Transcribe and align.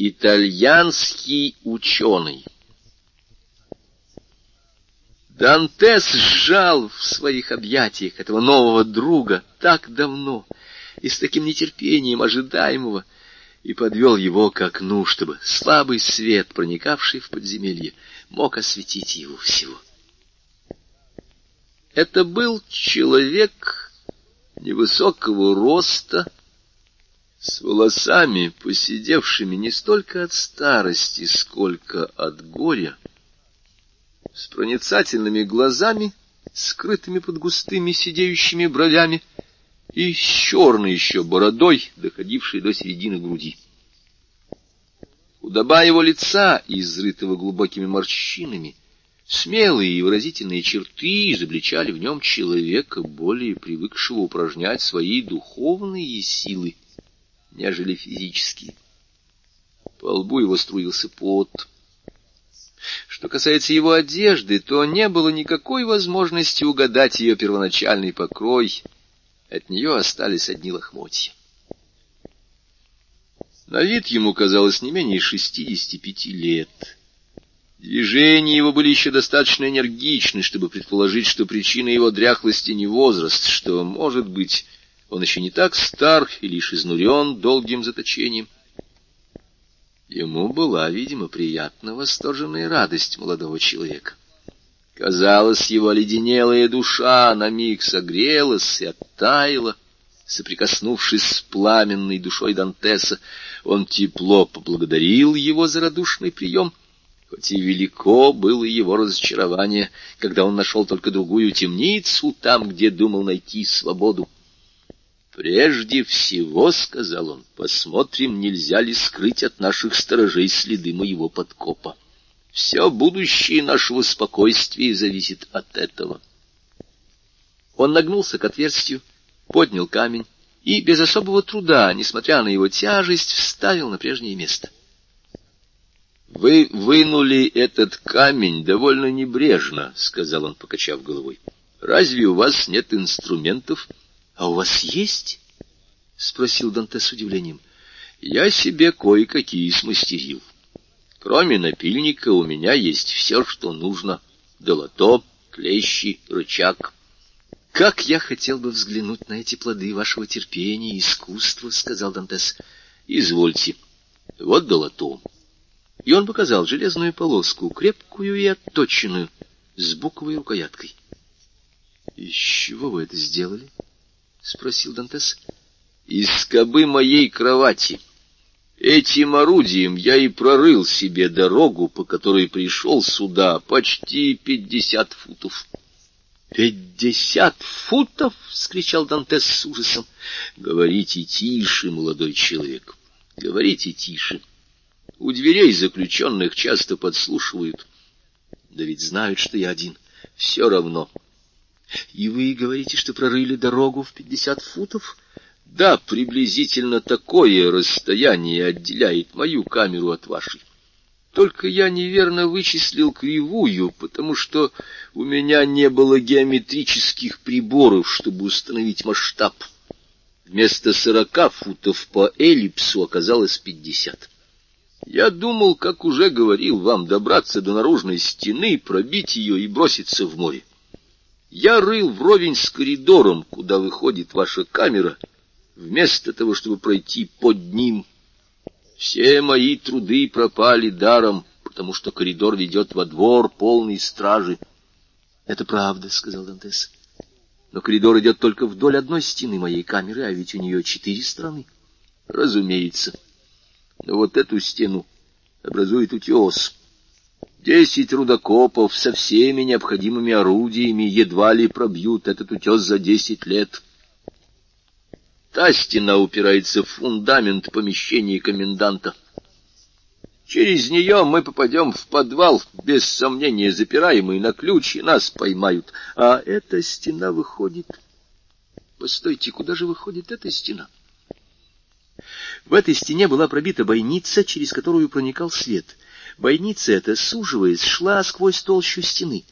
Итальянский 0.00 1.56
ученый. 1.64 2.44
Дантес 5.30 6.12
сжал 6.12 6.88
в 6.88 7.04
своих 7.04 7.50
объятиях 7.50 8.20
этого 8.20 8.40
нового 8.40 8.84
друга 8.84 9.42
так 9.58 9.92
давно 9.92 10.46
и 11.02 11.08
с 11.08 11.18
таким 11.18 11.44
нетерпением 11.44 12.22
ожидаемого, 12.22 13.04
и 13.64 13.74
подвел 13.74 14.16
его 14.16 14.52
к 14.52 14.60
окну, 14.60 15.04
чтобы 15.04 15.36
слабый 15.42 15.98
свет, 15.98 16.46
проникавший 16.54 17.18
в 17.18 17.28
подземелье, 17.28 17.92
мог 18.30 18.56
осветить 18.56 19.16
его 19.16 19.36
всего. 19.38 19.80
Это 21.92 22.22
был 22.22 22.62
человек 22.68 23.92
невысокого 24.60 25.56
роста, 25.56 26.30
с 27.38 27.60
волосами, 27.60 28.52
посидевшими 28.62 29.54
не 29.54 29.70
столько 29.70 30.24
от 30.24 30.32
старости, 30.32 31.24
сколько 31.24 32.06
от 32.16 32.44
горя, 32.50 32.96
с 34.34 34.48
проницательными 34.48 35.44
глазами, 35.44 36.12
скрытыми 36.52 37.20
под 37.20 37.38
густыми 37.38 37.92
сидеющими 37.92 38.66
бровями, 38.66 39.22
и 39.94 40.12
с 40.12 40.18
черной 40.18 40.92
еще 40.92 41.22
бородой, 41.22 41.90
доходившей 41.96 42.60
до 42.60 42.74
середины 42.74 43.18
груди. 43.18 43.56
Худоба 45.40 45.84
его 45.84 46.02
лица, 46.02 46.62
изрытого 46.66 47.36
глубокими 47.36 47.86
морщинами, 47.86 48.74
смелые 49.26 49.92
и 49.92 50.02
выразительные 50.02 50.62
черты 50.62 51.32
изобличали 51.32 51.92
в 51.92 51.98
нем 51.98 52.20
человека, 52.20 53.02
более 53.02 53.54
привыкшего 53.54 54.18
упражнять 54.18 54.82
свои 54.82 55.22
духовные 55.22 56.20
силы 56.20 56.74
нежели 57.58 57.94
физические. 57.94 58.74
По 59.98 60.06
лбу 60.06 60.38
его 60.38 60.56
струился 60.56 61.08
пот. 61.08 61.50
Что 63.08 63.28
касается 63.28 63.72
его 63.72 63.92
одежды, 63.92 64.60
то 64.60 64.84
не 64.84 65.08
было 65.08 65.28
никакой 65.28 65.84
возможности 65.84 66.62
угадать 66.62 67.18
ее 67.18 67.34
первоначальный 67.36 68.12
покрой. 68.12 68.82
От 69.50 69.68
нее 69.68 69.96
остались 69.96 70.48
одни 70.48 70.70
лохмотья. 70.70 71.32
На 73.66 73.82
вид 73.82 74.06
ему 74.06 74.32
казалось 74.32 74.80
не 74.80 74.92
менее 74.92 75.18
шестидесяти 75.18 75.96
пяти 75.96 76.32
лет. 76.32 76.68
Движения 77.78 78.56
его 78.56 78.72
были 78.72 78.88
еще 78.88 79.10
достаточно 79.10 79.68
энергичны, 79.68 80.42
чтобы 80.42 80.68
предположить, 80.68 81.26
что 81.26 81.44
причина 81.44 81.88
его 81.88 82.10
дряхлости 82.10 82.70
не 82.70 82.86
возраст, 82.86 83.46
что, 83.46 83.84
может 83.84 84.28
быть, 84.28 84.64
он 85.08 85.22
еще 85.22 85.40
не 85.40 85.50
так 85.50 85.74
стар 85.74 86.28
и 86.40 86.48
лишь 86.48 86.72
изнурен 86.72 87.40
долгим 87.40 87.82
заточением. 87.82 88.48
Ему 90.08 90.52
была, 90.52 90.88
видимо, 90.90 91.28
приятна 91.28 91.94
восторженная 91.94 92.68
радость 92.68 93.18
молодого 93.18 93.58
человека. 93.58 94.14
Казалось, 94.94 95.70
его 95.70 95.90
оледенелая 95.90 96.68
душа 96.68 97.34
на 97.34 97.50
миг 97.50 97.82
согрелась 97.82 98.80
и 98.80 98.86
оттаяла, 98.86 99.76
соприкоснувшись 100.26 101.22
с 101.22 101.42
пламенной 101.42 102.18
душой 102.18 102.52
Дантеса. 102.52 103.20
Он 103.64 103.86
тепло 103.86 104.44
поблагодарил 104.44 105.34
его 105.34 105.68
за 105.68 105.80
радушный 105.80 106.32
прием, 106.32 106.72
хоть 107.30 107.52
и 107.52 107.60
велико 107.60 108.32
было 108.32 108.64
его 108.64 108.96
разочарование, 108.96 109.90
когда 110.18 110.44
он 110.44 110.56
нашел 110.56 110.84
только 110.84 111.10
другую 111.10 111.52
темницу 111.52 112.34
там, 112.40 112.68
где 112.68 112.90
думал 112.90 113.22
найти 113.22 113.64
свободу. 113.64 114.28
«Прежде 115.38 116.02
всего,— 116.02 116.72
сказал 116.72 117.28
он,— 117.28 117.44
посмотрим, 117.54 118.40
нельзя 118.40 118.80
ли 118.80 118.92
скрыть 118.92 119.44
от 119.44 119.60
наших 119.60 119.94
сторожей 119.94 120.48
следы 120.48 120.92
моего 120.92 121.28
подкопа. 121.28 121.96
Все 122.50 122.90
будущее 122.90 123.62
нашего 123.62 124.02
спокойствия 124.02 124.92
зависит 124.96 125.46
от 125.52 125.76
этого». 125.76 126.20
Он 127.76 127.92
нагнулся 127.92 128.36
к 128.38 128.44
отверстию, 128.46 129.00
поднял 129.46 129.86
камень 129.86 130.26
и 130.64 130.80
без 130.80 130.98
особого 130.98 131.40
труда, 131.42 131.92
несмотря 131.92 132.42
на 132.42 132.48
его 132.48 132.66
тяжесть, 132.66 133.30
вставил 133.30 133.90
на 133.90 133.98
прежнее 133.98 134.34
место. 134.34 134.70
«Вы 136.26 136.68
вынули 136.72 137.46
этот 137.46 137.96
камень 137.98 138.64
довольно 138.64 139.08
небрежно»,— 139.08 139.92
сказал 139.96 140.46
он, 140.46 140.56
покачав 140.56 141.04
головой. 141.04 141.38
«Разве 141.80 142.24
у 142.24 142.34
вас 142.34 142.66
нет 142.66 142.92
инструментов?»— 142.92 143.88
А 144.38 144.48
у 144.48 144.54
вас 144.54 144.84
есть?— 144.84 145.40
спросил 146.16 146.70
Данте 146.70 147.00
с 147.00 147.12
удивлением.— 147.12 147.60
Я 148.20 148.50
себе 148.50 148.92
кое-какие 148.92 149.68
смастерил. 149.70 150.40
Кроме 151.18 151.58
напильника 151.58 152.28
у 152.28 152.44
меня 152.44 152.72
есть 152.72 153.10
все, 153.10 153.44
что 153.44 153.72
нужно. 153.72 154.22
Долото, 154.60 155.24
клещи, 155.50 156.20
рычаг.— 156.28 156.94
Как 157.72 158.08
я 158.08 158.20
хотел 158.20 158.58
бы 158.58 158.70
взглянуть 158.70 159.28
на 159.28 159.40
эти 159.40 159.56
плоды 159.56 159.92
вашего 159.92 160.24
терпения 160.24 160.94
и 160.94 161.00
искусства,— 161.00 161.70
сказал 161.72 162.12
Дантес.— 162.12 162.56
Извольте. 163.08 163.74
Вот 164.38 164.68
долото. 164.68 165.20
И 166.04 166.12
он 166.12 166.26
показал 166.26 166.64
железную 166.64 167.12
полоску, 167.12 167.70
крепкую 167.70 168.36
и 168.36 168.46
отточенную, 168.46 169.30
с 169.74 169.94
буковой 169.94 170.36
рукояткой.— 170.36 170.94
Из 172.14 172.32
чего 172.32 172.88
вы 172.90 173.02
это 173.02 173.16
сделали?—— 173.16 173.68
спросил 174.48 174.94
Дантес.— 174.94 175.36
Из 176.06 176.30
скобы 176.30 176.86
моей 176.86 177.28
кровати. 177.28 178.00
Этим 178.78 179.34
орудием 179.34 179.96
я 179.96 180.16
и 180.16 180.28
прорыл 180.28 180.86
себе 180.86 181.28
дорогу, 181.28 181.88
по 181.88 182.04
которой 182.04 182.48
пришел 182.48 183.02
сюда, 183.02 183.60
почти 183.60 184.34
пятьдесят 184.34 185.12
футов.— 185.12 185.66
Пятьдесят 186.54 187.56
футов!— 187.58 188.32
скричал 188.50 189.04
Дантес 189.04 189.44
с 189.44 189.66
ужасом.— 189.66 190.06
Говорите 190.56 191.24
тише, 191.24 191.90
молодой 191.90 192.32
человек, 192.32 192.96
говорите 193.36 193.92
тише. 193.92 194.40
У 195.18 195.32
дверей 195.32 195.72
заключенных 195.72 196.54
часто 196.54 196.96
подслушивают. 196.96 197.86
Да 198.70 198.84
ведь 198.84 199.02
знают, 199.02 199.38
что 199.38 199.58
я 199.58 199.68
один. 199.70 199.98
Все 200.36 200.70
равно.— 200.70 201.10
и 202.12 202.28
вы 202.28 202.54
говорите, 202.54 202.96
что 202.96 203.14
прорыли 203.14 203.56
дорогу 203.56 204.02
в 204.02 204.12
пятьдесят 204.12 204.62
футов? 204.62 205.16
Да, 205.64 205.98
приблизительно 205.98 207.00
такое 207.00 207.70
расстояние 207.70 208.66
отделяет 208.66 209.34
мою 209.34 209.64
камеру 209.64 210.10
от 210.10 210.26
вашей. 210.26 210.60
Только 211.32 211.68
я 211.68 211.90
неверно 211.90 212.48
вычислил 212.48 213.12
кривую, 213.12 213.92
потому 213.92 214.34
что 214.34 214.72
у 215.14 215.24
меня 215.24 215.64
не 215.66 215.88
было 215.88 216.18
геометрических 216.18 217.40
приборов, 217.40 218.10
чтобы 218.10 218.46
установить 218.46 219.04
масштаб. 219.04 219.54
Вместо 220.46 220.92
сорока 220.92 221.50
футов 221.50 222.08
по 222.08 222.32
эллипсу 222.38 223.02
оказалось 223.02 223.58
пятьдесят. 223.58 224.30
Я 225.06 225.30
думал, 225.30 225.74
как 225.74 226.04
уже 226.04 226.30
говорил 226.30 226.80
вам, 226.80 227.06
добраться 227.06 227.60
до 227.60 227.74
наружной 227.74 228.18
стены, 228.18 228.78
пробить 228.78 229.36
ее 229.36 229.60
и 229.60 229.66
броситься 229.66 230.26
в 230.26 230.36
море. 230.36 230.64
Я 231.50 231.80
рыл 231.80 232.10
вровень 232.10 232.54
с 232.54 232.68
коридором, 232.68 233.44
куда 233.48 233.78
выходит 233.78 234.34
ваша 234.34 234.64
камера, 234.64 235.16
вместо 235.76 236.32
того, 236.32 236.54
чтобы 236.54 236.76
пройти 236.76 237.30
под 237.40 237.56
ним. 237.72 238.04
Все 238.96 239.40
мои 239.40 239.76
труды 239.76 240.28
пропали 240.28 240.90
даром, 240.90 241.46
потому 241.62 241.94
что 241.94 242.10
коридор 242.10 242.56
ведет 242.56 242.94
во 242.94 243.06
двор, 243.06 243.48
полный 243.48 243.98
стражи.— 243.98 244.58
Это 245.46 245.64
правда,— 245.64 246.08
сказал 246.10 246.44
Дантес.— 246.44 246.90
Но 247.72 247.80
коридор 247.80 248.18
идет 248.18 248.38
только 248.38 248.66
вдоль 248.66 248.98
одной 248.98 249.22
стены 249.22 249.58
моей 249.58 249.82
камеры, 249.82 250.24
а 250.24 250.30
ведь 250.30 250.54
у 250.54 250.60
нее 250.60 250.82
четыре 250.82 251.22
стороны.— 251.22 251.64
Разумеется. 252.28 253.18
Но 254.04 254.16
вот 254.16 254.36
эту 254.36 254.60
стену 254.60 255.06
образует 255.62 256.12
утес— 256.12 256.74
Десять 257.58 258.12
рудокопов 258.12 258.96
со 258.96 259.12
всеми 259.12 259.62
необходимыми 259.62 260.32
орудиями 260.32 261.02
едва 261.02 261.52
ли 261.52 261.66
пробьют 261.66 262.28
этот 262.28 262.52
утес 262.52 262.82
за 262.82 263.00
десять 263.00 263.46
лет. 263.46 263.82
Та 265.52 265.72
стена 265.72 266.18
упирается 266.18 266.84
в 266.84 266.88
фундамент 266.88 267.72
помещения 267.72 268.40
коменданта. 268.40 269.14
Через 270.46 270.88
нее 270.88 271.24
мы 271.24 271.42
попадем 271.42 271.92
в 271.92 272.06
подвал, 272.06 272.62
без 272.84 273.04
сомнения 273.04 273.72
запираемый 273.72 274.38
на 274.38 274.52
ключ, 274.52 274.96
и 274.96 275.02
нас 275.02 275.30
поймают. 275.30 275.92
А 276.14 276.40
эта 276.44 276.80
стена 276.80 277.32
выходит... 277.32 277.86
Постойте, 278.98 279.50
куда 279.50 279.74
же 279.74 279.86
выходит 279.86 280.32
эта 280.32 280.50
стена? 280.50 280.88
В 282.66 282.74
этой 282.74 282.94
стене 282.94 283.28
была 283.28 283.46
пробита 283.46 283.84
бойница, 283.84 284.42
через 284.44 284.72
которую 284.72 285.08
проникал 285.08 285.50
свет— 285.50 285.96
Бойница 286.38 286.92
эта, 286.92 287.16
суживаясь, 287.16 287.82
шла 287.82 288.22
сквозь 288.22 288.62
толщу 288.62 289.02
стены. 289.02 289.44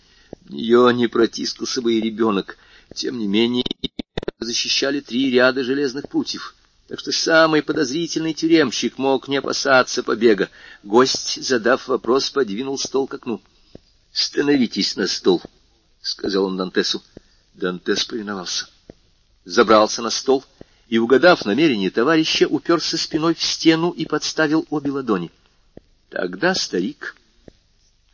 Ее 0.49 0.93
не 0.95 1.09
протискался 1.09 1.83
бы 1.83 1.95
и 1.95 2.01
ребенок. 2.01 2.57
Тем 2.95 3.19
не 3.19 3.27
менее, 3.27 3.65
защищали 4.39 5.01
три 5.01 5.31
ряда 5.33 5.65
железных 5.65 6.09
прутьев. 6.09 6.55
так 6.87 7.01
что 7.01 7.11
самый 7.11 7.63
подозрительный 7.63 8.33
тюремщик 8.33 8.97
мог 8.99 9.27
не 9.27 9.39
опасаться 9.39 10.05
побега. 10.05 10.49
Гость, 10.85 11.43
задав 11.43 11.89
вопрос, 11.89 12.31
подвинул 12.31 12.79
стол 12.79 13.09
к 13.09 13.15
окну.— 13.15 13.43
Становитесь 14.13 14.95
на 14.95 15.09
стол,— 15.09 15.43
сказал 16.01 16.45
он 16.45 16.57
Дантесу. 16.57 17.03
Дантес 17.55 18.05
повиновался. 18.05 18.69
Забрался 19.45 20.01
на 20.01 20.11
стол 20.11 20.45
и, 20.89 20.99
угадав 20.99 21.45
намерение 21.45 21.91
товарища, 21.91 22.47
уперся 22.47 22.97
спиной 22.97 23.35
в 23.35 23.43
стену 23.43 23.91
и 23.91 24.07
подставил 24.07 24.65
обе 24.71 24.93
ладони. 24.93 25.33
Тогда 26.09 26.55
старик, 26.55 27.17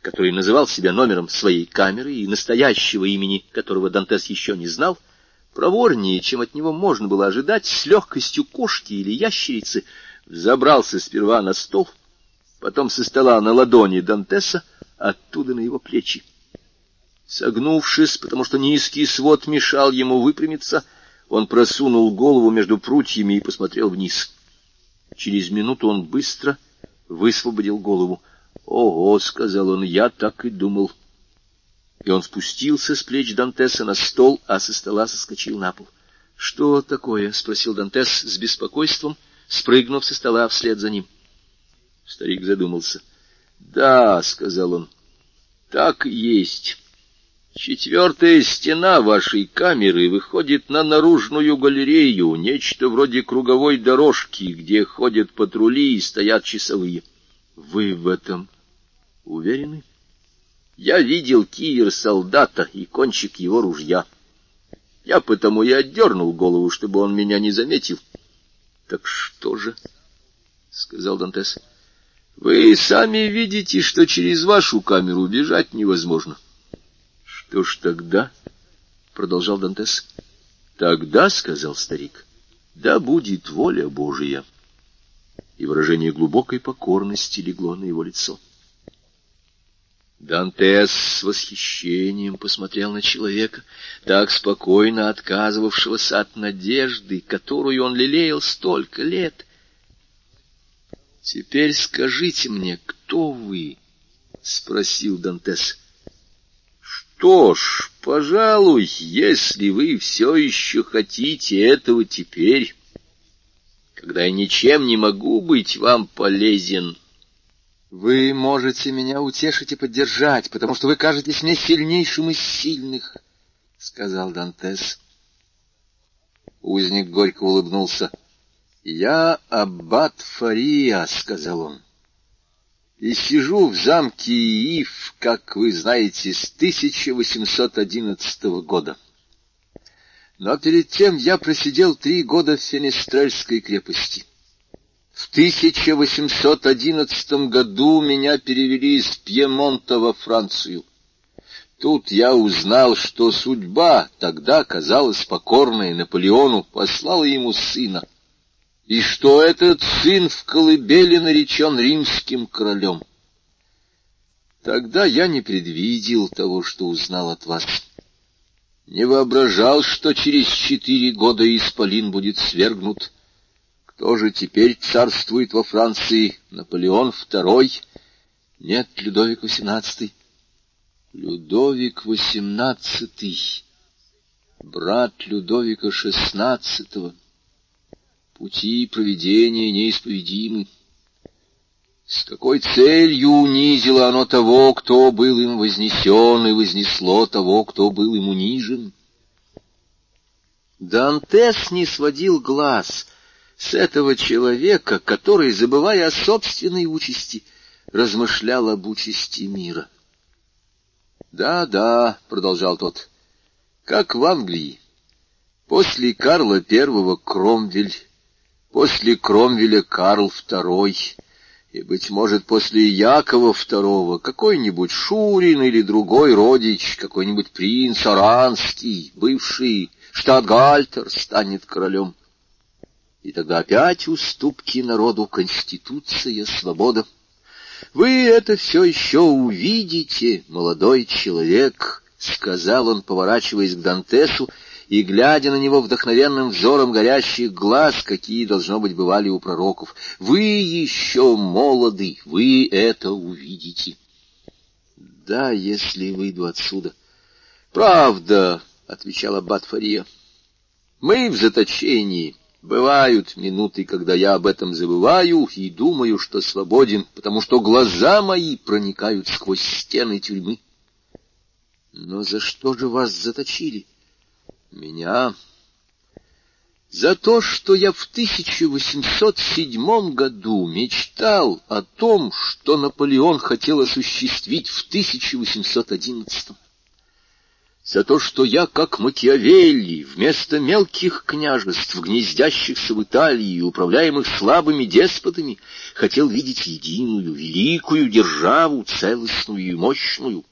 который 0.01 0.31
называл 0.31 0.67
себя 0.67 0.91
номером 0.91 1.29
своей 1.29 1.65
камеры 1.65 2.13
и 2.13 2.27
настоящего 2.27 3.05
имени, 3.05 3.45
которого 3.51 3.89
Дантес 3.89 4.25
еще 4.25 4.57
не 4.57 4.67
знал,— 4.67 4.97
проворнее, 5.53 6.19
чем 6.19 6.41
от 6.41 6.53
него 6.53 6.73
можно 6.73 7.07
было 7.07 7.27
ожидать, 7.27 7.65
с 7.65 7.85
легкостью 7.85 8.43
кошки 8.43 8.93
или 8.93 9.11
ящерицы, 9.11 9.85
забрался 10.25 10.99
сперва 10.99 11.41
на 11.41 11.53
стол, 11.53 11.89
потом 12.59 12.89
со 12.89 13.03
стола 13.03 13.39
на 13.41 13.53
ладони 13.53 14.01
Дантеса, 14.01 14.63
оттуда 14.97 15.53
на 15.53 15.59
его 15.61 15.79
плечи. 15.79 16.23
Согнувшись, 17.25 18.17
потому 18.17 18.43
что 18.43 18.57
низкий 18.57 19.05
свод 19.05 19.47
мешал 19.47 19.91
ему 19.91 20.21
выпрямиться, 20.21 20.83
он 21.29 21.47
просунул 21.47 22.13
голову 22.13 22.51
между 22.51 22.77
прутьями 22.77 23.35
и 23.35 23.41
посмотрел 23.41 23.89
вниз. 23.89 24.33
Через 25.15 25.49
минуту 25.49 25.87
он 25.87 26.03
быстро 26.03 26.57
высвободил 27.13 27.77
голову. 27.77 28.21
«Ого!»— 28.65 29.17
сказал 29.19 29.69
он,— 29.69 29.83
«я 29.83 30.09
так 30.09 30.45
и 30.45 30.49
думал» 30.49 30.91
и 32.03 32.09
он 32.11 32.21
спустился 32.21 32.95
с 32.95 33.03
плеч 33.03 33.33
Дантеса 33.33 33.85
на 33.85 33.95
стол, 33.95 34.41
а 34.45 34.59
со 34.59 34.73
стола 34.73 35.07
соскочил 35.07 35.57
на 35.57 35.71
пол.— 35.71 35.87
Что 36.35 36.81
такое?— 36.81 37.31
спросил 37.33 37.73
Дантес 37.73 38.09
с 38.09 38.37
беспокойством, 38.37 39.17
спрыгнув 39.47 40.03
со 40.03 40.13
стола 40.13 40.47
вслед 40.49 40.79
за 40.79 40.89
ним. 40.89 41.07
Старик 42.05 42.43
задумался.— 42.43 43.01
Да,— 43.59 44.21
сказал 44.23 44.73
он,— 44.73 44.89
так 45.69 46.05
и 46.05 46.09
есть. 46.09 46.82
Четвертая 47.55 48.41
стена 48.41 49.01
вашей 49.01 49.45
камеры 49.45 50.09
выходит 50.09 50.69
на 50.69 50.83
наружную 50.83 51.55
галерею, 51.55 52.35
нечто 52.35 52.89
вроде 52.89 53.21
круговой 53.21 53.77
дорожки, 53.77 54.45
где 54.45 54.83
ходят 54.85 55.31
патрули 55.33 55.95
и 55.95 55.99
стоят 56.01 56.43
часовые. 56.43 57.03
Вы 57.55 57.93
в 57.93 58.07
этом 58.07 58.49
уверены?— 59.23 59.83
я 60.77 60.99
видел 60.99 61.45
кивер 61.45 61.91
солдата 61.91 62.67
и 62.73 62.85
кончик 62.85 63.35
его 63.37 63.61
ружья. 63.61 64.05
Я 65.05 65.19
потому 65.21 65.61
и 65.61 65.71
отдернул 65.71 66.33
голову, 66.33 66.71
чтобы 66.71 67.01
он 67.01 67.15
меня 67.15 67.37
не 67.37 67.51
заметил.— 67.51 67.99
Так 68.87 69.05
что 69.05 69.55
же?— 69.55 69.75
сказал 70.71 71.17
Дантес.— 71.19 71.59
Вы 72.37 72.75
сами 72.75 73.29
видите, 73.29 73.81
что 73.81 74.07
через 74.07 74.43
вашу 74.43 74.81
камеру 74.81 75.27
бежать 75.27 75.73
невозможно.— 75.73 76.37
Что 77.53 77.63
ж 77.63 77.77
тогда?— 77.83 78.31
продолжал 79.13 79.59
Дантес.— 79.59 80.07
Тогда,— 80.77 81.29
сказал 81.29 81.75
старик,— 81.75 82.25
да 82.73 82.99
будет 82.99 83.47
воля 83.47 83.87
Божия. 83.89 84.43
И 85.59 85.67
выражение 85.67 86.11
глубокой 86.11 86.59
покорности 86.59 87.41
легло 87.41 87.75
на 87.75 87.85
его 87.85 88.01
лицо.— 88.01 88.39
Дантес 90.19 90.89
с 90.89 91.21
восхищением 91.21 92.39
посмотрел 92.39 92.91
на 92.91 93.03
человека, 93.03 93.63
так 94.03 94.31
спокойно 94.31 95.09
отказывавшегося 95.09 96.21
от 96.21 96.35
надежды, 96.35 97.21
которую 97.21 97.83
он 97.83 97.95
лелеял 97.95 98.41
столько 98.41 99.03
лет.— 99.03 99.45
Теперь 101.21 101.73
скажите 101.73 102.49
мне, 102.49 102.79
кто 102.83 103.29
вы?— 103.29 103.77
спросил 104.41 105.19
Дантес.— 105.19 105.77
Что 107.23 107.55
ж, 107.55 107.89
пожалуй, 108.01 108.83
если 108.99 109.69
вы 109.69 109.97
все 109.97 110.35
еще 110.35 110.83
хотите 110.83 111.57
этого 111.65 112.03
теперь, 112.03 112.75
когда 113.93 114.25
я 114.25 114.31
ничем 114.31 114.85
не 114.87 114.97
могу 114.97 115.39
быть 115.39 115.77
вам 115.77 116.07
полезен,— 116.07 116.97
вы 117.91 118.33
можете 118.33 118.91
меня 118.91 119.21
утешить 119.21 119.71
и 119.71 119.77
поддержать, 119.77 120.49
потому 120.49 120.75
что 120.75 120.87
вы 120.87 120.97
кажетесь 120.97 121.43
мне 121.43 121.55
сильнейшим 121.55 122.29
из 122.29 122.39
сильных,— 122.39 123.15
сказал 123.77 124.31
Дантес. 124.31 124.99
Узник 126.61 127.09
горько 127.09 127.43
улыбнулся.— 127.43 128.11
Я 128.83 129.39
аббат 129.47 130.15
Фария,— 130.17 131.05
сказал 131.07 131.61
он,— 131.61 131.81
и 133.03 133.13
сижу 133.15 133.67
в 133.67 133.75
замке 133.75 134.31
Иив, 134.31 135.15
как 135.19 135.57
вы 135.57 135.73
знаете, 135.73 136.33
с 136.33 136.45
1811 136.55 138.43
года. 138.65 138.95
Но 140.39 140.57
перед 140.57 140.87
тем 140.87 141.17
я 141.17 141.37
просидел 141.37 141.97
три 141.97 142.23
года 142.23 142.55
в 142.55 142.61
Фенестрельской 142.61 143.59
крепости.— 143.59 144.23
в 145.11 145.29
1811 145.31 147.49
году 147.49 148.01
меня 148.01 148.37
перевели 148.37 148.99
из 148.99 149.17
Пьемонта 149.17 149.99
во 149.99 150.13
Францию. 150.13 150.85
Тут 151.81 152.09
я 152.09 152.33
узнал, 152.33 152.95
что 152.95 153.33
судьба, 153.33 154.07
тогда 154.17 154.63
казалась 154.63 155.25
покорной 155.25 155.93
Наполеону, 155.93 156.63
послала 156.63 157.25
ему 157.25 157.51
сына, 157.51 158.07
и 158.85 159.01
что 159.01 159.41
этот 159.41 159.81
сын 159.81 160.29
в 160.29 160.43
колыбели 160.43 161.17
наречен 161.17 161.79
римским 161.79 162.47
королем. 162.47 163.01
Тогда 164.61 165.05
я 165.05 165.27
не 165.27 165.41
предвидел 165.41 166.29
того, 166.29 166.63
что 166.63 166.87
узнал 166.87 167.31
от 167.31 167.45
вас. 167.45 167.65
Не 168.87 169.05
воображал, 169.05 169.81
что 169.81 170.13
через 170.13 170.47
четыре 170.47 171.11
года 171.11 171.43
Исполин 171.43 172.11
будет 172.11 172.37
свергнут,— 172.37 173.11
кто 173.95 174.17
же 174.17 174.31
теперь 174.31 174.75
царствует 174.75 175.53
во 175.53 175.63
Франции? 175.63 176.39
Наполеон 176.49 177.13
II? 177.29 177.71
Нет, 178.59 178.89
Людовик 178.97 179.43
XVIII. 179.43 180.11
Людовик 181.13 182.05
XVIII, 182.05 183.63
брат 184.63 185.13
Людовика 185.27 185.89
XVI. 185.89 187.15
Пути 188.33 188.87
проведения 188.87 189.71
неисповедимы. 189.71 190.67
С 192.05 192.25
какой 192.25 192.59
целью 192.59 193.29
унизило 193.29 194.07
оно 194.07 194.25
того, 194.25 194.73
кто 194.73 195.11
был 195.11 195.39
им 195.39 195.57
вознесен, 195.57 196.47
и 196.47 196.51
вознесло 196.51 197.25
того, 197.25 197.63
кто 197.63 197.91
был 197.91 198.13
им 198.15 198.29
унижен? 198.29 198.91
Дантес 200.79 201.71
не 201.71 201.85
сводил 201.85 202.39
глаз 202.39 203.07
с 203.55 203.73
этого 203.73 204.15
человека, 204.15 204.99
который, 204.99 205.51
забывая 205.51 206.07
о 206.07 206.11
собственной 206.11 206.85
участи, 206.85 207.43
размышлял 207.91 208.67
об 208.69 208.85
участи 208.87 209.43
мира. 209.43 209.87
«Да, 211.31 211.65
да»,— 211.65 212.19
продолжал 212.29 212.77
тот,— 212.77 213.09
«как 213.85 214.15
в 214.15 214.25
Англии. 214.25 214.79
После 215.67 216.13
Карла 216.13 216.63
I 216.69 217.17
Кромвель, 217.23 217.93
после 218.73 219.15
Кромвеля 219.15 219.83
Карл 219.83 220.33
II, 220.49 220.95
и, 221.71 221.81
быть 221.83 222.09
может, 222.09 222.45
после 222.45 222.87
Якова 222.87 223.53
II 223.53 224.19
какой-нибудь 224.19 224.89
Шурин 224.91 225.61
или 225.61 225.83
другой 225.83 226.33
родич, 226.33 226.97
какой-нибудь 226.97 227.51
принц 227.51 228.05
Оранский, 228.05 229.11
бывший 229.15 229.91
штатгальтер, 230.11 231.09
станет 231.09 231.65
королем. 231.65 232.15
И 233.21 233.31
тогда 233.31 233.59
опять 233.59 234.07
уступки 234.07 234.79
народу, 234.79 235.27
конституция, 235.27 236.45
свобода. 236.45 237.05
Вы 237.93 238.25
это 238.25 238.55
все 238.55 238.83
еще 238.83 239.19
увидите, 239.19 240.43
молодой 240.47 241.05
человек,— 241.05 242.03
сказал 242.17 242.87
он, 242.87 243.03
поворачиваясь 243.03 243.75
к 243.75 243.81
Дантесу 243.81 244.49
и 244.93 245.01
глядя 245.01 245.49
на 245.49 245.55
него 245.55 245.81
вдохновенным 245.81 246.49
взором 246.49 246.91
горящих 246.91 247.51
глаз, 247.51 248.03
какие, 248.03 248.45
должно 248.45 248.79
быть, 248.79 248.95
бывали 248.95 249.27
у 249.27 249.39
пророков. 249.39 249.95
Вы 250.19 250.41
еще 250.41 251.35
молоды, 251.35 252.19
вы 252.25 252.67
это 252.67 253.11
увидите. 253.11 253.97
Да, 254.95 255.49
если 255.49 256.11
выйду 256.11 256.45
отсюда. 256.45 256.93
Правда,— 257.71 258.61
отвечала 258.87 259.41
Батфария. 259.41 260.05
Мы 261.01 261.31
в 261.31 261.37
заточении. 261.37 262.35
Бывают 262.61 263.35
минуты, 263.35 263.85
когда 263.85 264.13
я 264.13 264.35
об 264.35 264.45
этом 264.45 264.75
забываю 264.75 265.47
и 265.55 265.71
думаю, 265.71 266.19
что 266.19 266.39
свободен, 266.39 267.07
потому 267.15 267.41
что 267.41 267.59
глаза 267.61 268.21
мои 268.21 268.57
проникают 268.57 269.27
сквозь 269.27 269.59
стены 269.59 270.19
тюрьмы. 270.19 270.59
Но 271.93 272.21
за 272.21 272.39
что 272.39 272.75
же 272.75 272.87
вас 272.87 273.11
заточили? 273.11 273.87
Меня? 274.73 275.33
за 276.93 277.15
то, 277.15 277.41
что 277.41 277.73
я 277.73 277.91
в 277.91 278.07
1807 278.11 280.13
году 280.13 280.67
мечтал 280.67 281.59
о 281.67 281.81
том, 281.81 282.31
что 282.31 282.77
Наполеон 282.77 283.39
хотел 283.39 283.79
осуществить 283.79 284.69
в 284.69 284.85
1811 284.89 286.49
за 287.83 288.03
то, 288.03 288.19
что 288.19 288.45
я, 288.45 288.67
как 288.67 288.99
Макиавелли, 288.99 290.03
вместо 290.03 290.59
мелких 290.59 291.25
княжеств, 291.25 291.99
гнездящихся 291.99 292.93
в 292.93 293.03
Италии 293.03 293.55
и 293.55 293.61
управляемых 293.61 294.25
слабыми 294.37 294.85
деспотами, 294.85 295.57
хотел 295.95 296.29
видеть 296.29 296.65
единую, 296.65 297.33
великую 297.33 298.09
державу, 298.09 298.83
целостную 298.83 299.65
и 299.65 299.73
мощную, 299.73 300.45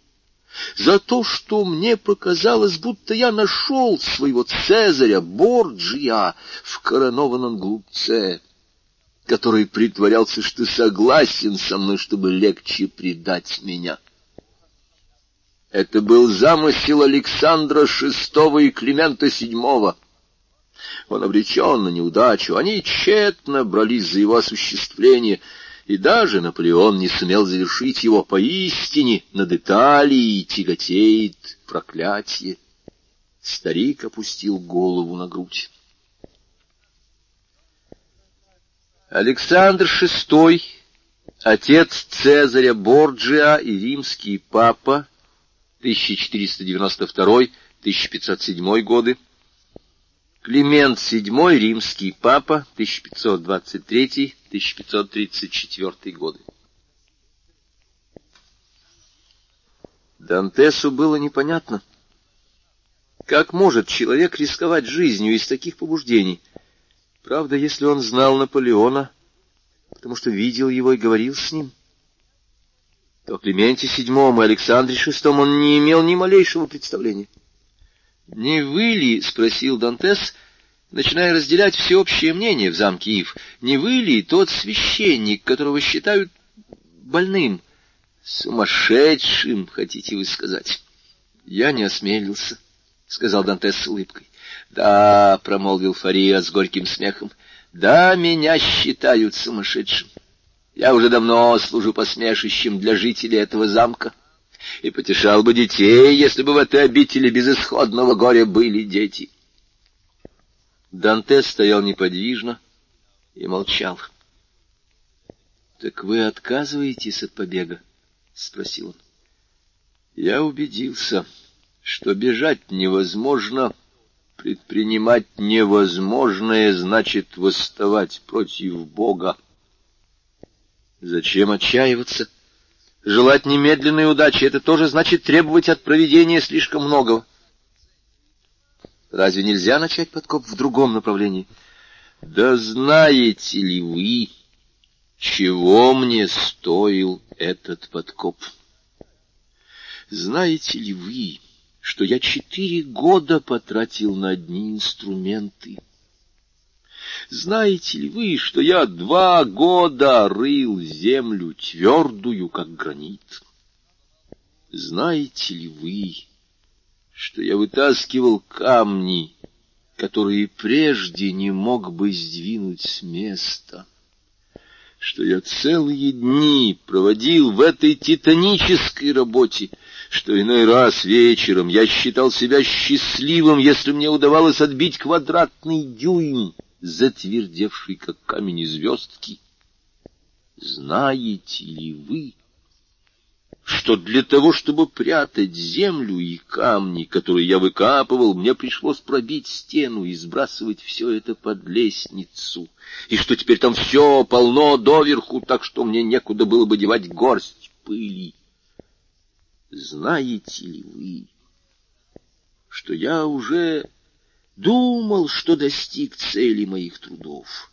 за 0.78 1.00
то, 1.00 1.24
что 1.24 1.66
мне 1.66 1.98
показалось, 1.98 2.78
будто 2.78 3.14
я 3.14 3.32
нашел 3.32 4.00
своего 4.00 4.44
Цезаря 4.44 5.22
Борджия 5.22 6.36
в 6.64 6.80
коронованном 6.82 7.58
глупце, 7.58 8.42
который 9.26 9.66
притворялся, 9.66 10.42
что 10.42 10.66
согласен 10.66 11.58
со 11.58 11.78
мной, 11.78 11.98
чтобы 11.98 12.32
легче 12.32 12.88
предать 12.88 13.62
меня. 13.64 13.98
Это 15.72 16.02
был 16.02 16.28
замысел 16.28 17.02
Александра 17.02 17.84
VI 17.86 18.64
и 18.64 18.72
Климента 18.72 19.28
VII. 19.28 19.96
Он 21.08 21.24
обречен 21.24 21.84
на 21.84 21.90
неудачу, 21.90 22.58
они 22.58 22.84
тщетно 22.84 23.64
брались 23.64 24.12
за 24.12 24.20
его 24.20 24.36
осуществление, 24.38 25.40
и 25.92 25.98
даже 25.98 26.40
Наполеон 26.40 27.00
не 27.00 27.10
сумел 27.10 27.46
завершить 27.46 28.06
его 28.06 28.24
поистине, 28.24 29.26
над 29.34 29.52
Италией 29.52 30.46
тяготеет 30.46 31.36
проклятие. 31.68 32.58
Старик 33.42 34.06
опустил 34.06 34.58
голову 34.58 35.18
на 35.18 35.28
грудь. 35.28 35.70
Александр 39.10 39.86
VI, 39.86 40.62
отец 41.44 42.08
Цезаря 42.10 42.74
Борджиа 42.74 43.58
и 43.58 43.78
римский 43.78 44.38
папа, 44.38 45.10
1492-1507 45.84 48.82
годы, 48.84 49.18
Климент 50.42 51.00
VII, 51.00 51.58
римский 51.58 52.16
папа, 52.18 52.66
1523-1534 54.52 56.12
годы. 56.12 56.40
Дантесу 60.20 60.92
было 60.92 61.16
непонятно, 61.16 61.82
как 63.26 63.54
может 63.54 63.88
человек 63.88 64.38
рисковать 64.40 64.86
жизнью 64.86 65.34
из 65.36 65.48
таких 65.48 65.78
побуждений. 65.78 66.42
Правда, 67.24 67.56
если 67.56 67.86
он 67.86 68.02
знал 68.02 68.38
Наполеона, 68.38 69.12
потому 69.90 70.16
что 70.16 70.30
видел 70.30 70.70
его 70.70 70.94
и 70.94 70.98
говорил 70.98 71.36
с 71.36 71.52
ним— 71.52 71.72
то 73.26 73.36
о 73.36 73.38
Клименте 73.38 73.88
VII 73.88 74.40
и 74.40 74.44
Александре 74.44 74.96
VI 74.96 75.30
он 75.30 75.62
не 75.62 75.78
имел 75.78 76.02
ни 76.04 76.16
малейшего 76.16 76.66
представления. 76.66 77.28
«Не 78.28 78.64
вы 78.64 78.82
ли,— 78.82 79.22
спросил 79.22 79.78
Дантес, 79.78 80.34
начиная 80.92 81.34
разделять 81.34 81.76
всеобщее 81.76 82.34
мнение 82.34 82.70
в 82.70 82.76
замке 82.76 83.12
Ив,— 83.12 83.36
не 83.62 83.78
вы 83.78 83.92
ли 83.92 84.22
тот 84.22 84.50
священник, 84.50 85.44
которого 85.44 85.80
считают 85.82 86.32
больным? 87.02 87.62
Сумасшедшим, 88.24 89.68
хотите 89.68 90.16
вы 90.16 90.26
сказать?» 90.26 90.84
«Я 91.46 91.72
не 91.72 91.84
осмелился»,— 91.84 92.60
сказал 93.08 93.44
Дантес 93.44 93.76
с 93.76 93.88
улыбкой. 93.88 94.28
«Да,— 94.70 95.40
промолвил 95.44 95.94
Фария 95.94 96.42
с 96.42 96.52
горьким 96.52 96.86
смехом,— 96.86 97.32
да, 97.74 98.16
меня 98.16 98.60
считают 98.60 99.34
сумасшедшим. 99.34 100.10
Я 100.76 100.94
уже 100.94 101.10
давно 101.10 101.58
служу 101.58 101.94
посмешищем 101.94 102.80
для 102.80 102.96
жителей 102.96 103.38
этого 103.38 103.68
замка 103.68 104.14
и 104.82 104.90
потешал 104.92 105.44
бы 105.44 105.54
детей, 105.54 106.16
если 106.16 106.44
бы 106.44 106.54
в 106.54 106.58
этой 106.58 106.84
обители 106.84 107.30
безысходного 107.30 108.16
горя 108.16 108.46
были 108.46 108.84
дети. 108.84 109.30
Данте 110.92 111.42
стоял 111.42 111.82
неподвижно 111.82 112.60
и 113.34 113.48
молчал.— 113.48 113.98
Так 115.80 116.04
вы 116.04 116.26
отказываетесь 116.26 117.24
от 117.24 117.32
побега?— 117.32 117.82
спросил 118.34 118.90
он.— 118.90 118.96
Я 120.16 120.44
убедился, 120.44 121.26
что 121.82 122.14
бежать 122.14 122.72
невозможно, 122.72 123.74
предпринимать 124.36 125.28
невозможное 125.38 126.74
значит 126.74 127.38
восставать 127.38 128.22
против 128.28 128.86
Бога. 128.88 129.38
Зачем 131.00 131.52
отчаиваться? 131.52 132.28
Желать 133.04 133.46
немедленной 133.46 134.12
удачи— 134.12 134.44
это 134.46 134.60
тоже 134.60 134.88
значит 134.88 135.24
требовать 135.24 135.70
от 135.70 135.84
проведения 135.84 136.42
слишком 136.42 136.84
многого. 136.84 137.26
Разве 139.12 139.44
нельзя 139.44 139.78
начать 139.78 140.10
подкоп 140.10 140.46
в 140.46 140.56
другом 140.56 140.94
направлении? 140.94 141.46
Да 142.22 142.56
знаете 142.56 143.60
ли 143.60 143.82
вы, 143.82 144.30
чего 145.18 145.94
мне 145.94 146.28
стоил 146.28 147.22
этот 147.38 147.90
подкоп? 147.90 148.38
Знаете 150.10 150.80
ли 150.80 150.94
вы, 150.94 151.40
что 151.82 152.06
я 152.06 152.20
четыре 152.20 152.84
года 152.84 153.42
потратил 153.42 154.16
на 154.16 154.30
одни 154.30 154.76
инструменты? 154.76 155.78
Знаете 157.30 157.98
ли 157.98 158.10
вы, 158.10 158.38
что 158.38 158.62
я 158.62 158.86
два 158.86 159.44
года 159.44 160.30
рыл 160.30 160.80
землю 160.80 161.54
твердую, 161.54 162.48
как 162.48 162.74
гранит? 162.76 163.44
Знаете 164.72 165.54
ли 165.54 165.68
вы, 165.68 166.31
что 167.22 167.44
я 167.44 167.56
вытаскивал 167.56 168.40
камни, 168.40 169.36
которые 169.96 170.48
прежде 170.48 171.32
не 171.32 171.52
мог 171.52 171.94
бы 171.94 172.12
сдвинуть 172.12 172.82
с 172.82 173.04
места? 173.04 173.86
Что 174.98 175.24
я 175.24 175.40
целые 175.40 176.14
дни 176.14 176.80
проводил 176.88 177.52
в 177.52 177.62
этой 177.62 177.94
титанической 177.94 179.12
работе, 179.12 179.70
что 180.10 180.40
иной 180.40 180.66
раз 180.66 181.06
вечером 181.06 181.68
я 181.68 181.86
считал 181.86 182.32
себя 182.32 182.64
счастливым, 182.64 183.60
если 183.60 183.92
мне 183.92 184.10
удавалось 184.10 184.60
отбить 184.60 184.98
квадратный 184.98 185.84
дюйм 185.84 186.56
затвердевший, 186.80 187.98
как 187.98 188.18
камень 188.26 188.66
звездки. 188.66 189.40
Знаете 190.58 191.66
ли 191.66 191.94
вы, 191.94 192.34
что 193.64 193.96
для 193.96 194.24
того, 194.24 194.54
чтобы 194.54 194.88
прятать 194.88 195.54
землю 195.56 196.18
и 196.18 196.38
камни, 196.38 197.04
которые 197.04 197.48
я 197.48 197.60
выкапывал, 197.60 198.34
мне 198.34 198.56
пришлось 198.56 199.00
пробить 199.00 199.48
стену 199.48 200.04
и 200.04 200.14
сбрасывать 200.14 200.82
все 200.82 201.12
это 201.12 201.36
под 201.36 201.68
лестницу, 201.68 202.68
и 203.10 203.18
что 203.18 203.36
теперь 203.36 203.60
там 203.60 203.74
все 203.74 204.24
полно 204.24 204.78
доверху, 204.78 205.42
так 205.42 205.64
что 205.64 205.84
мне 205.84 206.04
некуда 206.04 206.46
было 206.46 206.66
бы 206.66 206.78
девать 206.78 207.08
горсть 207.08 207.72
пыли. 207.84 208.34
Знаете 209.70 210.66
ли 210.66 210.84
вы, 210.84 211.28
что 212.70 212.94
я 212.94 213.26
уже 213.26 213.90
Думал, 214.62 215.28
что 215.28 215.56
достиг 215.56 216.16
цели 216.16 216.66
моих 216.66 217.00
трудов. 217.00 217.72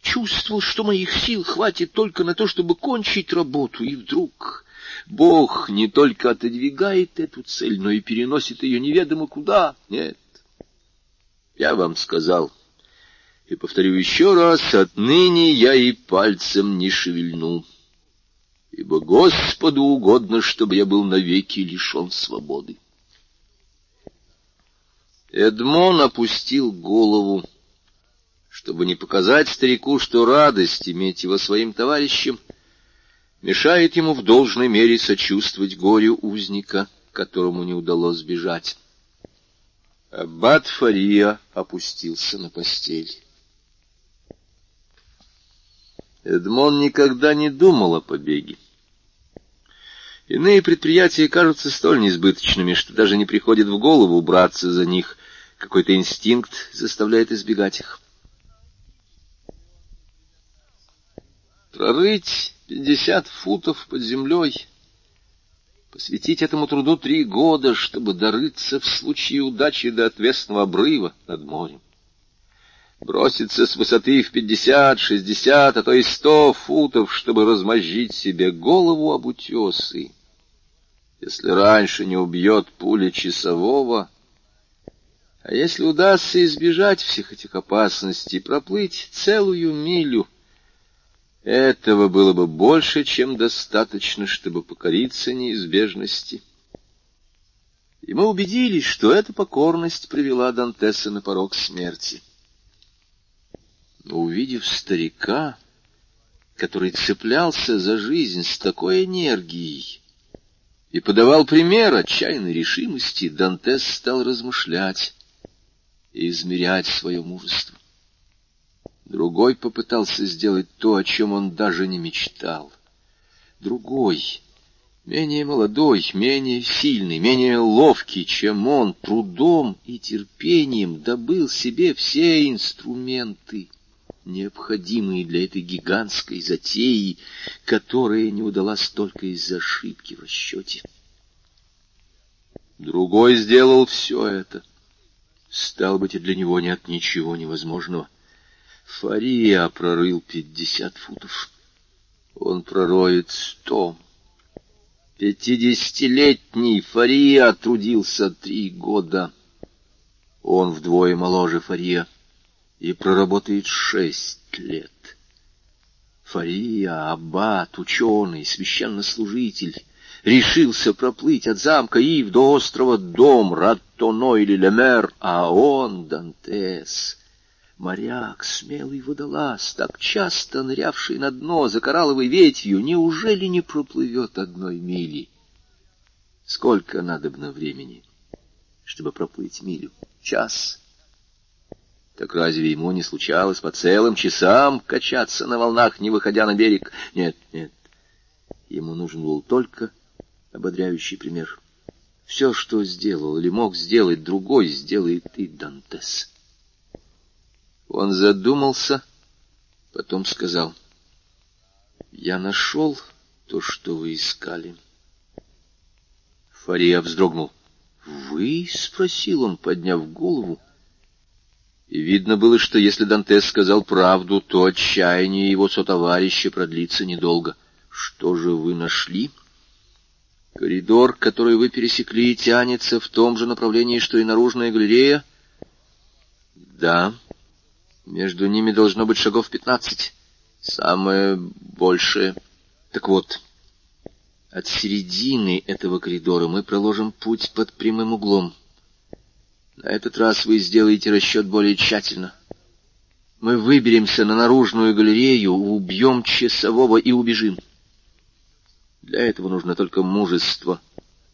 Чувствовал, 0.00 0.60
что 0.60 0.84
моих 0.84 1.12
сил 1.12 1.42
хватит 1.42 1.92
только 1.92 2.22
на 2.22 2.36
то, 2.36 2.46
чтобы 2.46 2.76
кончить 2.76 3.32
работу, 3.32 3.82
и 3.82 3.96
вдруг 3.96 4.64
Бог 5.06 5.68
не 5.68 5.88
только 5.88 6.30
отодвигает 6.30 7.18
эту 7.18 7.42
цель, 7.42 7.80
но 7.80 7.90
и 7.90 8.00
переносит 8.00 8.62
ее 8.62 8.80
неведомо 8.80 9.26
куда. 9.26 9.76
Нет, 9.88 10.18
я 11.56 11.74
вам 11.74 11.96
сказал, 11.96 12.52
и 13.46 13.56
повторю 13.56 13.94
еще 13.94 14.34
раз, 14.34 14.74
отныне 14.74 15.52
я 15.52 15.74
и 15.74 15.92
пальцем 15.92 16.78
не 16.78 16.90
шевельну, 16.90 17.64
ибо 18.70 19.00
Господу 19.00 19.82
угодно, 19.82 20.40
чтобы 20.40 20.76
я 20.76 20.86
был 20.86 21.04
навеки 21.04 21.60
лишен 21.60 22.10
свободы. 22.10 22.76
Эдмон 25.30 26.00
опустил 26.00 26.70
голову, 26.70 27.42
чтобы 28.50 28.84
не 28.84 28.94
показать 28.94 29.48
старику, 29.48 29.98
что 29.98 30.26
радость 30.26 30.88
иметь 30.88 31.24
его 31.24 31.38
своим 31.38 31.72
товарищем 31.72 32.38
мешает 33.42 33.96
ему 33.96 34.14
в 34.14 34.22
должной 34.22 34.68
мере 34.68 34.98
сочувствовать 34.98 35.76
горю 35.76 36.18
узника, 36.22 36.88
которому 37.12 37.64
не 37.64 37.74
удалось 37.74 38.18
сбежать. 38.18 38.78
Аббат 40.10 40.66
Фария 40.66 41.40
опустился 41.52 42.38
на 42.38 42.50
постель. 42.50 43.22
Эдмон 46.24 46.78
никогда 46.80 47.34
не 47.34 47.50
думал 47.50 47.96
о 47.96 48.00
побеге. 48.00 48.56
Иные 50.28 50.62
предприятия 50.62 51.28
кажутся 51.28 51.68
столь 51.70 52.00
несбыточными, 52.00 52.74
что 52.74 52.92
даже 52.92 53.16
не 53.16 53.26
приходит 53.26 53.66
в 53.66 53.78
голову 53.78 54.22
браться 54.22 54.70
за 54.72 54.86
них, 54.86 55.18
Какой-то 55.58 55.94
инстинкт 55.94 56.70
заставляет 56.72 57.30
избегать 57.32 57.80
их. 57.80 58.00
Прорыть 61.72 62.54
пятьдесят 62.72 63.26
футов 63.26 63.86
под 63.90 64.00
землей, 64.00 64.66
посвятить 65.90 66.40
этому 66.40 66.66
труду 66.66 66.96
три 66.96 67.22
года, 67.22 67.74
чтобы 67.74 68.14
дорыться 68.14 68.80
в 68.80 68.86
случае 68.86 69.42
удачи 69.42 69.90
до 69.90 70.06
отвесного 70.06 70.62
обрыва 70.62 71.12
над 71.26 71.44
морем 71.44 71.82
броситься 73.00 73.66
с 73.66 73.76
высоты 73.76 74.22
в 74.22 74.30
пятьдесят, 74.30 75.00
шестьдесят, 75.00 75.76
а 75.76 75.82
то 75.82 75.92
и 75.92 76.02
сто 76.02 76.54
футов, 76.54 77.12
чтобы 77.12 77.44
размозжить 77.44 78.14
себе 78.14 78.52
голову 78.52 79.12
об 79.12 79.26
утесы. 79.26 80.12
Если 81.20 81.50
раньше 81.50 82.06
не 82.06 82.16
убьет 82.16 82.68
пуля 82.78 83.10
часового, 83.10 84.08
а 85.42 85.52
если 85.52 85.82
удастся 85.82 86.42
избежать 86.42 87.02
всех 87.02 87.32
этих 87.32 87.54
опасностей, 87.54 88.40
проплыть 88.40 89.08
целую 89.10 89.74
милю, 89.74 90.26
этого 91.42 92.08
было 92.08 92.32
бы 92.32 92.46
больше, 92.46 93.04
чем 93.04 93.36
достаточно, 93.36 94.26
чтобы 94.26 94.62
покориться 94.62 95.32
неизбежности. 95.32 96.42
И 98.00 98.14
мы 98.14 98.26
убедились, 98.26 98.84
что 98.84 99.12
эта 99.12 99.32
покорность 99.32 100.08
привела 100.08 100.52
Дантеса 100.52 101.10
на 101.10 101.20
порог 101.20 101.54
смерти 101.54 102.22
но 104.04 104.20
увидев 104.20 104.66
старика, 104.66 105.56
который 106.56 106.90
цеплялся 106.90 107.78
за 107.78 107.98
жизнь 107.98 108.42
с 108.42 108.58
такой 108.58 109.04
энергией 109.04 110.00
и 110.90 111.00
подавал 111.00 111.44
пример 111.44 111.94
отчаянной 111.94 112.52
решимости, 112.52 113.28
Дантес 113.28 113.82
стал 113.84 114.22
размышлять 114.24 115.14
и 116.12 116.28
измерять 116.28 116.86
свое 116.86 117.22
мужество. 117.22 117.78
Другой 119.04 119.56
попытался 119.56 120.24
сделать 120.26 120.68
то, 120.78 120.94
о 120.94 121.04
чем 121.04 121.32
он 121.32 121.54
даже 121.54 121.86
не 121.86 121.98
мечтал. 121.98 122.72
Другой, 123.60 124.40
менее 125.04 125.44
молодой, 125.44 126.04
менее 126.14 126.62
сильный, 126.62 127.18
менее 127.18 127.58
ловкий, 127.58 128.24
чем 128.24 128.66
он, 128.66 128.94
трудом 128.94 129.76
и 129.84 129.98
терпением 129.98 131.02
добыл 131.02 131.48
себе 131.48 131.94
все 131.94 132.48
инструменты— 132.48 133.68
необходимые 134.24 135.24
для 135.24 135.44
этой 135.44 135.62
гигантской 135.62 136.40
затеи, 136.40 137.18
которая 137.64 138.30
не 138.30 138.42
удалась 138.42 138.88
только 138.90 139.26
из-за 139.26 139.56
ошибки 139.56 140.14
в 140.14 140.20
расчете. 140.20 140.82
Другой 142.78 143.36
сделал 143.36 143.86
все 143.86 144.26
это. 144.26 144.62
Стал 145.50 145.98
быть, 145.98 146.14
и 146.14 146.18
для 146.18 146.34
него 146.34 146.60
нет 146.60 146.88
ничего 146.88 147.36
невозможного. 147.36 148.08
Фария 148.84 149.68
прорыл 149.68 150.20
пятьдесят 150.20 150.96
футов. 150.96 151.50
Он 152.34 152.62
пророет 152.62 153.30
сто. 153.30 153.96
Пятидесятилетний 155.18 156.80
Фария 156.80 157.52
трудился 157.52 158.30
три 158.30 158.70
года. 158.70 159.32
Он 160.42 160.70
вдвое 160.72 161.14
моложе 161.16 161.60
Фария 161.60 162.08
и 162.80 162.92
проработает 162.92 163.66
шесть 163.66 164.58
лет. 164.58 164.90
Фария, 166.24 167.12
аббат, 167.12 167.78
ученый, 167.78 168.44
священнослужитель, 168.44 169.84
решился 170.24 170.94
проплыть 170.94 171.46
от 171.46 171.58
замка 171.58 172.00
Ив 172.00 172.30
до 172.30 172.52
острова 172.52 172.98
Дом, 172.98 173.54
Раттоно 173.54 174.36
или 174.36 174.56
Лемер, 174.56 175.12
а 175.20 175.50
он, 175.52 176.08
Дантес, 176.08 177.18
моряк, 177.82 178.44
смелый 178.44 179.00
водолаз, 179.00 179.74
так 179.74 179.98
часто 179.98 180.62
нырявший 180.62 181.18
на 181.18 181.32
дно 181.32 181.68
за 181.68 181.80
коралловой 181.80 182.28
ветвью, 182.28 182.78
неужели 182.78 183.46
не 183.46 183.60
проплывет 183.60 184.38
одной 184.38 184.78
мили? 184.78 185.28
Сколько 186.46 187.02
надобно 187.02 187.50
времени, 187.50 188.04
чтобы 188.84 189.10
проплыть 189.10 189.62
милю? 189.62 189.90
Час? 190.22 190.78
Так 192.14 192.36
разве 192.36 192.70
ему 192.70 192.92
не 192.92 193.02
случалось 193.02 193.58
по 193.58 193.72
целым 193.72 194.14
часам 194.14 194.78
качаться 194.78 195.48
на 195.48 195.58
волнах, 195.58 195.98
не 195.98 196.10
выходя 196.10 196.46
на 196.46 196.54
берег? 196.54 196.92
Нет, 197.16 197.36
нет. 197.52 197.72
Ему 198.68 198.94
нужен 198.94 199.22
был 199.22 199.42
только 199.42 199.90
ободряющий 200.52 201.18
пример. 201.18 201.60
Все, 202.26 202.52
что 202.52 202.84
сделал 202.84 203.38
или 203.38 203.48
мог 203.48 203.74
сделать 203.74 204.22
другой, 204.22 204.68
сделает 204.68 205.26
и 205.36 205.48
Дантес. 205.48 206.31
Он 207.92 208.12
задумался, 208.12 209.02
потом 209.92 210.24
сказал, 210.24 210.74
«Я 212.10 212.38
нашел 212.38 212.98
то, 213.46 213.60
что 213.60 213.94
вы 213.94 214.14
искали». 214.14 214.74
Фария 216.50 217.02
вздрогнул. 217.02 217.52
«Вы?»— 218.06 218.66
спросил 218.72 219.42
он, 219.42 219.58
подняв 219.58 220.10
голову 220.10 220.58
и 221.92 222.00
видно 222.00 222.38
было, 222.38 222.58
что 222.58 222.78
если 222.78 223.04
Дантес 223.04 223.44
сказал 223.44 223.84
правду, 223.84 224.40
то 224.40 224.64
отчаяние 224.64 225.50
его 225.50 225.68
сотоварища 225.68 226.50
продлится 226.50 227.04
недолго. 227.04 227.54
Что 227.90 228.34
же 228.34 228.52
вы 228.52 228.74
нашли? 228.74 229.30
Коридор, 230.54 231.14
который 231.14 231.56
вы 231.56 231.68
пересекли, 231.68 232.34
тянется 232.34 232.98
в 232.98 233.08
том 233.08 233.36
же 233.36 233.44
направлении, 233.44 233.98
что 233.98 234.16
и 234.16 234.24
наружная 234.24 234.72
галерея? 234.72 235.22
Да. 236.54 237.12
Между 238.06 238.46
ними 238.46 238.72
должно 238.72 239.06
быть 239.06 239.18
шагов 239.18 239.48
пятнадцать. 239.48 240.14
Самое 240.60 241.36
большее. 241.36 242.34
Так 242.90 243.08
вот, 243.08 243.40
от 244.50 244.66
середины 244.66 245.62
этого 245.66 245.98
коридора 245.98 246.48
мы 246.48 246.62
проложим 246.62 247.12
путь 247.12 247.52
под 247.54 247.72
прямым 247.72 248.12
углом. 248.12 248.54
На 249.76 249.88
этот 249.88 250.18
раз 250.18 250.46
вы 250.46 250.58
сделаете 250.58 251.10
расчет 251.10 251.46
более 251.46 251.76
тщательно. 251.76 252.34
Мы 253.40 253.58
выберемся 253.58 254.24
на 254.24 254.36
наружную 254.36 254.94
галерею, 254.94 255.52
убьем 255.52 256.22
часового 256.22 256.98
и 256.98 257.12
убежим. 257.12 257.58
Для 259.02 259.20
этого 259.20 259.48
нужно 259.48 259.74
только 259.74 260.02
мужество. 260.02 260.80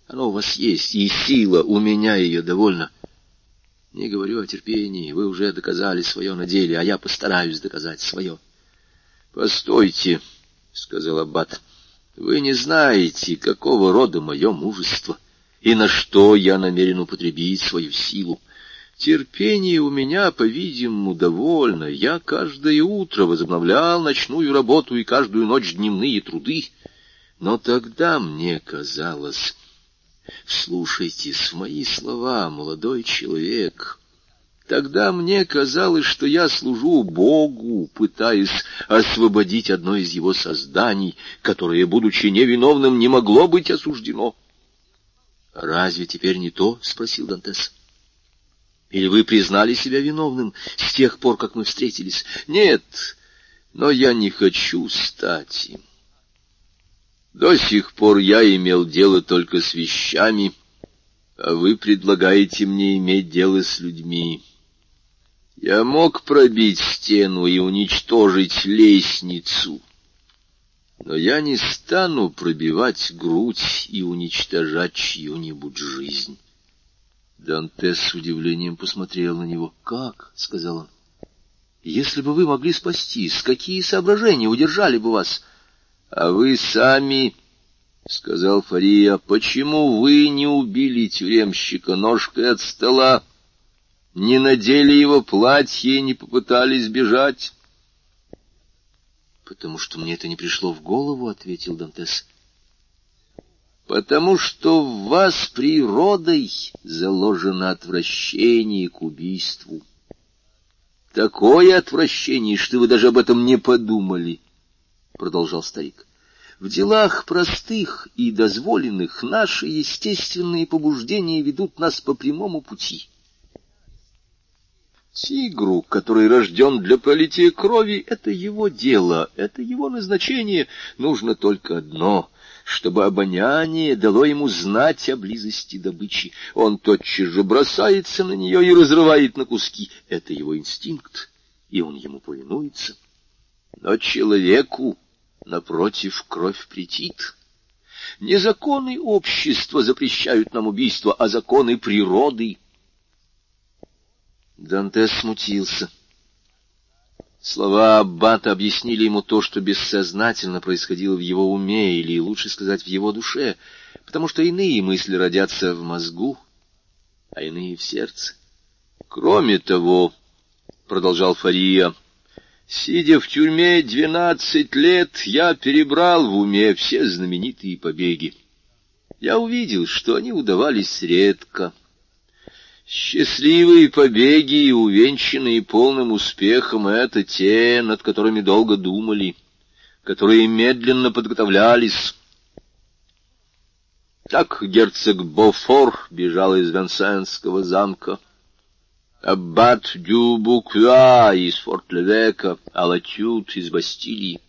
Оно 0.07 0.29
у 0.29 0.33
вас 0.33 0.55
есть, 0.57 0.95
и 0.95 1.09
сила, 1.09 1.63
у 1.63 1.81
меня 1.81 2.17
ее 2.17 2.41
довольно. 2.41 2.91
Не 3.99 4.09
говорю 4.09 4.41
о 4.41 4.47
терпении, 4.47 5.11
вы 5.11 5.27
уже 5.27 5.53
доказали 5.53 6.03
свое 6.03 6.35
на 6.35 6.47
деле, 6.47 6.79
а 6.79 6.85
я 6.85 6.99
постараюсь 6.99 7.61
доказать 7.61 8.01
свое.— 8.01 8.39
Постойте,— 9.35 10.21
сказал 10.73 11.19
Аббат,— 11.19 11.61
вы 12.17 12.39
не 12.39 12.53
знаете, 12.53 13.35
какого 13.35 13.93
рода 13.93 14.21
мое 14.21 14.53
мужество.— 14.53 15.19
и 15.63 15.75
на 15.75 15.89
что 15.89 16.37
я 16.37 16.59
намерен 16.59 17.01
употребить 17.01 17.61
свою 17.61 17.91
силу. 17.91 18.41
Терпение 18.97 19.81
у 19.81 19.91
меня, 19.91 20.31
по-видимому, 20.31 21.17
довольно. 21.17 21.87
Я 21.87 22.21
каждое 22.21 22.81
утро 22.85 23.25
возобновлял 23.25 24.01
ночную 24.01 24.53
работу 24.53 24.95
и 24.95 25.03
каждую 25.03 25.47
ночь 25.47 25.75
дневные 25.75 26.21
труды. 26.21 26.69
Но 27.41 27.59
тогда 27.59 28.21
мне 28.21 28.61
казалось... 28.61 29.57
Вслушайтесь 30.45 31.53
в 31.53 31.55
мои 31.55 31.85
слова, 31.85 32.51
молодой 32.51 33.03
человек. 33.03 33.99
Тогда 34.67 35.13
мне 35.13 35.47
казалось, 35.47 36.05
что 36.05 36.27
я 36.27 36.49
служу 36.49 37.03
Богу, 37.03 37.91
пытаясь 37.95 38.65
освободить 38.87 39.71
одно 39.71 39.97
из 39.97 40.11
его 40.13 40.35
созданий, 40.35 41.17
которое, 41.41 41.87
будучи 41.87 42.27
невиновным, 42.27 42.99
не 42.99 43.09
могло 43.09 43.49
быть 43.49 43.71
осуждено. 43.71 44.37
«Разве 45.55 46.07
теперь 46.07 46.37
не 46.37 46.51
то?»— 46.51 46.79
спросил 46.83 47.27
Дантес. 47.27 47.73
«Или 48.91 49.07
вы 49.07 49.25
признали 49.25 49.73
себя 49.73 50.01
виновным 50.01 50.53
с 50.77 50.93
тех 50.93 51.19
пор, 51.19 51.39
как 51.39 51.55
мы 51.55 51.65
встретились?» 51.65 52.25
«Нет, 52.47 52.83
но 53.73 53.91
я 53.91 54.13
не 54.13 54.29
хочу 54.29 54.89
стать 54.91 55.67
им. 55.71 55.81
До 57.39 57.57
сих 57.57 57.93
пор 57.93 58.19
я 58.19 58.43
имел 58.57 58.85
дело 58.85 59.23
только 59.23 59.61
с 59.61 59.73
вещами, 59.73 60.53
а 61.37 61.55
вы 61.55 61.77
предлагаете 61.77 62.67
мне 62.67 62.99
иметь 62.99 63.31
дело 63.31 63.63
с 63.63 63.79
людьми. 63.79 64.43
Я 65.55 65.85
мог 65.85 66.25
пробить 66.25 66.81
стену 66.81 67.47
и 67.47 67.61
уничтожить 67.61 68.65
лестницу» 68.65 69.81
Но 71.05 71.15
я 71.15 71.41
не 71.41 71.57
стану 71.57 72.29
пробивать 72.29 73.13
грудь 73.15 73.87
и 73.89 74.03
уничтожать 74.03 74.95
чью-нибудь 74.95 75.79
жизнь. 75.79 76.37
Дантес 77.39 78.01
с 78.01 78.15
удивлением 78.15 78.77
посмотрел 78.77 79.37
на 79.39 79.45
него. 79.45 79.73
«Как?»— 79.85 80.33
сказал 80.35 80.79
он. 80.79 80.89
«Если 81.85 82.21
бы 82.21 82.35
вы 82.35 82.49
могли 82.49 82.73
спастись, 82.73 83.43
какие 83.43 83.81
соображения 83.81 84.49
удержали 84.49 84.99
бы 84.99 85.13
вас?» 85.13 85.45
«А 86.11 86.31
вы 86.31 86.57
сами...»— 86.57 87.35
сказал 88.09 88.63
Фария.— 88.63 89.19
Почему 89.27 90.01
вы 90.01 90.29
не 90.29 90.47
убили 90.47 91.09
тюремщика 91.09 91.97
ножкой 91.97 92.51
от 92.51 92.61
стола? 92.61 93.23
не 94.19 94.39
надели 94.39 94.93
его 94.93 95.23
платье 95.23 95.97
и 95.97 96.03
не 96.03 96.15
попытались 96.15 96.89
бежать?— 96.89 97.55
Потому 99.45 99.79
что 99.79 99.99
мне 99.99 100.15
это 100.15 100.29
не 100.29 100.37
пришло 100.37 100.73
в 100.73 100.83
голову,— 100.83 101.29
ответил 101.29 101.77
Дантес.— 101.77 102.27
Потому 103.87 104.37
что 104.37 104.83
в 104.83 105.09
вас 105.09 105.49
природой 105.49 106.51
заложено 106.83 107.71
отвращение 107.71 108.91
к 108.91 109.01
убийству. 109.01 109.81
Такое 111.15 111.79
отвращение, 111.79 112.57
что 112.57 112.79
вы 112.79 112.89
даже 112.89 113.09
об 113.09 113.17
этом 113.17 113.47
не 113.47 113.57
подумали,— 113.57 114.41
продолжал 115.19 115.63
старик. 115.63 116.07
В 116.59 116.69
делах 116.69 117.25
простых 117.25 118.09
и 118.17 118.33
дозволенных 118.33 119.23
наши 119.23 119.67
естественные 119.67 120.67
побуждения 120.67 121.43
ведут 121.43 121.79
нас 121.79 122.01
по 122.01 122.15
прямому 122.15 122.63
пути. 122.63 123.09
Тигру, 125.13 125.83
который 125.83 126.29
рожден 126.29 126.81
для 126.81 126.97
пролития 126.97 127.51
крови, 127.51 128.05
это 128.07 128.31
его 128.31 128.69
дело, 128.69 129.31
это 129.37 129.63
его 129.63 129.89
назначение. 129.89 130.69
Нужно 130.97 131.35
только 131.35 131.79
одно— 131.79 132.31
чтобы 132.69 133.07
обоняние 133.07 133.97
дало 133.97 134.27
ему 134.27 134.47
знать 134.47 135.09
о 135.09 135.17
близости 135.17 135.79
добычи. 135.79 136.33
Он 136.53 136.77
тотчас 136.77 137.29
же 137.29 137.43
бросается 137.43 138.25
на 138.25 138.35
нее 138.35 138.63
и 138.63 138.75
разрывает 138.75 139.39
на 139.39 139.47
куски. 139.47 139.91
Это 140.11 140.35
его 140.35 140.55
инстинкт, 140.55 141.31
и 141.71 141.81
он 141.81 141.97
ему 141.97 142.21
повинуется. 142.21 142.95
Но 143.81 143.97
человеку 143.97 144.99
Напротив, 145.49 146.27
кровь 146.29 146.69
претит. 146.69 147.35
Не 148.21 148.37
законы 148.37 149.01
общества 149.01 149.83
запрещают 149.83 150.53
нам 150.53 150.67
убийство, 150.67 151.15
а 151.15 151.27
законы 151.29 151.79
природы. 151.79 152.59
Дантес 154.59 155.11
смутился. 155.11 155.91
Слова 157.41 158.01
Аббата 158.01 158.53
объяснили 158.53 159.05
ему 159.05 159.23
то, 159.23 159.41
что 159.41 159.63
бессознательно 159.63 160.61
происходило 160.61 161.17
в 161.17 161.21
его 161.21 161.51
уме, 161.51 161.99
или, 161.99 162.19
лучше 162.19 162.51
сказать, 162.51 162.83
в 162.83 162.87
его 162.87 163.13
душе, 163.13 163.57
потому 164.05 164.29
что 164.29 164.43
иные 164.43 164.83
мысли 164.83 165.15
родятся 165.15 165.75
в 165.75 165.83
мозгу, 165.83 166.37
а 167.35 167.41
иные 167.41 167.75
в 167.75 167.83
сердце. 167.83 168.35
Кроме 169.09 169.59
того,— 169.59 170.13
продолжал 170.89 171.35
Фария,— 171.35 171.95
Сидя 172.71 173.19
в 173.19 173.27
тюрьме 173.27 173.81
двенадцать 173.81 174.75
лет, 174.75 175.23
я 175.23 175.55
перебрал 175.55 176.29
в 176.29 176.37
уме 176.37 176.75
все 176.75 177.09
знаменитые 177.09 177.79
побеги. 177.79 178.35
Я 179.21 179.39
увидел, 179.39 179.87
что 179.87 180.17
они 180.17 180.33
удавались 180.33 181.01
редко. 181.01 181.73
Счастливые 182.87 183.89
побеги, 183.89 184.71
увенчанные 184.71 185.63
полным 185.63 186.13
успехом,— 186.13 186.87
это 186.89 187.25
те, 187.25 187.81
над 187.83 188.03
которыми 188.03 188.43
долго 188.43 188.77
думали, 188.77 189.35
которые 190.03 190.47
медленно 190.47 191.11
подготовлялись. 191.11 192.15
Так 194.29 194.59
герцог 194.61 195.25
Бофор 195.25 196.07
бежал 196.11 196.55
из 196.55 196.71
Венсенского 196.71 197.65
замка. 197.65 198.19
Аббат 199.21 199.97
дю 199.97 200.39
Буква 200.39 201.35
из 201.35 201.57
Форт-Левека, 201.59 202.57
Алатют 202.73 203.57
из 203.57 203.69
Бастилии. 203.69 204.41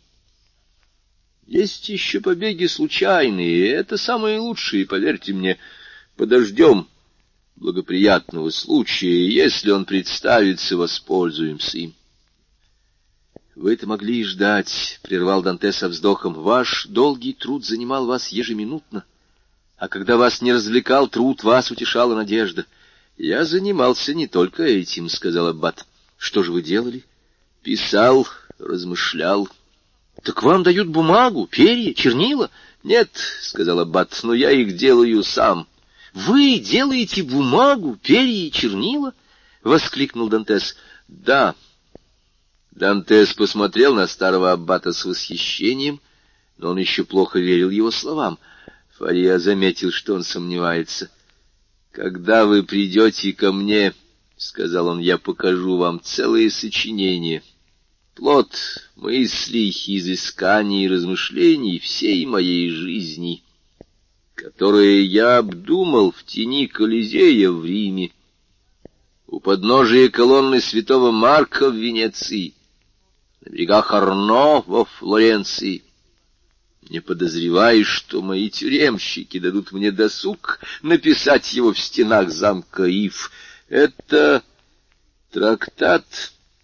Есть 1.47 1.89
еще 1.89 2.21
побеги 2.21 2.67
случайные, 2.67 3.69
это 3.69 3.97
самые 3.97 4.39
лучшие, 4.39 4.85
поверьте 4.85 5.33
мне. 5.33 5.57
Подождем 6.15 6.87
благоприятного 7.55 8.51
случая, 8.51 9.27
если 9.27 9.71
он 9.71 9.85
представится, 9.85 10.77
воспользуемся 10.77 11.79
им. 11.79 11.95
Вы 13.55 13.73
это 13.73 13.87
могли 13.87 14.19
и 14.19 14.23
ждать,— 14.23 14.99
прервал 15.01 15.41
Данте 15.41 15.71
со 15.71 15.89
вздохом. 15.89 16.33
Ваш 16.33 16.85
долгий 16.85 17.33
труд 17.33 17.65
занимал 17.65 18.05
вас 18.05 18.27
ежеминутно, 18.27 19.03
а 19.77 19.87
когда 19.87 20.15
вас 20.15 20.43
не 20.43 20.53
развлекал 20.53 21.07
труд, 21.07 21.43
вас 21.43 21.71
утешала 21.71 22.13
надежда— 22.13 22.67
я 23.19 23.43
занимался 23.43 24.13
не 24.13 24.27
только 24.27 24.63
этим,— 24.63 25.09
сказал 25.09 25.47
Аббат. 25.47 25.85
Что 26.17 26.41
же 26.41 26.53
вы 26.53 26.61
делали? 26.61 27.03
Писал, 27.61 28.25
размышлял. 28.57 29.49
Так 30.23 30.41
вам 30.41 30.63
дают 30.63 30.87
бумагу, 30.87 31.45
перья, 31.45 31.93
чернила? 31.93 32.49
Нет,— 32.81 33.09
сказал 33.41 33.81
Аббат,— 33.81 34.17
но 34.23 34.33
я 34.33 34.51
их 34.51 34.77
делаю 34.77 35.23
сам. 35.23 35.67
Вы 36.13 36.59
делаете 36.59 37.21
бумагу, 37.23 37.97
перья 38.01 38.47
и 38.47 38.51
чернила?— 38.51 39.13
воскликнул 39.63 40.29
Дантес. 40.29 40.77
Да. 41.09 41.55
Дантес 42.71 43.33
посмотрел 43.33 43.93
на 43.95 44.07
старого 44.07 44.53
Аббата 44.53 44.93
с 44.93 45.03
восхищением, 45.03 45.99
но 46.57 46.69
он 46.69 46.77
еще 46.77 47.03
плохо 47.03 47.39
верил 47.39 47.69
его 47.69 47.91
словам. 47.91 48.39
Фария 48.97 49.39
заметил, 49.39 49.91
что 49.91 50.13
он 50.13 50.23
сомневается.— 50.23 51.09
когда 51.99 52.45
вы 52.45 52.63
придете 52.63 53.33
ко 53.33 53.51
мне,— 53.51 53.93
сказал 54.37 54.87
он,— 54.87 54.99
я 55.01 55.17
покажу 55.17 55.75
вам 55.75 55.99
целые 56.01 56.49
сочинения, 56.49 57.43
плод 58.15 58.47
мыслей, 58.95 59.69
изысканий 59.69 60.85
и 60.85 60.87
размышлений 60.87 61.77
всей 61.77 62.25
моей 62.25 62.69
жизни, 62.69 63.43
которые 64.33 65.03
я 65.03 65.39
обдумал 65.39 66.13
в 66.13 66.23
тени 66.23 66.67
Колизея 66.67 67.51
в 67.51 67.65
Риме, 67.65 68.11
у 69.27 69.41
подножия 69.41 70.07
колонны 70.07 70.61
святого 70.61 71.11
Марка 71.11 71.69
в 71.69 71.75
Венеции, 71.75 72.53
на 73.41 73.49
берегах 73.49 73.91
Арно 73.91 74.63
во 74.65 74.85
Флоренции, 74.85 75.83
не 76.89 76.99
подозреваешь, 76.99 77.87
что 77.87 78.21
мои 78.21 78.49
тюремщики 78.49 79.39
дадут 79.39 79.71
мне 79.71 79.91
досуг 79.91 80.59
написать 80.81 81.53
его 81.53 81.71
в 81.71 81.79
стенах 81.79 82.31
замка 82.31 82.83
Ив. 82.83 83.31
Это 83.69 84.43
трактат 85.31 86.05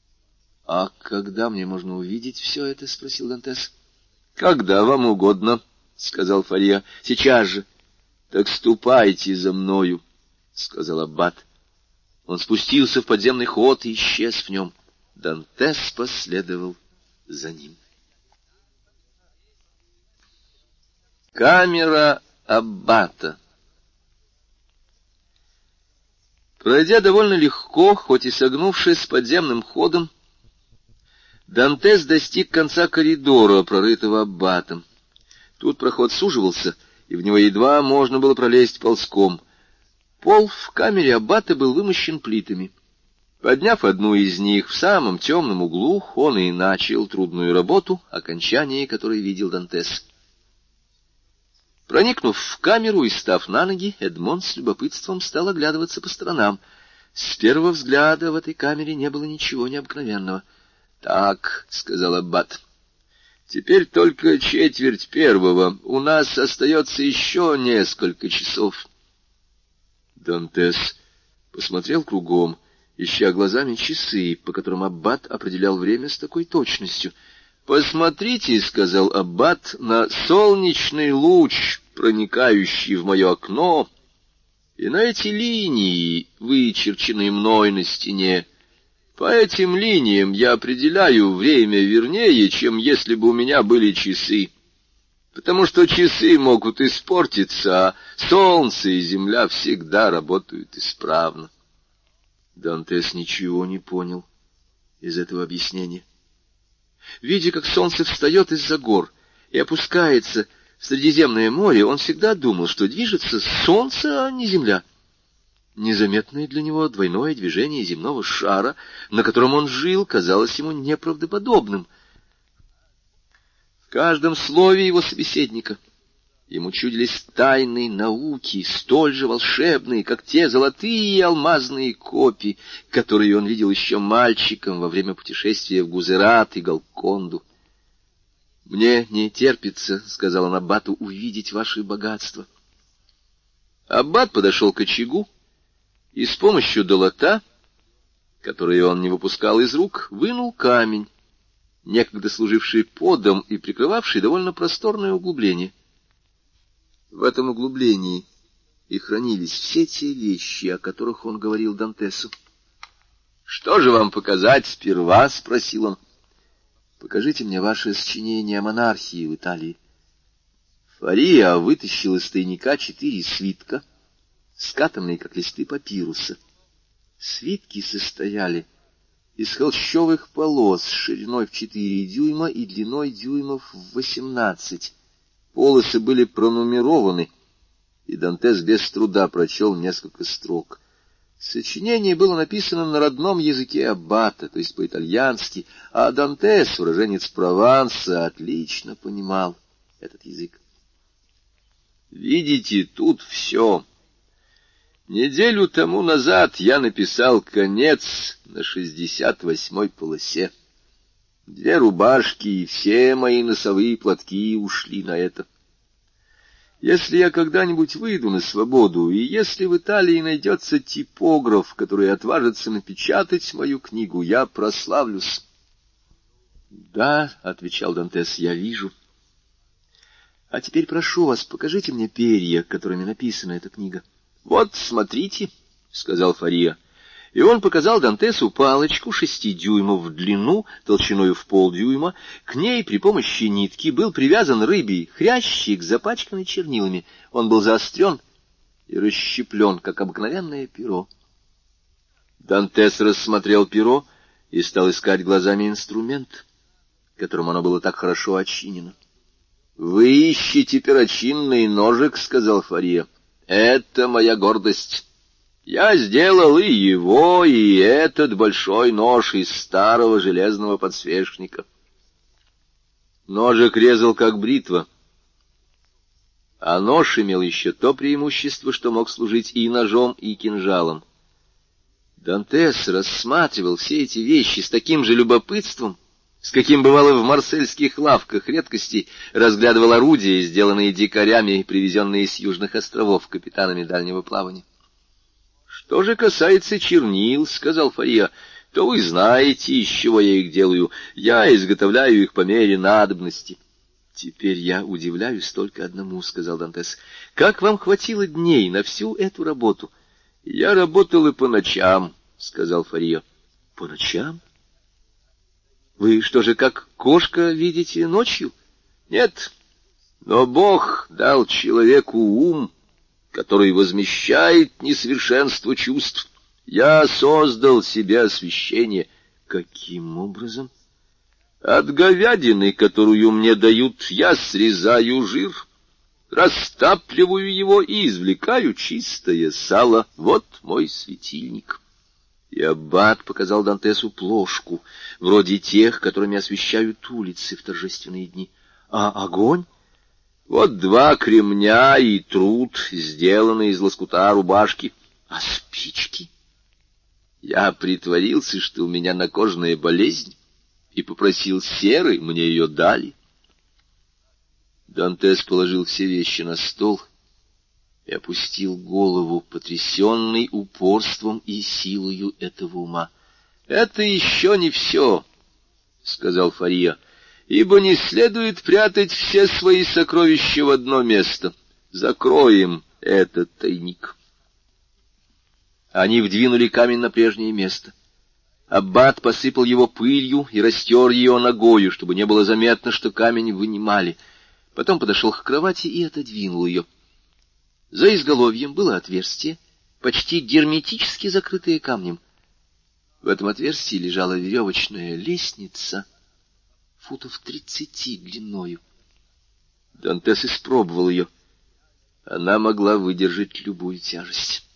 —А 0.66 0.90
когда 1.04 1.52
мне 1.52 1.68
можно 1.68 1.96
увидеть 1.96 2.40
все 2.40 2.66
это?— 2.66 2.88
спросил 2.88 3.30
Дантес.— 3.30 3.72
Когда 4.34 4.84
вам 4.84 5.06
угодно,— 5.06 5.62
сказал 5.98 6.42
Фария.— 6.42 6.84
Сейчас 7.04 7.48
же.— 7.48 7.66
Так 8.32 8.48
ступайте 8.48 9.36
за 9.36 9.54
мною,— 9.54 10.02
сказал 10.54 11.02
Аббат. 11.02 11.46
Он 12.26 12.40
спустился 12.40 13.04
в 13.04 13.06
подземный 13.06 13.46
ход 13.46 13.86
и 13.86 13.94
исчез 13.94 14.36
в 14.36 14.50
нем. 14.50 14.74
Дантес 15.20 15.92
последовал 15.98 16.78
за 17.28 17.52
ним. 17.52 17.76
Камера 21.34 22.22
Аббата 22.46 23.38
Пройдя 26.58 27.02
довольно 27.02 27.34
легко, 27.34 27.96
хоть 27.96 28.26
и 28.26 28.32
согнувшись 28.32 29.06
подземным 29.08 29.62
ходом, 29.62 30.10
Дантес 31.48 32.06
достиг 32.06 32.50
конца 32.52 32.88
коридора, 32.88 33.64
прорытого 33.64 34.22
аббатом. 34.22 34.86
Тут 35.58 35.80
проход 35.80 36.14
суживался, 36.14 36.78
и 37.10 37.18
в 37.18 37.22
него 37.22 37.38
едва 37.38 37.82
можно 37.82 38.20
было 38.20 38.36
пролезть 38.36 38.80
ползком. 38.80 39.42
Пол 40.22 40.48
в 40.48 40.72
камере 40.72 41.16
аббата 41.16 41.56
был 41.56 41.74
вымощен 41.74 42.20
плитами. 42.20 42.72
Подняв 43.42 43.86
одну 43.86 44.16
из 44.16 44.38
них 44.38 44.70
в 44.70 44.76
самом 44.76 45.18
темном 45.18 45.62
углу, 45.62 46.04
он 46.16 46.38
и 46.38 46.52
начал 46.52 47.08
трудную 47.08 47.54
работу, 47.54 48.02
окончание 48.10 48.86
которой 48.86 49.22
видел 49.22 49.50
Дантес. 49.50 50.06
Проникнув 51.88 52.38
в 52.38 52.60
камеру 52.60 53.04
и 53.04 53.10
став 53.10 53.48
на 53.48 53.66
ноги, 53.66 53.96
Эдмонд 54.00 54.44
с 54.44 54.58
любопытством 54.58 55.22
стал 55.22 55.48
оглядываться 55.48 56.02
по 56.02 56.10
сторонам. 56.10 56.60
С 57.14 57.38
первого 57.38 57.72
взгляда 57.72 58.34
в 58.34 58.36
этой 58.36 58.54
камере 58.54 58.94
не 58.94 59.10
было 59.10 59.24
ничего 59.24 59.70
необыкновенного.— 59.70 60.44
Так,— 61.02 61.66
сказал 61.70 62.16
Аббат,— 62.16 62.60
теперь 63.48 63.86
только 63.86 64.38
четверть 64.38 65.08
первого. 65.08 65.80
У 65.84 66.02
нас 66.02 66.38
остается 66.38 67.04
еще 67.04 67.56
несколько 67.58 68.28
часов. 68.28 68.86
Дантес 70.18 70.98
посмотрел 71.54 72.04
кругом, 72.04 72.60
ища 73.00 73.32
глазами 73.32 73.74
часы, 73.74 74.38
по 74.44 74.52
которым 74.52 74.84
Аббат 74.84 75.26
определял 75.26 75.78
время 75.78 76.08
с 76.08 76.20
такой 76.20 76.46
точностью— 76.46 77.12
«Посмотрите»,— 77.70 78.60
сказал 78.62 79.12
Аббат,— 79.14 79.76
«на 79.80 80.10
солнечный 80.10 81.12
луч, 81.12 81.82
проникающий 81.94 82.96
в 82.96 83.06
мое 83.06 83.30
окно, 83.30 83.88
и 84.76 84.90
на 84.90 85.04
эти 85.04 85.28
линии, 85.28 86.26
вычерченные 86.40 87.30
мной 87.30 87.70
на 87.70 87.84
стене. 87.84 88.48
По 89.16 89.32
этим 89.32 89.78
линиям 89.78 90.32
я 90.32 90.54
определяю 90.54 91.34
время 91.36 91.80
вернее, 91.80 92.50
чем 92.50 92.78
если 92.78 93.14
бы 93.14 93.30
у 93.30 93.34
меня 93.34 93.62
были 93.62 93.92
часы, 93.92 94.50
потому 95.36 95.68
что 95.68 95.86
часы 95.86 96.40
могут 96.40 96.82
испортиться, 96.82 97.90
а 97.90 97.96
солнце 98.18 98.90
и 98.90 99.00
земля 99.00 99.48
всегда 99.48 100.10
работают 100.10 100.76
исправно». 100.76 101.52
Дантес 102.60 103.14
ничего 103.14 103.66
не 103.66 103.80
понял 103.80 104.26
из 105.00 105.18
этого 105.18 105.44
объяснения. 105.44 106.04
Видя, 107.22 107.52
как 107.52 107.66
солнце 107.66 108.04
встает 108.04 108.52
из-за 108.52 108.78
гор 108.78 109.12
и 109.50 109.60
опускается 109.60 110.46
в 110.78 110.86
Средиземное 110.86 111.50
море, 111.52 111.86
он 111.86 111.98
всегда 111.98 112.36
думал, 112.36 112.68
что 112.68 112.88
движется 112.88 113.40
солнце, 113.66 114.26
а 114.26 114.32
не 114.32 114.46
земля. 114.46 114.84
Незаметное 115.76 116.48
для 116.48 116.62
него 116.62 116.90
двойное 116.90 117.34
движение 117.34 117.86
земного 117.86 118.24
шара, 118.24 118.76
на 119.10 119.24
котором 119.24 119.54
он 119.54 119.70
жил, 119.70 120.06
казалось 120.06 120.60
ему 120.60 120.72
неправдоподобным. 120.72 121.88
В 123.88 123.90
каждом 123.90 124.36
слове 124.36 124.86
его 124.86 125.02
собеседника— 125.02 125.78
Ему 126.50 126.72
чудились 126.72 127.28
тайны 127.36 127.92
науки, 127.92 128.64
столь 128.64 129.14
же 129.14 129.28
волшебные, 129.28 130.04
как 130.04 130.24
те 130.24 130.50
золотые 130.50 131.18
и 131.18 131.22
алмазные 131.22 131.94
копии, 131.94 132.58
которые 132.90 133.38
он 133.38 133.46
видел 133.46 133.70
еще 133.70 134.00
мальчиком 134.00 134.80
во 134.80 134.90
время 134.90 135.14
путешествия 135.14 135.84
в 135.84 135.90
Гузерат 135.90 136.58
и 136.58 136.62
Галконду. 136.62 137.44
«Мне 138.66 139.06
не 139.12 139.30
терпится,— 139.30 140.02
сказал 140.08 140.46
он 140.46 140.56
Аббату,— 140.56 140.94
увидеть 141.00 141.54
ваши 141.54 141.84
богатства». 141.84 142.48
Аббат 143.88 144.32
подошел 144.32 144.74
к 144.74 144.82
очагу 144.82 145.30
и 146.14 146.26
с 146.26 146.36
помощью 146.36 146.84
долота, 146.84 147.44
который 148.42 148.82
он 148.84 149.02
не 149.02 149.10
выпускал 149.10 149.60
из 149.60 149.76
рук, 149.76 150.08
вынул 150.10 150.52
камень, 150.52 151.08
некогда 151.86 152.28
служивший 152.28 152.86
подом 152.86 153.42
и 153.42 153.58
прикрывавший 153.58 154.22
довольно 154.22 154.52
просторное 154.52 155.14
углубление. 155.14 155.74
В 157.12 157.24
этом 157.24 157.50
углублении 157.50 158.26
и 158.88 159.00
хранились 159.00 159.52
все 159.52 159.86
те 159.86 160.14
вещи, 160.14 160.68
о 160.68 160.78
которых 160.78 161.26
он 161.26 161.40
говорил 161.40 161.74
Дантесу.— 161.74 162.32
Что 163.44 163.80
же 163.80 163.92
вам 163.92 164.12
показать 164.12 164.68
сперва?— 164.68 165.28
спросил 165.30 165.86
он.— 165.86 165.98
Покажите 167.00 167.44
мне 167.44 167.62
ваше 167.62 167.94
сочинение 167.94 168.60
о 168.60 168.64
монархии 168.64 169.26
в 169.26 169.34
Италии. 169.34 169.78
Фария 171.00 171.56
вытащил 171.56 172.16
из 172.16 172.30
тайника 172.30 172.78
четыре 172.78 173.24
свитка, 173.24 173.84
скатанные, 174.56 175.18
как 175.18 175.36
листы 175.36 175.66
папируса. 175.66 176.38
Свитки 177.18 177.82
состояли 177.82 178.68
из 179.36 179.56
холщовых 179.56 180.30
полос 180.30 180.86
шириной 180.86 181.48
в 181.48 181.52
четыре 181.52 182.06
дюйма 182.06 182.48
и 182.48 182.66
длиной 182.66 183.12
дюймов 183.12 183.74
в 183.74 183.96
восемнадцать. 183.96 184.94
Полосы 185.60 186.00
были 186.00 186.24
пронумерованы, 186.24 187.30
и 188.08 188.16
Дантес 188.16 188.62
без 188.62 188.90
труда 188.92 189.28
прочел 189.28 189.76
несколько 189.76 190.24
строк. 190.24 190.80
Сочинение 191.38 192.16
было 192.16 192.38
написано 192.38 192.90
на 192.90 192.98
родном 192.98 193.40
языке 193.40 193.90
аббата, 193.90 194.48
то 194.48 194.58
есть 194.58 194.74
по-итальянски, 194.74 195.66
а 195.92 196.14
Дантес, 196.14 196.80
уроженец 196.80 197.28
Прованса, 197.28 198.26
отлично 198.26 198.96
понимал 198.96 199.58
этот 200.00 200.24
язык. 200.24 200.62
«Видите, 202.10 202.86
тут 202.86 203.22
все. 203.22 203.84
Неделю 205.10 205.68
тому 205.68 206.02
назад 206.02 206.56
я 206.56 206.80
написал 206.80 207.42
конец 207.42 208.40
на 208.46 208.64
шестьдесят 208.64 209.44
восьмой 209.44 209.90
полосе. 209.90 210.54
Две 211.50 211.78
рубашки 211.78 212.48
и 212.48 212.66
все 212.68 213.16
мои 213.16 213.42
носовые 213.42 213.98
платки 213.98 214.56
ушли 214.56 215.04
на 215.04 215.18
это. 215.18 215.48
Если 216.80 217.18
я 217.18 217.32
когда-нибудь 217.32 217.96
выйду 217.96 218.30
на 218.30 218.40
свободу, 218.40 219.10
и 219.10 219.18
если 219.18 219.66
в 219.66 219.76
Италии 219.76 220.22
найдется 220.22 220.80
типограф, 220.80 221.74
который 221.74 222.12
отважится 222.12 222.70
напечатать 222.70 223.52
мою 223.56 223.80
книгу, 223.80 224.22
я 224.22 224.46
прославлюсь.— 224.46 225.44
Да,— 226.70 227.34
отвечал 227.42 227.96
Дантес,— 227.96 228.36
я 228.38 228.54
вижу.— 228.54 228.92
А 230.52 230.62
теперь 230.62 230.86
прошу 230.86 231.26
вас, 231.26 231.44
покажите 231.44 231.92
мне 231.92 232.08
перья, 232.08 232.62
которыми 232.62 233.06
написана 233.06 233.54
эта 233.54 233.70
книга.— 233.70 234.04
Вот, 234.44 234.76
смотрите,— 234.76 235.50
сказал 235.92 236.36
Фария.— 236.36 236.78
и 237.34 237.42
он 237.42 237.62
показал 237.62 238.00
Дантесу 238.00 238.50
палочку 238.50 239.12
шести 239.12 239.54
дюймов 239.54 240.02
в 240.02 240.10
длину, 240.10 240.66
толщиной 240.86 241.34
в 241.34 241.46
полдюйма. 241.46 242.16
К 242.46 242.56
ней 242.56 242.84
при 242.84 242.98
помощи 242.98 243.44
нитки 243.44 243.90
был 243.90 244.12
привязан 244.12 244.64
рыбий 244.64 245.10
хрящик, 245.14 245.84
запачканный 245.84 246.46
чернилами. 246.46 247.06
Он 247.32 247.50
был 247.50 247.62
заострен 247.62 248.20
и 248.88 248.98
расщеплен, 248.98 249.80
как 249.80 250.02
обыкновенное 250.02 250.68
перо. 250.68 251.08
Дантес 252.40 253.00
рассмотрел 253.00 253.68
перо 253.68 254.06
и 254.50 254.64
стал 254.64 254.90
искать 254.90 255.24
глазами 255.24 255.70
инструмент, 255.70 256.48
которым 257.16 257.50
оно 257.50 257.62
было 257.62 257.80
так 257.80 257.96
хорошо 257.96 258.36
очинено.— 258.36 258.96
Вы 259.78 260.32
ищете 260.32 260.80
перочинный 260.80 261.68
ножик,— 261.68 262.18
сказал 262.18 262.62
Фария.— 262.64 263.08
Это 263.48 264.08
моя 264.08 264.36
гордость. 264.36 265.09
Я 265.66 265.96
сделал 265.96 266.58
и 266.58 266.72
его, 266.72 267.46
и 267.46 267.76
этот 267.76 268.36
большой 268.36 268.92
нож 268.92 269.36
из 269.36 269.50
старого 269.50 270.20
железного 270.20 270.78
подсвечника. 270.78 271.66
Ножик 273.28 273.78
резал, 273.78 274.16
как 274.16 274.40
бритва. 274.40 274.88
А 276.60 276.80
нож 276.80 277.20
имел 277.20 277.42
еще 277.42 277.72
то 277.72 277.94
преимущество, 277.94 278.74
что 278.74 278.92
мог 278.92 279.10
служить 279.10 279.52
и 279.54 279.70
ножом, 279.70 280.14
и 280.14 280.36
кинжалом. 280.36 281.04
Дантес 282.18 282.88
рассматривал 282.88 283.78
все 283.78 284.04
эти 284.04 284.20
вещи 284.20 284.60
с 284.60 284.70
таким 284.70 285.06
же 285.06 285.16
любопытством, 285.16 285.98
с 286.42 286.52
каким 286.52 286.84
бывало 286.84 287.14
в 287.14 287.24
марсельских 287.24 287.98
лавках 287.98 288.50
редкостей, 288.50 289.08
разглядывал 289.34 289.94
орудия, 289.94 290.42
сделанные 290.42 290.92
дикарями, 290.92 291.64
привезенные 291.64 292.28
с 292.28 292.38
южных 292.38 292.76
островов 292.76 293.28
капитанами 293.28 293.84
дальнего 293.84 294.22
плавания. 294.22 294.64
Что 295.90 296.04
же 296.04 296.16
касается 296.16 296.78
чернил,— 296.80 297.46
сказал 297.48 297.90
Фария,— 297.90 298.30
то 298.74 298.86
вы 298.86 299.02
знаете, 299.02 299.74
из 299.74 299.88
чего 299.88 300.20
я 300.20 300.36
их 300.36 300.52
делаю. 300.52 300.92
Я 301.16 301.52
изготовляю 301.52 302.22
их 302.22 302.34
по 302.34 302.42
мере 302.42 302.78
надобности. 302.78 303.58
Теперь 304.14 304.60
я 304.60 304.86
удивляюсь 304.86 305.52
только 305.52 305.84
одному,— 305.84 306.22
сказал 306.22 306.60
Дантес.— 306.60 307.00
Как 307.34 307.64
вам 307.64 307.80
хватило 307.80 308.28
дней 308.28 308.70
на 308.70 308.84
всю 308.84 309.16
эту 309.16 309.44
работу?— 309.44 309.90
Я 310.44 310.76
работал 310.76 311.26
и 311.26 311.34
по 311.34 311.48
ночам,— 311.48 312.14
сказал 312.38 312.84
Фарио.— 312.84 313.24
По 313.76 313.88
ночам? 313.88 314.42
Вы 315.98 316.22
что 316.22 316.44
же, 316.44 316.54
как 316.54 316.88
кошка 316.98 317.50
видите 317.50 318.06
ночью?— 318.06 318.52
Нет, 319.10 319.52
но 320.24 320.46
Бог 320.46 321.08
дал 321.10 321.48
человеку 321.48 322.20
ум, 322.20 322.72
который 323.32 323.72
возмещает 323.72 324.82
несовершенство 324.82 325.76
чувств. 325.76 326.28
Я 326.66 327.08
создал 327.08 327.84
себе 327.84 328.22
освещение. 328.22 329.08
Каким 329.48 330.18
образом? 330.18 330.70
От 331.62 331.94
говядины, 331.94 332.72
которую 332.72 333.32
мне 333.32 333.56
дают, 333.56 334.04
я 334.12 334.36
срезаю 334.36 335.26
жир, 335.28 335.68
растапливаю 336.30 337.54
его 337.54 337.82
и 337.82 338.08
извлекаю 338.08 338.74
чистое 338.74 339.52
сало. 339.52 340.08
Вот 340.16 340.46
мой 340.62 340.88
светильник. 340.88 341.82
И 342.52 342.62
аббат 342.62 343.24
показал 343.26 343.64
Дантесу 343.64 344.10
плошку, 344.10 344.82
вроде 345.20 345.60
тех, 345.60 346.00
которыми 346.00 346.38
освещают 346.38 347.10
улицы 347.10 347.56
в 347.56 347.62
торжественные 347.62 348.28
дни. 348.28 348.50
А 348.90 349.12
огонь? 349.12 349.66
Вот 350.50 350.80
два 350.80 351.16
кремня 351.16 352.00
и 352.00 352.18
труд, 352.18 352.76
сделанный 352.92 353.70
из 353.70 353.80
лоскута 353.80 354.34
рубашки. 354.34 354.94
А 355.28 355.40
спички? 355.40 356.28
Я 357.44 357.72
притворился, 357.72 358.60
что 358.60 358.84
у 358.84 358.88
меня 358.88 359.14
накожная 359.14 359.78
болезнь, 359.78 360.36
и 360.92 361.04
попросил 361.04 361.62
серы, 361.62 362.20
мне 362.20 362.42
ее 362.42 362.68
дали. 362.68 363.14
Дантес 364.88 365.44
положил 365.44 365.86
все 365.86 366.08
вещи 366.08 366.42
на 366.42 366.56
стол 366.56 367.00
и 368.08 368.14
опустил 368.16 368.76
голову, 368.76 369.42
потрясенный 369.42 370.50
упорством 370.52 371.44
и 371.46 371.62
силою 371.62 372.34
этого 372.40 372.80
ума.— 372.80 373.12
Это 373.68 374.02
еще 374.02 374.58
не 374.58 374.72
все,— 374.72 375.24
сказал 376.04 376.50
Фария,— 376.50 376.98
ибо 377.50 377.80
не 377.80 377.96
следует 377.96 378.62
прятать 378.62 379.12
все 379.12 379.48
свои 379.48 379.84
сокровища 379.84 380.64
в 380.64 380.70
одно 380.70 381.02
место. 381.02 381.52
Закроем 381.92 382.84
этот 383.02 383.52
тайник. 383.58 384.16
Они 385.92 386.22
вдвинули 386.22 386.68
камень 386.68 387.00
на 387.00 387.10
прежнее 387.10 387.52
место. 387.52 387.92
Аббат 388.68 389.24
посыпал 389.24 389.64
его 389.64 389.88
пылью 389.88 390.48
и 390.52 390.62
растер 390.62 391.10
ее 391.10 391.40
ногою, 391.40 391.92
чтобы 391.92 392.14
не 392.14 392.28
было 392.28 392.46
заметно, 392.46 392.92
что 392.92 393.10
камень 393.10 393.52
вынимали. 393.52 394.16
Потом 394.76 395.00
подошел 395.00 395.32
к 395.32 395.42
кровати 395.42 395.88
и 395.88 396.04
отодвинул 396.04 396.68
ее. 396.68 396.86
За 397.90 398.14
изголовьем 398.14 398.76
было 398.76 398.96
отверстие, 398.96 399.58
почти 400.02 400.40
герметически 400.40 401.30
закрытое 401.30 401.80
камнем. 401.80 402.20
В 403.24 403.28
этом 403.28 403.48
отверстии 403.48 403.98
лежала 403.98 404.38
веревочная 404.38 405.16
лестница, 405.16 406.06
футов 407.10 407.40
тридцати 407.40 408.18
длиною. 408.18 408.80
Дантес 409.96 410.46
испробовал 410.46 411.10
ее. 411.10 411.28
Она 412.24 412.60
могла 412.60 412.98
выдержать 412.98 413.66
любую 413.66 413.98
тяжесть. 413.98 414.68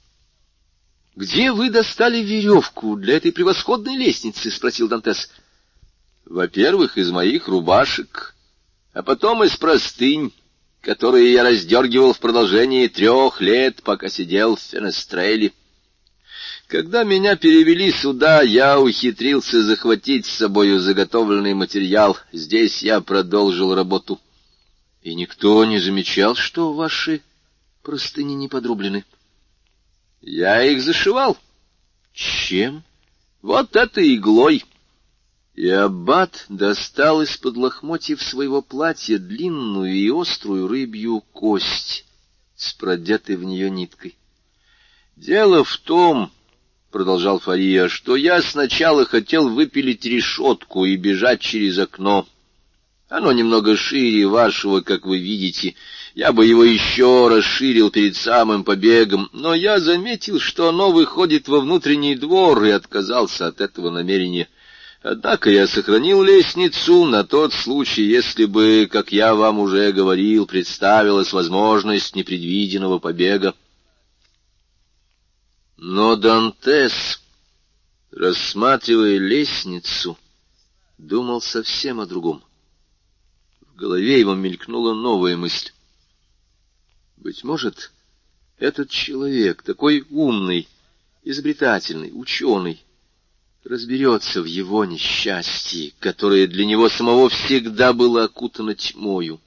—Где 1.16 1.52
вы 1.52 1.70
достали 1.70 2.24
веревку 2.24 2.96
для 2.96 3.18
этой 3.18 3.32
превосходной 3.32 3.96
лестницы?— 3.96 4.50
спросил 4.52 4.88
Дантес.— 4.88 5.30
Во-первых, 6.26 6.98
из 6.98 7.12
моих 7.12 7.48
рубашек, 7.48 8.36
а 8.94 9.04
потом 9.04 9.44
из 9.44 9.56
простынь, 9.56 10.34
которые 10.82 11.34
я 11.34 11.44
раздергивал 11.44 12.14
в 12.14 12.20
продолжении 12.20 12.88
трех 12.88 13.42
лет, 13.42 13.84
пока 13.84 14.10
сидел 14.10 14.56
в 14.56 14.62
Фенестреле. 14.62 15.54
Когда 16.68 17.04
меня 17.04 17.36
перевели 17.36 17.92
сюда, 17.92 18.42
я 18.42 18.80
ухитрился 18.80 19.64
захватить 19.64 20.26
с 20.26 20.38
собою 20.38 20.80
заготовленный 20.80 21.54
материал. 21.54 22.18
Здесь 22.32 22.82
я 22.82 23.02
продолжил 23.02 23.76
работу. 23.76 24.20
И 25.02 25.14
никто 25.14 25.64
не 25.66 25.80
замечал, 25.80 26.36
что 26.36 26.74
ваши 26.74 27.22
простыни 27.82 28.34
не 28.34 28.48
подрублены.— 28.48 29.06
я 30.26 30.64
их 30.64 30.82
зашивал. 30.82 31.38
Чем? 32.14 32.84
Вот 33.42 33.76
этой 33.76 34.16
иглой. 34.16 34.64
И 35.54 35.68
аббат 35.68 36.46
достал 36.48 37.22
из-под 37.24 37.58
лохмотьев 37.58 38.22
своего 38.22 38.62
платья 38.62 39.18
длинную 39.18 39.94
и 39.94 40.10
острую 40.10 40.70
рыбью 40.70 41.22
кость 41.34 42.06
с 42.56 42.74
продетой 42.74 43.36
в 43.36 43.44
нее 43.44 43.70
ниткой. 43.70 44.16
Дело 45.18 45.66
в 45.66 45.78
том,— 45.78 46.32
продолжал 46.94 47.40
Фария,— 47.40 47.88
что 47.90 48.16
я 48.16 48.42
сначала 48.42 49.06
хотел 49.06 49.50
выпилить 49.50 50.06
решетку 50.06 50.86
и 50.86 50.96
бежать 50.96 51.42
через 51.42 51.78
окно. 51.80 52.26
Оно 53.10 53.34
немного 53.34 53.76
шире 53.76 54.28
вашего, 54.28 54.80
как 54.80 55.06
вы 55.06 55.18
видите,— 55.18 55.76
я 56.16 56.32
бы 56.32 56.46
его 56.46 56.64
еще 56.64 57.28
расширил 57.28 57.90
перед 57.90 58.16
самым 58.16 58.64
побегом, 58.64 59.30
но 59.34 59.56
я 59.56 59.80
заметил, 59.80 60.40
что 60.40 60.70
оно 60.70 60.92
выходит 60.92 61.48
во 61.48 61.60
внутренний 61.60 62.16
двор 62.16 62.64
и 62.64 62.70
отказался 62.70 63.48
от 63.48 63.62
этого 63.62 63.90
намерения. 63.90 64.48
Однако 65.02 65.50
я 65.50 65.68
сохранил 65.68 66.22
лестницу 66.22 67.06
на 67.06 67.24
тот 67.24 67.52
случай, 67.52 68.04
если 68.04 68.46
бы, 68.46 68.88
как 68.90 69.12
я 69.12 69.34
вам 69.34 69.58
уже 69.58 69.92
говорил, 69.92 70.46
представилась 70.46 71.34
возможность 71.34 72.16
непредвиденного 72.16 73.00
побега. 73.00 73.56
Но 75.78 76.16
Дантес, 76.16 77.22
рассматривая 78.12 79.18
лестницу, 79.18 80.18
думал 80.98 81.42
совсем 81.42 82.00
о 82.00 82.06
другом. 82.06 82.44
В 83.62 83.76
голове 83.76 84.20
его 84.20 84.36
мелькнула 84.36 84.94
новая 84.94 85.36
мысль. 85.36 85.72
Быть 87.18 87.44
может, 87.44 87.92
этот 88.60 88.90
человек, 88.92 89.64
такой 89.64 90.06
умный, 90.10 90.68
изобретательный, 91.24 92.12
ученый, 92.14 92.84
разберется 93.64 94.42
в 94.42 94.46
его 94.46 94.86
несчастье, 94.86 95.94
которое 96.00 96.48
для 96.48 96.66
него 96.66 96.90
самого 96.90 97.30
всегда 97.30 97.94
было 97.94 98.26
окутано 98.26 98.76
тьмою. 98.76 99.42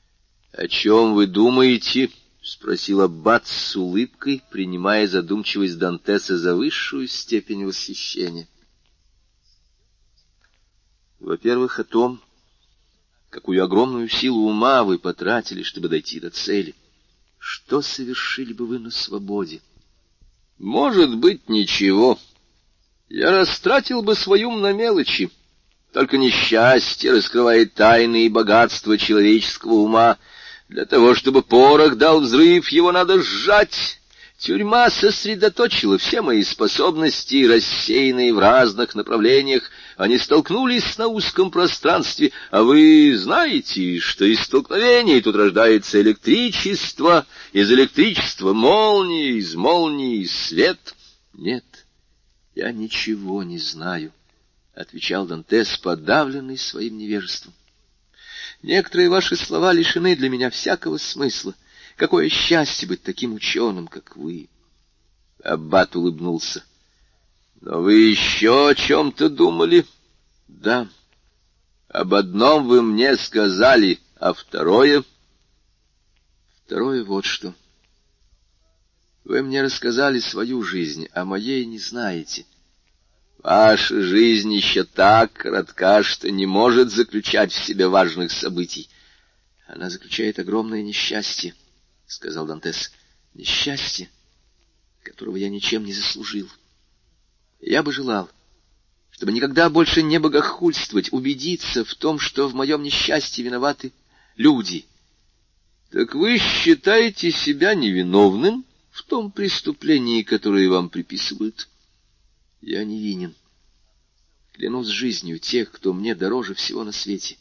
—О 0.52 0.66
чем 0.66 1.14
вы 1.14 1.26
думаете?— 1.26 2.10
спросил 2.42 3.02
Аббат 3.02 3.46
с 3.46 3.76
улыбкой, 3.76 4.42
принимая 4.50 5.06
задумчивость 5.06 5.78
Дантеса 5.78 6.38
за 6.38 6.54
высшую 6.54 7.06
степень 7.08 7.66
восхищения.— 7.66 8.48
Во-первых, 11.20 11.78
о 11.78 11.84
том, 11.84 12.20
какую 13.28 13.62
огромную 13.62 14.08
силу 14.08 14.48
ума 14.48 14.84
вы 14.84 14.98
потратили, 14.98 15.62
чтобы 15.62 15.88
дойти 15.88 16.18
до 16.18 16.30
цели. 16.30 16.74
Что 17.38 17.80
совершили 17.80 18.52
бы 18.52 18.66
вы 18.66 18.78
на 18.78 18.90
свободе? 18.90 19.60
Может 20.58 21.16
быть, 21.16 21.48
ничего. 21.48 22.18
Я 23.08 23.30
растратил 23.30 24.02
бы 24.02 24.14
свою 24.14 24.52
на 24.52 24.72
мелочи. 24.72 25.30
Только 25.92 26.18
несчастье 26.18 27.12
раскрывает 27.12 27.74
тайны 27.74 28.26
и 28.26 28.28
богатства 28.28 28.96
человеческого 28.98 29.72
ума. 29.72 30.18
Для 30.70 30.84
того, 30.84 31.16
чтобы 31.16 31.42
порох 31.42 31.96
дал 31.96 32.20
взрыв, 32.20 32.68
его 32.68 32.92
надо 32.92 33.20
сжать. 33.20 33.98
Тюрьма 34.38 34.88
сосредоточила 34.88 35.98
все 35.98 36.22
мои 36.22 36.44
способности, 36.44 37.44
рассеянные 37.44 38.32
в 38.32 38.38
разных 38.38 38.94
направлениях. 38.94 39.68
Они 39.96 40.16
столкнулись 40.16 40.96
на 40.96 41.08
узком 41.08 41.50
пространстве, 41.50 42.30
а 42.52 42.62
вы 42.62 43.18
знаете, 43.18 43.98
что 43.98 44.24
из 44.24 44.42
столкновений 44.42 45.20
тут 45.20 45.34
рождается 45.34 46.00
электричество, 46.00 47.26
из 47.52 47.70
электричества 47.72 48.52
молнии, 48.52 49.38
из 49.38 49.56
молнии 49.56 50.24
свет. 50.24 50.94
Нет, 51.34 51.64
я 52.54 52.70
ничего 52.70 53.42
не 53.42 53.58
знаю,— 53.58 54.12
отвечал 54.74 55.26
Дантес, 55.26 55.76
подавленный 55.78 56.56
своим 56.56 56.96
невежеством. 56.96 57.52
Некоторые 58.62 59.08
ваши 59.08 59.36
слова 59.36 59.72
лишены 59.72 60.16
для 60.16 60.28
меня 60.28 60.50
всякого 60.50 60.98
смысла. 60.98 61.54
Какое 61.96 62.28
счастье 62.28 62.86
быть 62.86 63.02
таким 63.02 63.34
ученым, 63.34 63.88
как 63.88 64.16
вы! 64.16 64.48
Аббат 65.42 65.96
улыбнулся.— 65.96 66.64
Но 67.60 67.82
вы 67.82 67.94
еще 67.94 68.70
о 68.70 68.74
чем-то 68.74 69.28
думали?— 69.28 69.86
Да.— 70.48 70.88
Об 71.88 72.14
одном 72.14 72.68
вы 72.68 72.80
мне 72.82 73.16
сказали, 73.16 73.98
а 74.16 74.32
второе?— 74.32 75.04
Второе 76.64 77.04
вот 77.04 77.24
что. 77.24 77.54
Вы 79.24 79.42
мне 79.42 79.62
рассказали 79.62 80.20
свою 80.20 80.62
жизнь, 80.62 81.08
а 81.12 81.24
моей 81.24 81.64
не 81.66 81.78
знаете. 81.78 82.46
Ваша 83.42 84.02
жизнь 84.02 84.52
еще 84.52 84.84
так 84.84 85.32
коротка, 85.32 86.02
что 86.02 86.30
не 86.30 86.44
может 86.44 86.90
заключать 86.90 87.52
в 87.52 87.64
себе 87.64 87.88
важных 87.88 88.32
событий. 88.32 88.90
Она 89.66 89.88
заключает 89.88 90.38
огромное 90.38 90.82
несчастье,— 90.82 91.54
сказал 92.06 92.46
Дантес. 92.46 92.92
Несчастье, 93.32 94.10
которого 95.02 95.36
я 95.36 95.48
ничем 95.48 95.86
не 95.86 95.94
заслужил. 95.94 96.50
Я 97.60 97.82
бы 97.82 97.92
желал, 97.92 98.28
чтобы 99.10 99.32
никогда 99.32 99.70
больше 99.70 100.02
не 100.02 100.18
богохульствовать, 100.18 101.10
убедиться 101.10 101.82
в 101.82 101.94
том, 101.94 102.18
что 102.18 102.46
в 102.46 102.54
моем 102.54 102.82
несчастье 102.82 103.42
виноваты 103.42 103.92
люди. 104.36 104.84
Так 105.90 106.14
вы 106.14 106.36
считаете 106.36 107.30
себя 107.30 107.74
невиновным 107.74 108.66
в 108.90 109.02
том 109.02 109.32
преступлении, 109.32 110.24
которое 110.24 110.68
вам 110.68 110.90
приписывают? 110.90 111.69
Я 112.60 112.84
невинен. 112.84 113.34
Клянусь 114.52 114.88
жизнью 114.88 115.38
тех, 115.38 115.70
кто 115.70 115.92
мне 115.92 116.14
дороже 116.14 116.54
всего 116.54 116.84
на 116.84 116.92
свете. 116.92 117.38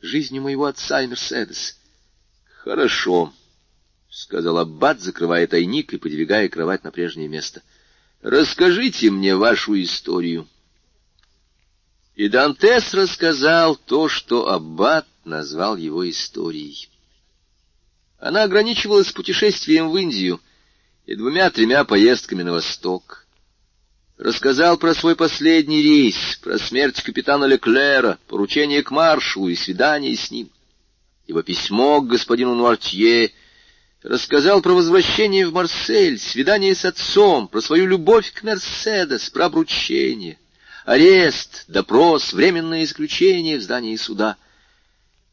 Жизнью 0.00 0.42
моего 0.42 0.64
отца 0.64 1.02
и 1.02 1.06
Мерседес.— 1.06 1.78
Хорошо,— 2.62 3.32
сказал 4.10 4.58
Аббат, 4.58 5.00
закрывая 5.00 5.46
тайник 5.46 5.92
и 5.92 5.98
подвигая 5.98 6.48
кровать 6.48 6.84
на 6.84 6.90
прежнее 6.90 7.28
место.— 7.28 7.62
Расскажите 8.22 9.10
мне 9.10 9.36
вашу 9.36 9.80
историю. 9.82 10.48
И 12.14 12.28
Дантес 12.28 12.94
рассказал 12.94 13.76
то, 13.76 14.08
что 14.08 14.48
Аббат 14.48 15.06
назвал 15.24 15.76
его 15.76 16.08
историей. 16.08 16.88
Она 18.18 18.44
ограничивалась 18.44 19.12
путешествием 19.12 19.90
в 19.90 19.96
Индию 19.96 20.40
и 21.04 21.16
двумя-тремя 21.16 21.84
поездками 21.84 22.42
на 22.42 22.52
восток 22.52 23.21
рассказал 24.22 24.78
про 24.78 24.94
свой 24.94 25.16
последний 25.16 25.82
рейс, 25.82 26.38
про 26.40 26.56
смерть 26.56 27.02
капитана 27.02 27.44
Леклера, 27.44 28.20
поручение 28.28 28.84
к 28.84 28.92
маршалу 28.92 29.48
и 29.48 29.56
свидание 29.56 30.14
с 30.14 30.30
ним, 30.30 30.48
его 31.26 31.42
письмо 31.42 32.00
к 32.00 32.06
господину 32.06 32.54
Нуартье, 32.54 33.32
рассказал 34.04 34.62
про 34.62 34.74
возвращение 34.74 35.48
в 35.48 35.52
Марсель, 35.52 36.20
свидание 36.20 36.76
с 36.76 36.84
отцом, 36.84 37.48
про 37.48 37.60
свою 37.60 37.86
любовь 37.86 38.32
к 38.32 38.44
Мерседес, 38.44 39.28
про 39.28 39.46
обручение, 39.46 40.38
арест, 40.84 41.64
допрос, 41.66 42.32
временное 42.32 42.84
исключение 42.84 43.58
в 43.58 43.62
здании 43.62 43.96
суда 43.96 44.36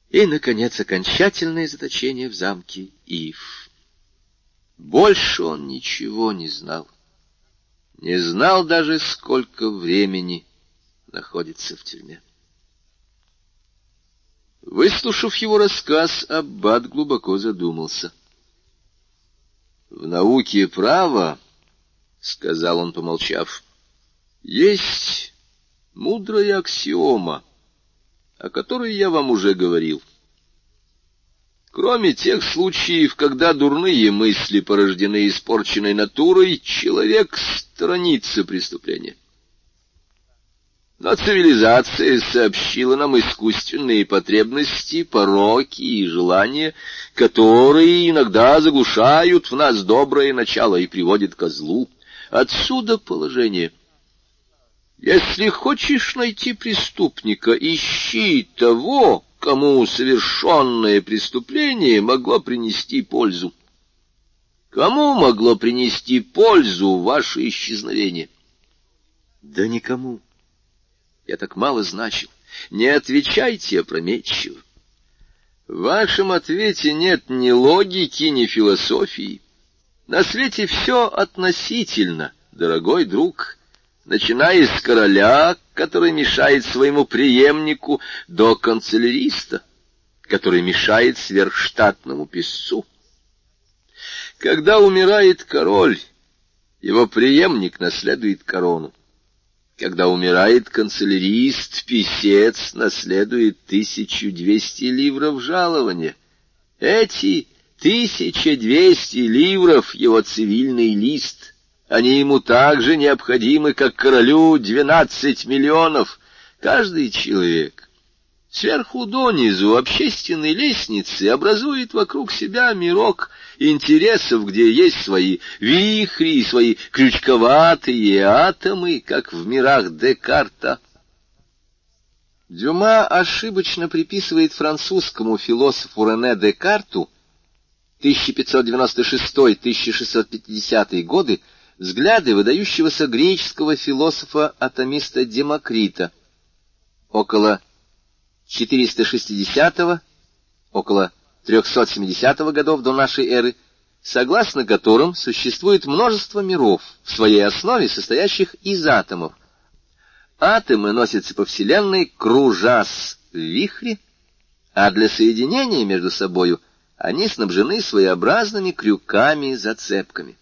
и, 0.09 0.25
наконец, 0.25 0.79
окончательное 0.79 1.67
заточение 1.67 2.27
в 2.27 2.33
замке 2.33 2.89
Ив. 3.05 3.69
Больше 4.79 5.43
он 5.43 5.67
ничего 5.67 6.31
не 6.31 6.47
знал 6.47 6.87
не 8.01 8.17
знал 8.17 8.63
даже, 8.63 8.97
сколько 8.99 9.69
времени 9.69 10.45
находится 11.11 11.75
в 11.75 11.83
тюрьме. 11.83 12.21
Выслушав 14.61 15.35
его 15.37 15.57
рассказ, 15.57 16.25
Аббат 16.29 16.87
глубоко 16.87 17.37
задумался. 17.37 18.13
«В 19.89 20.07
науке 20.07 20.67
права,— 20.67 21.39
сказал 22.21 22.79
он, 22.79 22.93
помолчав,— 22.93 23.63
есть 24.43 25.33
мудрая 25.93 26.59
аксиома, 26.59 27.43
о 28.37 28.49
которой 28.49 28.95
я 28.95 29.09
вам 29.09 29.31
уже 29.31 29.55
говорил. 29.55 30.01
Кроме 31.71 32.13
тех 32.13 32.43
случаев, 32.43 33.15
когда 33.15 33.53
дурные 33.53 34.11
мысли 34.11 34.59
порождены 34.59 35.27
испорченной 35.27 35.93
натурой, 35.93 36.59
человек 36.63 37.37
сторонится 37.37 38.43
преступления. 38.43 39.15
Но 40.97 41.15
цивилизация 41.15 42.19
сообщила 42.19 42.95
нам 42.95 43.17
искусственные 43.17 44.05
потребности, 44.05 45.03
пороки 45.03 45.81
и 45.81 46.07
желания, 46.07 46.73
которые 47.13 48.09
иногда 48.09 48.59
заглушают 48.59 49.49
в 49.49 49.55
нас 49.55 49.83
доброе 49.83 50.33
начало 50.33 50.75
и 50.75 50.87
приводят 50.87 51.35
ко 51.35 51.47
злу. 51.49 51.87
Отсюда 52.31 52.97
положение. 52.97 53.71
Если 54.97 55.47
хочешь 55.47 56.15
найти 56.15 56.51
преступника, 56.53 57.53
ищи 57.53 58.49
того, 58.57 59.23
кому 59.39 59.85
совершенное 59.85 61.01
преступление 61.01 62.01
могло 62.01 62.39
принести 62.39 63.01
пользу. 63.01 63.53
Кому 64.69 65.15
могло 65.15 65.55
принести 65.55 66.19
пользу 66.19 66.97
ваше 66.97 67.47
исчезновение? 67.47 68.29
Да 69.41 69.67
никому. 69.67 70.19
Я 71.25 71.37
так 71.37 71.55
мало 71.55 71.83
значил. 71.83 72.29
Не 72.69 72.87
отвечайте 72.87 73.79
опрометчиво. 73.79 74.59
В 75.67 75.81
вашем 75.81 76.31
ответе 76.31 76.93
нет 76.93 77.29
ни 77.29 77.51
логики, 77.51 78.23
ни 78.25 78.45
философии. 78.45 79.41
На 80.07 80.23
свете 80.23 80.65
все 80.65 81.07
относительно, 81.07 82.33
дорогой 82.51 83.05
друг 83.05 83.58
начиная 84.09 84.65
с 84.65 84.81
короля, 84.81 85.55
который 85.75 86.11
мешает 86.11 86.65
своему 86.65 87.05
преемнику, 87.05 88.01
до 88.27 88.55
канцеляриста, 88.55 89.61
который 90.21 90.63
мешает 90.63 91.19
сверхштатному 91.19 92.25
писцу. 92.25 92.85
Когда 94.39 94.79
умирает 94.79 95.43
король, 95.43 95.99
его 96.81 97.05
преемник 97.05 97.79
наследует 97.79 98.43
корону. 98.43 98.93
Когда 99.77 100.07
умирает 100.07 100.69
канцелярист, 100.69 101.85
писец 101.85 102.73
наследует 102.73 103.59
1200 103.67 104.85
ливров 104.85 105.41
жалования. 105.41 106.15
Эти 106.79 107.47
1200 107.79 109.17
ливров— 109.17 109.93
его 109.93 110.19
цивильный 110.21 110.95
лист— 110.95 111.53
они 111.89 112.19
ему 112.19 112.39
так 112.39 112.81
же 112.81 112.95
необходимы, 112.95 113.73
как 113.73 113.95
королю 113.95 114.57
двенадцать 114.59 115.45
миллионов. 115.45 116.19
Каждый 116.61 117.09
человек 117.09 117.89
сверху 118.51 119.07
донизу 119.07 119.75
общественной 119.75 120.53
лестницы 120.53 121.29
образует 121.29 121.93
вокруг 121.93 122.31
себя 122.31 122.71
мирок 122.73 123.31
интересов, 123.57 124.45
где 124.45 124.71
есть 124.71 125.03
свои 125.03 125.39
вихри 125.59 126.35
и 126.35 126.43
свои 126.43 126.75
крючковатые 126.91 128.23
атомы, 128.23 129.03
как 129.05 129.33
в 129.33 129.47
мирах 129.47 129.97
Декарта. 129.97 130.79
Дюма 132.49 133.07
ошибочно 133.07 133.89
приписывает 133.89 134.53
французскому 134.53 135.39
философу 135.39 136.07
Рене 136.07 136.35
Декарту 136.35 137.09
1596-1650 138.01 141.01
годы 141.03 141.41
взгляды 141.79 142.35
выдающегося 142.35 143.07
греческого 143.07 143.75
философа-атомиста 143.75 145.25
Демокрита 145.25 146.11
около 147.09 147.61
460 148.47 150.01
около 150.71 151.11
370 151.45 152.37
годов 152.53 152.81
до 152.81 152.93
нашей 152.93 153.27
эры, 153.29 153.55
согласно 154.03 154.65
которым 154.65 155.15
существует 155.15 155.85
множество 155.85 156.41
миров, 156.41 156.81
в 157.03 157.11
своей 157.11 157.41
основе 157.45 157.87
состоящих 157.87 158.55
из 158.55 158.85
атомов. 158.85 159.33
Атомы 160.37 160.91
носятся 160.91 161.33
по 161.33 161.45
Вселенной, 161.45 162.05
кружась 162.05 163.17
в 163.31 163.37
вихре, 163.37 163.99
а 164.73 164.91
для 164.91 165.09
соединения 165.09 165.85
между 165.85 166.11
собою 166.11 166.61
они 166.97 167.27
снабжены 167.27 167.81
своеобразными 167.81 168.71
крюками-зацепками. 168.71 170.38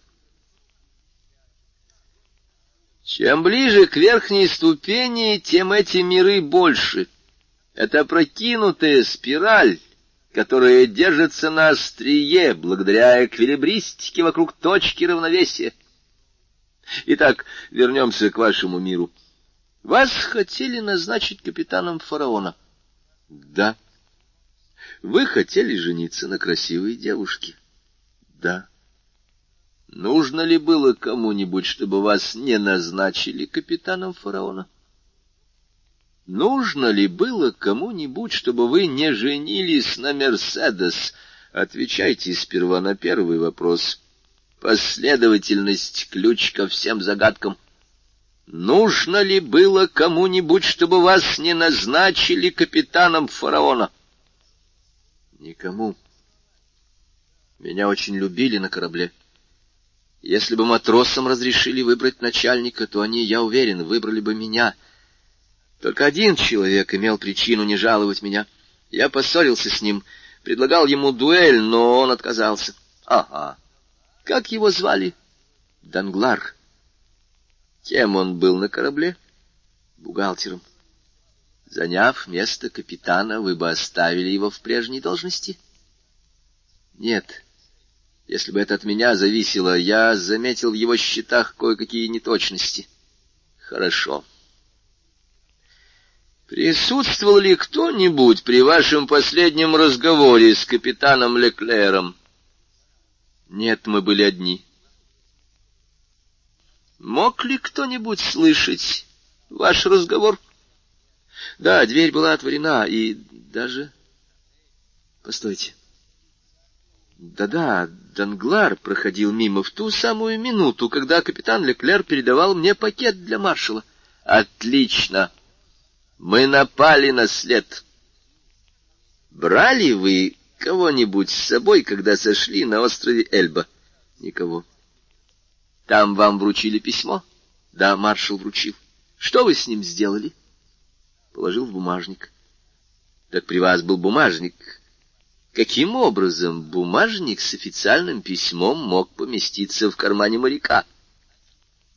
Чем 3.08 3.41
ближе 3.41 3.88
к 3.88 3.95
верхней 3.95 4.49
ступени, 4.49 5.38
тем 5.38 5.72
эти 5.72 5.99
миры 5.99 6.41
больше. 6.41 7.08
Это 7.74 8.03
прокинутая 8.03 9.01
спираль, 9.05 9.80
которая 10.34 10.86
держится 10.88 11.49
на 11.49 11.70
острие, 11.70 12.53
благодаря 12.53 13.24
эквилибристике 13.24 14.24
вокруг 14.24 14.51
точки 14.51 15.05
равновесия. 15.05 15.72
Итак, 17.05 17.45
вернемся 17.72 18.30
к 18.30 18.38
вашему 18.38 18.78
миру. 18.78 19.10
Вас 19.84 20.12
хотели 20.12 20.82
назначить 20.82 21.41
капитаном 21.41 21.99
фараона. 21.99 22.58
Да. 23.30 23.78
Вы 25.01 25.26
хотели 25.28 25.78
жениться 25.78 26.28
на 26.28 26.38
красивой 26.38 26.97
девушке. 26.97 27.55
Да. 28.34 28.68
Нужно 29.88 30.42
ли 30.42 30.58
было 30.58 30.94
кому-нибудь, 30.94 31.66
чтобы 31.66 32.02
вас 32.02 32.36
не 32.36 32.58
назначили 32.58 33.46
капитаном 33.46 34.14
фараона? 34.14 34.68
Нужно 36.26 36.92
ли 36.92 37.08
было 37.08 37.52
кому-нибудь, 37.52 38.34
чтобы 38.34 38.68
вы 38.68 38.88
не 38.88 39.14
женились 39.14 39.98
на 39.98 40.14
Мерседес? 40.14 41.14
Отвечайте 41.54 42.34
сперва 42.34 42.82
на 42.82 42.96
первый 42.96 43.40
вопрос. 43.40 44.02
Последовательность— 44.60 46.10
ключ 46.12 46.52
ко 46.52 46.68
всем 46.68 47.02
загадкам. 47.02 47.58
Нужно 48.46 49.22
ли 49.22 49.40
было 49.40 49.88
кому-нибудь, 49.88 50.66
чтобы 50.66 51.02
вас 51.02 51.40
не 51.40 51.54
назначили 51.54 52.50
капитаном 52.50 53.28
фараона? 53.28 53.90
Никому. 55.40 55.96
Меня 57.60 57.88
очень 57.88 58.18
любили 58.18 58.58
на 58.58 58.70
корабле. 58.70 59.12
Если 60.22 60.55
бы 60.55 60.65
матросам 60.65 61.28
разрешили 61.28 61.82
выбрать 61.82 62.22
начальника, 62.22 62.88
то 62.88 63.01
они, 63.01 63.24
я 63.24 63.41
уверен, 63.41 63.84
выбрали 63.84 64.20
бы 64.20 64.34
меня. 64.34 64.76
Только 65.82 66.05
один 66.05 66.36
человек 66.36 66.93
имел 66.93 67.18
причину 67.18 67.63
не 67.63 67.78
жаловать 67.78 68.22
меня. 68.22 68.47
Я 68.89 69.09
поссорился 69.09 69.70
с 69.70 69.82
ним, 69.82 70.03
предлагал 70.43 70.88
ему 70.88 71.11
дуэль, 71.11 71.61
но 71.61 71.99
он 71.99 72.11
отказался. 72.11 72.74
Ага. 73.05 73.57
Как 74.24 74.51
его 74.51 74.72
звали? 74.72 75.13
Данглар. 75.84 76.55
Кем 77.84 78.15
он 78.15 78.39
был 78.39 78.57
на 78.57 78.70
корабле? 78.70 79.15
Бухгалтером. 79.97 80.61
Заняв 81.68 82.28
место 82.28 82.70
капитана, 82.70 83.39
вы 83.39 83.55
бы 83.55 83.70
оставили 83.70 84.30
его 84.30 84.49
в 84.49 84.59
прежней 84.61 84.99
должности? 84.99 85.57
Нет. 86.97 87.43
Если 88.28 88.51
бы 88.51 88.59
это 88.59 88.75
от 88.75 88.84
меня 88.84 89.15
зависело, 89.15 89.78
я 89.78 90.15
заметил 90.15 90.71
в 90.71 90.73
его 90.75 90.97
счетах 90.97 91.55
кое-какие 91.55 92.07
неточности. 92.07 92.88
Хорошо. 93.57 94.25
Присутствовал 96.47 97.39
ли 97.39 97.55
кто-нибудь 97.55 98.43
при 98.43 98.61
вашем 98.61 99.07
последнем 99.07 99.75
разговоре 99.75 100.55
с 100.55 100.65
капитаном 100.65 101.38
Леклером? 101.38 102.15
Нет, 103.49 103.88
мы 103.88 104.01
были 104.01 104.23
одни. 104.23 104.65
Мог 106.99 107.45
ли 107.45 107.57
кто-нибудь 107.57 108.19
слышать 108.19 109.05
ваш 109.49 109.86
разговор? 109.86 110.38
Да, 111.59 111.86
дверь 111.86 112.11
была 112.11 112.34
отворена, 112.34 112.86
и 112.86 113.13
даже... 113.53 113.91
Постойте. 115.23 115.73
Да-да, 117.18 117.89
Данглар 118.15 118.76
проходил 118.76 119.32
мимо 119.32 119.63
в 119.63 119.72
ту 119.72 119.89
самую 119.89 120.39
минуту, 120.39 120.88
когда 120.88 121.22
капитан 121.22 121.65
Леклер 121.65 122.03
передавал 122.03 122.53
мне 122.53 122.76
пакет 122.76 123.26
для 123.26 123.39
маршала. 123.39 123.84
Отлично. 124.24 125.32
Мы 126.20 126.45
напали 126.45 127.09
на 127.09 127.28
след. 127.28 127.84
Брали 129.32 129.93
вы 129.93 130.38
кого-нибудь 130.59 131.30
с 131.30 131.47
собой, 131.47 131.82
когда 131.82 132.15
сошли 132.15 132.65
на 132.65 132.82
острове 132.82 133.28
Эльба? 133.32 133.65
Никого. 134.20 134.63
Там 135.88 136.13
вам 136.13 136.38
вручили 136.38 136.78
письмо? 136.78 137.24
Да, 137.72 137.97
маршал 137.97 138.38
вручил. 138.38 138.76
Что 139.18 139.43
вы 139.43 139.55
с 139.55 139.68
ним 139.68 139.84
сделали?— 139.84 140.34
положил 141.34 141.65
в 141.65 141.72
бумажник. 141.72 142.32
Так 143.32 143.45
при 143.45 143.59
вас 143.59 143.82
был 143.82 143.97
бумажник. 143.97 144.76
Каким 145.58 145.95
образом 145.95 146.62
бумажник 146.62 147.41
с 147.41 147.55
официальным 147.55 148.22
письмом 148.22 148.78
мог 148.78 149.10
поместиться 149.16 149.89
в 149.89 149.95
кармане 149.97 150.38
моряка? 150.38 150.86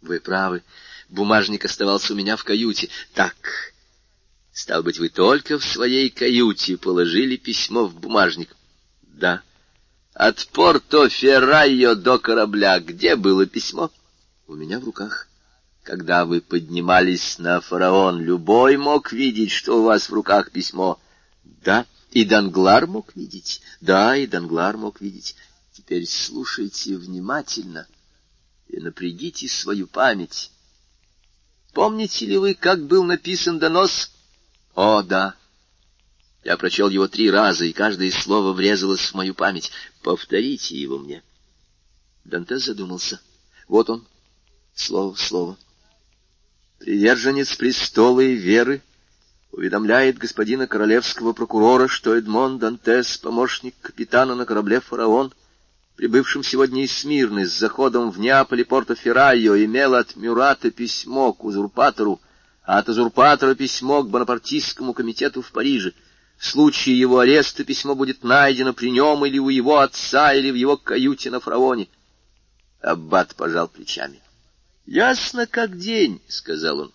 Вы 0.00 0.18
правы, 0.18 0.62
бумажник 1.10 1.66
оставался 1.66 2.14
у 2.14 2.16
меня 2.16 2.38
в 2.38 2.44
каюте. 2.44 2.88
Так, 3.12 3.34
стал 4.50 4.82
быть, 4.82 4.98
вы 4.98 5.10
только 5.10 5.58
в 5.58 5.64
своей 5.66 6.08
каюте 6.08 6.78
положили 6.78 7.36
письмо 7.36 7.84
в 7.84 7.94
бумажник? 8.00 8.56
Да. 9.02 9.42
От 10.14 10.48
Порто-Феррайо 10.54 11.96
до 11.96 12.18
корабля 12.18 12.80
где 12.80 13.14
было 13.14 13.44
письмо? 13.44 13.90
У 14.46 14.54
меня 14.54 14.80
в 14.80 14.84
руках. 14.84 15.28
Когда 15.82 16.24
вы 16.24 16.40
поднимались 16.40 17.38
на 17.38 17.60
фараон, 17.60 18.22
любой 18.22 18.78
мог 18.78 19.12
видеть, 19.12 19.50
что 19.50 19.80
у 19.80 19.84
вас 19.84 20.08
в 20.08 20.14
руках 20.14 20.50
письмо. 20.50 20.98
Да, 21.44 21.84
и 22.10 22.24
Данглар 22.24 22.86
мог 22.86 23.14
видеть. 23.14 23.62
Да, 23.80 24.16
и 24.16 24.26
Данглар 24.26 24.76
мог 24.76 25.00
видеть. 25.00 25.36
Теперь 25.72 26.06
слушайте 26.06 26.96
внимательно 26.96 27.86
и 28.68 28.78
напрягите 28.80 29.48
свою 29.48 29.86
память. 29.86 30.50
Помните 31.72 32.26
ли 32.26 32.36
вы, 32.36 32.54
как 32.54 32.84
был 32.86 33.04
написан 33.04 33.58
донос? 33.58 34.10
О, 34.74 35.02
да. 35.02 35.36
Я 36.42 36.56
прочел 36.56 36.88
его 36.88 37.06
три 37.06 37.30
раза, 37.30 37.64
и 37.64 37.72
каждое 37.72 38.10
слово 38.10 38.52
врезалось 38.52 39.00
в 39.00 39.14
мою 39.14 39.34
память. 39.34 39.70
Повторите 40.02 40.76
его 40.76 40.98
мне. 40.98 41.22
Дантес 42.24 42.64
задумался. 42.64 43.20
Вот 43.68 43.88
он, 43.90 44.06
слово 44.74 45.14
в 45.14 45.20
слово. 45.20 45.56
Приверженец 46.78 47.54
престола 47.56 48.20
и 48.20 48.34
веры 48.34 48.82
уведомляет 49.52 50.18
господина 50.18 50.66
королевского 50.66 51.32
прокурора, 51.32 51.88
что 51.88 52.14
Эдмон 52.16 52.58
Дантес, 52.58 53.18
помощник 53.18 53.74
капитана 53.80 54.34
на 54.34 54.46
корабле 54.46 54.80
«Фараон», 54.80 55.32
прибывшим 55.96 56.42
сегодня 56.42 56.84
из 56.84 56.96
Смирны 56.96 57.46
с 57.46 57.58
заходом 57.58 58.10
в 58.10 58.18
Неаполь 58.18 58.60
и 58.60 58.64
Порто-Феррайо, 58.64 59.62
имел 59.64 59.94
от 59.94 60.16
Мюрата 60.16 60.70
письмо 60.70 61.32
к 61.32 61.44
узурпатору, 61.44 62.20
а 62.64 62.78
от 62.78 62.88
узурпатора 62.88 63.54
письмо 63.54 64.02
к 64.02 64.08
Бонапартийскому 64.08 64.94
комитету 64.94 65.42
в 65.42 65.50
Париже. 65.50 65.94
В 66.38 66.46
случае 66.46 66.98
его 66.98 67.18
ареста 67.18 67.64
письмо 67.64 67.94
будет 67.94 68.22
найдено 68.24 68.72
при 68.72 68.90
нем 68.90 69.26
или 69.26 69.38
у 69.38 69.48
его 69.48 69.78
отца, 69.78 70.32
или 70.32 70.50
в 70.50 70.54
его 70.54 70.76
каюте 70.76 71.30
на 71.30 71.40
фараоне. 71.40 71.88
Аббат 72.80 73.34
пожал 73.34 73.68
плечами.— 73.68 74.22
Ясно 74.86 75.46
как 75.46 75.76
день,— 75.76 76.22
сказал 76.28 76.80
он. 76.80 76.92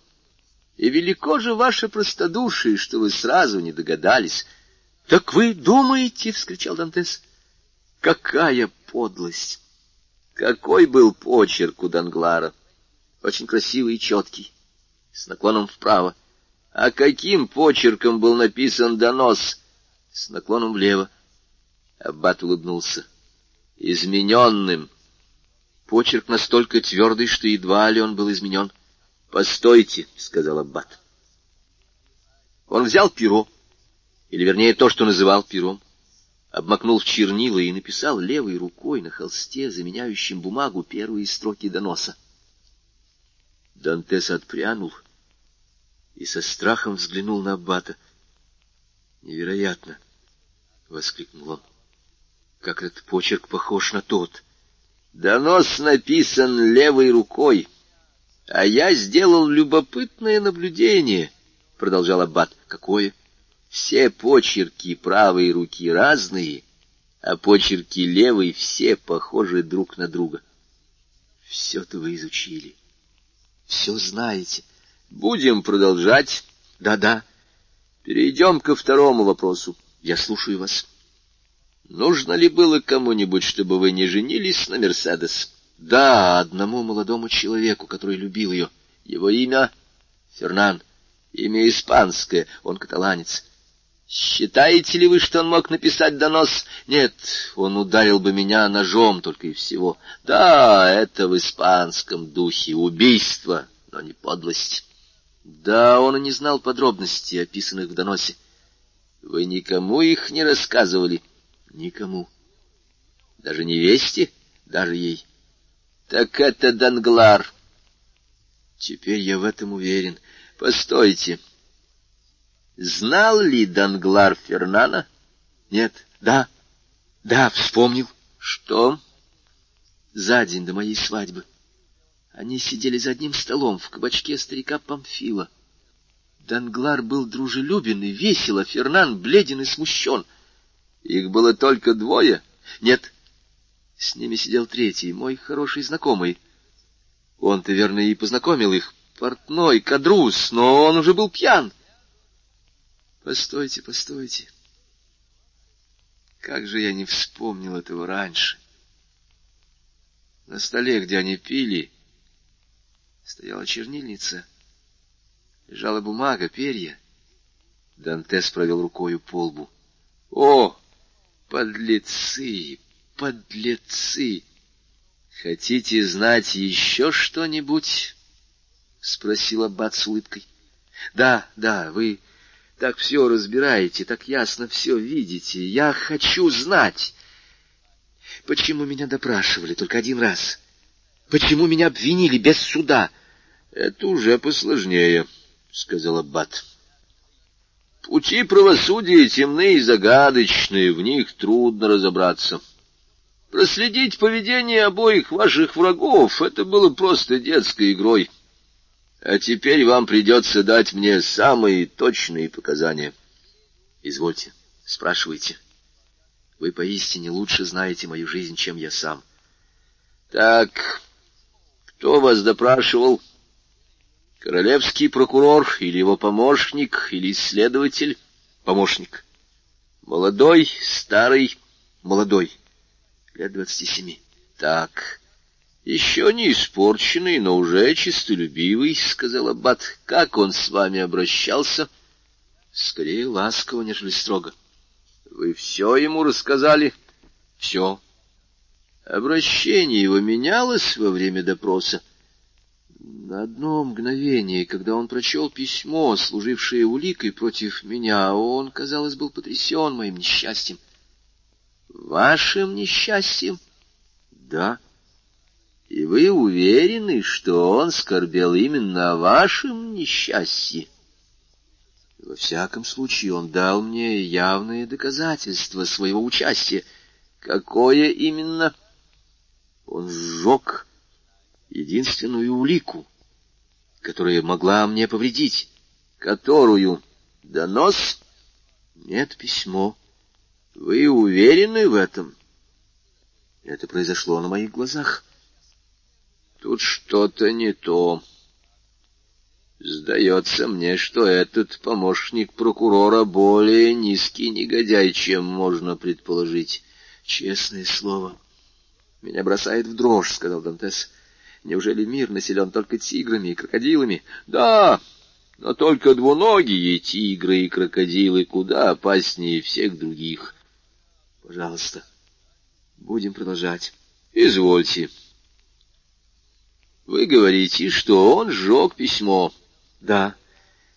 И 0.76 0.90
велико 0.90 1.38
же 1.38 1.54
ваше 1.54 1.88
простодушие, 1.88 2.76
что 2.76 2.98
вы 2.98 3.10
сразу 3.10 3.60
не 3.60 3.72
догадались.— 3.72 4.46
Так 5.06 5.32
вы 5.34 5.54
думаете,— 5.54 6.32
вскричал 6.32 6.76
Дантес,— 6.76 7.22
какая 8.00 8.70
подлость! 8.86 9.60
Какой 10.34 10.86
был 10.86 11.14
почерк 11.14 11.82
у 11.82 11.88
Данглара! 11.88 12.52
Очень 13.22 13.46
красивый 13.46 13.94
и 13.94 13.98
четкий, 13.98 14.52
с 15.12 15.26
наклоном 15.28 15.66
вправо. 15.66 16.14
А 16.72 16.90
каким 16.90 17.48
почерком 17.48 18.20
был 18.20 18.34
написан 18.34 18.98
донос? 18.98 19.58
С 20.12 20.28
наклоном 20.28 20.74
влево. 20.74 21.08
Аббат 21.98 22.42
улыбнулся. 22.42 23.06
Измененным, 23.78 24.90
Почерк 25.86 26.28
настолько 26.28 26.80
твердый, 26.80 27.28
что 27.28 27.46
едва 27.46 27.88
ли 27.90 28.00
он 28.00 28.16
был 28.16 28.30
изменен.— 28.30 28.72
Постойте,— 29.36 30.08
сказал 30.16 30.60
Аббат. 30.60 30.98
Он 32.68 32.84
взял 32.84 33.10
перо, 33.10 33.46
или, 34.30 34.44
вернее, 34.44 34.72
то, 34.72 34.88
что 34.88 35.04
называл 35.04 35.42
пером, 35.42 35.82
обмакнул 36.50 36.98
в 36.98 37.04
чернила 37.04 37.58
и 37.58 37.70
написал 37.70 38.18
левой 38.18 38.56
рукой 38.56 39.02
на 39.02 39.10
холсте, 39.10 39.70
заменяющем 39.70 40.40
бумагу, 40.40 40.82
первые 40.82 41.26
строки 41.26 41.68
доноса. 41.68 42.16
Дантес 43.74 44.30
отпрянул 44.30 44.94
и 46.14 46.24
со 46.24 46.40
страхом 46.40 46.94
взглянул 46.94 47.42
на 47.42 47.52
Аббата. 47.52 47.94
«Невероятно!»— 49.20 49.98
воскликнул 50.88 51.50
он. 51.50 51.62
«Как 52.62 52.82
этот 52.82 53.04
почерк 53.04 53.48
похож 53.48 53.92
на 53.92 54.00
тот!» 54.00 54.42
Донос 55.12 55.78
написан 55.78 56.72
левой 56.72 57.10
рукой, 57.10 57.68
а 58.48 58.64
я 58.64 58.94
сделал 58.94 59.48
любопытное 59.48 60.40
наблюдение,— 60.40 61.32
продолжал 61.78 62.20
Аббат.— 62.20 62.56
Какое? 62.68 63.12
Все 63.68 64.08
почерки 64.08 64.94
правой 64.94 65.50
руки 65.50 65.90
разные, 65.90 66.62
а 67.20 67.36
почерки 67.36 68.00
левой 68.00 68.52
все 68.52 68.96
похожи 68.96 69.62
друг 69.62 69.98
на 69.98 70.06
друга. 70.08 70.42
Все-то 71.44 71.98
вы 71.98 72.14
изучили, 72.14 72.76
все 73.66 73.96
знаете. 73.98 74.62
Будем 75.10 75.62
продолжать. 75.62 76.44
Да-да. 76.80 77.24
Перейдем 78.02 78.60
ко 78.60 78.74
второму 78.74 79.24
вопросу. 79.24 79.76
Я 80.02 80.16
слушаю 80.16 80.58
вас.— 80.58 80.86
Нужно 81.88 82.32
ли 82.32 82.48
было 82.48 82.80
кому-нибудь, 82.80 83.44
чтобы 83.44 83.78
вы 83.78 83.92
не 83.92 84.06
женились 84.06 84.68
на 84.68 84.78
Мерседес? 84.78 85.52
Да, 85.78 86.40
одному 86.40 86.82
молодому 86.82 87.28
человеку, 87.28 87.86
который 87.86 88.16
любил 88.16 88.52
ее. 88.52 88.70
Его 89.04 89.28
имя 89.28 89.70
Фернан. 90.32 90.82
Имя 91.32 91.68
испанское, 91.68 92.46
он 92.62 92.78
каталанец. 92.78 93.44
Считаете 94.08 94.98
ли 94.98 95.06
вы, 95.06 95.18
что 95.18 95.40
он 95.40 95.48
мог 95.48 95.68
написать 95.68 96.16
донос? 96.16 96.64
Нет, 96.86 97.12
он 97.56 97.76
ударил 97.76 98.20
бы 98.20 98.32
меня 98.32 98.68
ножом 98.68 99.20
только 99.20 99.48
и 99.48 99.52
всего. 99.52 99.98
Да, 100.22 100.90
это 100.90 101.28
в 101.28 101.36
испанском 101.36 102.30
духе 102.30 102.74
убийство, 102.74 103.66
но 103.90 104.00
не 104.00 104.12
подлость. 104.12 104.84
Да, 105.44 106.00
он 106.00 106.16
и 106.16 106.20
не 106.20 106.30
знал 106.30 106.58
подробностей, 106.58 107.42
описанных 107.42 107.88
в 107.88 107.94
доносе. 107.94 108.36
Вы 109.22 109.44
никому 109.44 110.00
их 110.00 110.30
не 110.30 110.44
рассказывали.— 110.44 111.20
Никому. 111.72 112.28
Даже 113.38 113.64
невесте, 113.64 114.30
даже 114.64 114.94
ей. 114.94 115.26
Так 116.08 116.38
это 116.40 116.72
Данглар. 116.72 117.52
Теперь 118.78 119.20
я 119.20 119.38
в 119.38 119.44
этом 119.44 119.72
уверен. 119.72 120.18
Постойте. 120.58 121.40
Знал 122.76 123.40
ли 123.40 123.66
Данглар 123.66 124.36
Фернана? 124.36 125.06
Нет, 125.70 126.06
да, 126.20 126.48
да, 127.24 127.50
вспомнил. 127.50 128.08
Что? 128.38 129.00
За 130.12 130.46
день 130.46 130.64
до 130.64 130.74
моей 130.74 130.94
свадьбы. 130.94 131.44
Они 132.32 132.58
сидели 132.58 132.98
за 132.98 133.10
одним 133.10 133.32
столом 133.32 133.78
в 133.78 133.90
кабачке 133.90 134.38
старика 134.38 134.78
Памфила. 134.78 135.48
Данглар 136.40 137.02
был 137.02 137.26
дружелюбен 137.26 138.02
и 138.02 138.12
весел, 138.12 138.58
а 138.58 138.64
Фернан 138.64 139.18
бледен 139.20 139.62
и 139.62 139.64
смущен. 139.64 140.24
Их 141.02 141.30
было 141.30 141.54
только 141.54 141.94
двое? 141.94 142.42
Нет, 142.80 143.12
с 143.96 144.14
ними 144.14 144.36
сидел 144.36 144.66
третий, 144.66 145.12
мой 145.12 145.36
хороший 145.36 145.82
знакомый. 145.82 146.38
Он-то, 147.38 147.72
верно, 147.72 148.00
и 148.00 148.14
познакомил 148.14 148.72
их. 148.72 148.94
Портной, 149.18 149.80
кадрус, 149.80 150.52
но 150.52 150.84
он 150.84 150.98
уже 150.98 151.14
был 151.14 151.30
пьян. 151.30 151.72
Постойте, 153.24 153.82
постойте. 153.82 154.50
Как 156.40 156.66
же 156.66 156.80
я 156.80 156.92
не 156.92 157.06
вспомнил 157.06 157.76
этого 157.76 158.06
раньше. 158.06 158.58
На 160.46 160.58
столе, 160.58 161.00
где 161.00 161.18
они 161.18 161.36
пили, 161.38 161.90
стояла 163.24 163.66
чернильница. 163.66 164.46
Лежала 165.66 166.00
бумага, 166.00 166.48
перья. 166.48 166.98
Дантес 167.96 168.50
провел 168.50 168.82
рукою 168.82 169.18
по 169.18 169.46
лбу. 169.46 169.70
О, 170.30 170.78
подлецы, 171.48 172.78
подлецы! 173.16 174.42
Хотите 175.42 176.04
знать 176.06 176.54
еще 176.54 177.12
что-нибудь?— 177.12 178.14
спросил 179.00 179.64
Аббат 179.64 179.94
с 179.94 180.06
улыбкой.— 180.06 180.46
Да, 181.14 181.46
да, 181.56 181.92
вы 181.92 182.18
так 182.78 182.96
все 182.96 183.28
разбираете, 183.28 184.04
так 184.04 184.28
ясно 184.28 184.66
все 184.68 184.96
видите. 184.96 185.64
Я 185.64 185.92
хочу 185.92 186.50
знать, 186.50 187.14
почему 188.46 188.84
меня 188.84 189.06
допрашивали 189.06 189.74
только 189.74 189.98
один 189.98 190.18
раз. 190.18 190.58
Почему 191.28 191.66
меня 191.66 191.88
обвинили 191.88 192.38
без 192.38 192.58
суда?— 192.58 193.10
Это 193.72 194.06
уже 194.06 194.38
посложнее,— 194.38 195.26
сказал 195.70 196.18
Аббат.— 196.18 196.64
Пути 198.02 198.42
правосудия 198.42 199.28
темны 199.28 199.74
и 199.74 199.80
загадочные, 199.80 200.92
в 200.92 201.02
них 201.02 201.34
трудно 201.34 201.88
разобраться. 201.88 202.60
Проследить 203.50 204.18
поведение 204.18 204.84
обоих 204.84 205.30
ваших 205.30 205.76
врагов— 205.76 206.42
это 206.42 206.64
было 206.64 206.90
просто 206.90 207.38
детской 207.38 207.92
игрой.— 207.92 208.30
а 209.28 209.40
теперь 209.40 209.84
вам 209.84 210.06
придется 210.06 210.62
дать 210.62 210.92
мне 210.92 211.20
самые 211.20 211.86
точные 211.86 212.48
показания. 212.48 213.12
Извольте, 214.00 214.52
спрашивайте. 214.84 215.58
Вы 216.60 216.70
поистине 216.70 217.30
лучше 217.30 217.64
знаете 217.64 218.06
мою 218.06 218.28
жизнь, 218.28 218.54
чем 218.54 218.76
я 218.76 218.88
сам. 218.88 219.24
Так, 220.30 221.02
кто 221.86 222.20
вас 222.20 222.40
допрашивал? 222.42 223.20
Королевский 224.38 225.08
прокурор 225.08 225.66
или 225.80 225.98
его 225.98 226.16
помощник, 226.16 227.08
или 227.10 227.32
исследователь? 227.32 228.16
Помощник. 228.62 229.24
Молодой, 230.02 230.70
старый? 230.82 231.58
Молодой. 232.04 232.52
Лет 233.36 233.52
двадцати 233.52 233.84
семи. 233.84 234.18
Так, 234.56 235.20
еще 235.84 236.32
не 236.32 236.52
испорченный, 236.52 237.38
но 237.38 237.58
уже 237.58 237.94
чистолюбивый,— 237.94 238.94
сказал 238.96 239.48
Аббат.— 239.48 239.98
Как 240.06 240.38
он 240.38 240.52
с 240.52 240.70
вами 240.70 241.00
обращался?— 241.00 241.90
Скорее 242.72 243.26
ласково, 243.26 243.82
нежели 243.82 244.08
строго.— 244.08 244.54
Вы 245.30 245.52
все 245.52 245.96
ему 245.96 246.24
рассказали?— 246.24 246.94
Все. 247.58 248.00
Обращение 249.04 250.00
его 250.00 250.18
менялось 250.18 250.96
во 250.96 251.10
время 251.10 251.42
допроса. 251.42 252.02
На 252.98 253.42
одно 253.42 253.84
мгновение, 253.84 254.64
когда 254.64 254.94
он 254.94 255.08
прочел 255.08 255.50
письмо, 255.50 256.16
служившее 256.16 256.86
уликой 256.86 257.32
против 257.32 257.84
меня, 257.84 258.34
он, 258.34 258.70
казалось, 258.70 259.14
был 259.14 259.28
потрясен 259.28 259.92
моим 259.92 260.16
несчастьем.— 260.16 260.78
Вашим 262.04 262.74
несчастьем?— 262.74 263.58
Да.— 264.30 264.78
и 265.88 266.04
вы 266.04 266.30
уверены, 266.30 267.22
что 267.22 267.70
он 267.70 267.92
скорбел 267.92 268.54
именно 268.54 269.12
о 269.12 269.16
вашем 269.16 269.94
несчастье? 269.94 270.88
Во 272.18 272.34
всяком 272.34 272.84
случае, 272.84 273.34
он 273.34 273.50
дал 273.50 273.82
мне 273.82 274.20
явные 274.20 274.86
доказательства 274.86 275.84
своего 275.84 276.24
участия. 276.24 276.84
Какое 277.38 278.10
именно? 278.10 278.74
Он 279.86 280.08
сжег 280.10 280.86
единственную 281.70 282.52
улику, 282.52 283.06
которая 284.00 284.42
могла 284.42 284.88
мне 284.88 285.06
повредить. 285.06 285.70
Которую? 286.18 287.00
Донос? 287.44 288.18
Нет, 288.96 289.36
письмо. 289.36 289.96
Вы 290.78 291.08
уверены 291.08 291.88
в 291.88 291.94
этом? 291.94 292.34
Это 293.64 293.86
произошло 293.86 294.40
на 294.42 294.48
моих 294.48 294.72
глазах. 294.72 295.24
Тут 296.60 296.82
что-то 296.82 297.50
не 297.50 297.72
то. 297.72 298.22
Сдается 299.80 300.68
мне, 300.68 300.98
что 300.98 301.26
этот 301.26 301.80
помощник 301.80 302.52
прокурора 302.52 303.24
более 303.24 303.94
низкий 303.94 304.50
негодяй, 304.50 305.12
чем 305.12 305.44
можно 305.44 305.96
предположить. 305.96 306.82
Честное 307.24 307.86
слово. 307.86 308.38
Меня 309.22 309.42
бросает 309.42 309.86
в 309.86 309.96
дрожь,— 309.96 310.32
сказал 310.34 310.60
Дантес. 310.60 311.10
Неужели 311.64 312.04
мир 312.04 312.30
населен 312.30 312.70
только 312.70 312.98
тиграми 312.98 313.48
и 313.48 313.54
крокодилами? 313.54 314.22
Да, 314.46 315.00
но 315.56 315.72
только 315.72 316.14
двуногие 316.14 316.98
тигры 316.98 317.60
и 317.60 317.68
крокодилы 317.68 318.44
куда 318.44 318.90
опаснее 318.90 319.62
всех 319.62 319.98
других. 319.98 320.52
Пожалуйста, 321.46 322.04
будем 322.98 323.32
продолжать. 323.32 323.94
Извольте.— 324.32 325.08
вы 327.06 327.26
говорите, 327.26 327.88
что 327.88 328.34
он 328.34 328.50
сжег 328.50 328.96
письмо. 328.96 329.54
Да. 330.00 330.34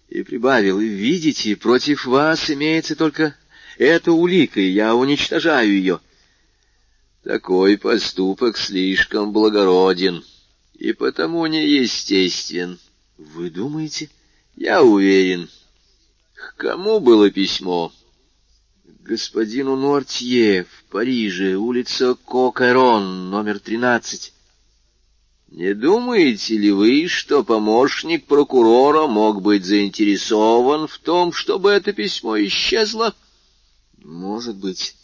И 0.10 0.24
прибавил, 0.24 0.80
видите, 0.80 1.56
против 1.56 2.06
вас 2.06 2.50
имеется 2.50 2.95
только 2.95 3.36
эта 3.78 4.12
улика, 4.12 4.60
и 4.60 4.72
я 4.72 4.95
уничтожаю 4.95 5.70
ее. 5.70 6.00
Такой 7.24 7.78
поступок 7.78 8.58
слишком 8.58 9.32
благороден 9.32 10.24
и 10.74 10.93
потому 10.93 11.45
неестествен. 11.45 12.80
Вы 13.18 13.52
думаете? 13.52 14.10
Я 14.56 14.82
уверен. 14.82 15.47
К 16.34 16.56
кому 16.56 17.00
было 17.00 17.30
письмо? 17.30 17.93
Господину 19.10 19.76
Нуартье 19.76 20.66
в 20.66 20.84
Париже, 20.91 21.55
улица 21.55 22.14
Кокерон, 22.14 23.32
номер 23.32 23.57
тринадцать. 23.57 24.34
Не 25.47 25.74
думаете 25.74 26.55
ли 26.55 26.70
вы, 26.70 27.07
что 27.07 27.43
помощник 27.43 28.28
прокурора 28.28 29.07
мог 29.07 29.41
быть 29.41 29.66
заинтересован 29.66 30.86
в 30.86 30.99
том, 30.99 31.34
чтобы 31.34 31.72
это 31.72 31.91
письмо 31.91 32.38
исчезло? 32.38 33.16
Может 33.97 34.57
быть. 34.57 34.95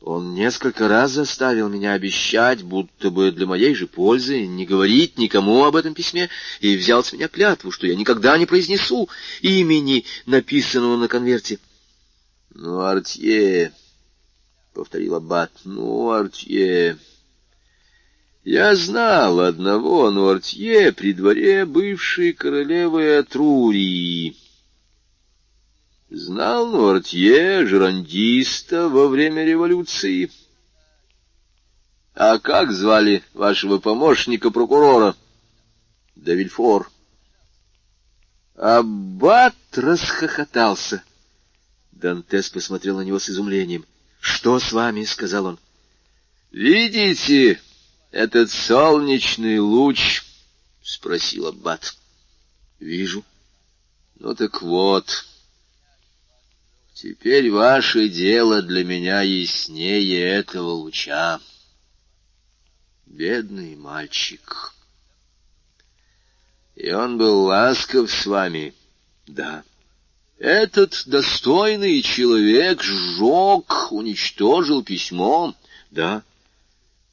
Он 0.00 0.34
несколько 0.34 0.88
раз 0.88 1.12
заставил 1.12 1.68
меня 1.68 1.92
обещать, 1.92 2.64
будто 2.64 3.12
бы 3.12 3.30
для 3.30 3.46
моей 3.46 3.76
же 3.76 3.86
пользы, 3.86 4.44
не 4.44 4.66
говорить 4.66 5.18
никому 5.18 5.62
об 5.62 5.76
этом 5.76 5.94
письме, 5.94 6.30
и 6.60 6.76
взял 6.76 7.04
с 7.04 7.12
меня 7.12 7.28
клятву, 7.28 7.70
что 7.70 7.86
я 7.86 7.94
никогда 7.94 8.36
не 8.38 8.46
произнесу 8.46 9.08
имени, 9.40 10.04
написанного 10.26 10.96
на 10.96 11.06
конверте.— 11.06 11.60
Ну, 12.50 12.80
Артье,— 12.80 13.72
повторил 14.74 15.16
Аббат,— 15.16 15.52
ну, 15.64 16.10
Артье... 16.10 16.98
Я 18.50 18.74
знал 18.76 19.40
одного 19.40 20.10
Нуартье 20.10 20.90
при 20.92 21.12
дворе 21.12 21.66
бывшей 21.66 22.32
королевы 22.32 23.18
Атрурии. 23.18 24.38
Знал 26.08 26.68
Нуартье, 26.68 27.66
жерандиста, 27.66 28.88
во 28.88 29.08
время 29.08 29.44
революции. 29.44 30.30
А 32.14 32.38
как 32.38 32.72
звали 32.72 33.22
вашего 33.34 33.76
помощника-прокурора? 33.76 35.14
Давильфор. 36.16 36.90
Аббат 38.56 39.54
расхохотался. 39.74 41.02
Дантес 41.98 42.48
посмотрел 42.48 42.96
на 42.98 43.02
него 43.02 43.18
с 43.18 43.28
изумлением.— 43.28 43.84
Что 44.20 44.60
с 44.60 44.72
вами?— 44.72 45.04
сказал 45.04 45.46
он.— 45.46 45.58
Видите, 46.52 47.60
этот 48.12 48.50
солнечный 48.50 49.58
луч?— 49.58 50.22
спросил 50.82 51.48
Аббат.— 51.48 51.96
Вижу.— 52.80 53.24
Ну 54.20 54.34
так 54.34 54.62
вот. 54.62 55.26
Теперь 56.94 57.50
ваше 57.50 58.08
дело 58.08 58.62
для 58.62 58.84
меня 58.84 59.22
яснее 59.22 60.20
этого 60.20 60.70
луча. 60.70 61.40
Бедный 63.06 63.74
мальчик. 63.76 64.72
И 66.76 66.92
он 66.92 67.18
был 67.18 67.44
ласков 67.44 68.10
с 68.10 68.26
вами. 68.26 68.74
Да. 69.26 69.64
Этот 70.38 71.02
достойный 71.06 72.00
человек 72.00 72.82
сжег, 72.82 73.90
уничтожил 73.90 74.84
письмо. 74.84 75.54
Да. 75.90 76.22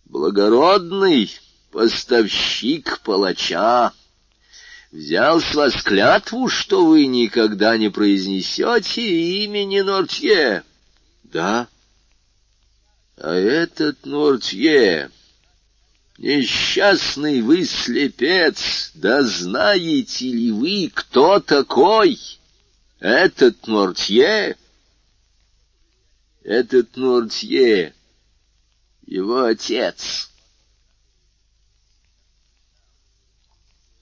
Благородный 0.06 1.32
поставщик 1.72 3.00
палача 3.00 3.92
взял 4.92 5.42
с 5.42 5.56
вас 5.56 5.82
клятву, 5.82 6.48
что 6.48 6.86
вы 6.86 7.08
никогда 7.08 7.78
не 7.78 7.90
произнесете 7.90 9.02
имени 9.44 9.82
Нортье. 9.82 10.64
Да. 11.24 11.68
А 13.18 13.34
этот 13.34 14.06
Нортье, 14.06 15.10
несчастный 16.20 17.42
вы 17.42 17.66
слепец, 17.66 18.92
да 18.94 19.24
знаете 19.24 20.28
ли 20.28 20.52
вы, 20.52 20.92
кто 20.94 21.40
такой 21.40 22.20
этот 23.06 23.68
Нортье? 23.68 24.58
Этот 26.44 26.96
Нортье, 26.96 27.94
его 29.06 29.44
отец— 29.44 30.32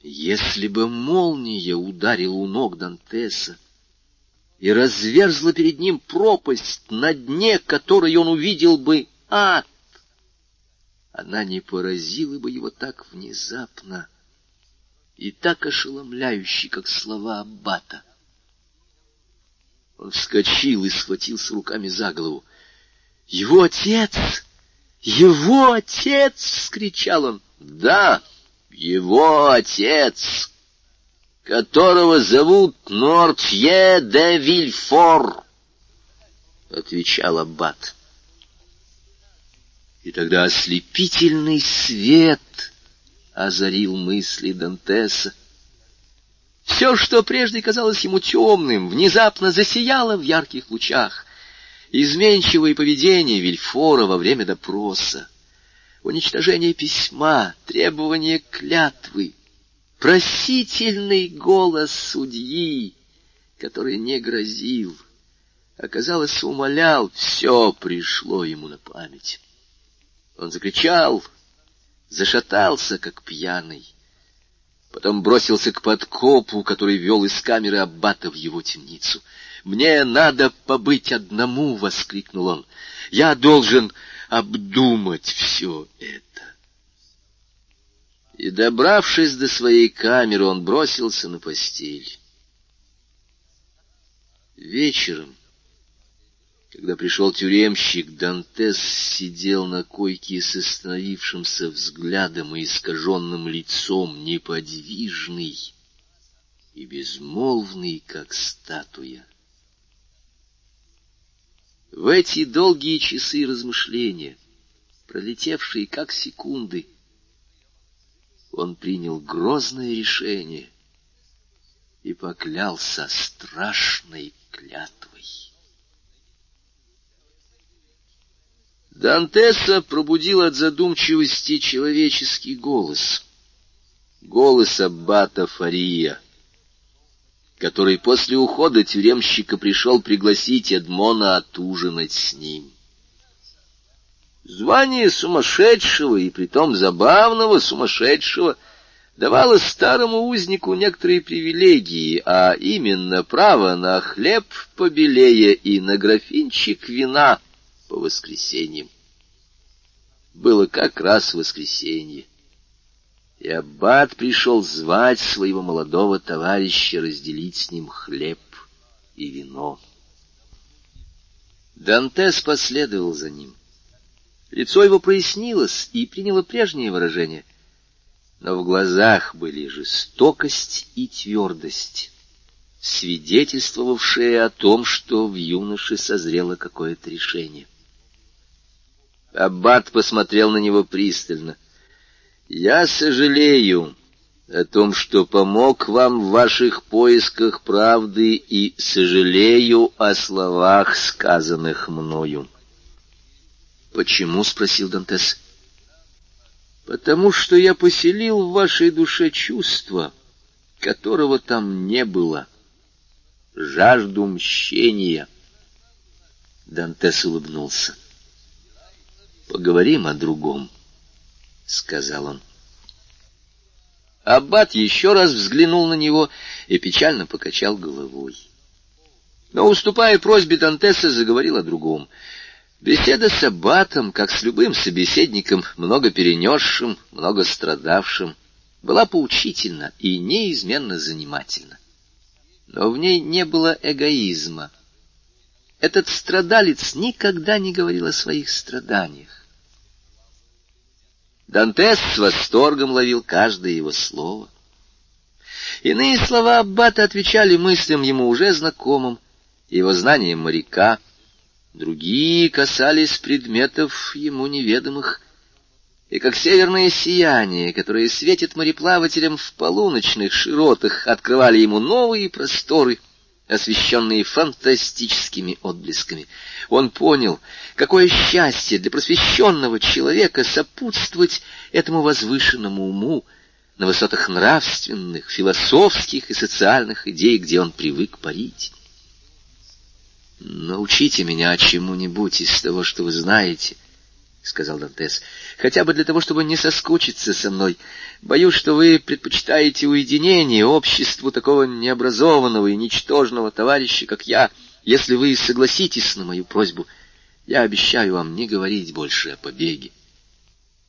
Если 0.05 0.67
бы 0.67 0.89
молния 0.89 1.75
ударила 1.75 2.33
у 2.33 2.45
ног 2.45 2.77
Дантеса 2.77 3.57
и 4.59 4.69
разверзла 4.73 5.53
перед 5.53 5.79
ним 5.79 5.97
пропасть, 5.99 6.91
на 6.91 7.13
дне 7.13 7.57
которой 7.57 8.13
он 8.17 8.27
увидел 8.27 8.77
бы 8.77 9.07
ад, 9.29 9.65
она 11.13 11.45
не 11.45 11.61
поразила 11.61 12.37
бы 12.37 12.51
его 12.51 12.69
так 12.69 13.09
внезапно 13.13 14.09
и 15.15 15.31
так 15.31 15.65
ошеломляюще, 15.65 16.67
как 16.67 16.89
слова 16.89 17.39
Аббата. 17.39 18.03
Он 20.03 20.11
вскочил 20.11 20.85
и 20.85 20.89
схватился 20.89 21.55
руками 21.55 21.87
за 21.87 22.13
голову. 22.13 22.43
«Его 23.27 23.63
отец! 23.63 24.11
Его 25.01 25.71
отец!»— 25.71 26.33
вскричал 26.57 27.25
он. 27.25 27.41
«Да!» 27.59 28.21
его 28.73 29.49
отец, 29.49 30.51
которого 31.43 32.19
зовут 32.19 32.75
Нортье 32.89 34.01
де 34.01 34.37
Вильфор,— 34.37 35.43
отвечал 36.69 37.39
Аббат. 37.39 37.95
И 40.03 40.11
тогда 40.11 40.43
ослепительный 40.43 41.61
свет 41.61 42.41
озарил 43.33 43.95
мысли 43.95 44.51
Дантеса. 44.51 45.33
Все, 46.75 46.95
что 46.95 47.21
прежде 47.21 47.61
казалось 47.61 48.03
ему 48.03 48.19
темным, 48.19 48.89
внезапно 48.89 49.51
засияло 49.51 50.17
в 50.17 50.23
ярких 50.23 50.71
лучах. 50.71 51.27
Изменчивое 51.91 52.73
поведение 52.73 53.39
Вильфора 53.39 54.07
во 54.07 54.17
время 54.17 54.43
допроса, 54.43 55.29
уничтожение 56.01 56.73
письма, 56.73 57.53
требование 57.67 58.39
клятвы, 58.39 59.35
просительный 59.99 61.27
голос 61.27 61.91
судьи, 61.91 62.95
который 63.59 63.97
не 63.97 64.19
грозил, 64.19 64.97
оказалось, 65.77 66.43
умолял, 66.43 67.11
все 67.13 67.71
пришло 67.73 68.43
ему 68.43 68.67
на 68.67 68.79
память. 68.79 69.39
Он 70.37 70.51
закричал, 70.51 71.23
зашатался, 72.09 72.97
как 72.97 73.21
пьяный, 73.21 73.92
потом 74.93 75.23
бросился 75.23 75.71
к 75.73 75.81
подкопу, 75.81 76.63
который 76.63 76.97
вел 76.97 77.25
из 77.25 77.41
камеры 77.41 77.79
аббата 77.79 78.29
в 78.29 78.35
его 78.35 78.61
темницу. 78.61 79.21
«Мне 79.63 80.03
надо 80.03 80.51
побыть 80.65 81.11
одному!»— 81.11 81.75
воскликнул 81.77 82.47
он. 82.47 82.65
«Я 83.09 83.33
должен 83.33 83.91
обдумать 84.29 85.25
все 85.25 85.87
это. 85.99 86.41
И, 88.37 88.51
добравшись 88.51 89.35
до 89.35 89.47
своей 89.47 89.89
камеры, 89.89 90.45
он 90.45 90.63
бросился 90.63 91.27
на 91.27 91.39
постель. 91.39 92.19
Вечером, 94.55 95.35
когда 96.73 96.95
пришел 96.95 97.31
тюремщик, 97.31 98.15
Дантес 98.15 98.79
сидел 98.79 99.67
на 99.67 99.83
койке 99.83 100.41
с 100.41 100.55
остановившимся 100.55 101.69
взглядом 101.69 102.55
и 102.55 102.63
искаженным 102.63 103.47
лицом, 103.47 104.23
неподвижный 104.23 105.55
и 106.73 106.85
безмолвный, 106.87 108.01
как 108.07 108.33
статуя. 108.33 109.23
В 111.91 112.07
эти 112.07 112.43
долгие 112.43 112.97
часы 112.97 113.45
размышления, 113.45 114.35
пролетевшие 115.05 115.85
как 115.85 116.11
секунды, 116.11 116.87
он 118.51 118.75
принял 118.75 119.19
грозное 119.19 119.91
решение 119.91 120.71
и 122.01 122.15
поклялся 122.15 123.07
страшной 123.09 124.33
клятвой. 124.49 125.52
Дантеса 128.95 129.81
пробудил 129.81 130.41
от 130.41 130.55
задумчивости 130.55 131.57
человеческий 131.57 132.55
голос. 132.55 133.23
Голос 134.21 134.79
аббата 134.79 135.47
Фария— 135.47 136.19
который 137.63 137.97
после 137.97 138.35
ухода 138.35 138.83
тюремщика 138.83 139.57
пришел 139.57 140.01
пригласить 140.01 140.73
Эдмона 140.73 141.37
отужинать 141.37 142.11
с 142.11 142.33
ним. 142.33 142.69
Звание 144.43 145.09
сумасшедшего, 145.09 146.17
и 146.17 146.29
притом 146.29 146.75
забавного 146.75 147.59
сумасшедшего, 147.59 148.57
давало 149.15 149.59
старому 149.59 150.27
узнику 150.27 150.73
некоторые 150.73 151.21
привилегии, 151.21 152.21
а 152.25 152.51
именно 152.51 153.23
право 153.23 153.75
на 153.75 154.01
хлеб 154.01 154.43
побелее 154.75 155.53
и 155.53 155.79
на 155.79 155.97
графинчик 155.97 156.89
вина 156.89 157.39
по 157.93 157.99
воскресеньям. 157.99 158.89
Было 160.33 160.65
как 160.65 160.99
раз 160.99 161.35
воскресенье 161.35 162.25
и 163.37 163.49
аббат 163.49 164.15
пришел 164.15 164.63
звать 164.63 165.19
своего 165.19 165.61
молодого 165.61 166.19
товарища 166.19 167.01
разделить 167.01 167.55
с 167.55 167.69
ним 167.69 167.87
хлеб 167.87 168.39
и 169.15 169.29
вино. 169.29 169.79
Дантес 171.75 172.41
последовал 172.41 173.13
за 173.13 173.29
ним. 173.29 173.53
Лицо 174.49 174.83
его 174.83 174.97
прояснилось 174.97 175.91
и 175.93 176.07
приняло 176.07 176.41
прежнее 176.41 176.91
выражение, 176.91 177.45
но 178.39 178.59
в 178.59 178.65
глазах 178.65 179.35
были 179.35 179.67
жестокость 179.67 180.87
и 180.95 181.07
твердость, 181.07 182.11
свидетельствовавшие 182.81 184.41
о 184.41 184.49
том, 184.49 184.83
что 184.83 185.27
в 185.27 185.35
юноше 185.35 185.95
созрело 185.95 186.55
какое-то 186.55 187.11
решение. 187.11 187.67
Аббат 189.33 189.91
посмотрел 189.91 190.51
на 190.51 190.57
него 190.57 190.83
пристально. 190.83 191.57
Я 192.47 192.85
сожалею 192.85 193.95
о 194.47 194.63
том, 194.63 194.93
что 194.93 195.25
помог 195.25 195.87
вам 195.87 196.21
в 196.21 196.29
ваших 196.29 196.83
поисках 196.83 197.61
правды 197.61 198.35
и 198.35 198.75
сожалею 198.77 199.91
о 199.97 200.13
словах, 200.13 200.95
сказанных 200.95 201.87
мною. 201.89 202.47
«Почему?»— 203.91 204.43
спросил 204.43 204.89
Дантес. 204.89 205.39
«Потому 206.85 207.31
что 207.31 207.55
я 207.55 207.73
поселил 207.73 208.49
в 208.49 208.51
вашей 208.51 208.91
душе 208.91 209.31
чувство, 209.31 210.13
которого 210.79 211.39
там 211.39 211.87
не 211.87 212.05
было, 212.05 212.47
жажду 213.55 214.25
мщения». 214.25 215.27
Дантес 216.65 217.25
улыбнулся. 217.25 217.95
«Поговорим 219.47 220.07
о 220.07 220.13
другом».— 220.13 220.69
сказал 221.65 222.25
он. 222.25 222.41
Аббат 224.23 224.75
еще 224.75 225.13
раз 225.13 225.31
взглянул 225.31 225.87
на 225.87 225.93
него 225.93 226.29
и 226.67 226.77
печально 226.77 227.25
покачал 227.25 227.77
головой. 227.77 228.35
Но, 229.53 229.67
уступая 229.69 230.19
просьбе 230.19 230.57
Дантеса, 230.57 231.09
заговорил 231.09 231.57
о 231.57 231.63
другом. 231.63 232.09
Беседа 232.81 233.29
с 233.29 233.43
Аббатом, 233.43 234.11
как 234.11 234.31
с 234.31 234.43
любым 234.43 234.73
собеседником, 234.73 235.63
много 235.77 236.11
перенесшим, 236.11 236.97
много 237.11 237.45
страдавшим, 237.45 238.35
была 238.81 239.05
поучительна 239.05 239.93
и 239.99 240.17
неизменно 240.17 240.99
занимательна. 240.99 241.77
Но 242.67 242.91
в 242.91 242.97
ней 242.97 243.21
не 243.21 243.45
было 243.45 243.77
эгоизма. 243.81 244.69
Этот 245.83 246.07
страдалец 246.07 246.95
никогда 246.95 247.59
не 247.59 247.73
говорил 247.73 248.05
о 248.05 248.13
своих 248.13 248.49
страданиях. 248.49 249.45
Дантес 251.49 251.99
с 251.99 252.17
восторгом 252.17 252.91
ловил 252.91 253.21
каждое 253.21 253.73
его 253.73 253.91
слово. 253.91 254.47
Иные 255.81 256.17
слова 256.25 256.59
Аббата 256.59 257.03
отвечали 257.03 257.57
мыслям 257.57 258.01
ему 258.01 258.29
уже 258.29 258.53
знакомым, 258.53 259.19
его 259.67 259.91
знанием 259.91 260.39
моряка, 260.39 260.99
другие 261.73 262.49
касались 262.49 263.17
предметов 263.17 264.15
ему 264.15 264.47
неведомых, 264.47 265.19
и 266.09 266.17
как 266.19 266.37
северное 266.37 266.89
сияние, 266.89 267.73
которое 267.73 268.07
светит 268.07 268.55
мореплавателям 268.55 269.35
в 269.35 269.53
полуночных 269.55 270.31
широтах, 270.31 271.07
открывали 271.07 271.57
ему 271.57 271.79
новые 271.81 272.29
просторы— 272.29 272.99
освещенные 273.55 274.23
фантастическими 274.23 275.57
отблесками. 275.61 276.27
Он 276.69 276.89
понял, 276.89 277.39
какое 277.75 278.07
счастье 278.07 278.79
для 278.79 278.91
просвещенного 278.91 279.79
человека 279.79 280.43
сопутствовать 280.43 281.41
этому 281.71 282.01
возвышенному 282.01 282.87
уму 282.87 283.25
на 283.77 283.87
высотах 283.87 284.29
нравственных, 284.29 285.29
философских 285.29 286.29
и 286.29 286.33
социальных 286.33 287.07
идей, 287.07 287.37
где 287.37 287.59
он 287.59 287.71
привык 287.71 288.19
парить. 288.19 288.71
«Научите 290.39 291.23
меня 291.23 291.55
чему-нибудь 291.57 292.41
из 292.41 292.61
того, 292.61 292.83
что 292.83 293.03
вы 293.03 293.11
знаете»,— 293.11 293.77
сказал 294.43 294.77
Дантес,— 294.77 295.21
«хотя 295.57 295.85
бы 295.85 295.93
для 295.93 296.03
того, 296.03 296.19
чтобы 296.19 296.43
не 296.43 296.57
соскучиться 296.57 297.33
со 297.33 297.49
мной. 297.49 297.77
Боюсь, 298.21 298.53
что 298.53 298.75
вы 298.75 298.99
предпочитаете 298.99 299.87
уединение 299.87 300.65
обществу 300.65 301.31
такого 301.31 301.63
необразованного 301.63 302.67
и 302.67 302.75
ничтожного 302.75 303.51
товарища, 303.51 304.05
как 304.05 304.27
я. 304.27 304.51
Если 304.83 305.15
вы 305.15 305.35
согласитесь 305.37 306.17
на 306.17 306.25
мою 306.25 306.43
просьбу, 306.43 306.85
я 307.47 307.61
обещаю 307.61 308.13
вам 308.13 308.35
не 308.35 308.45
говорить 308.45 308.93
больше 308.93 309.29
о 309.31 309.37
побеге». 309.37 309.91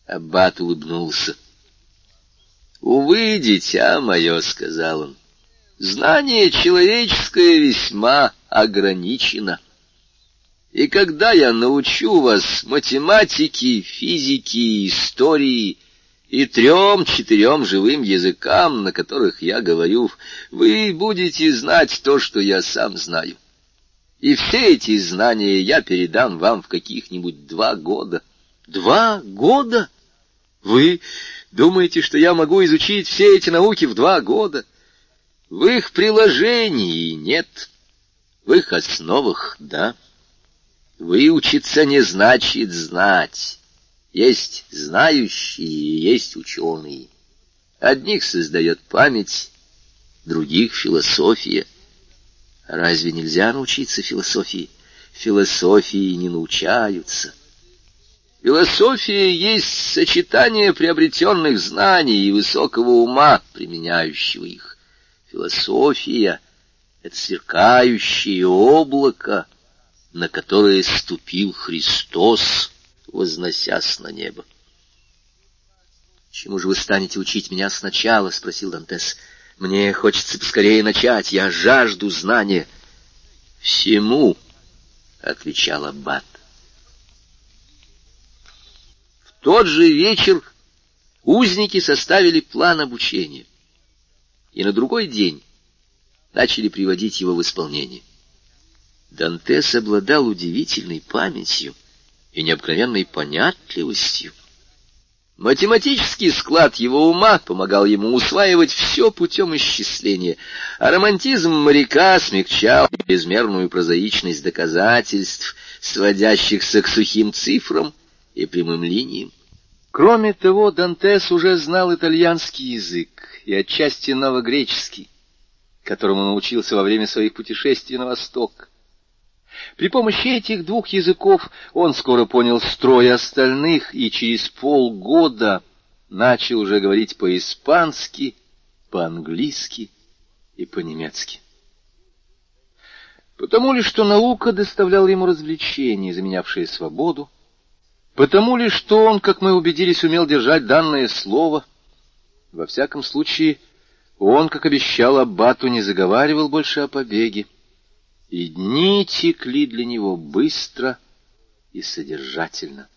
Аббат 0.06 0.60
улыбнулся. 0.60 1.36
«Увы, 2.80 3.38
дитя 3.38 4.00
мое»,— 4.00 4.40
сказал 4.42 5.00
он,— 5.00 5.16
«знание 5.78 6.50
человеческое 6.50 7.60
весьма 7.60 8.32
ограничено». 8.48 9.60
И 10.74 10.88
когда 10.88 11.30
я 11.30 11.52
научу 11.52 12.20
вас 12.20 12.64
математике, 12.64 13.80
физике, 13.80 14.88
истории 14.88 15.78
и 16.28 16.46
трем-четырем 16.46 17.64
живым 17.64 18.02
языкам, 18.02 18.82
на 18.82 18.90
которых 18.90 19.40
я 19.40 19.60
говорю, 19.60 20.10
вы 20.50 20.92
будете 20.92 21.52
знать 21.52 22.00
то, 22.02 22.18
что 22.18 22.40
я 22.40 22.60
сам 22.60 22.96
знаю. 22.96 23.36
И 24.18 24.34
все 24.34 24.74
эти 24.74 24.98
знания 24.98 25.60
я 25.60 25.80
передам 25.80 26.38
вам 26.38 26.60
в 26.60 26.66
каких-нибудь 26.66 27.46
два 27.46 27.76
года. 27.76 28.20
Два 28.66 29.22
года? 29.24 29.88
Вы 30.64 31.00
думаете, 31.52 32.02
что 32.02 32.18
я 32.18 32.34
могу 32.34 32.64
изучить 32.64 33.06
все 33.06 33.36
эти 33.36 33.48
науки 33.48 33.84
в 33.84 33.94
два 33.94 34.20
года? 34.20 34.64
В 35.50 35.66
их 35.66 35.92
приложении 35.92 37.12
нет, 37.12 37.70
в 38.44 38.54
их 38.54 38.72
основах— 38.72 39.54
да. 39.60 39.94
Выучиться 40.98 41.84
не 41.84 42.00
значит 42.00 42.72
знать. 42.72 43.58
Есть 44.12 44.64
знающие 44.70 45.66
и 45.66 46.00
есть 46.00 46.36
ученые. 46.36 47.08
Одних 47.80 48.22
создает 48.22 48.80
память, 48.80 49.50
других— 50.24 50.74
философия. 50.74 51.66
Разве 52.68 53.12
нельзя 53.12 53.52
научиться 53.52 54.02
философии? 54.02 54.70
Философии 55.12 56.14
не 56.14 56.28
научаются. 56.28 57.34
Философия 58.42 59.34
есть 59.34 59.92
сочетание 59.92 60.72
приобретенных 60.72 61.58
знаний 61.58 62.26
и 62.26 62.32
высокого 62.32 62.90
ума, 62.90 63.42
применяющего 63.52 64.44
их. 64.44 64.78
Философия— 65.32 66.40
это 67.02 67.16
сверкающее 67.16 68.46
облако, 68.46 69.46
на 70.14 70.28
которое 70.28 70.80
ступил 70.84 71.52
Христос, 71.52 72.70
возносясь 73.08 73.98
на 73.98 74.12
небо. 74.12 74.44
«Чему 76.30 76.60
же 76.60 76.68
вы 76.68 76.76
станете 76.76 77.18
учить 77.18 77.50
меня 77.50 77.68
сначала?»— 77.68 78.30
спросил 78.30 78.70
Дантес. 78.70 79.16
«Мне 79.58 79.92
хочется 79.92 80.38
поскорее 80.38 80.84
начать, 80.84 81.32
я 81.32 81.50
жажду 81.50 82.08
знания». 82.10 82.68
«Всему»,— 83.60 84.36
отвечал 85.20 85.84
Аббат. 85.84 86.24
В 89.24 89.42
тот 89.42 89.66
же 89.66 89.92
вечер 89.92 90.42
узники 91.24 91.80
составили 91.80 92.38
план 92.38 92.80
обучения, 92.80 93.46
и 94.52 94.62
на 94.62 94.72
другой 94.72 95.08
день 95.08 95.42
начали 96.34 96.68
приводить 96.68 97.20
его 97.20 97.34
в 97.34 97.42
исполнение. 97.42 98.02
Дантес 99.14 99.76
обладал 99.76 100.26
удивительной 100.26 101.00
памятью 101.00 101.74
и 102.32 102.42
необыкновенной 102.42 103.04
понятливостью. 103.04 104.32
Математический 105.36 106.32
склад 106.32 106.76
его 106.76 107.08
ума 107.08 107.38
помогал 107.38 107.84
ему 107.84 108.12
усваивать 108.12 108.72
все 108.72 109.12
путем 109.12 109.54
исчисления, 109.54 110.36
а 110.80 110.90
романтизм 110.90 111.52
моряка 111.52 112.18
смягчал 112.18 112.88
безмерную 113.06 113.68
прозаичность 113.68 114.42
доказательств, 114.42 115.54
сводящихся 115.80 116.82
к 116.82 116.88
сухим 116.88 117.32
цифрам 117.32 117.94
и 118.34 118.46
прямым 118.46 118.82
линиям. 118.82 119.32
Кроме 119.92 120.32
того, 120.32 120.72
Дантес 120.72 121.30
уже 121.30 121.56
знал 121.56 121.94
итальянский 121.94 122.72
язык 122.72 123.40
и 123.44 123.54
отчасти 123.54 124.10
новогреческий, 124.10 125.08
которому 125.84 126.24
научился 126.24 126.74
во 126.74 126.82
время 126.82 127.06
своих 127.06 127.34
путешествий 127.34 127.96
на 127.96 128.06
восток. 128.06 128.70
При 129.76 129.88
помощи 129.88 130.28
этих 130.28 130.64
двух 130.64 130.88
языков 130.88 131.50
он 131.72 131.94
скоро 131.94 132.24
понял 132.24 132.60
строй 132.60 133.12
остальных 133.12 133.94
и 133.94 134.10
через 134.10 134.48
полгода 134.48 135.62
начал 136.08 136.60
уже 136.60 136.80
говорить 136.80 137.16
по-испански, 137.16 138.36
по-английски 138.90 139.90
и 140.56 140.66
по-немецки. 140.66 141.40
Потому 143.36 143.72
ли, 143.72 143.82
что 143.82 144.04
наука 144.04 144.52
доставляла 144.52 145.08
ему 145.08 145.26
развлечения, 145.26 146.14
заменявшие 146.14 146.66
свободу, 146.66 147.28
потому 148.14 148.56
ли, 148.56 148.68
что 148.68 149.04
он, 149.04 149.18
как 149.18 149.40
мы 149.40 149.54
убедились, 149.54 150.04
умел 150.04 150.24
держать 150.24 150.66
данное 150.66 151.08
слово, 151.08 151.64
во 152.52 152.66
всяком 152.66 153.02
случае, 153.02 153.58
он, 154.18 154.48
как 154.48 154.66
обещал 154.66 155.18
Аббату, 155.18 155.66
не 155.66 155.82
заговаривал 155.82 156.48
больше 156.48 156.80
о 156.80 156.88
побеге, 156.88 157.46
и 158.28 158.48
дни 158.48 159.06
текли 159.06 159.66
для 159.66 159.84
него 159.84 160.16
быстро 160.16 160.98
и 161.72 161.82
содержательно. 161.82 162.88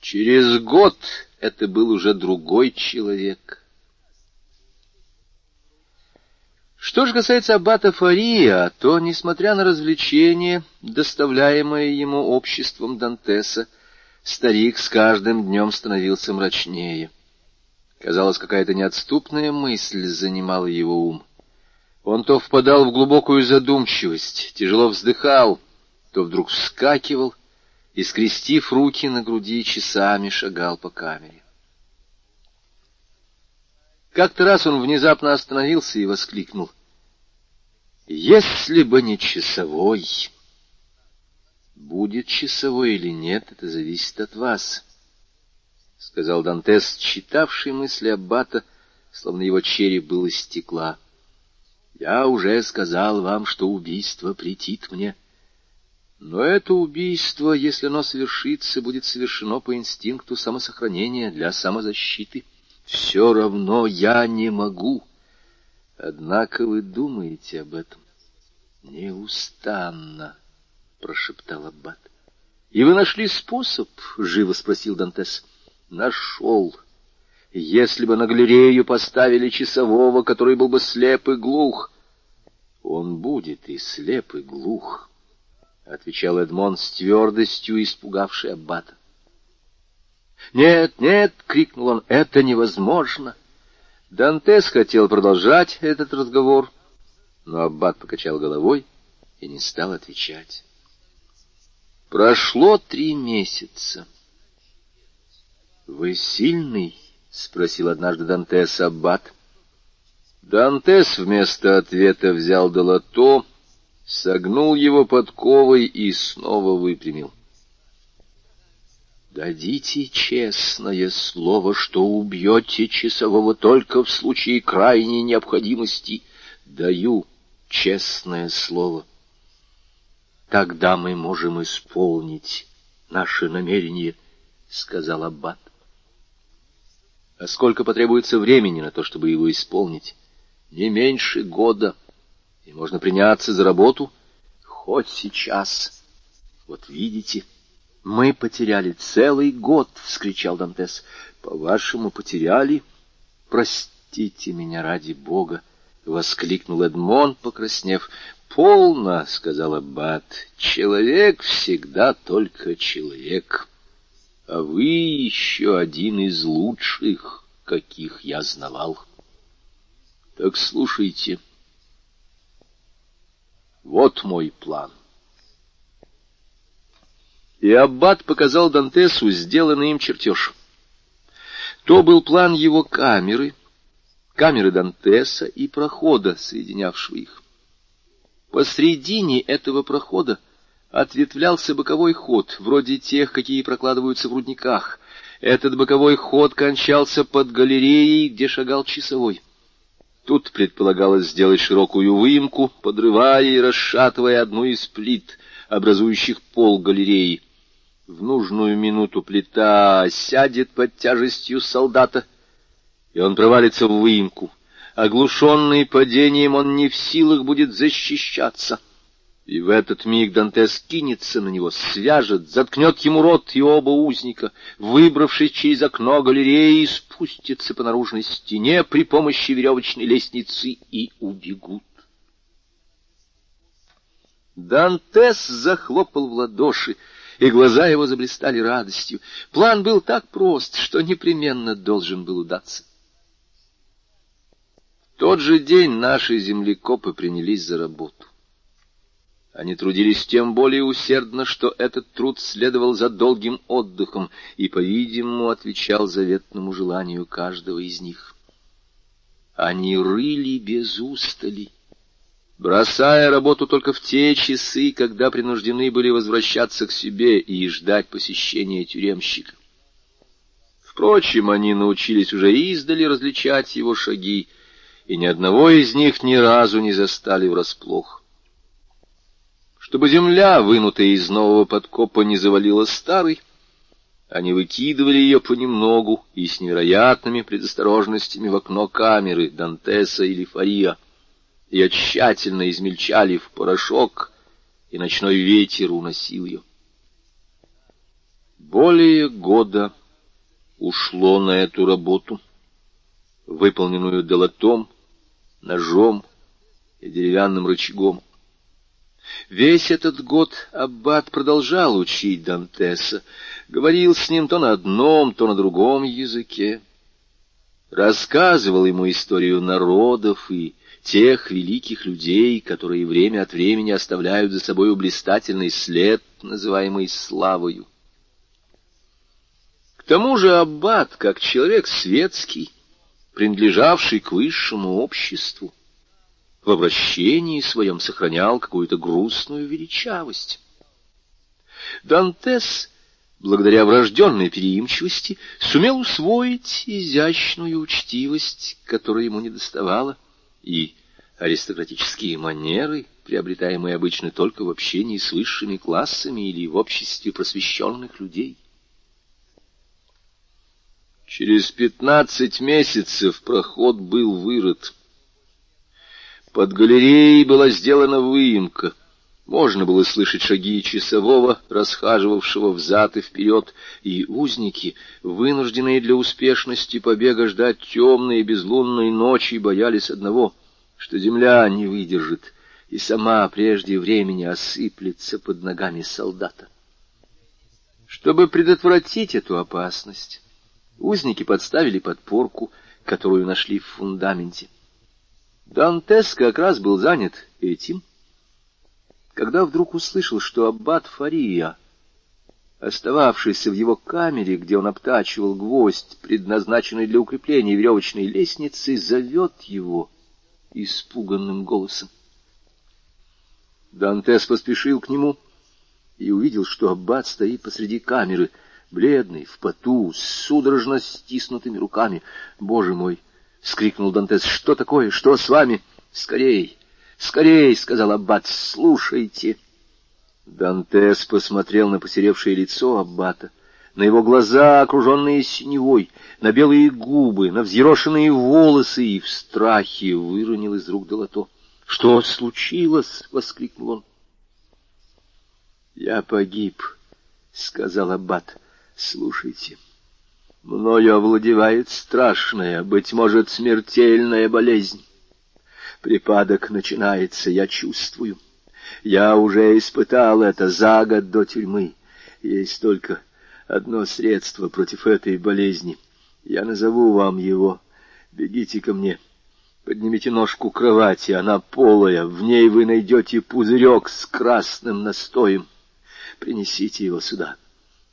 Через 0.00 0.60
год 0.60 0.96
это 1.40 1.68
был 1.68 1.90
уже 1.90 2.14
другой 2.14 2.70
человек. 2.70 3.62
Что 6.76 7.06
же 7.06 7.12
касается 7.12 7.54
аббата 7.54 7.90
Фария, 7.90 8.70
то, 8.78 8.98
несмотря 9.00 9.54
на 9.54 9.64
развлечения, 9.64 10.62
доставляемое 10.82 11.86
ему 11.86 12.18
обществом 12.18 12.98
Дантеса, 12.98 13.66
старик 14.22 14.78
с 14.78 14.88
каждым 14.88 15.44
днем 15.46 15.72
становился 15.72 16.32
мрачнее. 16.32 17.10
Казалось, 17.98 18.38
какая-то 18.38 18.74
неотступная 18.74 19.50
мысль 19.52 20.04
занимала 20.04 20.66
его 20.66 21.08
ум. 21.08 21.24
Он 22.06 22.22
то 22.22 22.38
впадал 22.38 22.84
в 22.84 22.92
глубокую 22.92 23.42
задумчивость, 23.42 24.52
тяжело 24.54 24.90
вздыхал, 24.90 25.60
то 26.12 26.22
вдруг 26.22 26.50
вскакивал 26.50 27.34
и, 27.94 28.04
скрестив 28.04 28.72
руки 28.72 29.08
на 29.08 29.24
груди, 29.24 29.64
часами 29.64 30.28
шагал 30.28 30.76
по 30.76 30.88
камере. 30.88 31.42
Как-то 34.12 34.44
раз 34.44 34.68
он 34.68 34.80
внезапно 34.80 35.32
остановился 35.32 35.98
и 35.98 36.06
воскликнул. 36.06 36.70
«Если 38.06 38.84
бы 38.84 39.02
не 39.02 39.18
часовой...» 39.18 40.30
«Будет 41.74 42.28
часовой 42.28 42.94
или 42.94 43.08
нет, 43.08 43.50
это 43.50 43.68
зависит 43.68 44.20
от 44.20 44.36
вас»,— 44.36 44.84
сказал 45.98 46.44
Дантес, 46.44 46.98
читавший 46.98 47.72
мысли 47.72 48.10
Аббата, 48.10 48.62
словно 49.10 49.42
его 49.42 49.60
череп 49.60 50.06
был 50.06 50.26
из 50.26 50.36
стекла. 50.36 50.98
Я 51.98 52.26
уже 52.26 52.62
сказал 52.62 53.22
вам, 53.22 53.46
что 53.46 53.68
убийство 53.68 54.34
претит 54.34 54.90
мне. 54.90 55.16
Но 56.18 56.42
это 56.42 56.74
убийство, 56.74 57.52
если 57.52 57.86
оно 57.86 58.02
совершится, 58.02 58.82
будет 58.82 59.04
совершено 59.04 59.60
по 59.60 59.74
инстинкту 59.74 60.36
самосохранения 60.36 61.30
для 61.30 61.52
самозащиты. 61.52 62.44
Все 62.84 63.32
равно 63.32 63.86
я 63.86 64.26
не 64.26 64.50
могу. 64.50 65.02
Однако 65.98 66.66
вы 66.66 66.82
думаете 66.82 67.62
об 67.62 67.74
этом 67.74 68.00
неустанно.— 68.82 70.36
прошептал 71.00 71.66
Аббат.— 71.66 71.98
И 72.70 72.82
вы 72.84 72.94
нашли 72.94 73.28
способ?— 73.28 73.88
живо 74.18 74.52
спросил 74.52 74.96
Дантес.— 74.96 75.44
Нашел. 75.90 76.74
Если 77.58 78.04
бы 78.04 78.16
на 78.16 78.26
галерею 78.26 78.84
поставили 78.84 79.48
часового, 79.48 80.22
который 80.22 80.56
был 80.56 80.68
бы 80.68 80.78
слеп 80.78 81.26
и 81.30 81.36
глух...— 81.36 81.90
Он 82.82 83.16
будет 83.16 83.70
и 83.70 83.78
слеп, 83.78 84.34
и 84.34 84.42
глух,— 84.42 85.08
отвечал 85.86 86.38
Эдмон 86.38 86.76
с 86.76 86.90
твердостью, 86.90 87.82
испугавший 87.82 88.52
Аббата. 88.52 88.94
«Нет, 90.52 91.00
нет!»— 91.00 91.32
крикнул 91.46 91.88
он. 91.88 92.04
«Это 92.08 92.42
невозможно!» 92.42 93.34
Дантес 94.10 94.68
хотел 94.68 95.08
продолжать 95.08 95.78
этот 95.80 96.12
разговор, 96.12 96.70
но 97.46 97.62
Аббат 97.62 97.96
покачал 97.96 98.38
головой 98.38 98.84
и 99.40 99.48
не 99.48 99.60
стал 99.60 99.92
отвечать. 99.92 100.62
Прошло 102.10 102.76
три 102.76 103.14
месяца. 103.14 104.06
«Вы 105.86 106.14
сильный?»— 106.14 106.94
спросил 107.36 107.88
однажды 107.88 108.24
Дантес 108.24 108.80
Аббат. 108.80 109.32
Дантес 110.42 111.18
вместо 111.18 111.76
ответа 111.76 112.32
взял 112.32 112.70
долото, 112.70 113.44
согнул 114.06 114.74
его 114.74 115.04
подковой 115.04 115.84
и 115.84 116.12
снова 116.12 116.78
выпрямил. 116.80 117.32
Дадите 119.30 120.06
честное 120.08 121.10
слово, 121.10 121.74
что 121.74 122.02
убьете 122.02 122.88
часового 122.88 123.54
только 123.54 124.02
в 124.02 124.10
случае 124.10 124.62
крайней 124.62 125.22
необходимости. 125.22 126.22
Даю 126.64 127.26
честное 127.68 128.48
слово. 128.48 129.04
Тогда 130.48 130.96
мы 130.96 131.14
можем 131.14 131.62
исполнить 131.62 132.66
наше 133.10 133.50
намерение,— 133.50 134.14
сказал 134.70 135.24
Аббат. 135.24 135.58
А 137.38 137.46
сколько 137.46 137.84
потребуется 137.84 138.38
времени 138.38 138.80
на 138.80 138.90
то, 138.90 139.02
чтобы 139.02 139.30
его 139.30 139.50
исполнить? 139.50 140.14
Не 140.70 140.88
меньше 140.88 141.42
года. 141.42 141.94
И 142.64 142.72
можно 142.72 142.98
приняться 142.98 143.52
за 143.52 143.64
работу 143.64 144.12
хоть 144.62 145.08
сейчас. 145.08 146.02
Вот 146.66 146.88
видите... 146.88 147.44
«Мы 148.06 148.32
потеряли 148.32 148.92
целый 148.92 149.50
год!»— 149.50 149.88
вскричал 150.04 150.56
Дантес. 150.56 151.02
«По-вашему, 151.42 152.12
потеряли?» 152.12 152.84
«Простите 153.50 154.52
меня 154.52 154.84
ради 154.84 155.12
Бога!»— 155.12 155.60
воскликнул 156.06 156.84
Эдмон, 156.84 157.34
покраснев. 157.34 158.08
«Полно!»— 158.48 159.24
сказал 159.26 159.74
Аббат. 159.74 160.22
«Человек 160.56 161.42
всегда 161.42 162.14
только 162.14 162.76
человек, 162.76 163.68
а 164.46 164.62
вы 164.62 164.84
еще 164.84 165.78
один 165.78 166.20
из 166.20 166.44
лучших, 166.44 167.44
каких 167.64 168.20
я 168.22 168.42
знавал. 168.42 168.98
Так 170.36 170.56
слушайте. 170.56 171.38
Вот 173.82 174.24
мой 174.24 174.52
план». 174.58 174.92
И 177.60 177.72
Аббат 177.72 178.24
показал 178.24 178.70
Дантесу 178.70 179.30
сделанный 179.30 179.90
им 179.90 179.98
чертеж. 179.98 180.54
То 181.84 182.02
был 182.02 182.22
план 182.22 182.52
его 182.52 182.84
камеры, 182.84 183.54
камеры 184.34 184.70
Дантеса 184.70 185.46
и 185.46 185.66
прохода, 185.66 186.36
соединявшего 186.36 187.16
их. 187.16 187.42
Посредине 188.50 189.40
этого 189.40 189.82
прохода 189.82 190.38
ответвлялся 190.96 191.74
боковой 191.74 192.14
ход, 192.14 192.56
вроде 192.58 192.96
тех, 192.96 193.30
какие 193.30 193.60
прокладываются 193.60 194.30
в 194.30 194.32
рудниках. 194.32 194.98
Этот 195.42 195.76
боковой 195.76 196.16
ход 196.16 196.54
кончался 196.54 197.22
под 197.24 197.52
галереей, 197.52 198.30
где 198.30 198.48
шагал 198.48 198.82
часовой. 198.82 199.42
Тут 200.24 200.50
предполагалось 200.52 201.28
сделать 201.28 201.60
широкую 201.60 202.16
выемку, 202.16 202.72
подрывая 202.80 203.44
и 203.44 203.60
расшатывая 203.60 204.40
одну 204.40 204.64
из 204.64 204.86
плит, 204.86 205.38
образующих 205.68 206.40
пол 206.40 206.78
галереи. 206.78 207.42
В 208.06 208.22
нужную 208.22 208.74
минуту 208.78 209.20
плита 209.20 210.06
сядет 210.08 210.70
под 210.70 210.96
тяжестью 210.96 211.60
солдата, 211.60 212.24
и 213.12 213.20
он 213.20 213.36
провалится 213.36 213.86
в 213.86 214.00
выемку. 214.00 214.50
Оглушенный 214.94 215.84
падением, 215.84 216.54
он 216.54 216.74
не 216.74 216.88
в 216.88 216.96
силах 216.96 217.44
будет 217.44 217.74
защищаться. 217.74 218.80
И 219.46 219.60
в 219.60 219.70
этот 219.70 220.04
миг 220.04 220.32
Дантес 220.32 220.80
кинется 220.80 221.40
на 221.40 221.48
него, 221.48 221.70
свяжет, 221.70 222.48
заткнет 222.50 222.98
ему 223.00 223.22
рот 223.22 223.54
и 223.54 223.62
оба 223.62 223.90
узника, 223.90 224.50
выбравшись 224.78 225.52
через 225.52 225.82
окно 225.82 226.20
галереи, 226.24 226.84
спустится 226.84 227.72
по 227.72 227.84
наружной 227.84 228.24
стене 228.24 228.82
при 228.82 229.04
помощи 229.04 229.52
веревочной 229.52 230.04
лестницы 230.04 230.70
и 230.90 231.12
убегут. 231.20 231.84
Дантес 234.56 235.46
захлопал 235.46 236.26
в 236.26 236.32
ладоши, 236.32 236.96
и 237.38 237.48
глаза 237.48 237.86
его 237.86 238.08
заблистали 238.08 238.58
радостью. 238.58 239.20
План 239.52 239.84
был 239.84 240.00
так 240.00 240.26
прост, 240.28 240.74
что 240.76 241.02
непременно 241.02 241.76
должен 241.76 242.24
был 242.24 242.38
удаться. 242.38 242.82
В 245.14 245.18
тот 245.18 245.38
же 245.38 245.60
день 245.60 245.92
наши 245.92 246.40
землекопы 246.40 247.12
принялись 247.12 247.64
за 247.64 247.78
работу. 247.78 248.26
Они 249.56 249.74
трудились 249.74 250.26
тем 250.26 250.54
более 250.54 250.84
усердно, 250.84 251.46
что 251.46 251.74
этот 251.78 252.12
труд 252.12 252.38
следовал 252.38 252.92
за 252.92 253.08
долгим 253.08 253.62
отдыхом 253.68 254.28
и, 254.58 254.68
по-видимому, 254.68 255.48
отвечал 255.48 256.06
заветному 256.06 256.74
желанию 256.74 257.24
каждого 257.24 257.78
из 257.78 258.02
них. 258.02 258.36
Они 259.54 259.96
рыли 259.96 260.58
без 260.58 261.00
устали, 261.00 261.70
бросая 262.58 263.30
работу 263.30 263.66
только 263.66 263.94
в 263.94 264.00
те 264.02 264.34
часы, 264.34 264.92
когда 264.92 265.30
принуждены 265.30 265.90
были 265.90 266.10
возвращаться 266.10 266.86
к 266.86 266.92
себе 266.92 267.38
и 267.38 267.66
ждать 267.68 268.08
посещения 268.08 268.84
тюремщика. 268.84 269.54
Впрочем, 270.84 271.48
они 271.48 271.72
научились 271.72 272.34
уже 272.34 272.54
издали 272.54 273.04
различать 273.04 273.74
его 273.74 273.94
шаги, 273.94 274.48
и 275.06 275.16
ни 275.16 275.24
одного 275.24 275.70
из 275.70 275.94
них 275.94 276.22
ни 276.22 276.34
разу 276.34 276.80
не 276.80 276.92
застали 276.92 277.48
врасплох. 277.48 278.22
Чтобы 279.86 280.08
земля, 280.08 280.62
вынутая 280.62 281.06
из 281.14 281.30
нового 281.30 281.64
подкопа, 281.64 282.22
не 282.22 282.36
завалила 282.36 282.86
старой, 282.86 283.40
они 284.28 284.52
выкидывали 284.52 285.16
ее 285.16 285.40
понемногу 285.40 286.26
и 286.34 286.48
с 286.48 286.60
невероятными 286.60 287.42
предосторожностями 287.42 288.48
в 288.48 288.56
окно 288.56 288.88
камеры 288.88 289.48
Дантеса 289.48 290.24
или 290.24 290.44
Фария— 290.44 290.98
ее 291.70 291.88
тщательно 291.88 292.68
измельчали 292.68 293.36
в 293.36 293.48
порошок, 293.52 294.32
и 294.90 294.98
ночной 294.98 295.36
ветер 295.36 295.92
уносил 295.92 296.46
ее. 296.46 296.62
Более 298.58 299.28
года 299.28 299.92
ушло 300.78 301.38
на 301.38 301.52
эту 301.52 301.86
работу, 301.86 302.40
выполненную 303.46 304.24
долотом, 304.24 304.88
ножом 305.60 306.24
и 306.98 307.08
деревянным 307.08 307.68
рычагом. 307.68 308.20
Весь 309.48 309.90
этот 309.90 310.22
год 310.22 310.52
Аббат 310.72 311.30
продолжал 311.30 311.96
учить 311.96 312.44
Дантеса, 312.44 313.22
говорил 313.68 314.14
с 314.14 314.28
ним 314.28 314.48
то 314.48 314.58
на 314.58 314.72
одном, 314.72 315.34
то 315.34 315.46
на 315.46 315.54
другом 315.54 316.02
языке, 316.02 316.80
рассказывал 317.90 318.86
ему 318.86 319.08
историю 319.08 319.60
народов 319.60 320.50
и 320.50 320.74
тех 321.02 321.50
великих 321.50 322.04
людей, 322.04 322.60
которые 322.60 323.06
время 323.06 323.42
от 323.42 323.52
времени 323.52 323.92
оставляют 323.92 324.50
за 324.50 324.58
собой 324.58 324.94
блистательный 324.96 325.70
след, 325.70 326.22
называемый 326.42 327.08
славою. 327.08 327.86
К 329.96 330.02
тому 330.02 330.36
же 330.36 330.56
Аббат, 330.56 331.16
как 331.16 331.40
человек 331.40 331.86
светский, 331.86 332.70
принадлежавший 333.34 334.18
к 334.18 334.32
высшему 334.32 334.96
обществу, 334.96 335.72
в 336.66 336.70
обращении 336.72 337.60
своем 337.60 338.00
сохранял 338.00 338.58
какую-то 338.58 338.98
грустную 338.98 339.68
величавость. 339.68 340.60
Дантес, 342.02 342.90
благодаря 343.38 343.84
врожденной 343.84 344.50
переимчивости, 344.50 345.38
сумел 345.60 346.00
усвоить 346.00 346.82
изящную 346.86 347.78
учтивость, 347.78 348.78
которой 348.84 349.26
ему 349.26 349.40
недоставало 349.40 350.18
и 350.64 350.96
аристократические 351.38 352.36
манеры, 352.36 353.06
приобретаемые 353.22 353.94
обычно 353.94 354.32
только 354.32 354.64
в 354.64 354.70
общении 354.70 355.18
с 355.18 355.30
высшими 355.30 355.76
классами 355.76 356.50
или 356.50 356.66
в 356.66 356.74
обществе 356.74 357.30
просвещенных 357.30 358.18
людей. 358.18 358.56
Через 361.28 361.70
пятнадцать 361.70 362.60
месяцев 362.60 363.40
проход 363.42 364.00
был 364.00 364.38
вырыт. 364.38 364.95
Под 366.56 366.72
галереей 366.72 367.44
была 367.44 367.68
сделана 367.68 368.18
выемка, 368.18 368.94
Можно 369.44 369.84
было 369.84 370.04
слышать 370.04 370.40
шаги 370.40 370.82
часового, 370.82 371.60
расхаживавшего 371.68 372.72
взад 372.72 373.18
и 373.18 373.20
вперед, 373.20 373.74
и 374.02 374.24
узники, 374.24 374.94
вынужденные 375.22 376.00
для 376.00 376.14
успешности 376.14 376.98
побега 376.98 377.46
ждать 377.48 377.80
темной 377.80 378.40
и 378.40 378.42
безлунной 378.42 379.10
ночи, 379.10 379.56
боялись 379.56 380.08
одного, 380.08 380.54
что 380.96 381.18
земля 381.18 381.68
не 381.68 381.86
выдержит 381.86 382.54
и 382.88 382.96
сама 382.96 383.46
прежде 383.50 383.98
времени 383.98 384.44
осыплется 384.44 385.38
под 385.38 385.62
ногами 385.62 386.00
солдата. 386.00 386.68
Чтобы 388.06 388.48
предотвратить 388.48 389.34
эту 389.34 389.58
опасность, 389.58 390.40
узники 390.98 391.42
подставили 391.42 391.98
подпорку, 391.98 392.72
которую 393.04 393.44
нашли 393.44 393.78
в 393.78 393.84
фундаменте. 393.84 394.68
Дантес 395.66 396.34
как 396.34 396.58
раз 396.58 396.78
был 396.78 396.96
занят 396.96 397.34
этим, 397.60 398.02
когда 399.34 399.64
вдруг 399.66 399.94
услышал, 399.94 400.40
что 400.40 400.66
аббат 400.66 401.06
Фария, 401.06 401.76
остававшийся 402.78 403.70
в 403.70 403.74
его 403.74 403.96
камере, 403.96 404.56
где 404.56 404.78
он 404.78 404.86
обтачивал 404.86 405.54
гвоздь, 405.54 406.18
предназначенный 406.22 407.06
для 407.06 407.20
укрепления 407.20 407.74
веревочной 407.74 408.26
лестницы, 408.26 408.96
зовет 408.96 409.62
его 409.62 410.08
испуганным 410.72 411.64
голосом. 411.64 412.08
Дантес 413.92 414.46
поспешил 414.46 415.00
к 415.00 415.08
нему 415.08 415.36
и 416.16 416.30
увидел, 416.30 416.64
что 416.64 416.90
аббат 416.90 417.26
стоит 417.26 417.62
посреди 417.62 417.98
камеры, 417.98 418.50
бледный, 418.90 419.44
в 419.44 419.58
поту, 419.58 420.12
с 420.12 420.18
судорожно 420.18 421.00
стиснутыми 421.00 421.76
руками. 421.76 422.22
«Боже 422.60 422.94
мой!»— 422.94 423.18
скрикнул 423.66 424.12
Дантес. 424.12 424.44
«Что 424.44 424.76
такое? 424.76 425.10
Что 425.10 425.36
с 425.36 425.48
вами? 425.48 425.82
Скорей! 426.12 426.78
«Скорей!»— 427.18 427.74
сказал 427.76 428.12
Аббат. 428.12 428.46
«Слушайте!» 428.46 429.56
Дантес 430.44 431.26
посмотрел 431.26 431.88
на 431.88 431.98
посеревшее 431.98 432.54
лицо 432.54 432.98
Аббата, 432.98 433.50
на 433.96 434.04
его 434.04 434.22
глаза, 434.22 434.82
окруженные 434.82 435.42
синевой, 435.42 436.10
на 436.40 436.52
белые 436.52 436.90
губы, 436.90 437.50
на 437.50 437.62
взъерошенные 437.62 438.30
волосы, 438.30 439.04
и 439.04 439.20
в 439.20 439.28
страхе 439.28 440.14
выронил 440.14 440.74
из 440.74 440.88
рук 440.88 441.08
долото. 441.08 441.48
«Что 441.86 442.20
случилось?»— 442.22 443.24
воскликнул 443.32 443.90
он. 443.90 444.04
«Я 445.94 446.22
погиб»,— 446.22 446.82
сказал 447.52 448.12
Аббат. 448.12 448.58
«Слушайте, 448.94 449.78
мною 450.66 451.16
овладевает 451.16 451.88
страшная, 451.88 452.82
быть 452.82 453.12
может, 453.12 453.48
смертельная 453.48 454.48
болезнь. 454.48 455.04
Припадок 456.02 456.70
начинается, 456.70 457.50
я 457.50 457.66
чувствую. 457.66 458.38
Я 459.02 459.36
уже 459.36 459.78
испытал 459.78 460.42
это 460.42 460.68
за 460.68 461.04
год 461.06 461.30
до 461.30 461.44
тюрьмы. 461.44 461.94
Есть 462.42 462.82
только 462.82 463.20
одно 463.66 464.04
средство 464.04 464.68
против 464.68 465.06
этой 465.06 465.38
болезни. 465.38 465.98
Я 466.44 466.64
назову 466.64 467.12
вам 467.12 467.38
его. 467.38 467.80
Бегите 468.32 468.80
ко 468.80 468.92
мне. 468.92 469.18
Поднимите 469.84 470.30
ножку 470.30 470.70
кровати, 470.70 471.32
она 471.32 471.60
полая. 471.60 472.26
В 472.26 472.42
ней 472.42 472.68
вы 472.68 472.86
найдете 472.86 473.40
пузырек 473.40 474.08
с 474.08 474.26
красным 474.26 475.04
настоем. 475.04 475.66
Принесите 476.40 477.04
его 477.04 477.20
сюда. 477.20 477.56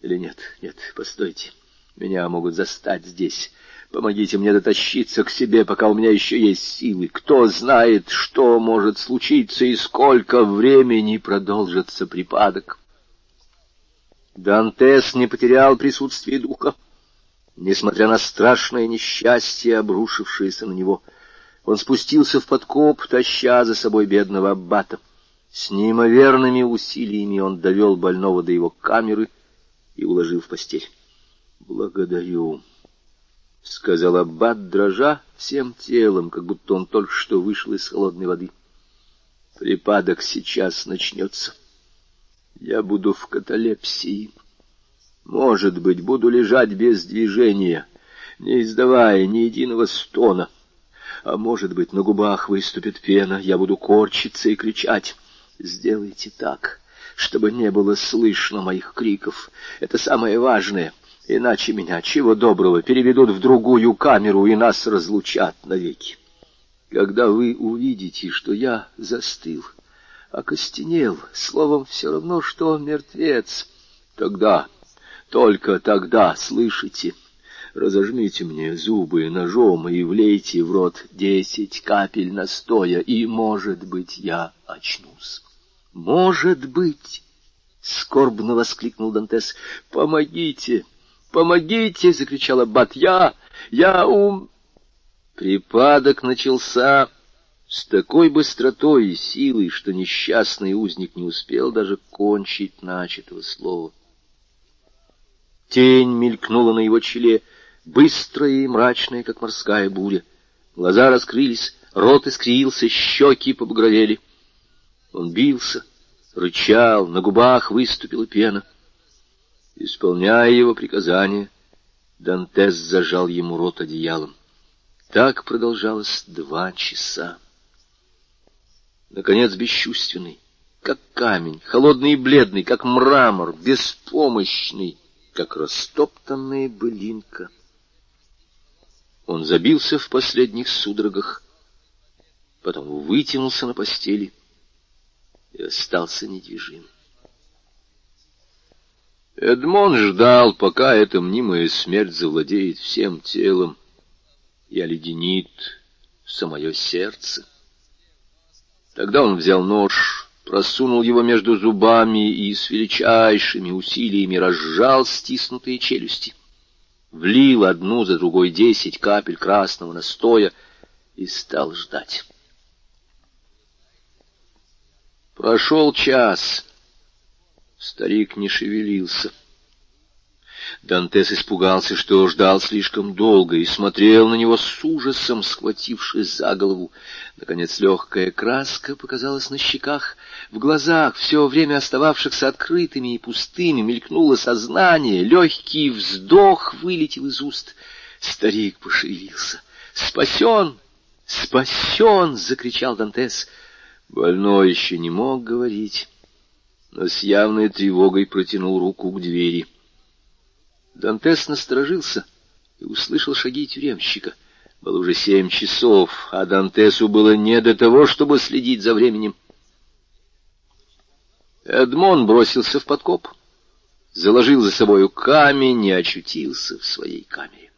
Или 0.01 0.17
нет, 0.17 0.37
нет, 0.61 0.75
постойте. 0.95 1.51
Меня 1.95 2.27
могут 2.27 2.55
застать 2.55 3.05
здесь. 3.05 3.51
Помогите 3.91 4.39
мне 4.39 4.51
дотащиться 4.51 5.23
к 5.23 5.29
себе, 5.29 5.65
пока 5.65 5.87
у 5.87 5.93
меня 5.93 6.09
еще 6.09 6.39
есть 6.39 6.63
силы. 6.63 7.07
Кто 7.07 7.47
знает, 7.47 8.09
что 8.09 8.59
может 8.59 8.97
случиться 8.97 9.65
и 9.65 9.75
сколько 9.75 10.43
времени 10.43 11.17
продолжится 11.17 12.07
припадок. 12.07 12.79
Дантес 14.35 15.13
не 15.13 15.27
потерял 15.27 15.77
присутствие 15.77 16.39
духа, 16.39 16.73
несмотря 17.55 18.07
на 18.07 18.17
страшное 18.17 18.87
несчастье, 18.87 19.77
обрушившееся 19.77 20.65
на 20.65 20.73
него. 20.73 21.03
Он 21.63 21.77
спустился 21.77 22.39
в 22.39 22.47
подкоп, 22.47 23.05
таща 23.05 23.63
за 23.63 23.75
собой 23.75 24.07
бедного 24.07 24.51
аббата. 24.51 24.97
С 25.51 25.69
неимоверными 25.69 26.63
усилиями 26.63 27.37
он 27.37 27.59
довел 27.59 27.95
больного 27.95 28.41
до 28.41 28.51
его 28.51 28.71
камеры 28.71 29.29
и 29.95 30.03
уложил 30.03 30.41
в 30.41 30.47
постель. 30.47 30.89
«Благодарю»,— 31.67 32.61
сказал 33.63 34.17
Аббат, 34.17 34.69
дрожа 34.69 35.21
всем 35.37 35.73
телом, 35.73 36.29
как 36.29 36.43
будто 36.43 36.73
он 36.73 36.85
только 36.85 37.11
что 37.11 37.41
вышел 37.41 37.73
из 37.73 37.87
холодной 37.87 38.27
воды.— 38.27 38.51
Припадок 39.59 40.21
сейчас 40.21 40.85
начнется. 40.85 41.53
Я 42.59 42.83
буду 42.83 43.13
в 43.13 43.27
каталепсии. 43.27 44.31
Может 45.23 45.81
быть, 45.81 46.01
буду 46.01 46.27
лежать 46.27 46.73
без 46.73 47.05
движения, 47.05 47.87
не 48.39 48.61
издавая 48.63 49.25
ни 49.25 49.39
единого 49.39 49.85
стона. 49.85 50.49
А 51.23 51.37
может 51.37 51.73
быть, 51.73 51.93
на 51.93 52.01
губах 52.01 52.49
выступит 52.49 52.99
пена, 52.99 53.39
я 53.41 53.57
буду 53.57 53.77
корчиться 53.77 54.49
и 54.49 54.55
кричать. 54.55 55.15
Сделайте 55.59 56.29
так, 56.29 56.81
чтобы 57.15 57.53
не 57.53 57.71
было 57.71 57.95
слышно 57.95 58.61
моих 58.61 58.93
криков. 58.93 59.49
Это 59.79 59.97
самое 59.97 60.39
важное— 60.39 60.91
Иначе 61.27 61.71
меня, 61.71 62.01
чего 62.01 62.35
доброго, 62.35 62.81
переведут 62.81 63.29
в 63.29 63.39
другую 63.39 63.93
камеру 63.95 64.45
и 64.45 64.55
нас 64.55 64.85
разлучат 64.87 65.55
навеки. 65.65 66.17
Когда 66.89 67.27
вы 67.27 67.55
увидите, 67.55 68.29
что 68.29 68.51
я 68.51 68.89
застыл, 68.97 69.63
окостенел, 70.31 71.17
словом, 71.31 71.85
все 71.85 72.11
равно, 72.11 72.41
что 72.41 72.77
мертвец, 72.77 73.69
тогда, 74.15 74.67
только 75.29 75.79
тогда, 75.79 76.35
слышите, 76.35 77.15
разожмите 77.73 78.43
мне 78.43 78.75
зубы 78.75 79.29
ножом 79.29 79.87
и 79.87 80.03
влейте 80.03 80.61
в 80.61 80.71
рот 80.73 81.05
десять 81.11 81.81
капель 81.81 82.33
настоя, 82.33 82.99
и, 82.99 83.25
может 83.25 83.85
быть, 83.85 84.17
я 84.17 84.51
очнусь. 84.65 85.41
Может 85.93 86.69
быть,— 86.69 87.23
скорбно 87.81 88.55
воскликнул 88.55 89.11
Дантес,— 89.11 89.55
помогите!— 89.89 90.85
«Помогите!»— 91.33 92.13
закричал 92.13 92.59
Аббат. 92.61 92.95
«Я! 92.95 93.33
Я 93.71 94.05
ум...» 94.05 94.51
Припадок 95.33 96.21
начался 96.21 97.09
с 97.67 97.87
такой 97.87 98.29
быстротой 98.29 99.07
и 99.07 99.15
силой, 99.15 99.69
что 99.69 99.91
несчастный 99.91 100.73
узник 100.73 101.15
не 101.15 101.23
успел 101.23 101.71
даже 101.71 101.97
кончить 102.11 102.83
начатого 102.83 103.41
слова. 103.41 103.91
Тень 105.69 106.11
мелькнула 106.11 106.73
на 106.73 106.81
его 106.81 106.99
челе, 106.99 107.41
быстрая 107.83 108.51
и 108.51 108.67
мрачная, 108.67 109.23
как 109.23 109.41
морская 109.41 109.89
буря. 109.89 110.23
Глаза 110.75 111.09
раскрылись, 111.09 111.75
рот 111.95 112.27
искривился, 112.27 112.87
щеки 112.87 113.53
побагровели. 113.53 114.19
Он 115.11 115.33
бился, 115.33 115.83
рычал, 116.35 117.07
на 117.07 117.21
губах 117.21 117.71
выступила 117.71 118.27
пена. 118.27 118.63
Исполняя 119.75 120.51
его 120.51 120.75
приказание, 120.75 121.49
Дантес 122.19 122.75
зажал 122.75 123.27
ему 123.27 123.57
рот 123.57 123.81
одеялом. 123.81 124.35
Так 125.09 125.45
продолжалось 125.45 126.23
два 126.27 126.71
часа. 126.71 127.37
Наконец, 129.09 129.53
бесчувственный, 129.55 130.39
как 130.81 130.99
камень, 131.13 131.59
холодный 131.65 132.13
и 132.13 132.15
бледный, 132.15 132.63
как 132.63 132.83
мрамор, 132.83 133.55
беспомощный, 133.55 134.97
как 135.33 135.55
растоптанная 135.55 136.69
былинка. 136.69 137.49
Он 139.25 139.45
забился 139.45 139.97
в 139.97 140.09
последних 140.09 140.67
судорогах, 140.67 141.43
потом 142.61 143.03
вытянулся 143.03 143.65
на 143.67 143.73
постели 143.73 144.33
и 145.53 145.63
остался 145.63 146.27
недвижим. 146.27 146.85
Эдмон 149.35 149.97
ждал, 149.97 150.53
пока 150.53 150.93
эта 150.93 151.19
мнимая 151.19 151.67
смерть 151.67 152.13
завладеет 152.13 152.77
всем 152.77 153.19
телом 153.19 153.77
и 154.69 154.79
оледенит 154.79 155.49
самое 156.23 156.73
сердце. 156.73 157.45
Тогда 158.93 159.23
он 159.23 159.37
взял 159.37 159.63
нож, 159.63 160.29
просунул 160.45 161.01
его 161.01 161.23
между 161.23 161.57
зубами 161.57 162.31
и 162.31 162.53
с 162.53 162.69
величайшими 162.69 163.71
усилиями 163.71 164.35
разжал 164.35 165.03
стиснутые 165.03 165.79
челюсти, 165.79 166.35
влил 167.11 167.65
одну 167.65 168.05
за 168.05 168.19
другой 168.19 168.51
десять 168.51 168.99
капель 168.99 169.37
красного 169.37 169.93
настоя 169.93 170.51
и 171.15 171.25
стал 171.25 171.73
ждать. 171.73 172.23
Прошел 175.33 175.91
час. 175.91 176.65
Старик 177.83 178.37
не 178.37 178.47
шевелился. 178.47 179.33
Дантес 180.83 181.33
испугался, 181.33 181.97
что 181.97 182.25
ждал 182.29 182.61
слишком 182.61 183.13
долго, 183.13 183.57
и 183.57 183.65
смотрел 183.65 184.29
на 184.29 184.35
него 184.35 184.55
с 184.55 184.83
ужасом, 184.85 185.43
схватившись 185.43 186.37
за 186.37 186.55
голову. 186.55 186.93
Наконец 187.35 187.81
легкая 187.81 188.31
краска 188.31 188.95
показалась 188.95 189.49
на 189.49 189.57
щеках, 189.57 190.15
в 190.49 190.59
глазах, 190.59 191.17
все 191.17 191.45
время 191.45 191.75
остававшихся 191.75 192.47
открытыми 192.47 193.15
и 193.15 193.17
пустыми, 193.17 193.81
мелькнуло 193.81 194.37
сознание, 194.37 195.21
легкий 195.21 195.89
вздох 195.89 196.75
вылетел 196.75 197.25
из 197.25 197.41
уст. 197.41 197.75
Старик 198.21 198.79
пошевелился. 198.79 199.61
«Спасен! 199.93 200.79
Спасен!»— 201.25 202.37
закричал 202.37 202.95
Дантес. 202.95 203.49
Больной 204.07 204.69
еще 204.69 204.97
не 204.97 205.09
мог 205.09 205.43
говорить, 205.43 206.07
но 206.95 207.07
с 207.07 207.23
явной 207.23 207.69
тревогой 207.69 208.27
протянул 208.27 208.79
руку 208.79 209.11
к 209.11 209.19
двери. 209.19 209.65
Дантес 210.93 211.47
насторожился 211.47 212.23
и 212.79 212.85
услышал 212.85 213.33
шаги 213.33 213.65
тюремщика. 213.65 214.35
Было 214.79 214.99
уже 214.99 215.15
семь 215.15 215.49
часов, 215.49 216.27
а 216.31 216.45
Дантесу 216.45 217.07
было 217.07 217.35
не 217.35 217.59
до 217.61 217.73
того, 217.73 218.05
чтобы 218.05 218.37
следить 218.37 218.83
за 218.83 218.93
временем. 218.93 219.35
Эдмон 221.63 222.27
бросился 222.27 222.79
в 222.79 222.85
подкоп, 222.85 223.27
заложил 224.11 224.61
за 224.61 224.69
собою 224.69 225.09
камень 225.09 225.85
и 225.85 225.91
очутился 225.91 226.77
в 226.77 226.85
своей 226.85 227.23
камере. 227.23 227.71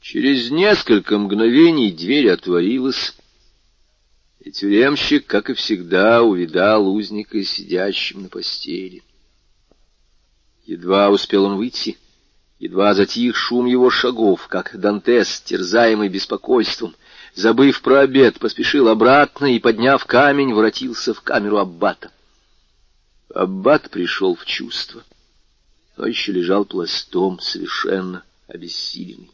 Через 0.00 0.50
несколько 0.50 1.16
мгновений 1.16 1.90
дверь 1.90 2.30
отворилась, 2.30 3.14
и 4.44 4.50
тюремщик, 4.50 5.26
как 5.26 5.50
и 5.50 5.54
всегда, 5.54 6.22
увидал 6.22 6.88
узника, 6.88 7.42
сидящим 7.44 8.22
на 8.22 8.28
постели. 8.28 9.02
Едва 10.64 11.10
успел 11.10 11.44
он 11.44 11.56
выйти, 11.56 11.96
едва 12.58 12.94
затих 12.94 13.36
шум 13.36 13.66
его 13.66 13.88
шагов, 13.90 14.48
как 14.48 14.78
Дантес, 14.78 15.40
терзаемый 15.42 16.08
беспокойством, 16.08 16.96
забыв 17.34 17.82
про 17.82 18.00
обед, 18.00 18.40
поспешил 18.40 18.88
обратно 18.88 19.46
и, 19.46 19.60
подняв 19.60 20.04
камень, 20.06 20.54
воротился 20.54 21.14
в 21.14 21.20
камеру 21.20 21.58
Аббата. 21.58 22.10
Аббат 23.32 23.90
пришел 23.90 24.34
в 24.34 24.44
чувство, 24.44 25.04
но 25.96 26.06
еще 26.06 26.32
лежал 26.32 26.64
пластом, 26.64 27.38
совершенно 27.38 28.24
обессиленный. 28.48 29.30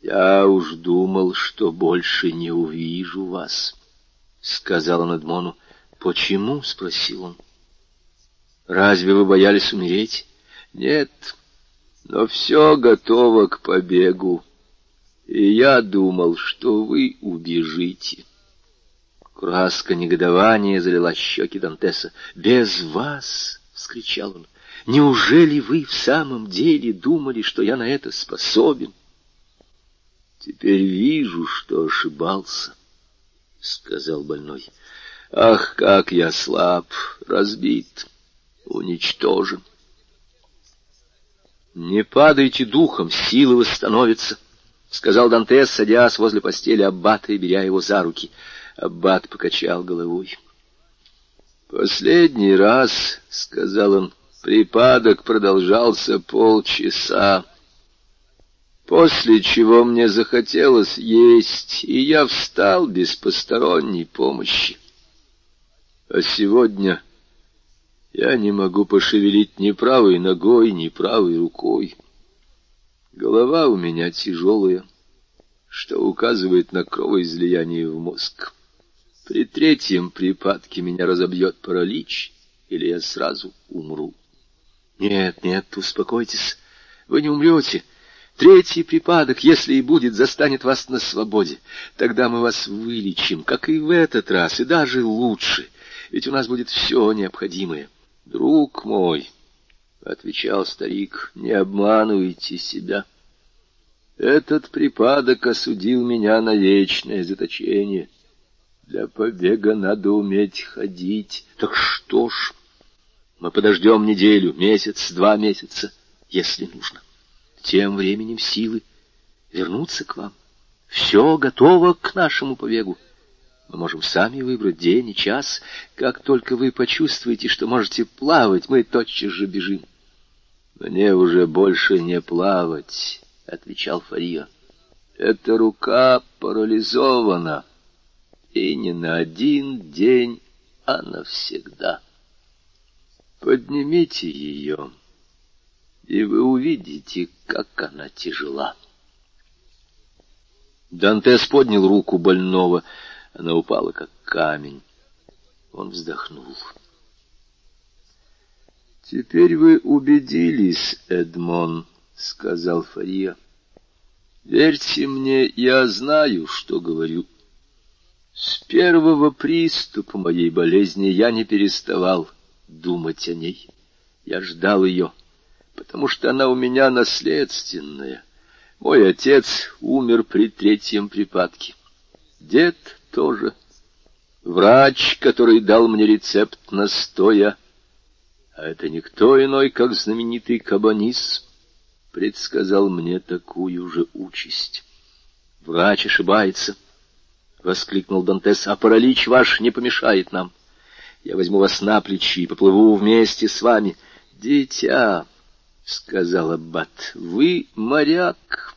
«Я 0.00 0.46
уж 0.46 0.74
думал, 0.76 1.34
что 1.34 1.72
больше 1.72 2.32
не 2.32 2.50
увижу 2.50 3.26
вас»,— 3.26 3.76
сказал 4.40 5.02
он 5.02 5.12
Эдмону. 5.12 5.56
«Почему?»— 5.98 6.62
спросил 6.64 7.24
он. 7.24 7.36
«Разве 8.66 9.12
вы 9.12 9.26
боялись 9.26 9.72
умереть?» 9.72 10.26
«Нет, 10.72 11.10
но 12.04 12.26
все 12.28 12.76
готово 12.76 13.48
к 13.48 13.60
побегу, 13.60 14.44
и 15.26 15.52
я 15.52 15.82
думал, 15.82 16.36
что 16.36 16.84
вы 16.84 17.18
убежите». 17.20 18.24
Краска 19.34 19.94
негодования 19.94 20.80
залила 20.80 21.12
щеки 21.12 21.58
Дантеса. 21.58 22.12
«Без 22.34 22.82
вас!»— 22.84 23.60
вскричал 23.74 24.36
он. 24.36 24.46
«Неужели 24.86 25.60
вы 25.60 25.84
в 25.84 25.92
самом 25.92 26.46
деле 26.46 26.92
думали, 26.92 27.42
что 27.42 27.62
я 27.62 27.76
на 27.76 27.88
это 27.88 28.12
способен?» 28.12 28.94
Теперь 30.40 30.80
вижу, 30.80 31.46
что 31.46 31.84
ошибался,— 31.84 32.74
сказал 33.60 34.24
больной. 34.24 34.66
Ах, 35.30 35.74
как 35.76 36.12
я 36.12 36.32
слаб, 36.32 36.86
разбит, 37.26 38.06
уничтожен. 38.64 39.62
Не 41.74 42.04
падайте 42.04 42.64
духом, 42.64 43.10
силы 43.10 43.56
восстановятся,— 43.56 44.38
сказал 44.90 45.28
Дантес, 45.28 45.70
садясь 45.70 46.18
возле 46.18 46.40
постели 46.40 46.80
Аббата 46.80 47.34
и 47.34 47.38
беря 47.38 47.62
его 47.62 47.82
за 47.82 48.02
руки. 48.02 48.30
Аббат 48.76 49.28
покачал 49.28 49.84
головой. 49.84 50.38
«Последний 51.68 52.56
раз,— 52.56 53.20
сказал 53.28 53.92
он,— 53.92 54.14
припадок 54.42 55.22
продолжался 55.22 56.18
полчаса 56.18 57.44
после 58.90 59.40
чего 59.40 59.84
мне 59.84 60.08
захотелось 60.08 60.98
есть, 60.98 61.84
и 61.84 62.00
я 62.00 62.26
встал 62.26 62.88
без 62.88 63.14
посторонней 63.14 64.04
помощи. 64.04 64.78
А 66.08 66.20
сегодня 66.22 67.00
я 68.12 68.36
не 68.36 68.50
могу 68.50 68.84
пошевелить 68.84 69.60
ни 69.60 69.70
правой 69.70 70.18
ногой, 70.18 70.72
ни 70.72 70.88
правой 70.88 71.38
рукой. 71.38 71.94
Голова 73.12 73.68
у 73.68 73.76
меня 73.76 74.10
тяжелая, 74.10 74.82
что 75.68 76.00
указывает 76.00 76.72
на 76.72 76.82
кровоизлияние 76.82 77.88
в 77.88 77.96
мозг. 77.96 78.52
При 79.24 79.44
третьем 79.44 80.10
припадке 80.10 80.82
меня 80.82 81.06
разобьет 81.06 81.58
паралич, 81.58 82.32
или 82.68 82.88
я 82.88 83.00
сразу 83.00 83.54
умру. 83.68 84.14
Нет, 84.98 85.44
нет, 85.44 85.76
успокойтесь, 85.76 86.58
вы 87.06 87.22
не 87.22 87.28
умрете. 87.28 87.84
Третий 88.40 88.84
припадок, 88.84 89.44
если 89.44 89.74
и 89.74 89.82
будет, 89.82 90.14
застанет 90.14 90.64
вас 90.64 90.88
на 90.88 90.98
свободе. 90.98 91.58
Тогда 91.98 92.30
мы 92.30 92.40
вас 92.40 92.68
вылечим, 92.68 93.44
как 93.44 93.68
и 93.68 93.78
в 93.78 93.90
этот 93.90 94.30
раз, 94.30 94.60
и 94.60 94.64
даже 94.64 95.04
лучше, 95.04 95.68
ведь 96.10 96.26
у 96.26 96.32
нас 96.32 96.48
будет 96.48 96.70
все 96.70 97.12
необходимое. 97.12 97.90
Друг 98.24 98.86
мой,— 98.86 99.28
отвечал 100.06 100.64
старик,— 100.64 101.32
не 101.34 101.52
обманывайте 101.52 102.56
себя. 102.56 103.04
Этот 104.16 104.70
припадок 104.70 105.46
осудил 105.46 106.02
меня 106.02 106.40
на 106.40 106.56
вечное 106.56 107.22
заточение. 107.24 108.08
Для 108.86 109.06
побега 109.06 109.74
надо 109.74 110.12
уметь 110.12 110.62
ходить. 110.62 111.44
Так 111.58 111.76
что 111.76 112.30
ж, 112.30 112.54
мы 113.38 113.50
подождем 113.50 114.06
неделю, 114.06 114.54
месяц, 114.54 115.12
два 115.12 115.36
месяца, 115.36 115.92
если 116.30 116.64
нужно. 116.64 117.02
Тем 117.62 117.96
временем 117.96 118.38
силы 118.38 118.82
вернутся 119.52 120.04
к 120.04 120.16
вам. 120.16 120.32
Все 120.86 121.36
готово 121.38 121.94
к 121.94 122.14
нашему 122.14 122.56
побегу. 122.56 122.98
Мы 123.68 123.78
можем 123.78 124.02
сами 124.02 124.42
выбрать 124.42 124.78
день 124.78 125.10
и 125.10 125.14
час. 125.14 125.62
Как 125.94 126.22
только 126.22 126.56
вы 126.56 126.72
почувствуете, 126.72 127.48
что 127.48 127.66
можете 127.66 128.04
плавать, 128.04 128.68
мы 128.68 128.82
тотчас 128.82 129.30
же 129.30 129.46
бежим. 129.46 129.84
Мне 130.78 131.14
уже 131.14 131.46
больше 131.46 132.00
не 132.00 132.20
плавать,— 132.20 133.20
отвечал 133.46 134.00
Фария. 134.00 134.48
Эта 135.16 135.58
рука 135.58 136.22
парализована, 136.38 137.64
и 138.52 138.74
не 138.74 138.92
на 138.92 139.16
один 139.16 139.92
день, 139.92 140.40
а 140.86 141.02
навсегда. 141.02 142.00
Поднимите 143.38 144.28
ее 144.28 144.90
и 146.10 146.24
вы 146.24 146.42
увидите, 146.42 147.28
как 147.46 147.68
она 147.80 148.08
тяжела. 148.08 148.74
Дантес 150.90 151.46
поднял 151.46 151.86
руку 151.86 152.18
больного, 152.18 152.82
она 153.32 153.54
упала, 153.54 153.92
как 153.92 154.10
камень. 154.24 154.82
Он 155.72 155.90
вздохнул. 155.90 156.56
«Теперь 159.04 159.56
вы 159.56 159.78
убедились, 159.78 161.00
Эдмон»,— 161.06 161.86
сказал 162.16 162.82
Фария. 162.82 163.36
«Верьте 164.42 165.06
мне, 165.06 165.46
я 165.46 165.86
знаю, 165.86 166.48
что 166.48 166.80
говорю. 166.80 167.24
С 168.34 168.58
первого 168.64 169.30
приступа 169.30 170.18
моей 170.18 170.50
болезни 170.50 171.06
я 171.06 171.30
не 171.30 171.44
переставал 171.44 172.28
думать 172.66 173.28
о 173.28 173.34
ней. 173.34 173.68
Я 174.24 174.40
ждал 174.40 174.84
ее» 174.84 175.12
потому 175.80 176.08
что 176.08 176.28
она 176.28 176.46
у 176.48 176.54
меня 176.54 176.90
наследственная. 176.90 178.22
Мой 178.80 179.08
отец 179.08 179.74
умер 179.80 180.24
при 180.24 180.50
третьем 180.50 181.08
припадке. 181.08 181.74
Дед 182.38 182.76
тоже. 183.10 183.54
Врач, 184.42 185.16
который 185.20 185.58
дал 185.60 185.88
мне 185.88 186.06
рецепт 186.06 186.58
настоя, 186.70 187.56
а 188.54 188.66
это 188.66 188.90
никто 188.90 189.42
иной, 189.42 189.70
как 189.70 189.94
знаменитый 189.94 190.58
Кабанис, 190.58 191.48
предсказал 192.12 192.90
мне 192.90 193.18
такую 193.18 193.88
же 193.88 194.06
участь. 194.12 194.84
Врач 195.62 196.04
ошибается,— 196.04 196.76
воскликнул 197.62 198.22
Дантес,— 198.22 198.66
а 198.66 198.76
паралич 198.76 199.28
ваш 199.28 199.60
не 199.60 199.70
помешает 199.70 200.30
нам. 200.30 200.52
Я 201.24 201.36
возьму 201.36 201.56
вас 201.56 201.80
на 201.80 202.02
плечи 202.02 202.40
и 202.40 202.46
поплыву 202.46 202.96
вместе 202.96 203.48
с 203.48 203.62
вами. 203.62 203.96
Дитя,— 204.34 205.26
сказал 205.84 206.52
Аббат,— 206.52 207.12
вы 207.14 207.68
моряк, 207.74 208.76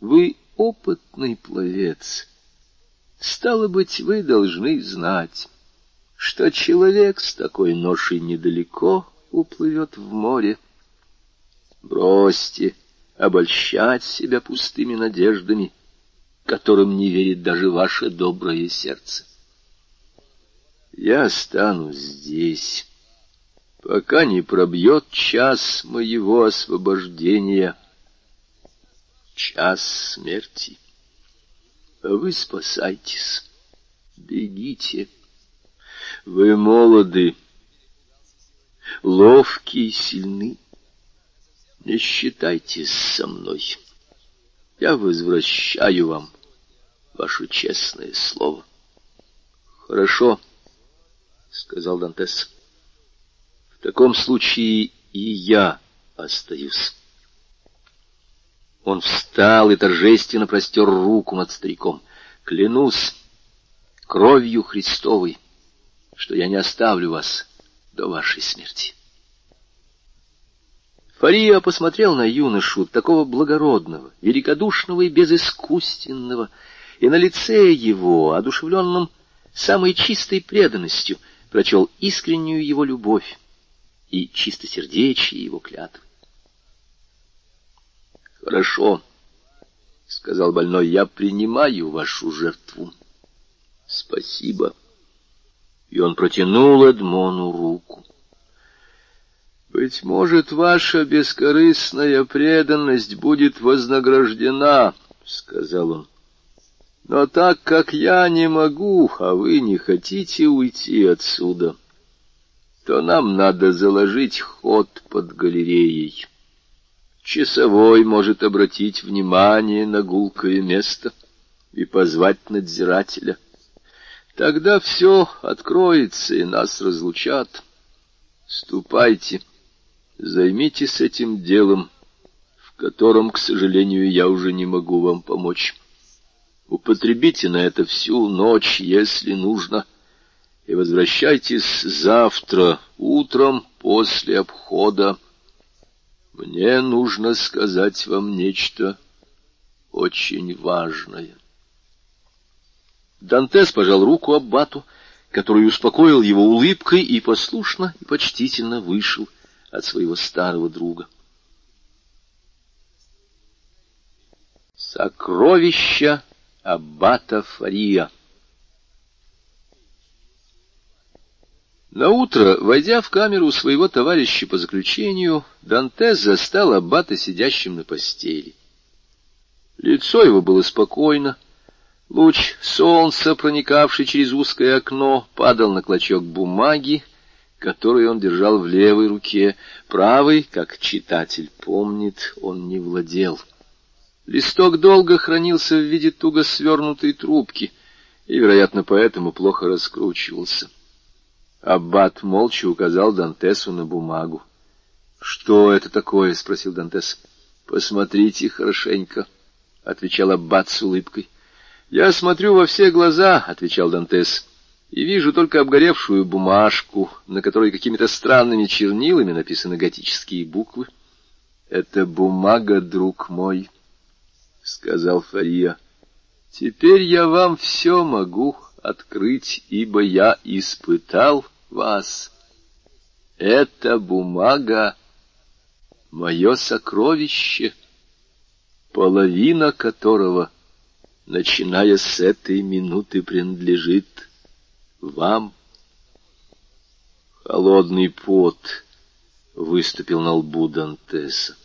вы 0.00 0.36
опытный 0.56 1.36
пловец. 1.36 2.28
Стало 3.18 3.68
быть, 3.68 4.00
вы 4.00 4.22
должны 4.22 4.80
знать, 4.82 5.48
что 6.16 6.50
человек 6.50 7.20
с 7.20 7.34
такой 7.34 7.74
ношей 7.74 8.20
недалеко 8.20 9.06
уплывет 9.30 9.96
в 9.96 10.12
море. 10.12 10.58
Бросьте 11.82 12.74
обольщать 13.16 14.02
себя 14.02 14.40
пустыми 14.40 14.94
надеждами, 14.94 15.72
которым 16.44 16.96
не 16.96 17.10
верит 17.10 17.42
даже 17.42 17.70
ваше 17.70 18.10
доброе 18.10 18.68
сердце. 18.68 19.24
Я 20.92 21.24
останусь 21.24 21.96
здесь, 21.96 22.86
пока 23.86 24.24
не 24.24 24.42
пробьет 24.42 25.08
час 25.10 25.84
моего 25.84 26.44
освобождения, 26.44 27.78
час 29.36 30.14
смерти. 30.14 30.76
Вы 32.02 32.32
спасайтесь, 32.32 33.48
бегите. 34.16 35.08
Вы 36.24 36.56
молоды, 36.56 37.36
ловкие, 39.04 39.92
сильны. 39.92 40.58
Не 41.84 41.98
считайтесь 41.98 42.90
со 42.90 43.28
мной. 43.28 43.62
Я 44.80 44.96
возвращаю 44.96 46.08
вам 46.08 46.30
ваше 47.14 47.46
честное 47.46 48.12
слово. 48.14 48.64
Хорошо, 49.86 50.40
сказал 51.50 52.00
Дантес. 52.00 52.55
Таком 53.86 54.14
случае 54.14 54.90
и 55.12 55.20
я 55.20 55.78
остаюсь. 56.16 56.96
Он 58.82 59.00
встал 59.00 59.70
и 59.70 59.76
торжественно 59.76 60.48
простер 60.48 60.86
руку 60.86 61.36
над 61.36 61.52
стариком. 61.52 62.02
Клянусь 62.42 63.14
кровью 64.08 64.64
Христовой, 64.64 65.38
что 66.16 66.34
я 66.34 66.48
не 66.48 66.56
оставлю 66.56 67.12
вас 67.12 67.46
до 67.92 68.08
вашей 68.08 68.42
смерти. 68.42 68.94
Фария 71.20 71.60
посмотрел 71.60 72.16
на 72.16 72.28
юношу, 72.28 72.86
такого 72.86 73.24
благородного, 73.24 74.12
великодушного 74.20 75.02
и 75.02 75.08
безыскусственного, 75.08 76.50
и 76.98 77.08
на 77.08 77.14
лице 77.14 77.70
его, 77.72 78.32
одушевленном 78.32 79.10
самой 79.54 79.94
чистой 79.94 80.40
преданностью, 80.40 81.18
прочел 81.50 81.88
искреннюю 82.00 82.66
его 82.66 82.82
любовь 82.82 83.38
и 84.08 84.28
чистосердечие 84.28 85.44
его 85.44 85.58
клятвы. 85.58 86.02
«Хорошо»,— 88.42 89.02
сказал 90.06 90.52
больной,— 90.52 90.86
«я 90.88 91.06
принимаю 91.06 91.90
вашу 91.90 92.30
жертву. 92.30 92.92
Спасибо». 93.86 94.74
И 95.90 96.00
он 96.00 96.14
протянул 96.14 96.84
Эдмону 96.84 97.52
руку. 97.52 98.04
Быть 99.76 100.04
может, 100.04 100.52
ваша 100.52 101.04
бескорыстная 101.04 102.24
преданность 102.24 103.16
будет 103.16 103.60
вознаграждена, 103.60 104.94
сказал 105.22 105.90
он. 105.90 106.08
Но 107.06 107.26
так 107.26 107.62
как 107.62 107.92
я 107.92 108.26
не 108.30 108.48
могу, 108.48 109.10
а 109.18 109.34
вы 109.34 109.60
не 109.60 109.76
хотите 109.76 110.46
уйти 110.46 111.04
отсюда, 111.04 111.76
то 112.86 113.02
нам 113.02 113.36
надо 113.36 113.72
заложить 113.72 114.38
ход 114.38 115.02
под 115.08 115.34
галереей. 115.34 116.24
Часовой 117.20 118.04
может 118.04 118.44
обратить 118.44 119.02
внимание 119.02 119.84
на 119.86 120.02
гулкое 120.02 120.62
место 120.62 121.12
и 121.72 121.84
позвать 121.84 122.48
надзирателя. 122.48 123.38
Тогда 124.36 124.78
все 124.78 125.28
откроется, 125.42 126.36
и 126.36 126.44
нас 126.44 126.80
разлучат. 126.80 127.64
Ступайте.— 128.46 129.42
Займитесь 130.18 131.00
этим 131.00 131.42
делом, 131.42 131.90
в 132.56 132.76
котором, 132.76 133.30
к 133.30 133.38
сожалению, 133.38 134.10
я 134.10 134.28
уже 134.28 134.52
не 134.52 134.64
могу 134.64 135.00
вам 135.00 135.22
помочь. 135.22 135.74
Употребите 136.68 137.48
на 137.48 137.58
это 137.58 137.84
всю 137.84 138.28
ночь, 138.28 138.80
если 138.80 139.34
нужно, 139.34 139.84
и 140.66 140.74
возвращайтесь 140.74 141.82
завтра 141.82 142.80
утром 142.98 143.66
после 143.78 144.40
обхода. 144.40 145.16
Мне 146.32 146.80
нужно 146.80 147.34
сказать 147.34 148.06
вам 148.06 148.36
нечто 148.36 148.98
очень 149.92 150.56
важное. 150.56 151.36
Дантес 153.20 153.72
пожал 153.72 154.04
руку 154.04 154.34
Аббату, 154.34 154.84
который 155.30 155.66
успокоил 155.66 156.20
его 156.20 156.44
улыбкой 156.44 157.02
и 157.02 157.20
послушно 157.20 157.94
и 158.00 158.04
почтительно 158.04 158.80
вышел 158.80 159.28
от 159.70 159.84
своего 159.84 160.16
старого 160.16 160.68
друга. 160.68 161.06
Сокровища 164.76 166.22
Аббата 166.62 167.42
Фария 167.42 168.10
утро, 172.04 172.58
войдя 172.60 173.00
в 173.00 173.08
камеру 173.08 173.50
своего 173.50 173.88
товарища 173.88 174.46
по 174.46 174.58
заключению, 174.58 175.44
Дантес 175.62 176.20
застал 176.20 176.74
Аббата 176.74 177.16
сидящим 177.16 177.76
на 177.76 177.84
постели. 177.84 178.54
Лицо 179.78 180.22
его 180.22 180.42
было 180.42 180.60
спокойно, 180.60 181.38
луч 182.10 182.54
солнца, 182.60 183.34
проникавший 183.34 184.04
через 184.04 184.32
узкое 184.32 184.76
окно, 184.76 185.26
падал 185.34 185.72
на 185.72 185.80
клочок 185.80 186.22
бумаги, 186.22 187.02
который 187.58 188.06
он 188.08 188.20
держал 188.20 188.58
в 188.58 188.66
левой 188.66 189.06
руке, 189.06 189.56
правой, 189.88 190.46
как 190.50 190.78
читатель 190.78 191.50
помнит, 191.64 192.34
он 192.40 192.68
не 192.68 192.78
владел. 192.78 193.40
Листок 194.26 194.80
долго 194.80 195.18
хранился 195.18 195.76
в 195.76 195.82
виде 195.82 196.10
туго 196.10 196.42
свернутой 196.42 197.12
трубки 197.12 197.72
и, 198.26 198.38
вероятно, 198.38 198.82
поэтому 198.82 199.32
плохо 199.32 199.66
раскручивался. 199.66 200.68
Аббат 201.66 202.22
молча 202.22 202.66
указал 202.68 203.12
Дантесу 203.12 203.72
на 203.72 203.84
бумагу.— 203.84 204.40
Что 205.20 205.72
это 205.72 205.90
такое?— 205.90 206.32
спросил 206.34 206.72
Дантес.— 206.72 207.20
Посмотрите 207.66 208.48
хорошенько,— 208.48 209.26
отвечал 209.84 210.30
Аббат 210.30 210.68
с 210.68 210.80
улыбкой.— 210.82 211.28
Я 211.90 212.12
смотрю 212.12 212.54
во 212.54 212.66
все 212.66 212.92
глаза,— 212.92 213.38
отвечал 213.48 213.90
Дантес 213.90 214.46
и 214.92 215.02
вижу 215.04 215.32
только 215.32 215.60
обгоревшую 215.60 216.24
бумажку, 216.24 217.10
на 217.26 217.42
которой 217.42 217.72
какими-то 217.72 218.06
странными 218.06 218.66
чернилами 218.66 219.32
написаны 219.32 219.76
готические 219.76 220.46
буквы.— 220.46 220.86
Это 221.68 222.06
бумага, 222.06 222.80
друг 222.80 223.28
мой,— 223.28 223.68
сказал 224.62 225.20
Фария.— 225.20 225.78
Теперь 226.52 227.02
я 227.02 227.26
вам 227.26 227.56
все 227.56 228.04
могу 228.04 228.56
открыть, 228.84 229.64
ибо 229.68 229.98
я 229.98 230.38
испытал 230.44 231.44
вас. 231.70 232.32
Эта 233.38 233.98
бумага— 233.98 234.96
мое 236.10 236.56
сокровище, 236.56 237.74
половина 238.92 239.72
которого, 239.72 240.50
начиная 241.26 241.96
с 241.98 242.20
этой 242.20 242.62
минуты, 242.62 243.22
принадлежит 243.22 244.28
вам. 245.00 245.52
Холодный 247.44 248.08
пот 248.08 248.84
выступил 249.54 250.20
на 250.20 250.32
лбу 250.32 250.68
Дантеса. 250.68 251.56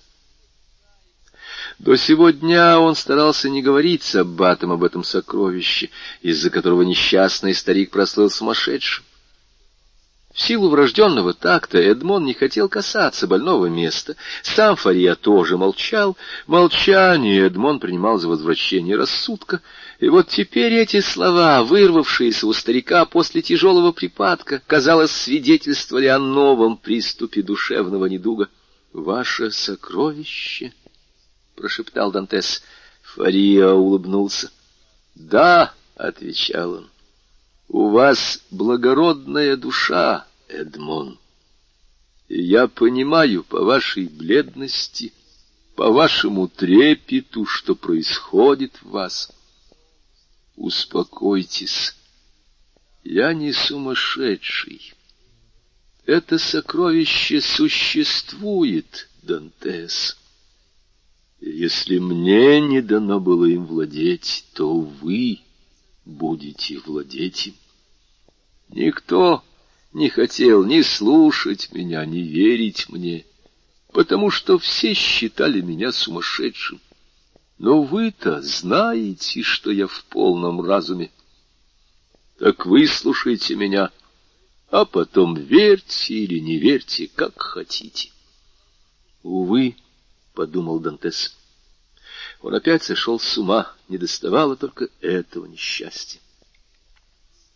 До 1.80 1.96
сего 1.96 2.30
дня 2.30 2.80
он 2.80 2.96
старался 2.96 3.50
не 3.50 3.62
говорить 3.62 4.04
с 4.04 4.16
аббатом 4.16 4.72
об 4.72 4.84
этом 4.84 5.04
сокровище, 5.04 5.90
из-за 6.22 6.50
которого 6.50 6.84
несчастный 6.84 7.56
старик 7.56 7.90
прослыл 7.92 8.30
сумасшедшим. 8.30 9.04
В 10.34 10.40
силу 10.40 10.70
врожденного 10.70 11.34
такта 11.34 11.78
Эдмон 11.78 12.24
не 12.24 12.34
хотел 12.34 12.70
касаться 12.70 13.28
больного 13.28 13.66
места. 13.66 14.16
Сам 14.44 14.78
Фария 14.78 15.16
тоже 15.16 15.58
молчал. 15.58 16.16
Молчание 16.48 17.48
Эдмон 17.48 17.80
принимал 17.80 18.18
за 18.18 18.30
возвращение 18.30 18.96
рассудка. 18.96 19.62
И 20.00 20.08
вот 20.08 20.30
теперь 20.30 20.74
эти 20.76 21.02
слова, 21.02 21.64
вырвавшиеся 21.64 22.48
у 22.48 22.54
старика 22.54 23.04
после 23.06 23.42
тяжелого 23.42 23.92
припадка, 23.92 24.62
казалось, 24.68 25.12
свидетельствовали 25.12 26.08
о 26.08 26.18
новом 26.18 26.78
приступе 26.78 27.42
душевного 27.42 28.06
недуга.— 28.06 28.48
Ваше 28.94 29.52
сокровище!— 29.52 30.74
прошептал 31.56 32.12
Дантес. 32.12 32.64
Фария 33.02 33.70
улыбнулся.— 33.70 34.50
Да,— 35.16 35.74
отвечал 35.96 36.74
он. 36.74 36.91
У 37.74 37.88
вас 37.88 38.44
благородная 38.52 39.56
душа, 39.56 40.28
Эдмон. 40.50 41.18
И 42.28 42.42
я 42.42 42.68
понимаю 42.68 43.46
по 43.46 43.64
вашей 43.64 44.10
бледности, 44.10 45.14
по 45.78 45.90
вашему 45.90 46.50
трепету, 46.50 47.46
что 47.46 47.76
происходит 47.76 48.76
в 48.82 48.90
вас. 48.90 49.32
Успокойтесь, 50.58 51.96
я 53.06 53.34
не 53.34 53.54
сумасшедший. 53.54 54.94
Это 56.06 56.40
сокровище 56.40 57.40
существует, 57.40 59.08
Дантес. 59.22 60.18
Если 61.40 62.00
мне 62.00 62.60
не 62.60 62.82
дано 62.82 63.22
было 63.22 63.46
им 63.46 63.66
владеть, 63.66 64.44
то 64.56 64.78
вы 64.78 65.40
будете 66.06 66.80
владеть 66.80 67.48
им. 67.48 67.56
Никто 68.70 69.44
не 69.94 70.10
хотел 70.10 70.64
ни 70.64 70.82
слушать 70.82 71.72
меня, 71.74 72.06
ни 72.06 72.20
верить 72.20 72.90
мне, 72.90 73.26
потому 73.92 74.30
что 74.30 74.58
все 74.58 74.94
считали 74.94 75.62
меня 75.62 75.92
сумасшедшим. 75.92 76.80
Но 77.58 77.84
вы-то 77.84 78.42
знаете, 78.42 79.44
что 79.44 79.72
я 79.72 79.88
в 79.88 80.06
полном 80.06 80.62
разуме. 80.62 81.12
Так 82.40 82.66
выслушайте 82.66 83.56
меня, 83.56 83.92
а 84.70 84.86
потом 84.86 85.36
верьте 85.36 86.16
или 86.16 86.40
не 86.40 86.58
верьте, 86.58 87.08
как 87.14 87.40
хотите. 87.40 88.10
Увы,— 89.22 89.76
подумал 90.34 90.80
Дантес. 90.80 91.38
Он 92.42 92.56
опять 92.56 92.84
сошел 92.84 93.20
с 93.20 93.38
ума, 93.38 93.72
не 93.88 93.98
доставало 93.98 94.56
только 94.56 94.88
этого 95.02 95.46
несчастья. 95.46 96.20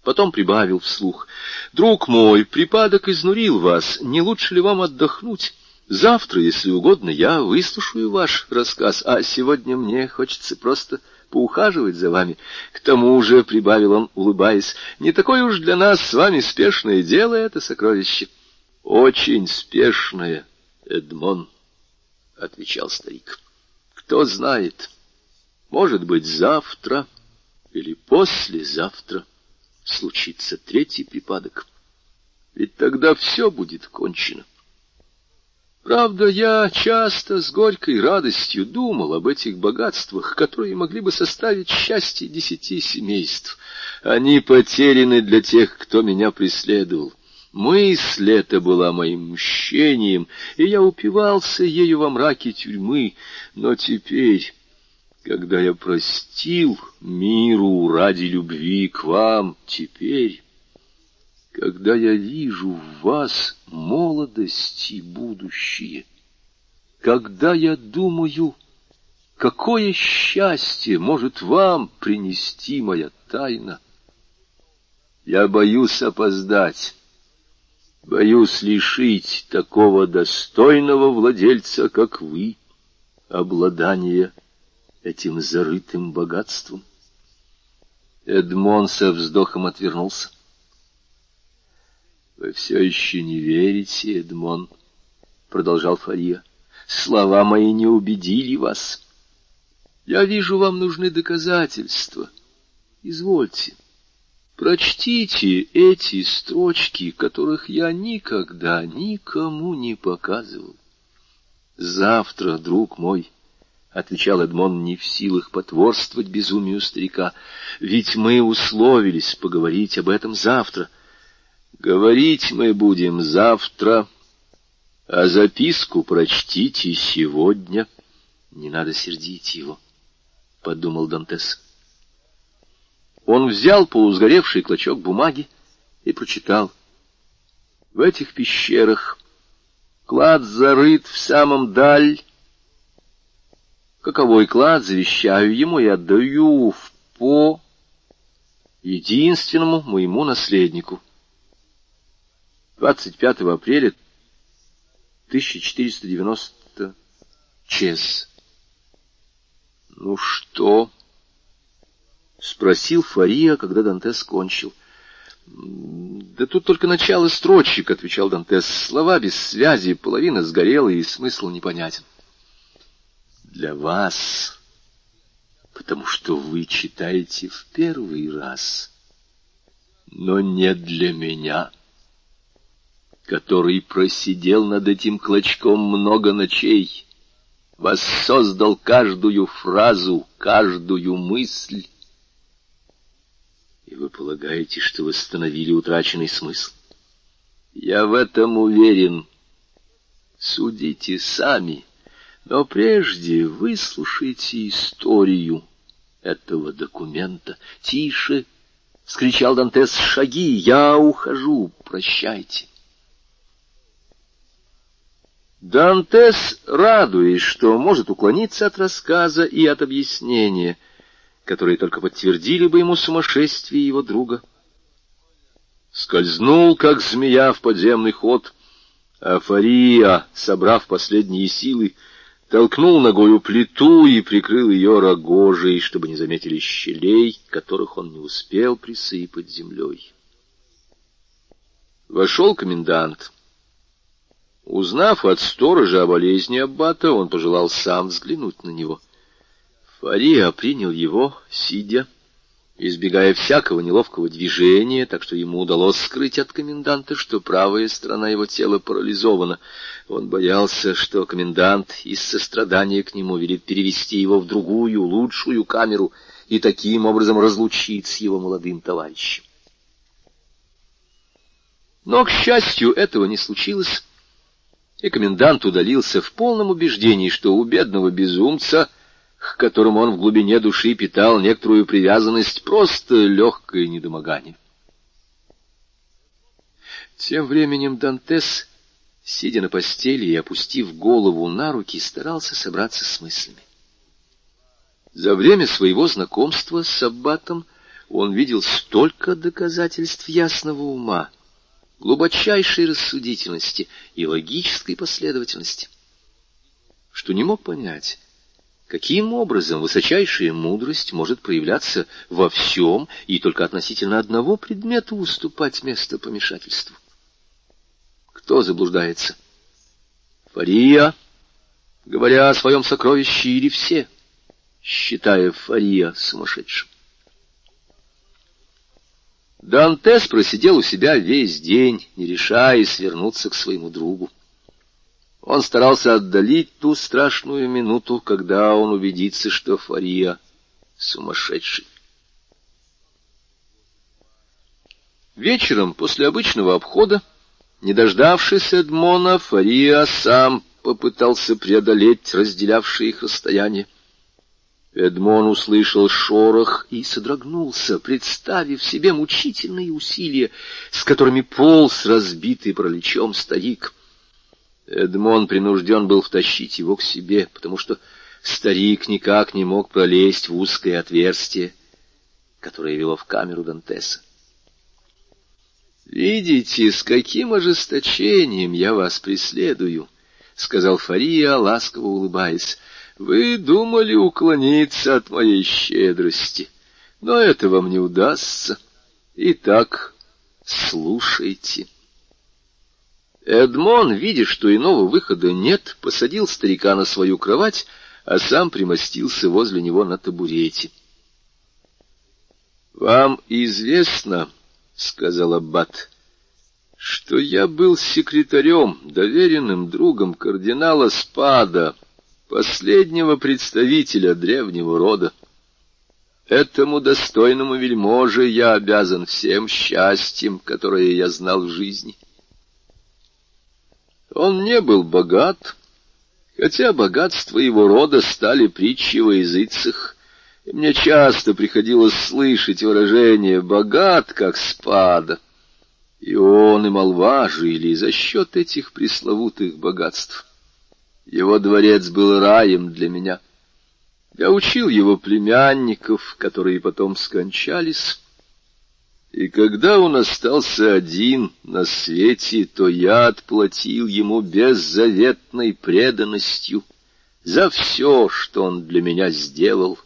Потом 0.04 0.32
прибавил 0.32 0.80
вслух. 0.80 1.28
«Друг 1.74 2.08
мой, 2.08 2.46
припадок 2.46 3.10
изнурил 3.10 3.60
вас. 3.60 4.00
Не 4.02 4.22
лучше 4.22 4.54
ли 4.54 4.62
вам 4.62 4.82
отдохнуть? 4.82 5.54
Завтра, 5.88 6.42
если 6.42 6.72
угодно, 6.72 7.10
я 7.10 7.42
выслушаю 7.42 8.10
ваш 8.10 8.48
рассказ, 8.50 9.04
а 9.06 9.22
сегодня 9.24 9.78
мне 9.78 10.08
хочется 10.08 10.56
просто 10.56 11.00
поухаживать 11.30 11.96
за 11.96 12.10
вами. 12.10 12.38
К 12.72 12.80
тому 12.80 13.22
же,— 13.22 13.44
прибавил 13.46 13.92
он, 13.92 14.10
улыбаясь,— 14.16 14.76
не 15.00 15.12
такое 15.12 15.44
уж 15.44 15.60
для 15.60 15.76
нас 15.76 16.02
с 16.02 16.14
вами 16.14 16.40
спешное 16.40 17.04
дело 17.04 17.36
это 17.36 17.60
сокровище.— 17.60 18.30
Очень 18.84 19.48
спешное, 19.48 20.48
Эдмон.— 20.86 21.50
отвечал 22.38 22.90
старик.— 22.90 23.40
Кто 24.06 24.24
знает, 24.24 24.92
может 25.72 26.04
быть, 26.04 26.28
завтра 26.28 27.08
или 27.72 27.96
послезавтра 27.96 29.26
случится 29.84 30.58
третий 30.58 31.04
припадок. 31.04 31.66
Ведь 32.54 32.76
тогда 32.76 33.16
все 33.16 33.50
будет 33.50 33.88
кончено. 33.88 34.46
Правда, 35.84 36.28
я 36.28 36.70
часто 36.70 37.42
с 37.42 37.52
горькой 37.52 38.00
радостью 38.00 38.68
думал 38.68 39.16
об 39.16 39.28
этих 39.28 39.58
богатствах, 39.58 40.36
которые 40.36 40.76
могли 40.76 41.02
бы 41.02 41.12
составить 41.12 41.70
счастье 41.70 42.28
десяти 42.28 42.80
семейств. 42.82 43.58
Они 44.04 44.40
потеряны 44.40 45.24
для 45.24 45.42
тех, 45.42 45.80
кто 45.80 46.04
меня 46.04 46.30
преследовал. 46.30 47.12
Мысль 47.56 48.32
эта 48.32 48.60
была 48.60 48.92
моим 48.92 49.32
мщением, 49.32 50.28
и 50.58 50.66
я 50.66 50.82
упивался 50.82 51.64
ею 51.64 52.00
во 52.00 52.10
мраке 52.10 52.52
тюрьмы. 52.52 53.16
Но 53.54 53.76
теперь, 53.76 54.54
когда 55.24 55.62
я 55.62 55.74
простил 55.74 56.78
миру 57.00 57.88
ради 57.88 58.26
любви 58.26 58.90
к 58.90 59.06
вам, 59.06 59.56
теперь, 59.66 60.44
когда 61.54 61.96
я 61.96 62.12
вижу 62.12 62.72
в 62.72 63.02
вас 63.04 63.58
молодость 63.68 64.92
и 64.92 65.02
будущее, 65.02 66.04
когда 67.00 67.54
я 67.54 67.78
думаю, 67.78 68.54
какое 69.38 69.94
счастье 69.94 71.00
может 71.00 71.42
вам 71.42 71.90
принести 72.02 72.82
моя 72.82 73.12
тайна, 73.30 73.80
я 75.24 75.48
боюсь 75.48 76.02
опоздать 76.02 76.94
Боюсь 78.06 78.62
лишить 78.62 79.48
такого 79.50 80.06
достойного 80.06 81.10
владельца, 81.10 81.90
как 81.90 82.22
вы, 82.22 82.56
обладания 83.30 84.32
этим 85.02 85.42
зарытым 85.42 86.14
богатством. 86.14 86.84
Эдмон 88.26 88.88
со 88.90 89.12
вздохом 89.12 89.66
отвернулся.— 89.66 90.30
Вы 92.38 92.52
все 92.52 92.78
еще 92.78 93.24
не 93.24 93.40
верите, 93.40 94.20
Эдмон,— 94.20 94.70
продолжал 95.50 95.98
Фария.— 95.98 96.44
Слова 96.88 97.44
мои 97.44 97.74
не 97.74 97.88
убедили 97.88 98.56
вас. 98.56 99.04
Я 100.06 100.26
вижу, 100.26 100.60
вам 100.60 100.78
нужны 100.78 101.10
доказательства. 101.10 102.30
Извольте.— 103.02 103.74
Прочтите 104.56 105.62
эти 105.74 106.24
строчки, 106.24 107.12
которых 107.12 107.68
я 107.68 107.92
никогда 107.92 108.86
никому 108.86 109.74
не 109.74 109.96
показывал. 109.96 110.78
Завтра, 111.76 112.58
друг 112.58 112.98
мой,— 112.98 113.30
отвечал 113.92 114.42
Эдмон, 114.42 114.86
не 114.86 114.96
в 114.96 115.04
силах 115.04 115.52
потворствовать 115.52 116.28
безумию 116.28 116.80
старика,— 116.80 117.34
ведь 117.82 118.16
мы 118.16 118.42
условились 118.42 119.36
поговорить 119.36 119.98
об 119.98 120.08
этом 120.08 120.34
завтра. 120.34 120.90
Говорить 121.78 122.54
мы 122.54 122.74
будем 122.74 123.22
завтра, 123.22 124.08
а 125.06 125.28
записку 125.28 126.02
прочтите 126.02 126.94
сегодня. 126.94 127.88
Не 128.52 128.70
надо 128.70 128.94
сердить 128.94 129.54
его,— 129.56 129.82
подумал 130.62 131.08
Дантес. 131.08 131.65
Он 133.26 133.48
взял 133.48 133.88
полусгоревший 133.88 134.62
клочок 134.62 135.00
бумаги 135.00 135.48
и 136.04 136.14
прочитал. 136.14 136.72
В 137.94 138.02
этих 138.02 138.34
пещерах 138.34 139.18
клад 140.06 140.44
зарыт 140.44 141.08
в 141.08 141.18
самом 141.18 141.74
даль. 141.74 142.22
Каковой 144.02 144.46
клад 144.46 144.84
завещаю 144.84 145.56
ему 145.56 145.80
и 145.80 145.88
отдаю 145.88 146.72
в 146.72 146.92
по 147.18 147.62
единственному 148.84 149.82
моему 149.82 150.26
наследнику. 150.26 151.02
25 152.78 153.42
апреля 153.42 153.94
1490 155.30 156.94
чес. 157.66 158.30
Ну 159.90 160.18
что?— 160.18 160.92
спросил 162.40 163.02
Фария, 163.02 163.56
когда 163.58 163.84
Дантес 163.84 164.24
кончил.— 164.24 164.74
Да 165.48 166.48
тут 166.48 166.66
только 166.66 166.88
начало 166.88 167.28
строчек,— 167.28 167.90
отвечал 167.92 168.30
Дантес.— 168.30 168.66
Слова 168.88 169.20
без 169.20 169.36
связи, 169.36 169.94
половина 169.94 170.42
сгорела, 170.42 170.90
и 170.90 171.04
смысл 171.04 171.50
непонятен.— 171.50 172.04
Для 173.44 173.76
вас, 173.76 174.60
потому 175.74 176.06
что 176.06 176.36
вы 176.36 176.66
читаете 176.66 177.48
в 177.48 177.68
первый 177.74 178.32
раз, 178.36 178.92
но 180.08 180.40
не 180.40 180.74
для 180.74 181.14
меня, 181.14 181.72
который 183.26 183.82
просидел 183.82 184.66
над 184.66 184.88
этим 184.88 185.20
клочком 185.20 185.80
много 185.80 186.34
ночей, 186.34 187.06
воссоздал 187.78 188.76
каждую 188.76 189.46
фразу, 189.46 190.26
каждую 190.38 191.18
мысль, 191.18 191.86
и 193.86 193.96
вы 193.96 194.10
полагаете, 194.10 194.80
что 194.80 195.04
восстановили 195.04 195.72
утраченный 195.72 196.28
смысл? 196.28 196.72
Я 197.74 198.06
в 198.06 198.14
этом 198.14 198.58
уверен. 198.58 199.28
Судите 200.40 201.20
сами. 201.20 201.86
Но 202.46 202.66
прежде 202.66 203.46
выслушайте 203.46 204.68
историю 204.68 205.64
этого 206.22 206.74
документа. 206.74 207.58
Тише!— 207.82 208.46
скричал 209.06 209.56
Дантес.— 209.56 209.96
Шаги! 209.98 210.54
Я 210.54 210.98
ухожу! 210.98 211.72
Прощайте! 211.84 212.68
Дантес, 215.62 216.62
радуясь, 216.66 217.42
что 217.42 217.78
может 217.78 218.10
уклониться 218.10 218.68
от 218.68 218.78
рассказа 218.78 219.44
и 219.44 219.66
от 219.66 219.82
объяснения,— 219.82 220.78
которые 221.46 221.78
только 221.78 222.02
подтвердили 222.02 222.66
бы 222.66 222.80
ему 222.80 222.96
сумасшествие 222.96 223.88
его 223.88 224.02
друга. 224.02 224.42
Скользнул, 225.92 226.76
как 226.76 227.00
змея, 227.02 227.54
в 227.54 227.62
подземный 227.62 228.12
ход, 228.12 228.54
а 229.22 229.40
Фария, 229.40 230.28
собрав 230.34 230.88
последние 230.88 231.48
силы, 231.48 231.96
толкнул 232.50 233.00
ногою 233.00 233.40
плиту 233.40 234.06
и 234.06 234.22
прикрыл 234.22 234.70
ее 234.72 235.00
рогожей, 235.00 235.80
чтобы 235.80 236.08
не 236.08 236.16
заметили 236.16 236.60
щелей, 236.60 237.40
которых 237.50 237.98
он 237.98 238.12
не 238.12 238.20
успел 238.20 238.76
присыпать 238.76 239.50
землей. 239.50 240.12
Вошел 242.10 242.56
комендант. 242.56 243.32
Узнав 244.66 245.26
от 245.26 245.40
сторожа 245.40 246.04
о 246.04 246.08
болезни 246.08 246.58
аббата, 246.58 247.12
он 247.12 247.30
пожелал 247.30 247.70
сам 247.70 248.08
взглянуть 248.08 248.64
на 248.64 248.72
него. 248.72 249.00
Фария 250.06 250.52
принял 250.52 250.92
его, 250.92 251.36
сидя, 251.50 252.06
избегая 252.78 253.34
всякого 253.34 253.80
неловкого 253.80 254.30
движения, 254.30 255.08
так 255.08 255.24
что 255.24 255.36
ему 255.36 255.62
удалось 255.62 255.98
скрыть 255.98 256.38
от 256.38 256.54
коменданта, 256.54 257.16
что 257.16 257.42
правая 257.42 257.88
сторона 257.88 258.30
его 258.30 258.46
тела 258.46 258.78
парализована. 258.78 259.58
Он 260.08 260.30
боялся, 260.30 260.94
что 260.94 261.26
комендант 261.26 262.02
из 262.04 262.22
сострадания 262.22 263.02
к 263.02 263.16
нему 263.16 263.38
велит 263.38 263.64
перевести 263.64 264.20
его 264.20 264.40
в 264.40 264.46
другую, 264.46 265.02
лучшую 265.02 265.66
камеру 265.66 266.12
и 266.50 266.60
таким 266.60 267.08
образом 267.08 267.40
разлучить 267.40 268.06
с 268.06 268.18
его 268.18 268.40
молодым 268.40 268.82
товарищем. 268.82 269.44
Но, 272.06 272.24
к 272.26 272.30
счастью, 272.30 272.94
этого 272.94 273.26
не 273.26 273.38
случилось, 273.38 274.04
и 275.02 275.10
комендант 275.10 275.66
удалился 275.66 276.22
в 276.22 276.32
полном 276.34 276.70
убеждении, 276.70 277.30
что 277.30 277.56
у 277.56 277.64
бедного 277.64 278.12
безумца— 278.12 278.88
к 279.46 279.58
которому 279.58 280.00
он 280.00 280.12
в 280.12 280.18
глубине 280.18 280.60
души 280.60 280.96
питал 280.96 281.40
некоторую 281.40 281.86
привязанность, 281.86 282.64
просто 282.64 283.16
легкое 283.16 283.88
недомогание. 283.88 284.58
Тем 287.16 287.46
временем 287.46 287.98
Дантес, 287.98 288.68
сидя 289.24 289.62
на 289.62 289.70
постели 289.70 290.26
и 290.26 290.36
опустив 290.36 290.98
голову 290.98 291.48
на 291.48 291.72
руки, 291.72 292.00
старался 292.00 292.56
собраться 292.56 293.06
с 293.06 293.22
мыслями. 293.22 293.60
За 295.14 295.36
время 295.36 295.68
своего 295.68 296.08
знакомства 296.08 296.82
с 296.82 297.04
Аббатом 297.04 297.66
он 298.10 298.34
видел 298.34 298.62
столько 298.64 299.36
доказательств 299.36 300.28
ясного 300.28 300.82
ума, 300.82 301.30
глубочайшей 302.00 302.88
рассудительности 302.88 303.88
и 304.16 304.26
логической 304.26 304.96
последовательности, 304.96 305.88
что 307.12 307.32
не 307.34 307.44
мог 307.44 307.64
понять, 307.64 308.20
Каким 308.88 309.34
образом 309.34 309.82
высочайшая 309.82 310.54
мудрость 310.54 311.12
может 311.12 311.42
проявляться 311.42 312.06
во 312.30 312.50
всем 312.50 313.08
и 313.26 313.40
только 313.40 313.66
относительно 313.66 314.20
одного 314.20 314.58
предмета 314.58 315.16
уступать 315.16 315.84
место 315.84 316.20
помешательству? 316.20 316.96
Кто 318.32 318.62
заблуждается? 318.62 319.36
Фария, 320.54 321.16
говоря 322.06 322.50
о 322.50 322.54
своем 322.54 322.84
сокровище, 322.84 323.50
или 323.50 323.70
все, 323.70 324.08
считая 324.84 325.52
Фария 325.52 326.14
сумасшедшим? 326.14 326.88
Дантес 329.64 330.28
просидел 330.28 330.78
у 330.78 330.84
себя 330.84 331.16
весь 331.16 331.60
день, 331.60 332.08
не 332.16 332.28
решаясь 332.28 333.00
вернуться 333.00 333.50
к 333.50 333.56
своему 333.56 333.90
другу. 333.90 334.30
Он 335.46 335.62
старался 335.62 336.16
отдалить 336.16 336.76
ту 336.80 336.96
страшную 336.96 337.70
минуту, 337.70 338.20
когда 338.20 338.74
он 338.74 338.94
убедится, 338.94 339.52
что 339.52 339.78
Фария 339.78 340.40
сумасшедший. 340.98 341.86
Вечером, 345.36 345.94
после 345.94 346.28
обычного 346.28 346.74
обхода, 346.74 347.22
не 347.82 347.94
дождавшись 347.94 348.74
Эдмона, 348.74 349.38
Фария 349.38 350.06
сам 350.06 350.64
попытался 350.82 351.56
преодолеть 351.56 352.34
разделявшие 352.34 353.10
их 353.10 353.22
расстояние. 353.22 353.88
Эдмон 354.94 355.46
услышал 355.46 356.10
шорох 356.10 356.88
и 356.90 357.04
содрогнулся, 357.04 358.00
представив 358.00 358.82
себе 358.82 359.14
мучительные 359.14 359.92
усилия, 359.92 360.50
с 360.90 361.04
которыми 361.04 361.42
полз 361.42 362.08
разбитый 362.08 362.74
пролечом 362.74 363.36
старик— 363.36 363.94
Эдмон 364.88 365.48
принужден 365.48 366.08
был 366.08 366.22
втащить 366.22 366.78
его 366.80 366.96
к 366.96 367.02
себе, 367.02 367.50
потому 367.54 367.78
что 367.78 368.00
старик 368.44 369.08
никак 369.08 369.54
не 369.54 369.66
мог 369.66 369.90
пролезть 369.90 370.50
в 370.50 370.56
узкое 370.58 371.00
отверстие, 371.00 371.74
которое 372.60 372.96
вело 372.96 373.16
в 373.16 373.26
камеру 373.26 373.64
Дантеса. 373.64 374.22
«Видите, 376.06 376.92
с 376.92 377.02
каким 377.02 377.54
ожесточением 377.54 378.74
я 378.74 378.94
вас 378.94 379.20
преследую»,— 379.20 380.08
сказал 380.56 380.98
Фария, 380.98 381.56
ласково 381.56 382.06
улыбаясь. 382.06 382.78
«Вы 383.18 383.58
думали 383.58 384.14
уклониться 384.14 385.16
от 385.16 385.32
моей 385.32 385.64
щедрости, 385.64 386.70
но 387.22 387.40
это 387.40 387.70
вам 387.70 387.90
не 387.90 387.98
удастся. 387.98 388.78
Итак, 389.36 390.14
слушайте». 390.64 391.88
Эдмон, 393.46 394.14
видя, 394.14 394.44
что 394.44 394.76
иного 394.76 395.08
выхода 395.08 395.52
нет, 395.52 395.98
посадил 396.02 396.48
старика 396.48 396.96
на 396.96 397.06
свою 397.06 397.38
кровать, 397.38 397.86
а 398.26 398.40
сам 398.40 398.72
примостился 398.72 399.50
возле 399.50 399.84
него 399.84 400.04
на 400.04 400.18
табурете.— 400.18 400.90
Вам 402.96 403.40
известно,— 403.48 404.50
сказал 404.96 405.54
Аббат,— 405.54 406.10
что 406.98 407.38
я 407.38 407.68
был 407.68 407.98
секретарем, 407.98 409.00
доверенным 409.04 409.92
другом 409.92 410.34
кардинала 410.34 411.10
Спада, 411.10 411.96
последнего 412.50 413.36
представителя 413.36 414.34
древнего 414.34 414.98
рода. 414.98 415.34
Этому 416.48 417.00
достойному 417.00 417.76
вельможе 417.76 418.48
я 418.48 418.74
обязан 418.74 419.28
всем 419.28 419.68
счастьем, 419.68 420.58
которое 420.58 421.12
я 421.12 421.30
знал 421.30 421.62
в 421.62 421.70
жизни.— 421.70 422.18
он 424.36 424.64
не 424.64 424.82
был 424.82 425.04
богат, 425.04 425.76
хотя 426.58 426.94
богатство 426.94 427.58
его 427.58 427.88
рода 427.88 428.22
стали 428.22 428.68
притчи 428.68 429.18
во 429.18 429.34
языцах, 429.34 430.16
и 430.66 430.74
мне 430.74 430.94
часто 430.94 431.54
приходилось 431.54 432.14
слышать 432.14 432.84
выражение 432.84 433.62
«богат, 433.62 434.34
как 434.34 434.58
спада». 434.58 435.40
И 436.20 436.36
он, 436.36 436.86
и 436.86 436.90
молва 436.90 437.48
жили 437.50 437.94
за 437.94 438.12
счет 438.12 438.58
этих 438.58 438.94
пресловутых 438.94 439.78
богатств. 439.78 440.46
Его 441.26 441.60
дворец 441.60 442.10
был 442.10 442.40
раем 442.40 442.92
для 442.92 443.10
меня. 443.10 443.40
Я 444.38 444.52
учил 444.52 444.90
его 444.90 445.18
племянников, 445.18 446.36
которые 446.40 446.82
потом 446.82 447.16
скончались, 447.16 448.22
и 449.36 449.50
когда 449.50 450.00
он 450.00 450.16
остался 450.16 450.94
один 450.94 451.52
на 451.64 451.84
свете, 451.84 452.64
то 452.64 452.88
я 452.88 453.28
отплатил 453.28 454.08
ему 454.08 454.40
беззаветной 454.40 455.74
преданностью 455.74 456.86
за 457.44 457.70
все, 457.70 458.30
что 458.30 458.64
он 458.64 458.88
для 458.88 459.02
меня 459.02 459.30
сделал 459.32 460.00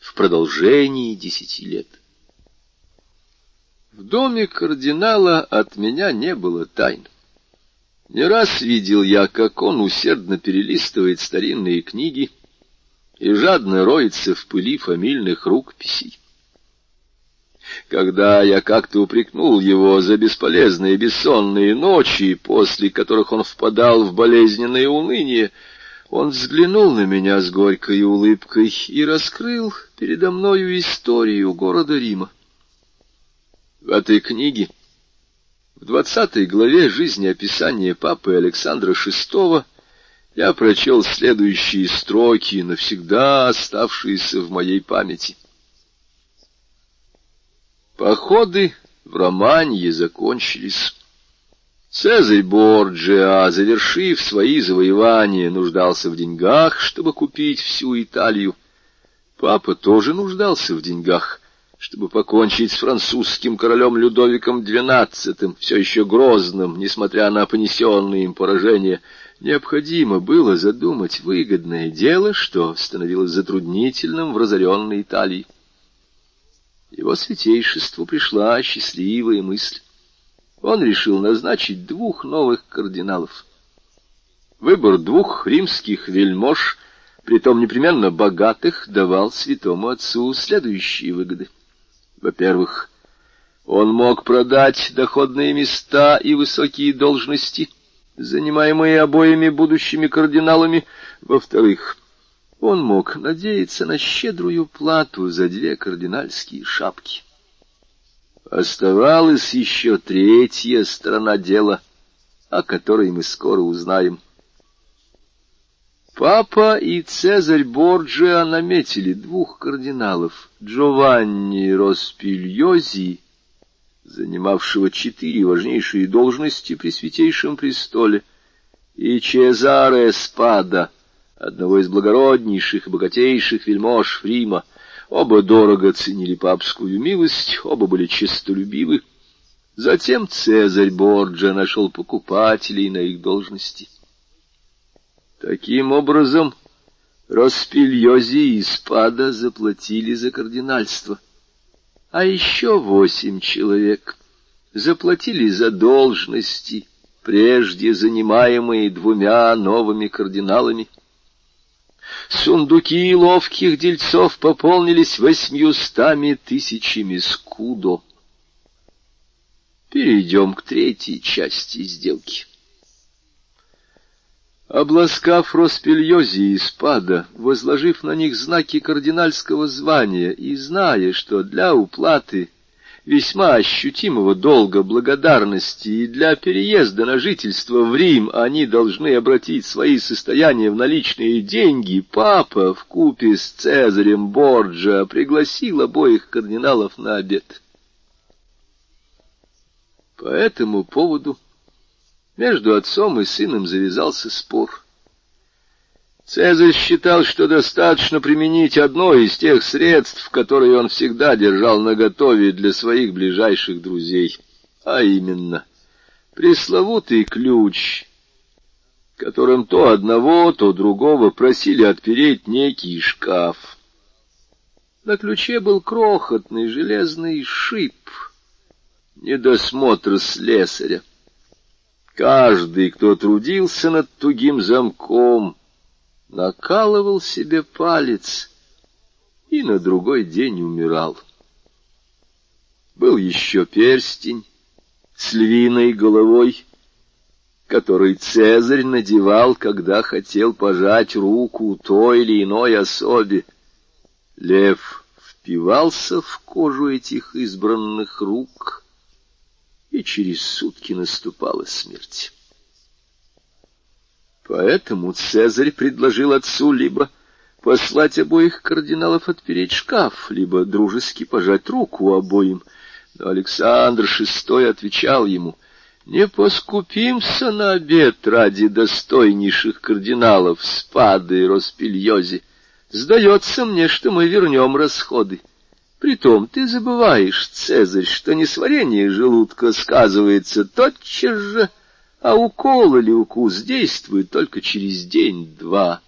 в 0.00 0.14
продолжении 0.14 1.14
десяти 1.14 1.64
лет. 1.64 1.86
В 3.92 4.02
доме 4.02 4.48
кардинала 4.48 5.42
от 5.42 5.76
меня 5.76 6.10
не 6.10 6.34
было 6.34 6.66
тайн. 6.66 7.06
Не 8.08 8.26
раз 8.26 8.62
видел 8.62 9.04
я, 9.04 9.28
как 9.28 9.62
он 9.62 9.80
усердно 9.80 10.38
перелистывает 10.38 11.20
старинные 11.20 11.82
книги 11.82 12.32
и 13.20 13.32
жадно 13.32 13.84
роется 13.84 14.34
в 14.34 14.44
пыли 14.48 14.76
фамильных 14.76 15.46
рукописей. 15.46 16.18
Когда 17.88 18.42
я 18.42 18.60
как-то 18.60 19.00
упрекнул 19.00 19.60
его 19.60 20.00
за 20.00 20.16
бесполезные 20.16 20.96
бессонные 20.96 21.74
ночи, 21.74 22.34
после 22.34 22.90
которых 22.90 23.32
он 23.32 23.44
впадал 23.44 24.04
в 24.04 24.14
болезненное 24.14 24.88
уныние, 24.88 25.52
он 26.08 26.30
взглянул 26.30 26.92
на 26.92 27.04
меня 27.04 27.40
с 27.40 27.50
горькой 27.50 28.02
улыбкой 28.02 28.72
и 28.88 29.04
раскрыл 29.04 29.72
передо 29.98 30.30
мною 30.30 30.78
историю 30.78 31.52
города 31.54 31.96
Рима. 31.96 32.30
В 33.80 33.90
этой 33.90 34.20
книге, 34.20 34.68
в 35.76 35.84
двадцатой 35.84 36.46
главе 36.46 36.88
жизнеописания 36.88 37.94
папы 37.94 38.34
Александра 38.34 38.92
VI, 38.92 39.64
я 40.34 40.52
прочел 40.52 41.02
следующие 41.02 41.88
строки, 41.88 42.62
навсегда 42.62 43.48
оставшиеся 43.48 44.40
в 44.40 44.50
моей 44.50 44.80
памяти— 44.80 45.36
Походы 47.96 48.74
в 49.06 49.16
Романье 49.16 49.90
закончились. 49.90 50.94
Цезарь 51.90 52.42
Борджиа, 52.42 53.50
завершив 53.50 54.20
свои 54.20 54.60
завоевания, 54.60 55.50
нуждался 55.50 56.10
в 56.10 56.16
деньгах, 56.16 56.78
чтобы 56.78 57.14
купить 57.14 57.58
всю 57.60 57.98
Италию. 58.02 58.54
Папа 59.38 59.74
тоже 59.74 60.12
нуждался 60.12 60.74
в 60.74 60.82
деньгах, 60.82 61.40
чтобы 61.78 62.10
покончить 62.10 62.72
с 62.72 62.80
французским 62.80 63.56
королем 63.56 63.96
Людовиком 63.96 64.60
XII, 64.60 65.56
все 65.58 65.76
еще 65.78 66.04
грозным, 66.04 66.78
несмотря 66.78 67.30
на 67.30 67.46
понесенные 67.46 68.24
им 68.24 68.34
поражения. 68.34 69.00
Необходимо 69.40 70.20
было 70.20 70.58
задумать 70.58 71.20
выгодное 71.20 71.88
дело, 71.88 72.34
что 72.34 72.74
становилось 72.74 73.30
затруднительным 73.30 74.34
в 74.34 74.36
разоренной 74.36 75.00
Италии. 75.00 75.46
Его 76.90 77.14
святейшеству 77.16 78.06
пришла 78.06 78.62
счастливая 78.62 79.42
мысль. 79.42 79.80
Он 80.62 80.82
решил 80.82 81.18
назначить 81.20 81.86
двух 81.86 82.24
новых 82.24 82.66
кардиналов. 82.68 83.44
Выбор 84.60 84.98
двух 84.98 85.46
римских 85.46 86.08
вельмож, 86.08 86.78
притом 87.24 87.60
непременно 87.60 88.10
богатых, 88.10 88.88
давал 88.88 89.30
святому 89.30 89.88
отцу 89.88 90.32
следующие 90.32 91.12
выгоды. 91.12 91.48
Во-первых, 92.20 92.90
он 93.66 93.92
мог 93.92 94.24
продать 94.24 94.92
доходные 94.94 95.52
места 95.52 96.16
и 96.16 96.34
высокие 96.34 96.94
должности, 96.94 97.68
занимаемые 98.16 99.00
обоими 99.02 99.48
будущими 99.48 100.06
кардиналами. 100.06 100.86
Во-вторых, 101.20 101.96
он 102.60 102.82
мог 102.82 103.16
надеяться 103.16 103.86
на 103.86 103.98
щедрую 103.98 104.66
плату 104.66 105.28
за 105.28 105.48
две 105.48 105.76
кардинальские 105.76 106.64
шапки. 106.64 107.22
Оставалась 108.50 109.52
еще 109.54 109.98
третья 109.98 110.84
сторона 110.84 111.36
дела, 111.36 111.82
о 112.48 112.62
которой 112.62 113.10
мы 113.10 113.22
скоро 113.22 113.60
узнаем. 113.60 114.20
Папа 116.14 116.78
и 116.78 117.02
Цезарь 117.02 117.64
Борджиа 117.64 118.44
наметили 118.46 119.12
двух 119.12 119.58
кардиналов— 119.58 120.48
Джованни 120.64 121.72
Роспильози, 121.72 123.20
занимавшего 124.04 124.90
четыре 124.90 125.44
важнейшие 125.44 126.06
должности 126.06 126.74
при 126.74 126.90
Святейшем 126.90 127.58
престоле, 127.58 128.22
и 128.94 129.20
Чезаре 129.20 130.10
Спада, 130.12 130.90
одного 131.36 131.78
из 131.78 131.88
благороднейших 131.88 132.86
и 132.86 132.90
богатейших 132.90 133.66
вельмож 133.66 134.22
Рима. 134.24 134.64
Оба 135.08 135.42
дорого 135.42 135.92
ценили 135.92 136.34
папскую 136.34 137.00
милость, 137.00 137.60
оба 137.64 137.86
были 137.86 138.06
честолюбивы. 138.06 139.02
Затем 139.76 140.26
Цезарь 140.26 140.90
Борджа 140.90 141.52
нашел 141.52 141.90
покупателей 141.90 142.90
на 142.90 142.98
их 142.98 143.20
должности. 143.20 143.88
Таким 145.38 145.92
образом, 145.92 146.54
Роспильози 147.28 148.56
и 148.56 148.62
Спада 148.62 149.32
заплатили 149.32 150.14
за 150.14 150.30
кардинальство. 150.30 151.20
А 152.10 152.24
еще 152.24 152.78
восемь 152.80 153.40
человек 153.40 154.16
заплатили 154.72 155.48
за 155.48 155.70
должности, 155.70 156.88
прежде 157.22 157.92
занимаемые 157.92 158.90
двумя 158.90 159.54
новыми 159.56 160.08
кардиналами. 160.08 160.88
Сундуки 162.28 163.14
ловких 163.14 163.78
дельцов 163.78 164.38
пополнились 164.38 165.18
восьмьюстами 165.18 166.34
тысячами 166.34 167.18
скудо. 167.18 168.02
Перейдем 169.90 170.54
к 170.54 170.62
третьей 170.62 171.20
части 171.22 171.82
сделки. 171.82 172.46
Обласкав 174.68 175.54
Роспельози 175.54 176.54
и 176.54 176.58
Спада, 176.58 177.28
возложив 177.34 178.02
на 178.02 178.16
них 178.16 178.34
знаки 178.34 178.80
кардинальского 178.80 179.68
звания 179.68 180.32
и 180.32 180.56
зная, 180.56 181.12
что 181.12 181.44
для 181.44 181.74
уплаты 181.74 182.50
весьма 183.06 183.54
ощутимого 183.54 184.34
долга 184.34 184.82
благодарности 184.82 185.88
и 185.88 186.06
для 186.08 186.34
переезда 186.34 187.06
на 187.06 187.18
жительство 187.18 187.84
в 187.84 187.94
Рим 187.94 188.30
они 188.34 188.66
должны 188.66 189.14
обратить 189.14 189.64
свои 189.64 189.98
состояния 189.98 190.70
в 190.70 190.74
наличные 190.74 191.40
деньги, 191.40 192.00
папа 192.00 192.74
в 192.74 192.84
купе 192.84 193.36
с 193.36 193.50
Цезарем 193.52 194.28
Борджа 194.28 195.06
пригласил 195.06 195.82
обоих 195.82 196.28
кардиналов 196.28 196.98
на 196.98 197.16
обед. 197.16 197.62
По 200.16 200.26
этому 200.28 200.82
поводу 200.82 201.38
между 202.36 202.74
отцом 202.74 203.20
и 203.20 203.24
сыном 203.24 203.68
завязался 203.68 204.30
спор. 204.30 204.84
Цезарь 206.26 206.72
считал, 206.72 207.22
что 207.22 207.46
достаточно 207.46 208.20
применить 208.20 208.76
одно 208.76 209.14
из 209.14 209.38
тех 209.38 209.62
средств, 209.62 210.28
которые 210.30 210.76
он 210.76 210.88
всегда 210.88 211.36
держал 211.36 211.80
наготове 211.80 212.50
для 212.50 212.72
своих 212.72 213.14
ближайших 213.14 213.80
друзей, 213.80 214.36
а 214.84 215.04
именно 215.04 215.64
пресловутый 216.34 217.22
ключ, 217.22 218.06
которым 219.16 219.66
то 219.66 219.90
одного, 219.90 220.50
то 220.50 220.72
другого 220.72 221.30
просили 221.30 221.84
отпереть 221.84 222.48
некий 222.48 222.98
шкаф. 223.00 223.78
На 225.04 225.16
ключе 225.16 225.60
был 225.60 225.80
крохотный 225.80 226.66
железный 226.66 227.44
шип, 227.44 227.94
недосмотр 229.14 230.18
слесаря. 230.18 231.02
Каждый, 232.16 232.90
кто 232.90 233.14
трудился 233.14 233.90
над 233.90 234.10
тугим 234.18 234.60
замком, 234.60 235.56
накалывал 236.28 237.20
себе 237.20 237.62
палец 237.62 238.50
и 239.48 239.62
на 239.62 239.78
другой 239.78 240.24
день 240.24 240.62
умирал. 240.62 241.18
Был 242.94 243.16
еще 243.16 243.66
перстень 243.66 244.44
с 245.14 245.32
львиной 245.32 245.92
головой, 245.92 246.64
который 247.66 248.14
Цезарь 248.14 248.84
надевал, 248.84 249.54
когда 249.54 250.02
хотел 250.02 250.54
пожать 250.54 251.16
руку 251.16 251.78
той 251.82 252.22
или 252.22 252.42
иной 252.42 252.76
особе. 252.76 253.44
Лев 254.36 255.04
впивался 255.18 256.20
в 256.20 256.40
кожу 256.44 256.88
этих 256.88 257.34
избранных 257.34 258.20
рук 258.20 258.84
и 259.90 260.02
через 260.02 260.42
сутки 260.42 260.92
наступала 260.92 261.64
смерть. 261.64 262.32
Поэтому 264.48 265.12
Цезарь 265.12 265.72
предложил 265.72 266.32
отцу 266.32 266.72
либо 266.72 267.10
послать 267.62 268.18
обоих 268.18 268.62
кардиналов 268.62 269.28
отпереть 269.28 269.72
шкаф, 269.72 270.30
либо 270.30 270.64
дружески 270.64 271.24
пожать 271.24 271.68
руку 271.68 272.14
обоим. 272.14 272.62
Но 273.18 273.28
Александр 273.28 274.04
VI 274.04 274.68
отвечал 274.68 275.26
ему, 275.26 275.56
«Не 276.04 276.28
поскупимся 276.28 277.50
на 277.50 277.72
обед 277.72 278.28
ради 278.28 278.68
достойнейших 278.68 279.80
кардиналов 279.80 280.64
Спады 280.64 281.40
и 281.40 281.46
Роспильози. 281.46 282.44
Сдается 282.90 283.64
мне, 283.64 283.88
что 283.88 284.12
мы 284.12 284.28
вернем 284.28 284.76
расходы». 284.76 285.40
Притом 285.98 286.46
ты 286.46 286.68
забываешь, 286.68 287.48
Цезарь, 287.48 288.04
что 288.04 288.32
несварение 288.34 289.10
желудка 289.10 289.72
сказывается 289.72 290.64
тотчас 290.64 291.38
же, 291.38 291.70
а 292.20 292.34
укол 292.34 292.96
или 292.96 293.10
укус 293.10 293.62
действует 293.62 294.30
только 294.30 294.60
через 294.60 295.04
день-два. 295.04 296.02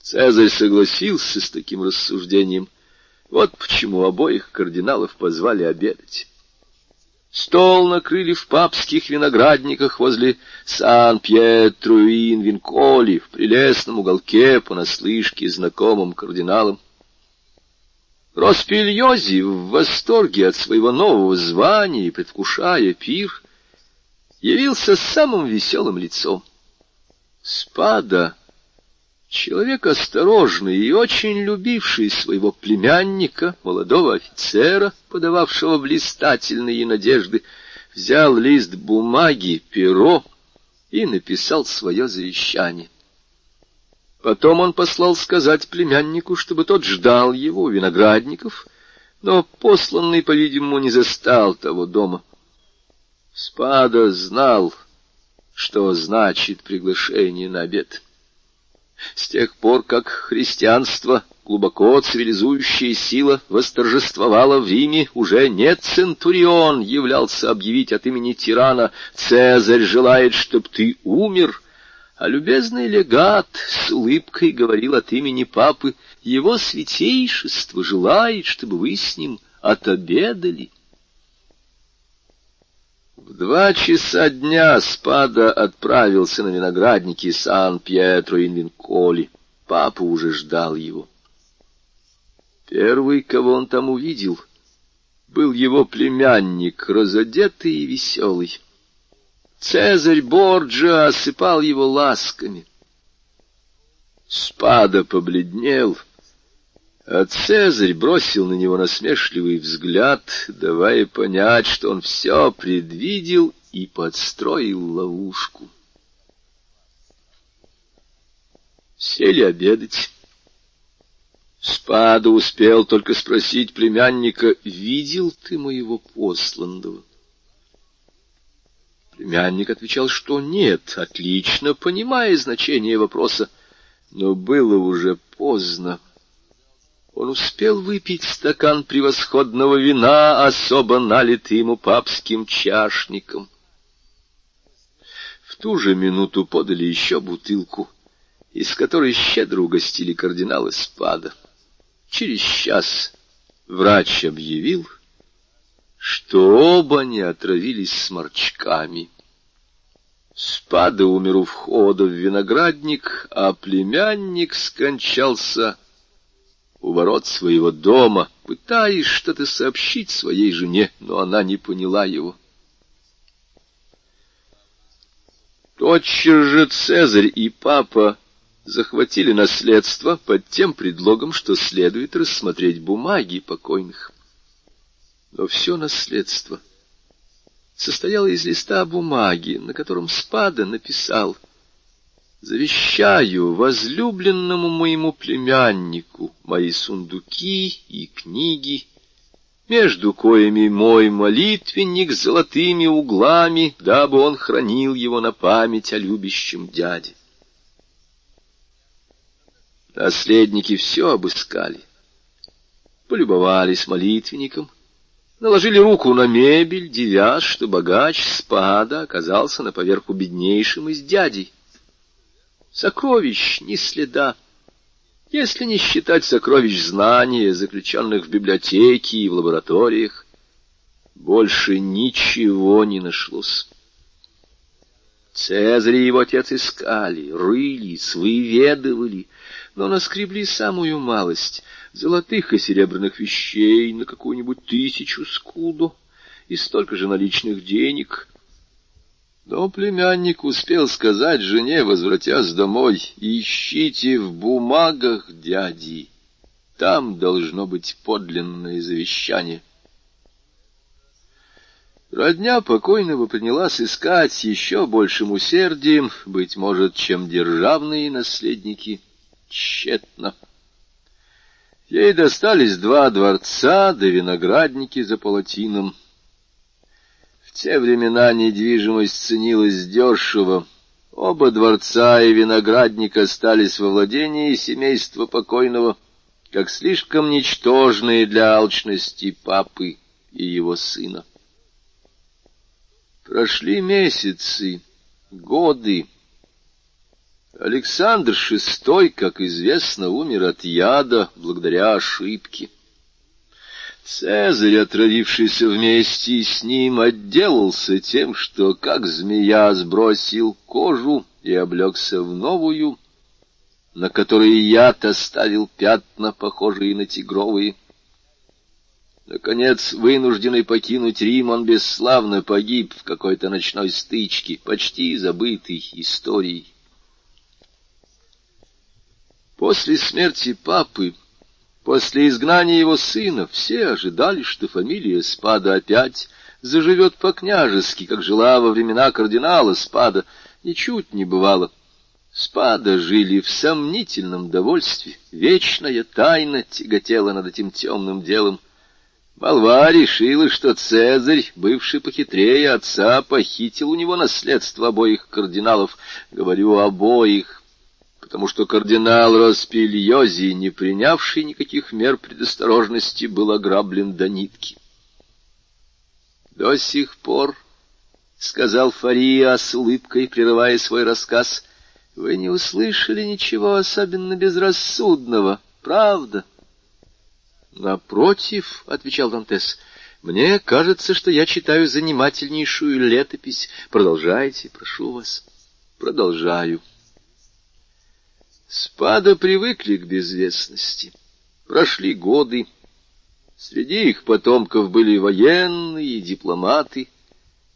Цезарь 0.00 0.48
согласился 0.48 1.40
с 1.40 1.50
таким 1.50 1.82
рассуждением. 1.82 2.68
Вот 3.30 3.56
почему 3.56 4.04
обоих 4.04 4.50
кардиналов 4.50 5.14
позвали 5.16 5.62
обедать. 5.62 6.26
Стол 7.30 7.88
накрыли 7.88 8.34
в 8.34 8.46
папских 8.46 9.08
виноградниках 9.08 10.00
возле 10.00 10.36
Сан-Пьетро-Ин-Винколи, 10.66 13.20
в 13.20 13.30
прелестном 13.30 14.00
уголке, 14.00 14.60
понаслышке 14.60 15.48
знакомым 15.48 16.12
кардиналам. 16.12 16.78
Роспильози 18.34 19.40
в 19.40 19.68
восторге 19.68 20.48
от 20.48 20.56
своего 20.56 20.92
нового 20.92 21.34
звания 21.36 22.06
и 22.06 22.10
предвкушая 22.10 22.92
пир, 22.92 23.42
явился 24.42 24.96
самым 24.96 25.46
веселым 25.46 25.96
лицом. 25.96 26.44
Спада, 27.42 28.36
человек 29.28 29.86
осторожный 29.86 30.76
и 30.76 30.92
очень 30.92 31.42
любивший 31.44 32.10
своего 32.10 32.52
племянника, 32.52 33.56
молодого 33.62 34.14
офицера, 34.14 34.92
подававшего 35.08 35.78
блистательные 35.78 36.84
надежды, 36.84 37.42
взял 37.94 38.36
лист 38.36 38.74
бумаги, 38.74 39.62
перо 39.70 40.24
и 40.90 41.06
написал 41.06 41.64
свое 41.64 42.08
завещание. 42.08 42.90
Потом 44.22 44.60
он 44.60 44.72
послал 44.72 45.16
сказать 45.16 45.68
племяннику, 45.68 46.36
чтобы 46.36 46.64
тот 46.64 46.84
ждал 46.84 47.32
его 47.32 47.62
у 47.62 47.68
виноградников, 47.68 48.66
но 49.20 49.44
посланный, 49.60 50.22
по-видимому, 50.22 50.78
не 50.78 50.90
застал 50.90 51.54
того 51.54 51.86
дома. 51.86 52.22
Спада 53.34 54.12
знал, 54.12 54.74
что 55.54 55.94
значит 55.94 56.62
приглашение 56.62 57.48
на 57.48 57.62
обед. 57.62 58.02
С 59.14 59.26
тех 59.28 59.56
пор, 59.56 59.84
как 59.84 60.08
христианство, 60.08 61.24
глубоко 61.46 61.98
цивилизующая 62.02 62.92
сила, 62.92 63.40
восторжествовала 63.48 64.60
в 64.60 64.68
Риме, 64.68 65.08
уже 65.14 65.48
не 65.48 65.74
Центурион 65.74 66.82
являлся 66.82 67.50
объявить 67.50 67.94
от 67.94 68.06
имени 68.06 68.34
тирана 68.34 68.92
«Цезарь 69.14 69.80
желает, 69.80 70.34
чтоб 70.34 70.68
ты 70.68 70.98
умер», 71.02 71.62
а 72.16 72.28
любезный 72.28 72.86
легат 72.86 73.48
с 73.54 73.90
улыбкой 73.90 74.52
говорил 74.52 74.94
от 74.94 75.10
имени 75.10 75.44
папы, 75.44 75.94
«Его 76.22 76.58
святейшество 76.58 77.82
желает, 77.82 78.44
чтобы 78.44 78.78
вы 78.78 78.94
с 78.94 79.16
ним 79.16 79.40
отобедали». 79.62 80.70
В 83.24 83.34
два 83.34 83.72
часа 83.72 84.30
дня 84.30 84.80
Спада 84.80 85.52
отправился 85.52 86.42
на 86.42 86.48
виноградники 86.48 87.30
Сан-Пьетро-Инвинколи. 87.30 89.30
Папа 89.68 90.02
уже 90.02 90.32
ждал 90.32 90.74
его. 90.74 91.08
Первый, 92.68 93.22
кого 93.22 93.52
он 93.52 93.68
там 93.68 93.90
увидел, 93.90 94.40
был 95.28 95.52
его 95.52 95.84
племянник, 95.84 96.88
разодетый 96.88 97.72
и 97.72 97.86
веселый. 97.86 98.58
Цезарь 99.60 100.20
Борджа 100.20 101.06
осыпал 101.06 101.60
его 101.60 101.86
ласками. 101.86 102.66
Спада 104.26 105.04
побледнел, 105.04 105.96
а 107.14 107.26
Цезарь 107.26 107.92
бросил 107.92 108.46
на 108.46 108.54
него 108.54 108.78
насмешливый 108.78 109.58
взгляд, 109.58 110.46
давая 110.48 111.04
понять, 111.04 111.66
что 111.66 111.90
он 111.90 112.00
все 112.00 112.50
предвидел 112.52 113.52
и 113.70 113.86
подстроил 113.86 114.82
ловушку. 114.94 115.68
Сели 118.96 119.42
обедать. 119.42 120.10
Спада 121.60 122.30
успел 122.30 122.86
только 122.86 123.12
спросить 123.12 123.74
племянника, 123.74 124.56
видел 124.64 125.34
ты 125.42 125.58
моего 125.58 125.98
посланного? 125.98 127.02
Племянник 129.18 129.68
отвечал, 129.68 130.08
что 130.08 130.40
нет, 130.40 130.94
отлично 130.96 131.74
понимая 131.74 132.34
значение 132.38 132.96
вопроса, 132.96 133.50
но 134.12 134.34
было 134.34 134.78
уже 134.78 135.16
поздно. 135.36 136.00
Он 137.14 137.28
успел 137.28 137.80
выпить 137.82 138.22
стакан 138.22 138.84
превосходного 138.84 139.76
вина, 139.76 140.46
особо 140.46 140.98
налитый 140.98 141.58
ему 141.58 141.76
папским 141.76 142.46
чашником. 142.46 143.50
В 145.42 145.56
ту 145.56 145.78
же 145.78 145.94
минуту 145.94 146.46
подали 146.46 146.84
еще 146.84 147.20
бутылку, 147.20 147.90
из 148.52 148.74
которой 148.74 149.12
щедро 149.12 149.60
угостили 149.60 150.14
кардинала 150.14 150.70
Спада. 150.70 151.34
Через 152.08 152.40
час 152.40 153.12
врач 153.66 154.24
объявил, 154.24 154.88
что 155.98 156.78
оба 156.78 157.02
не 157.02 157.20
отравились 157.20 157.92
сморчками. 157.92 159.10
Спада 160.34 161.04
умер 161.04 161.36
у 161.36 161.44
входа 161.44 162.04
в 162.04 162.10
виноградник, 162.10 163.26
а 163.30 163.52
племянник 163.52 164.54
скончался 164.54 165.76
у 166.82 166.92
ворот 166.92 167.26
своего 167.26 167.70
дома, 167.70 168.28
пытаясь 168.42 169.06
что-то 169.06 169.46
сообщить 169.46 170.10
своей 170.10 170.50
жене, 170.52 170.92
но 170.98 171.20
она 171.20 171.44
не 171.44 171.56
поняла 171.56 172.04
его. 172.04 172.36
Тотчас 175.78 176.46
же 176.46 176.66
Цезарь 176.66 177.30
и 177.34 177.48
папа 177.48 178.18
захватили 178.64 179.32
наследство 179.32 180.16
под 180.16 180.46
тем 180.48 180.74
предлогом, 180.74 181.32
что 181.32 181.54
следует 181.54 182.14
рассмотреть 182.16 182.82
бумаги 182.82 183.38
покойных. 183.38 184.12
Но 185.30 185.46
все 185.46 185.76
наследство 185.76 186.60
состояло 187.76 188.26
из 188.26 188.44
листа 188.44 188.84
бумаги, 188.84 189.56
на 189.56 189.72
котором 189.72 190.08
Спада 190.08 190.66
написал 190.66 191.36
«Завещаю 192.42 193.54
возлюбленному 193.54 194.68
моему 194.68 195.12
племяннику 195.12 196.34
мои 196.42 196.72
сундуки 196.72 197.68
и 197.88 198.08
книги, 198.08 198.88
между 199.68 200.12
коими 200.12 200.68
мой 200.68 201.08
молитвенник 201.08 202.10
с 202.10 202.24
золотыми 202.24 202.86
углами, 202.86 203.76
дабы 203.78 204.18
он 204.18 204.36
хранил 204.36 204.94
его 204.94 205.20
на 205.20 205.30
память 205.30 205.92
о 205.92 205.98
любящем 205.98 206.66
дяде». 206.66 207.14
Наследники 209.94 210.74
все 210.74 211.10
обыскали, 211.10 211.80
полюбовались 213.06 213.86
молитвенником, 213.86 214.68
наложили 215.38 215.78
руку 215.78 216.12
на 216.12 216.26
мебель, 216.26 216.88
девяз, 216.88 217.44
что 217.44 217.68
богач 217.68 218.20
спада 218.20 219.02
оказался 219.02 219.62
на 219.62 219.70
поверху 219.70 220.12
беднейшим 220.12 220.88
из 220.88 221.02
дядей. 221.02 221.52
Сокровищ 222.72 223.60
ни 223.60 223.76
следа, 223.76 224.34
если 225.30 225.64
не 225.64 225.76
считать 225.76 226.24
сокровищ 226.24 226.80
знания, 226.80 227.52
заключенных 227.52 228.26
в 228.26 228.30
библиотеке 228.30 229.18
и 229.18 229.28
в 229.28 229.34
лабораториях, 229.34 230.26
больше 231.14 231.78
ничего 231.78 232.84
не 232.84 233.00
нашлось. 233.00 233.68
Цезарь 235.34 235.96
и 235.96 236.06
его 236.06 236.20
отец 236.20 236.50
искали, 236.50 237.30
рылись, 237.30 238.14
выведывали, 238.14 239.28
но 239.74 239.88
наскребли 239.88 240.44
самую 240.44 240.98
малость— 240.98 241.62
золотых 241.92 242.54
и 242.54 242.58
серебряных 242.58 243.20
вещей 243.20 243.92
на 243.92 244.06
какую-нибудь 244.06 244.64
тысячу 244.64 245.26
скуду 245.26 245.94
и 246.48 246.56
столько 246.56 246.96
же 246.96 247.06
наличных 247.06 247.64
денег. 247.64 248.28
Но 249.44 249.68
племянник 249.68 250.44
успел 250.44 250.86
сказать 250.86 251.40
жене, 251.40 251.82
возвратясь 251.84 252.52
домой, 252.52 253.02
«Ищите 253.16 254.18
в 254.18 254.32
бумагах 254.32 255.32
дяди, 255.32 256.08
там 256.78 257.18
должно 257.18 257.66
быть 257.66 257.96
подлинное 258.04 258.80
завещание». 258.80 259.62
Родня 262.12 262.60
покойного 262.60 263.26
принялась 263.26 263.80
искать 263.80 264.44
еще 264.44 264.86
большим 264.86 265.32
усердием, 265.32 266.10
быть 266.26 266.56
может, 266.56 266.94
чем 266.94 267.28
державные 267.28 268.10
наследники— 268.10 269.00
тщетно. 269.52 270.34
Ей 271.88 272.12
достались 272.12 272.78
два 272.78 273.10
дворца 273.10 273.92
да 273.92 274.06
виноградники 274.06 275.02
за 275.02 275.18
палатином. 275.18 275.94
Те 277.52 277.78
времена 277.78 278.32
недвижимость 278.32 279.26
ценилась 279.26 279.86
дешево. 279.86 280.66
Оба 281.12 281.50
дворца 281.50 282.22
и 282.22 282.32
виноградник 282.32 283.18
остались 283.18 283.78
во 283.78 283.90
владении 283.90 284.54
семейства 284.54 285.26
покойного, 285.26 285.98
как 286.50 286.70
слишком 286.70 287.30
ничтожные 287.30 288.24
для 288.24 288.56
алчности 288.56 289.36
папы 289.44 289.98
и 290.32 290.44
его 290.44 290.76
сына. 290.76 291.26
Прошли 293.24 293.82
месяцы, 293.82 294.80
годы, 295.30 296.06
Александр 297.58 298.32
VI, 298.32 299.10
как 299.10 299.42
известно, 299.42 300.08
умер 300.08 300.44
от 300.44 300.64
яда 300.64 301.30
благодаря 301.36 301.94
ошибке. 301.94 302.70
Цезарь, 304.04 304.78
отравившийся 304.78 305.68
вместе 305.68 306.42
с 306.42 306.64
ним, 306.64 306.98
отделался 306.98 308.00
тем, 308.00 308.34
что, 308.34 308.74
как 308.74 309.06
змея, 309.06 309.72
сбросил 309.74 310.56
кожу 310.66 311.24
и 311.42 311.54
облегся 311.54 312.20
в 312.20 312.34
новую, 312.34 312.98
на 313.94 314.08
которой 314.08 314.58
яд 314.60 315.04
оставил 315.04 315.70
пятна, 315.76 316.32
похожие 316.32 316.96
на 316.96 317.06
тигровые. 317.06 317.76
Наконец, 319.26 319.92
вынужденный 319.92 320.64
покинуть 320.64 321.20
Рим, 321.20 321.50
он 321.50 321.64
бесславно 321.64 322.42
погиб 322.42 322.92
в 322.94 323.04
какой-то 323.04 323.50
ночной 323.50 323.90
стычке, 323.90 324.58
почти 324.64 325.16
забытой 325.16 325.82
историей. 325.92 326.66
После 329.56 329.96
смерти 329.96 330.54
папы, 330.54 331.14
после 331.84 332.28
изгнания 332.28 332.78
его 332.78 332.96
сына, 332.96 333.46
все 333.46 333.88
ожидали, 333.88 334.42
что 334.42 334.68
фамилия 334.68 335.22
Спада 335.22 335.74
опять 335.74 336.28
заживет 336.60 337.16
по-княжески, 337.16 338.06
как 338.06 338.22
жила 338.22 338.60
во 338.60 338.70
времена 338.70 339.10
кардинала 339.10 339.74
Спада. 339.74 340.24
Ничуть 340.62 341.12
не 341.12 341.24
бывало. 341.24 341.70
Спада 342.32 342.98
жили 342.98 343.40
в 343.40 343.50
сомнительном 343.50 344.48
довольстве, 344.50 345.18
вечная 345.32 346.02
тайна 346.02 346.62
тяготела 346.62 347.32
над 347.32 347.46
этим 347.46 347.70
темным 347.70 348.22
делом. 348.22 348.58
Молва 349.36 349.90
решила, 349.90 350.48
что 350.48 350.72
Цезарь, 350.74 351.52
бывший 351.56 352.00
похитрее 352.00 352.70
отца, 352.70 353.22
похитил 353.22 353.90
у 353.90 353.96
него 353.96 354.16
наследство 354.16 354.88
обоих 354.88 355.28
кардиналов. 355.28 355.98
Говорю, 356.30 356.78
обоих, 356.78 357.61
потому 358.32 358.48
что 358.48 358.64
кардинал 358.64 359.36
Роспильози, 359.36 360.54
не 360.54 360.70
принявший 360.70 361.44
никаких 361.44 361.92
мер 361.92 362.16
предосторожности, 362.16 363.26
был 363.26 363.52
ограблен 363.52 364.14
до 364.16 364.26
нитки. 364.26 364.78
До 366.52 366.78
сих 366.78 367.18
пор,— 367.18 367.54
сказал 368.38 368.90
Фария 368.90 369.54
с 369.54 369.74
улыбкой, 369.74 370.28
прерывая 370.28 370.78
свой 370.78 371.04
рассказ,— 371.04 371.62
вы 372.16 372.38
не 372.38 372.48
услышали 372.48 373.22
ничего 373.22 373.74
особенно 373.74 374.34
безрассудного, 374.34 375.60
правда?— 375.82 376.46
Напротив,— 377.72 378.82
отвечал 378.86 379.28
Дантес,— 379.28 379.78
мне 380.22 380.58
кажется, 380.58 381.12
что 381.12 381.30
я 381.30 381.44
читаю 381.44 381.86
занимательнейшую 381.86 382.98
летопись. 382.98 383.68
Продолжайте, 383.90 384.70
прошу 384.70 385.12
вас. 385.12 385.44
Продолжаю.— 385.98 386.80
Спада 388.74 389.36
привыкли 389.36 389.98
к 389.98 390.06
безвестности. 390.06 391.12
Прошли 391.66 392.14
годы. 392.14 392.66
Среди 393.54 394.08
их 394.08 394.24
потомков 394.24 394.90
были 394.90 395.18
военные, 395.18 396.22
дипломаты, 396.22 397.08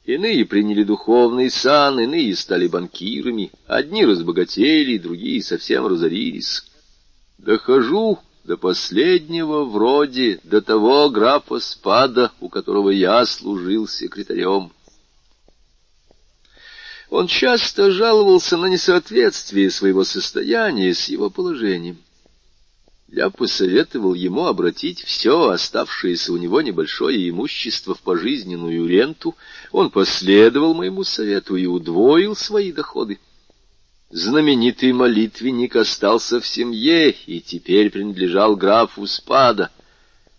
иные 0.07 0.47
приняли 0.47 0.85
духовный 0.85 1.51
сан, 1.51 2.01
иные 2.01 2.35
стали 2.35 2.67
банкирами, 2.67 3.53
одни 3.67 4.07
разбогатели, 4.07 4.97
другие 4.97 5.43
совсем 5.43 5.87
разорились. 5.87 6.65
Дохожу 7.37 8.19
до 8.45 8.57
последнего 8.57 9.65
вроде, 9.65 10.41
до 10.45 10.63
того 10.63 11.11
графа 11.11 11.61
Спада, 11.61 12.33
у 12.41 12.49
которого 12.49 12.89
я 12.89 13.27
служил 13.27 13.87
секретарем. 13.87 14.73
Он 17.11 17.29
часто 17.29 17.91
жаловался 17.93 18.57
на 18.57 18.67
несоответствие 18.67 19.71
своего 19.71 20.05
состояния 20.05 20.93
с 20.93 21.09
его 21.09 21.31
положением. 21.31 21.99
Я 23.09 23.31
посоветовал 23.31 24.15
ему 24.15 24.47
обратить 24.47 25.03
все 25.05 25.51
оставшееся 25.51 26.33
у 26.33 26.37
него 26.37 26.61
небольшое 26.61 27.31
имущество 27.31 27.95
в 27.95 28.01
пожизненную 28.01 28.87
ренту. 28.89 29.37
Он 29.71 29.91
последовал 29.91 30.75
моему 30.75 31.05
совету 31.05 31.55
и 31.55 31.67
удвоил 31.67 32.35
свои 32.35 32.73
доходы. 32.73 33.21
Знаменитый 34.11 34.93
молитвенник 34.93 35.77
остался 35.77 36.41
в 36.41 36.47
семье 36.47 37.11
и 37.11 37.41
теперь 37.41 37.91
принадлежал 37.91 38.57
графу 38.57 39.07
Спада. 39.07 39.71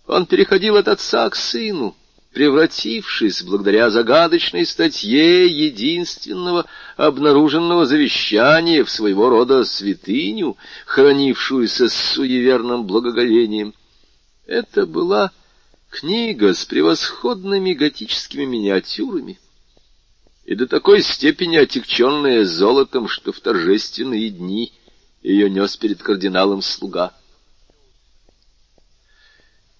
Он 0.05 0.25
переходил 0.25 0.75
от 0.75 0.89
отца 0.89 1.29
к 1.29 1.35
сыну, 1.35 1.95
превратившись, 2.37 3.41
благодаря 3.41 3.89
загадочной 3.89 4.63
статье 4.67 5.47
единственного 5.47 6.67
обнаруженного 6.95 7.87
завещания 7.87 8.83
в 8.83 8.91
своего 8.91 9.29
рода 9.29 9.65
святыню, 9.65 10.55
хранившуюся 10.85 11.89
с 11.89 11.95
суеверным 11.95 12.85
благоговением. 12.85 13.73
Это 14.45 14.85
была 14.85 15.31
книга 15.89 16.53
с 16.53 16.63
превосходными 16.65 17.73
готическими 17.73 18.45
миниатюрами 18.45 19.39
и 20.45 20.53
до 20.53 20.67
такой 20.67 21.01
степени 21.01 21.55
отягченная 21.55 22.45
золотом, 22.45 23.07
что 23.07 23.31
в 23.31 23.39
торжественные 23.39 24.29
дни 24.29 24.73
ее 25.23 25.49
нес 25.49 25.75
перед 25.75 26.03
кардиналом 26.03 26.61
слуга. 26.61 27.13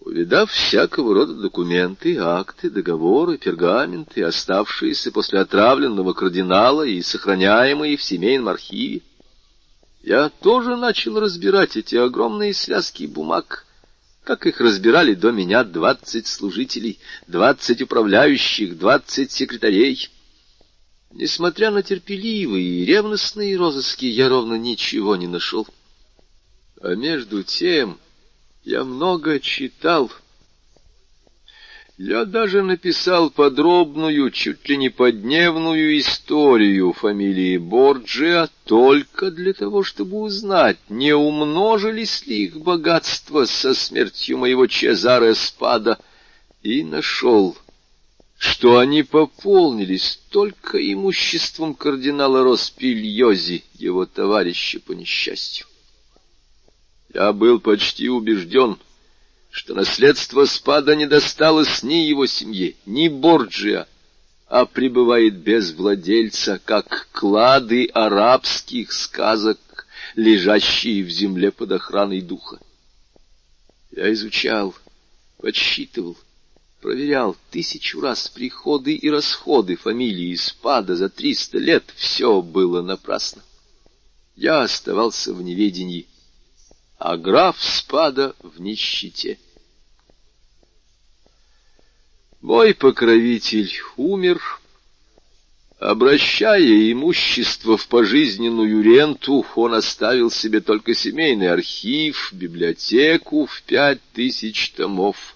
Увидав 0.07 0.49
всякого 0.49 1.13
рода 1.13 1.33
документы, 1.33 2.15
акты, 2.17 2.69
договоры, 2.69 3.37
пергаменты, 3.37 4.23
оставшиеся 4.23 5.11
после 5.11 5.41
отравленного 5.41 6.13
кардинала 6.13 6.83
и 6.83 7.01
сохраняемые 7.01 7.97
в 7.97 8.01
семейном 8.01 8.47
архиве, 8.47 9.01
я 10.01 10.29
тоже 10.29 10.77
начал 10.77 11.19
разбирать 11.19 11.75
эти 11.75 11.95
огромные 11.97 12.53
связки 12.53 13.03
бумаг, 13.03 13.65
как 14.23 14.45
их 14.45 14.61
разбирали 14.61 15.13
до 15.13 15.31
меня 15.31 15.65
двадцать 15.65 16.27
служителей, 16.27 16.99
двадцать 17.27 17.81
управляющих, 17.81 18.77
двадцать 18.77 19.33
секретарей. 19.33 20.09
Несмотря 21.11 21.69
на 21.69 21.83
терпеливые 21.83 22.63
и 22.63 22.85
ревностные 22.85 23.57
розыски, 23.57 24.05
я 24.05 24.29
ровно 24.29 24.53
ничего 24.53 25.17
не 25.17 25.27
нашел. 25.27 25.67
А 26.79 26.95
между 26.95 27.43
тем... 27.43 27.99
Я 28.69 28.83
много 28.83 29.39
читал. 29.39 30.11
Я 31.97 32.25
даже 32.25 32.63
написал 32.63 33.29
подробную, 33.29 34.29
чуть 34.29 34.67
ли 34.67 34.75
не 34.75 34.89
подневную 34.89 35.97
историю 35.97 36.91
фамилии 36.91 37.55
Борджиа 37.55 38.49
только 38.65 39.31
для 39.31 39.53
того, 39.53 39.83
чтобы 39.83 40.17
узнать, 40.17 40.79
не 40.89 41.13
умножились 41.13 42.27
ли 42.27 42.43
их 42.43 42.57
богатства 42.57 43.45
со 43.45 43.73
смертью 43.73 44.39
моего 44.39 44.67
Чезаре 44.67 45.33
Спада, 45.33 45.97
и 46.61 46.83
нашел, 46.83 47.57
что 48.37 48.79
они 48.79 49.03
пополнились 49.03 50.19
только 50.29 50.77
имуществом 50.91 51.73
кардинала 51.73 52.43
Роспильози, 52.43 53.63
его 53.75 54.05
товарища 54.05 54.81
по 54.81 54.91
несчастью. 54.91 55.67
Я 57.13 57.31
был 57.33 57.59
почти 57.59 58.09
убежден, 58.09 58.77
что 59.49 59.73
наследство 59.73 60.45
спада 60.45 60.95
не 60.95 61.07
досталось 61.07 61.83
ни 61.83 62.05
его 62.05 62.25
семье, 62.25 62.75
ни 62.85 63.07
Борджиа, 63.07 63.87
а 64.47 64.65
пребывает 64.65 65.35
без 65.35 65.73
владельца, 65.73 66.59
как 66.63 67.07
клады 67.11 67.87
арабских 67.87 68.91
сказок, 68.91 69.57
лежащие 70.15 71.03
в 71.03 71.09
земле 71.09 71.51
под 71.51 71.71
охраной 71.71 72.21
духа. 72.21 72.59
Я 73.91 74.11
изучал, 74.13 74.75
подсчитывал, 75.37 76.17
проверял 76.81 77.35
тысячу 77.51 78.01
раз 78.01 78.27
приходы 78.27 78.93
и 78.93 79.09
расходы 79.09 79.75
фамилии 79.75 80.35
Спада 80.35 80.95
за 80.95 81.09
триста 81.09 81.57
лет. 81.57 81.83
Все 81.95 82.41
было 82.41 82.81
напрасно. 82.81 83.41
Я 84.35 84.61
оставался 84.61 85.33
в 85.33 85.41
неведении 85.41 86.05
а 86.97 87.15
граф 87.17 87.61
Спада 87.61 88.35
в 88.41 88.59
нищете. 88.59 89.37
Мой 92.41 92.73
покровитель 92.73 93.71
умер, 93.97 94.41
обращая 95.79 96.91
имущество 96.91 97.77
в 97.77 97.87
пожизненную 97.87 98.81
ренту, 98.81 99.45
он 99.55 99.73
оставил 99.73 100.31
себе 100.31 100.59
только 100.61 100.93
семейный 100.93 101.49
архив, 101.51 102.31
библиотеку 102.33 103.45
в 103.45 103.61
пять 103.63 104.01
тысяч 104.13 104.71
томов 104.71 105.35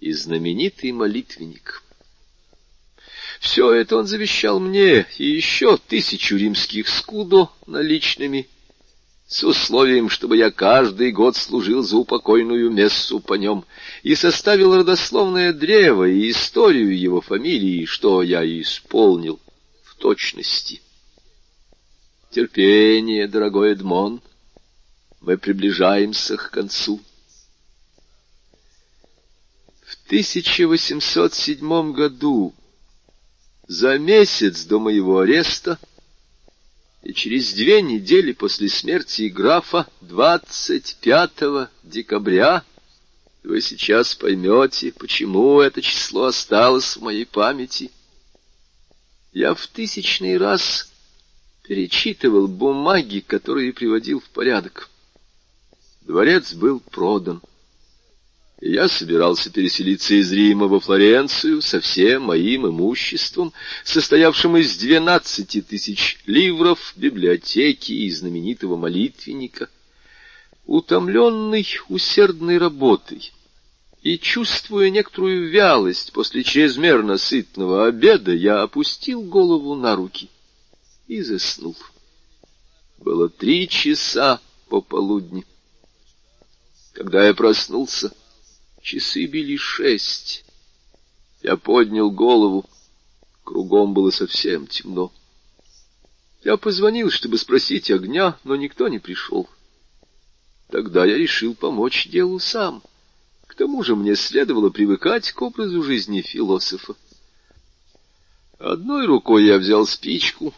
и 0.00 0.12
знаменитый 0.12 0.92
молитвенник. 0.92 1.82
Все 3.40 3.72
это 3.72 3.96
он 3.96 4.06
завещал 4.06 4.60
мне 4.60 5.06
и 5.18 5.24
еще 5.24 5.76
тысячу 5.76 6.36
римских 6.36 6.88
скудо 6.88 7.48
наличными 7.66 8.48
с 9.32 9.42
условием, 9.44 10.10
чтобы 10.10 10.36
я 10.36 10.50
каждый 10.50 11.10
год 11.10 11.36
служил 11.36 11.82
за 11.82 11.96
упокойную 11.96 12.70
мессу 12.70 13.18
по 13.18 13.34
нем 13.34 13.64
и 14.02 14.14
составил 14.14 14.76
родословное 14.76 15.54
древо 15.54 16.06
и 16.06 16.30
историю 16.30 16.98
его 16.98 17.22
фамилии, 17.22 17.86
что 17.86 18.22
я 18.22 18.44
и 18.44 18.60
исполнил 18.60 19.40
в 19.84 19.94
точности. 19.94 20.82
Терпение, 22.30 23.26
дорогой 23.26 23.72
Эдмон, 23.72 24.20
мы 25.20 25.38
приближаемся 25.38 26.36
к 26.36 26.50
концу. 26.50 27.00
В 29.82 29.96
1807 30.06 31.92
году, 31.92 32.54
за 33.66 33.98
месяц 33.98 34.64
до 34.64 34.78
моего 34.78 35.20
ареста, 35.20 35.78
и 37.02 37.12
через 37.12 37.52
две 37.52 37.82
недели 37.82 38.32
после 38.32 38.68
смерти 38.68 39.22
графа, 39.22 39.86
25 40.02 41.68
декабря, 41.82 42.64
вы 43.42 43.60
сейчас 43.60 44.14
поймете, 44.14 44.92
почему 44.92 45.60
это 45.60 45.82
число 45.82 46.26
осталось 46.26 46.96
в 46.96 47.02
моей 47.02 47.26
памяти. 47.26 47.90
Я 49.32 49.54
в 49.54 49.66
тысячный 49.66 50.38
раз 50.38 50.92
перечитывал 51.64 52.46
бумаги, 52.46 53.18
которые 53.18 53.72
приводил 53.72 54.20
в 54.20 54.28
порядок. 54.30 54.88
Дворец 56.02 56.52
был 56.52 56.78
продан 56.78 57.42
я 58.64 58.88
собирался 58.88 59.50
переселиться 59.50 60.14
из 60.14 60.30
Рима 60.30 60.68
во 60.68 60.78
Флоренцию 60.78 61.60
со 61.60 61.80
всем 61.80 62.22
моим 62.22 62.68
имуществом, 62.68 63.52
состоявшим 63.82 64.56
из 64.56 64.76
двенадцати 64.76 65.60
тысяч 65.60 66.20
ливров, 66.26 66.92
библиотеки 66.94 67.90
и 67.90 68.08
знаменитого 68.08 68.76
молитвенника. 68.76 69.68
Утомленный 70.64 71.66
усердной 71.88 72.58
работой 72.58 73.32
и 74.00 74.16
чувствуя 74.16 74.90
некоторую 74.90 75.50
вялость 75.50 76.12
после 76.12 76.44
чрезмерно 76.44 77.18
сытного 77.18 77.86
обеда, 77.88 78.32
я 78.32 78.62
опустил 78.62 79.22
голову 79.22 79.74
на 79.74 79.96
руки 79.96 80.30
и 81.08 81.20
заснул. 81.22 81.76
Было 82.98 83.28
три 83.28 83.68
часа 83.68 84.40
пополудни. 84.68 85.44
Когда 86.92 87.26
я 87.26 87.34
проснулся, 87.34 88.12
Часы 88.82 89.26
били 89.26 89.56
шесть. 89.56 90.44
Я 91.40 91.56
поднял 91.56 92.10
голову. 92.10 92.68
Кругом 93.44 93.94
было 93.94 94.10
совсем 94.10 94.66
темно. 94.66 95.12
Я 96.44 96.56
позвонил, 96.56 97.08
чтобы 97.10 97.38
спросить 97.38 97.90
огня, 97.92 98.38
но 98.42 98.56
никто 98.56 98.88
не 98.88 98.98
пришел. 98.98 99.48
Тогда 100.68 101.04
я 101.04 101.16
решил 101.16 101.54
помочь 101.54 102.08
делу 102.08 102.40
сам. 102.40 102.82
К 103.46 103.54
тому 103.54 103.84
же 103.84 103.94
мне 103.94 104.16
следовало 104.16 104.70
привыкать 104.70 105.30
к 105.30 105.40
образу 105.42 105.82
жизни 105.84 106.20
философа. 106.20 106.96
Одной 108.58 109.06
рукой 109.06 109.44
я 109.44 109.58
взял 109.58 109.86
спичку, 109.86 110.52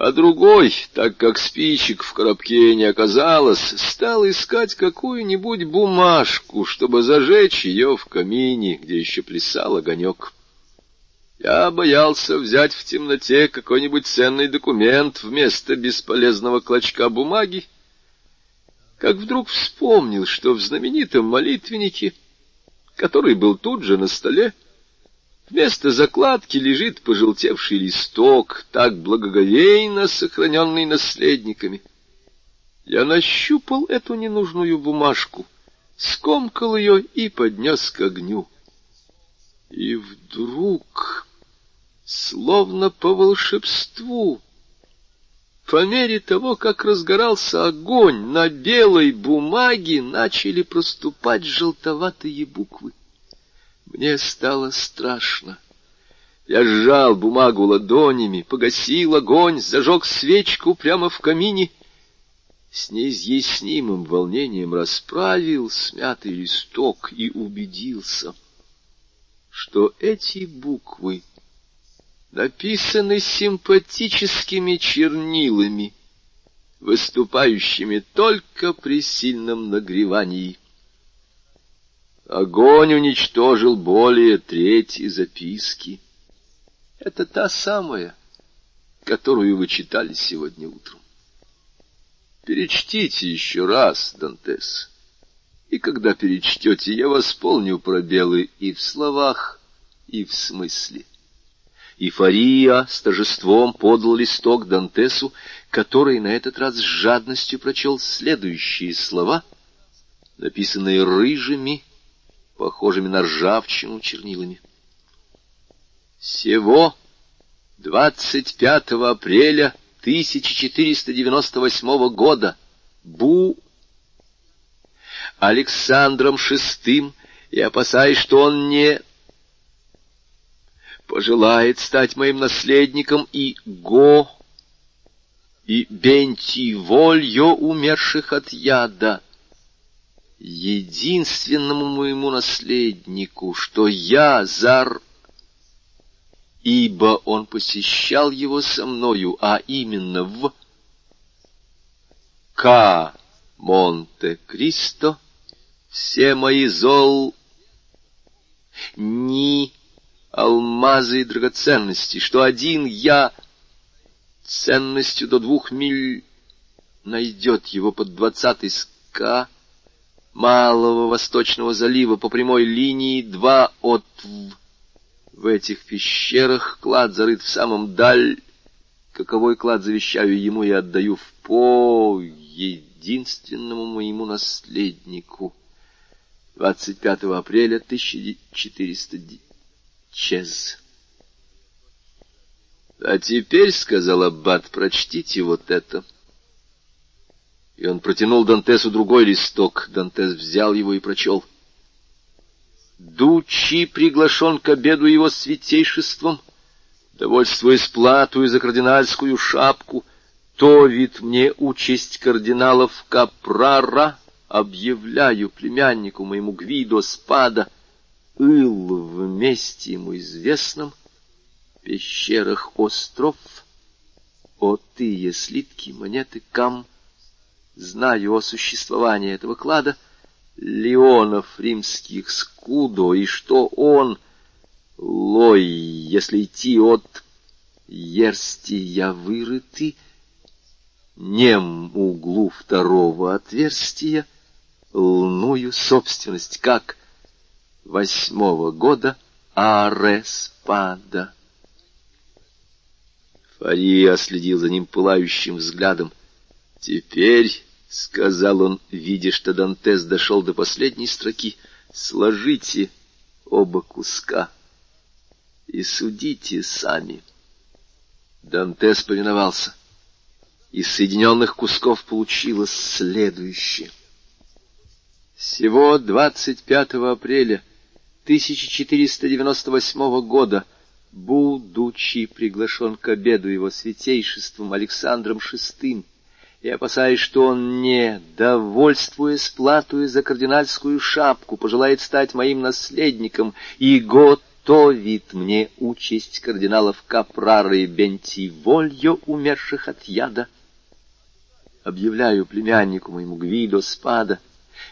А 0.00 0.12
другой, 0.12 0.72
так 0.94 1.16
как 1.16 1.38
спичек 1.38 2.04
в 2.04 2.12
коробке 2.12 2.76
не 2.76 2.84
оказалось, 2.84 3.58
стал 3.58 4.28
искать 4.28 4.76
какую-нибудь 4.76 5.64
бумажку, 5.64 6.64
чтобы 6.64 7.02
зажечь 7.02 7.64
ее 7.64 7.96
в 7.96 8.04
камине, 8.04 8.76
где 8.76 9.00
еще 9.00 9.22
плясал 9.22 9.76
огонек. 9.76 10.34
Я 11.40 11.72
боялся 11.72 12.38
взять 12.38 12.74
в 12.74 12.84
темноте 12.84 13.48
какой-нибудь 13.48 14.06
ценный 14.06 14.46
документ 14.46 15.24
вместо 15.24 15.74
бесполезного 15.74 16.60
клочка 16.60 17.08
бумаги, 17.08 17.66
как 18.98 19.16
вдруг 19.16 19.48
вспомнил, 19.48 20.26
что 20.26 20.52
в 20.52 20.60
знаменитом 20.60 21.24
молитвеннике, 21.24 22.14
который 22.94 23.34
был 23.34 23.58
тут 23.58 23.82
же 23.82 23.98
на 23.98 24.06
столе, 24.06 24.54
Вместо 25.50 25.90
закладки 25.90 26.58
лежит 26.58 27.00
пожелтевший 27.00 27.78
листок, 27.78 28.66
так 28.70 28.98
благоговейно 28.98 30.06
сохраненный 30.06 30.84
наследниками. 30.84 31.82
Я 32.84 33.04
нащупал 33.06 33.86
эту 33.86 34.14
ненужную 34.14 34.78
бумажку, 34.78 35.46
скомкал 35.96 36.76
ее 36.76 37.00
и 37.00 37.30
поднес 37.30 37.90
к 37.90 38.00
огню. 38.02 38.46
И 39.70 39.94
вдруг, 39.96 41.26
словно 42.04 42.90
по 42.90 43.14
волшебству, 43.14 44.42
по 45.64 45.84
мере 45.86 46.20
того, 46.20 46.56
как 46.56 46.84
разгорался 46.84 47.66
огонь, 47.66 48.32
на 48.32 48.50
белой 48.50 49.12
бумаге 49.12 50.02
начали 50.02 50.60
проступать 50.60 51.44
желтоватые 51.44 52.44
буквы. 52.44 52.92
Мне 53.92 54.18
стало 54.18 54.70
страшно. 54.70 55.58
Я 56.46 56.62
сжал 56.62 57.14
бумагу 57.14 57.64
ладонями, 57.64 58.42
погасил 58.42 59.14
огонь, 59.14 59.60
зажег 59.60 60.04
свечку 60.04 60.74
прямо 60.74 61.08
в 61.08 61.18
камине. 61.20 61.70
С 62.70 62.90
неизъяснимым 62.90 64.04
волнением 64.04 64.74
расправил 64.74 65.70
смятый 65.70 66.32
листок 66.32 67.12
и 67.12 67.30
убедился, 67.30 68.34
что 69.48 69.94
эти 70.00 70.44
буквы 70.44 71.22
написаны 72.30 73.20
симпатическими 73.20 74.76
чернилами, 74.76 75.94
выступающими 76.80 78.00
только 78.12 78.74
при 78.74 79.00
сильном 79.00 79.70
нагревании. 79.70 80.58
Огонь 82.28 82.92
уничтожил 82.92 83.74
более 83.74 84.36
трети 84.36 85.08
записки. 85.08 85.98
Это 86.98 87.24
та 87.24 87.48
самая, 87.48 88.14
которую 89.04 89.56
вы 89.56 89.66
читали 89.66 90.12
сегодня 90.12 90.68
утром. 90.68 91.00
Перечтите 92.44 93.30
еще 93.30 93.64
раз, 93.64 94.14
Дантес, 94.18 94.90
и 95.70 95.78
когда 95.78 96.14
перечтете, 96.14 96.92
я 96.92 97.08
восполню 97.08 97.78
пробелы 97.78 98.50
и 98.58 98.74
в 98.74 98.80
словах, 98.82 99.58
и 100.06 100.26
в 100.26 100.34
смысле. 100.34 101.06
И 101.96 102.10
Фария 102.10 102.84
с 102.90 103.00
торжеством 103.00 103.72
подал 103.72 104.14
листок 104.14 104.68
Дантесу, 104.68 105.32
который 105.70 106.20
на 106.20 106.28
этот 106.28 106.58
раз 106.58 106.74
с 106.74 106.80
жадностью 106.80 107.58
прочел 107.58 107.98
следующие 107.98 108.92
слова, 108.92 109.44
написанные 110.36 111.04
рыжими, 111.04 111.84
похожими 112.58 113.08
на 113.08 113.22
ржавчину 113.22 114.00
чернилами. 114.00 114.60
Всего 116.18 116.94
25 117.78 118.92
апреля 118.92 119.74
1498 120.00 122.14
года 122.14 122.58
Бу 123.04 123.56
Александром 125.38 126.34
VI, 126.34 127.12
и 127.52 127.60
опасаясь, 127.60 128.18
что 128.18 128.42
он 128.42 128.68
не 128.68 129.00
пожелает 131.06 131.78
стать 131.78 132.16
моим 132.16 132.40
наследником, 132.40 133.28
и 133.32 133.54
Го, 133.64 134.28
и 135.64 135.86
Бентивольо, 135.88 137.54
умерших 137.54 138.32
от 138.32 138.52
яда, 138.52 139.22
единственному 140.38 141.86
моему 141.86 142.30
наследнику, 142.30 143.54
что 143.54 143.88
я 143.88 144.44
зар, 144.46 145.00
ибо 146.62 147.20
он 147.24 147.46
посещал 147.46 148.30
его 148.30 148.60
со 148.60 148.86
мною, 148.86 149.36
а 149.40 149.56
именно 149.66 150.24
в 150.24 150.52
К. 152.54 153.14
Монте-Кристо, 153.58 155.18
все 155.88 156.36
мои 156.36 156.66
зол, 156.68 157.34
ни 158.94 159.72
алмазы 160.30 161.22
и 161.22 161.24
драгоценности, 161.24 162.18
что 162.18 162.42
один 162.42 162.84
я 162.84 163.32
ценностью 164.44 165.26
до 165.26 165.40
двух 165.40 165.72
миль 165.72 166.24
найдет 167.02 167.66
его 167.66 167.90
под 167.90 168.14
двадцатый 168.14 168.70
ска, 168.70 169.48
Малого 170.38 171.08
Восточного 171.08 171.74
залива 171.74 172.14
по 172.14 172.28
прямой 172.28 172.64
линии 172.64 173.22
два 173.22 173.72
от 173.80 174.04
В. 175.32 175.46
Этих 175.48 175.84
пещерах 175.84 176.78
клад 176.80 177.12
зарыт 177.12 177.42
в 177.42 177.48
самом 177.48 177.96
даль. 177.96 178.40
Каковой 179.10 179.56
клад 179.56 179.82
завещаю 179.82 180.40
ему 180.40 180.62
и 180.62 180.70
отдаю 180.70 181.16
в 181.16 181.32
по 181.42 182.20
единственному 182.22 183.86
моему 183.86 184.26
наследнику. 184.26 185.56
25 186.54 187.24
апреля 187.24 187.78
1400 187.78 189.18
Чез.— 190.12 190.78
А 193.00 193.18
теперь,— 193.18 193.72
сказал 193.72 194.22
Аббат,— 194.22 194.70
прочтите 194.70 195.42
вот 195.42 195.68
это.— 195.72 196.04
и 197.78 197.86
он 197.86 198.00
протянул 198.00 198.44
Дантесу 198.44 198.90
другой 198.90 199.24
листок. 199.24 199.88
Дантес 199.92 200.34
взял 200.34 200.74
его 200.74 200.94
и 200.94 200.98
прочел. 200.98 201.44
«Дучи 202.98 203.86
приглашен 203.86 204.58
к 204.58 204.68
обеду 204.68 205.06
его 205.06 205.30
святейшеством, 205.30 206.40
довольствуясь 207.12 207.86
плату 207.86 208.44
за 208.48 208.58
кардинальскую 208.58 209.36
шапку, 209.36 210.04
то 210.56 210.86
вид 210.86 211.20
мне 211.20 211.52
участь 211.56 212.18
кардиналов 212.18 213.04
Капрара, 213.08 214.18
объявляю 214.48 215.48
племяннику 215.48 216.24
моему 216.24 216.50
Гвидо 216.50 217.00
Спада, 217.00 217.68
ил 218.40 219.06
в 219.06 219.28
месте 219.28 219.92
ему 219.92 220.16
известном, 220.16 220.92
пещерах 221.82 222.76
остров, 222.76 223.36
о 224.58 224.78
тые 224.96 225.32
слитки, 225.32 225.90
монеты, 225.92 226.42
кам, 226.50 226.84
знаю 227.78 228.34
о 228.34 228.40
существовании 228.40 229.32
этого 229.32 229.54
клада, 229.54 229.96
леонов 230.56 231.58
римских 231.58 232.30
скудо, 232.30 233.14
и 233.14 233.24
что 233.24 233.66
он, 233.68 234.18
лой, 234.96 235.62
если 235.62 236.42
идти 236.42 236.78
от 236.80 237.22
ерстия 237.86 239.12
вырыты, 239.12 239.94
нем 241.16 241.96
углу 241.96 242.50
второго 242.50 243.34
отверстия, 243.34 244.26
лную 244.92 245.72
собственность, 245.72 246.58
как 246.58 246.96
восьмого 247.84 248.72
года 248.72 249.16
Ареспада. 249.54 251.32
Фария 253.58 254.16
следил 254.16 254.58
за 254.58 254.68
ним 254.68 254.86
пылающим 254.86 255.56
взглядом. 255.56 256.12
Теперь— 256.80 257.64
сказал 257.88 258.60
он, 258.62 258.80
видя, 258.90 259.32
что 259.32 259.54
Дантес 259.54 260.04
дошел 260.04 260.42
до 260.42 260.54
последней 260.54 261.06
строки,— 261.06 261.56
сложите 261.92 262.90
оба 263.44 263.80
куска 263.80 264.50
и 265.66 265.82
судите 265.82 266.62
сами. 266.62 267.22
Дантес 268.42 269.02
повиновался. 269.02 269.74
Из 270.70 270.86
соединенных 270.88 271.56
кусков 271.56 272.04
получилось 272.04 272.70
следующее. 272.70 273.90
Всего 275.34 275.98
25 275.98 276.94
апреля 276.94 277.62
1498 278.24 280.20
года, 280.26 280.64
будучи 281.12 282.26
приглашен 282.26 282.96
к 282.96 283.08
обеду 283.08 283.48
его 283.48 283.70
святейшеством 283.70 284.74
Александром 284.74 285.38
VI, 285.38 286.04
и, 286.60 286.68
опасаясь, 286.70 287.20
что 287.20 287.44
он 287.46 287.82
не, 287.82 288.20
довольствуясь 288.36 289.48
платую 289.50 290.08
за 290.08 290.22
кардинальскую 290.22 290.98
шапку, 290.98 291.56
пожелает 291.56 292.00
стать 292.00 292.34
моим 292.34 292.62
наследником, 292.62 293.54
и 293.78 294.00
готовит 294.00 295.34
мне 295.34 295.70
участь 295.78 296.40
кардиналов 296.40 297.04
Капрара 297.06 297.76
и 297.76 297.86
Бентивольо, 297.86 299.18
умерших 299.26 299.88
от 299.88 300.02
яда. 300.04 300.48
Объявляю 301.84 302.44
племяннику 302.44 303.12
моему 303.12 303.36
Гвидо 303.36 303.80
Спада, 303.80 304.40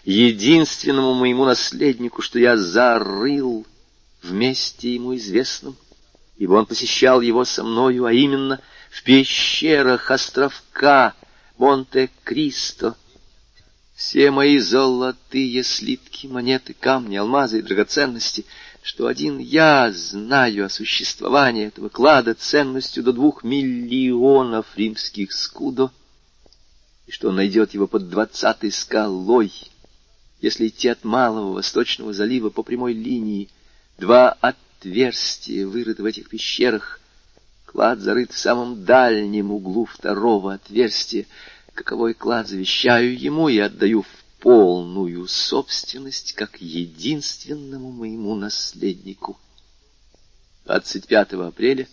единственному 0.04 1.14
моему 1.14 1.44
наследнику, 1.44 2.22
что 2.22 2.38
я 2.38 2.56
зарыл 2.56 3.66
вместе 4.22 4.94
ему 4.94 5.16
известным, 5.16 5.76
ибо 6.36 6.54
он 6.54 6.66
посещал 6.66 7.20
его 7.20 7.44
со 7.44 7.64
мною, 7.64 8.04
а 8.04 8.12
именно 8.12 8.60
в 8.90 9.02
пещерах 9.02 10.12
островка 10.12 11.14
Монте-Кристо, 11.58 12.96
все 13.94 14.30
мои 14.30 14.58
золотые 14.58 15.62
слитки, 15.64 16.26
монеты, 16.26 16.74
камни, 16.74 17.16
алмазы 17.16 17.60
и 17.60 17.62
драгоценности, 17.62 18.44
что 18.82 19.06
один 19.06 19.38
я 19.38 19.90
знаю 19.92 20.66
о 20.66 20.68
существовании 20.68 21.66
этого 21.66 21.88
клада 21.88 22.34
ценностью 22.34 23.02
до 23.02 23.12
двух 23.12 23.42
миллионов 23.42 24.66
римских 24.76 25.32
скудо, 25.32 25.90
и 27.06 27.10
что 27.10 27.30
он 27.30 27.36
найдет 27.36 27.72
его 27.72 27.86
под 27.86 28.10
двадцатой 28.10 28.70
скалой, 28.70 29.50
если 30.40 30.68
идти 30.68 30.88
от 30.88 31.04
Малого 31.04 31.54
Восточного 31.54 32.12
залива 32.12 32.50
по 32.50 32.62
прямой 32.62 32.92
линии, 32.92 33.48
два 33.96 34.32
отверстия 34.32 35.66
вырыты 35.66 36.02
в 36.02 36.06
этих 36.06 36.28
пещерах, 36.28 37.00
клад 37.66 38.00
зарыт 38.00 38.32
в 38.32 38.38
самом 38.38 38.84
дальнем 38.84 39.50
углу 39.50 39.84
второго 39.84 40.54
отверстия, 40.54 41.26
каковой 41.74 42.14
клад 42.14 42.48
завещаю 42.48 43.20
ему 43.20 43.50
и 43.50 43.58
отдаю 43.58 44.00
в 44.02 44.08
полную 44.40 45.26
собственность 45.26 46.32
как 46.32 46.62
единственному 46.62 47.92
моему 47.92 48.34
наследнику. 48.34 49.38
25 50.64 51.34
апреля 51.34 51.86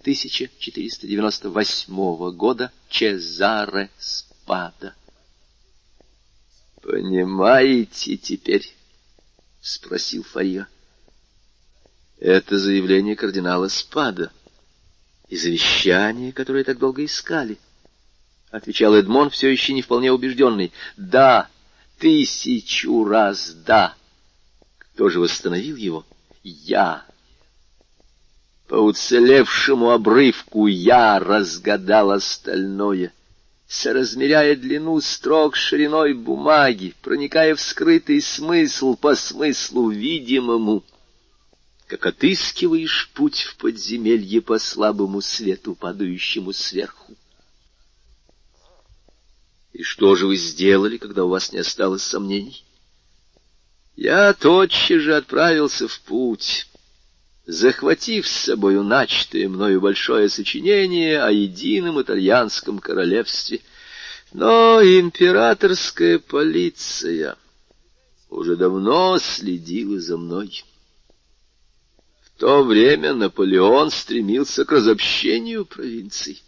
1498 0.00 2.32
года 2.32 2.70
Чезаре 2.88 3.90
Спада. 3.98 4.94
«Понимаете 6.82 8.16
теперь?»— 8.16 8.74
спросил 9.60 10.22
Фария. 10.22 10.68
«Это 12.18 12.58
заявление 12.58 13.14
кардинала 13.16 13.68
Спада 13.68 14.32
и 15.28 15.36
завещание, 15.36 16.32
которое 16.32 16.64
так 16.64 16.78
долго 16.78 17.04
искали.— 17.04 17.58
отвечал 18.50 18.94
Эдмон, 18.94 19.30
все 19.30 19.48
еще 19.48 19.72
не 19.72 19.82
вполне 19.82 20.12
убежденный.— 20.12 20.72
Да, 20.96 21.48
тысячу 21.98 23.04
раз 23.04 23.50
да. 23.66 23.94
Кто 24.78 25.08
же 25.08 25.18
восстановил 25.18 25.76
его? 25.76 26.06
Я. 26.42 27.04
По 28.68 28.76
уцелевшему 28.76 29.90
обрывку 29.90 30.68
я 30.68 31.18
разгадал 31.18 32.12
остальное, 32.12 33.12
соразмеряя 33.66 34.54
длину 34.54 35.00
строк 35.00 35.56
шириной 35.56 36.14
бумаги, 36.14 36.94
проникая 37.02 37.56
в 37.56 37.60
скрытый 37.60 38.20
смысл 38.20 38.96
по 38.96 39.16
смыслу 39.16 39.90
видимому, 39.90 40.84
как 41.86 42.06
отыскиваешь 42.06 43.10
путь 43.14 43.42
в 43.42 43.56
подземелье 43.56 44.40
по 44.40 44.58
слабому 44.58 45.20
свету, 45.20 45.74
падающему 45.74 46.52
сверху. 46.52 47.16
И 49.72 49.82
что 49.82 50.16
же 50.16 50.26
вы 50.26 50.36
сделали, 50.36 50.96
когда 50.96 51.24
у 51.24 51.28
вас 51.28 51.52
не 51.52 51.58
осталось 51.58 52.02
сомнений? 52.02 52.64
Я 53.94 54.32
тотчас 54.32 55.00
же 55.00 55.14
отправился 55.14 55.86
в 55.86 56.00
путь, 56.00 56.66
захватив 57.46 58.26
с 58.26 58.32
собою 58.32 58.82
начатое 58.82 59.48
мною 59.48 59.80
большое 59.80 60.28
сочинение 60.28 61.22
о 61.22 61.30
едином 61.30 62.00
итальянском 62.00 62.78
королевстве. 62.78 63.60
Но 64.32 64.82
императорская 64.82 66.18
полиция 66.18 67.36
уже 68.28 68.56
давно 68.56 69.18
следила 69.18 70.00
за 70.00 70.16
мной. 70.16 70.64
То 72.38 72.62
время 72.62 73.14
Наполеон 73.14 73.90
стремился 73.90 74.64
к 74.64 74.72
разобщению 74.72 75.64
провинций 75.64 76.42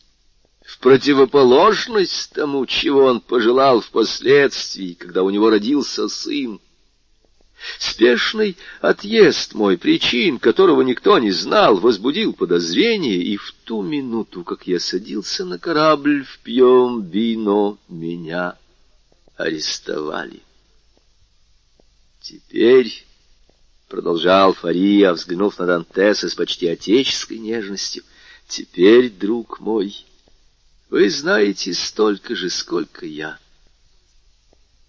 в 0.68 0.80
противоположность 0.80 2.32
тому, 2.34 2.66
чего 2.66 3.04
он 3.04 3.20
пожелал 3.20 3.80
впоследствии, 3.80 4.92
когда 4.92 5.22
у 5.22 5.30
него 5.30 5.48
родился 5.48 6.08
сын. 6.08 6.60
Спешный 7.78 8.56
отъезд 8.82 9.54
мой, 9.54 9.78
причин 9.78 10.38
которого 10.38 10.82
никто 10.82 11.18
не 11.18 11.30
знал, 11.30 11.78
возбудил 11.78 12.34
подозрение, 12.34 13.16
и 13.16 13.38
в 13.38 13.54
ту 13.64 13.80
минуту, 13.80 14.44
как 14.44 14.66
я 14.66 14.78
садился 14.78 15.46
на 15.46 15.58
корабль 15.58 16.24
в 16.24 16.38
Пьем-Бино, 16.40 17.78
меня 17.88 18.58
арестовали. 19.36 20.42
Теперь,— 22.20 23.06
продолжал 23.88 24.52
Фария, 24.52 25.12
взглянув 25.12 25.58
на 25.58 25.66
Дантеса 25.66 26.28
с 26.28 26.34
почти 26.34 26.68
отеческой 26.68 27.38
нежностью,— 27.38 28.04
теперь, 28.48 29.10
друг 29.10 29.60
мой,— 29.60 30.04
вы 30.90 31.10
знаете 31.10 31.74
столько 31.74 32.34
же, 32.34 32.50
сколько 32.50 33.06
я. 33.06 33.38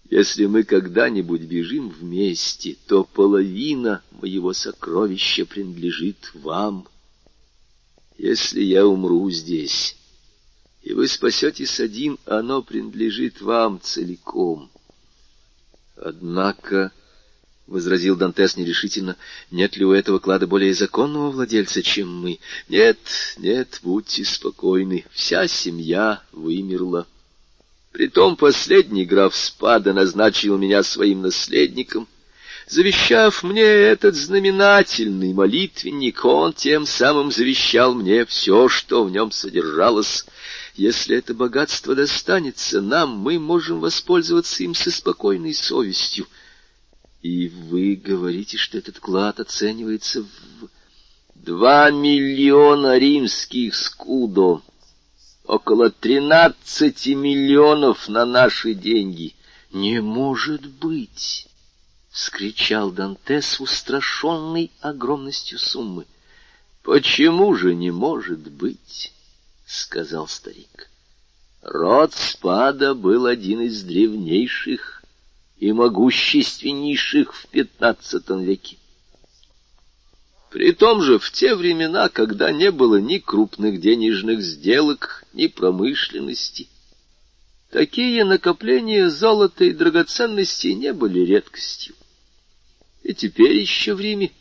Если 0.08 0.46
мы 0.46 0.64
когда-нибудь 0.64 1.42
бежим 1.42 1.88
вместе, 1.88 2.76
то 2.86 3.04
половина 3.04 4.02
моего 4.10 4.52
сокровища 4.52 5.46
принадлежит 5.46 6.32
вам. 6.34 6.88
Если 8.18 8.62
я 8.62 8.86
умру 8.86 9.30
здесь, 9.30 9.96
и 10.82 10.92
вы 10.94 11.06
спасетесь 11.06 11.80
один, 11.80 12.18
оно 12.26 12.62
принадлежит 12.62 13.40
вам 13.40 13.80
целиком. 13.80 14.70
Однако— 15.96 16.92
возразил 17.70 18.16
Дантес 18.16 18.56
нерешительно,— 18.56 19.16
нет 19.50 19.76
ли 19.76 19.84
у 19.86 19.92
этого 19.92 20.18
клада 20.18 20.46
более 20.46 20.74
законного 20.74 21.30
владельца, 21.30 21.82
чем 21.82 22.14
мы? 22.14 22.40
Нет, 22.68 22.98
нет, 23.38 23.78
будьте 23.82 24.24
спокойны, 24.24 25.06
вся 25.12 25.46
семья 25.46 26.20
вымерла. 26.32 27.06
Притом 27.92 28.36
последний 28.36 29.04
граф 29.04 29.34
Спада 29.34 29.92
назначил 29.92 30.58
меня 30.58 30.82
своим 30.82 31.22
наследником. 31.22 32.08
Завещав 32.66 33.42
мне 33.42 33.62
этот 33.62 34.14
знаменательный 34.14 35.32
молитвенник, 35.32 36.24
он 36.24 36.52
тем 36.52 36.86
самым 36.86 37.32
завещал 37.32 37.94
мне 37.94 38.24
все, 38.26 38.68
что 38.68 39.04
в 39.04 39.10
нем 39.10 39.32
содержалось. 39.32 40.24
Если 40.74 41.16
это 41.16 41.34
богатство 41.34 41.94
достанется 41.96 42.80
нам, 42.80 43.10
мы 43.10 43.38
можем 43.40 43.80
воспользоваться 43.80 44.62
им 44.62 44.74
со 44.74 44.90
спокойной 44.90 45.54
совестью. 45.54 46.26
И 47.22 47.48
вы 47.48 47.96
говорите, 47.96 48.56
что 48.56 48.78
этот 48.78 48.98
клад 48.98 49.40
оценивается 49.40 50.22
в 50.22 50.68
два 51.34 51.90
миллиона 51.90 52.96
римских 52.98 53.74
скудо, 53.74 54.62
около 55.44 55.90
тринадцати 55.90 57.10
миллионов 57.10 58.08
на 58.08 58.24
наши 58.24 58.72
деньги. 58.72 59.34
Не 59.70 60.00
может 60.00 60.66
быть!— 60.66 61.46
вскричал 62.10 62.90
Дантес, 62.90 63.60
устрашенный 63.60 64.70
огромностью 64.80 65.58
суммы.— 65.58 66.06
Почему 66.82 67.54
же 67.54 67.74
не 67.74 67.90
может 67.90 68.50
быть?— 68.50 69.12
сказал 69.66 70.26
старик. 70.26 70.90
Род 71.62 72.14
Спада 72.14 72.94
был 72.94 73.26
один 73.26 73.60
из 73.60 73.82
древнейших 73.82 74.99
и 75.60 75.72
могущественнейших 75.72 77.34
в 77.34 77.46
пятнадцатом 77.48 78.42
веке. 78.42 78.78
При 80.50 80.72
том 80.72 81.02
же 81.02 81.18
в 81.18 81.30
те 81.30 81.54
времена, 81.54 82.08
когда 82.08 82.50
не 82.50 82.72
было 82.72 82.96
ни 82.96 83.18
крупных 83.18 83.78
денежных 83.78 84.40
сделок, 84.42 85.24
ни 85.34 85.46
промышленности, 85.46 86.66
такие 87.70 88.24
накопления 88.24 89.10
золота 89.10 89.64
и 89.64 89.72
драгоценностей 89.72 90.74
не 90.74 90.92
были 90.94 91.20
редкостью. 91.20 91.94
И 93.02 93.14
теперь 93.14 93.60
еще 93.60 93.94
в 93.94 94.00
Риме 94.00 94.32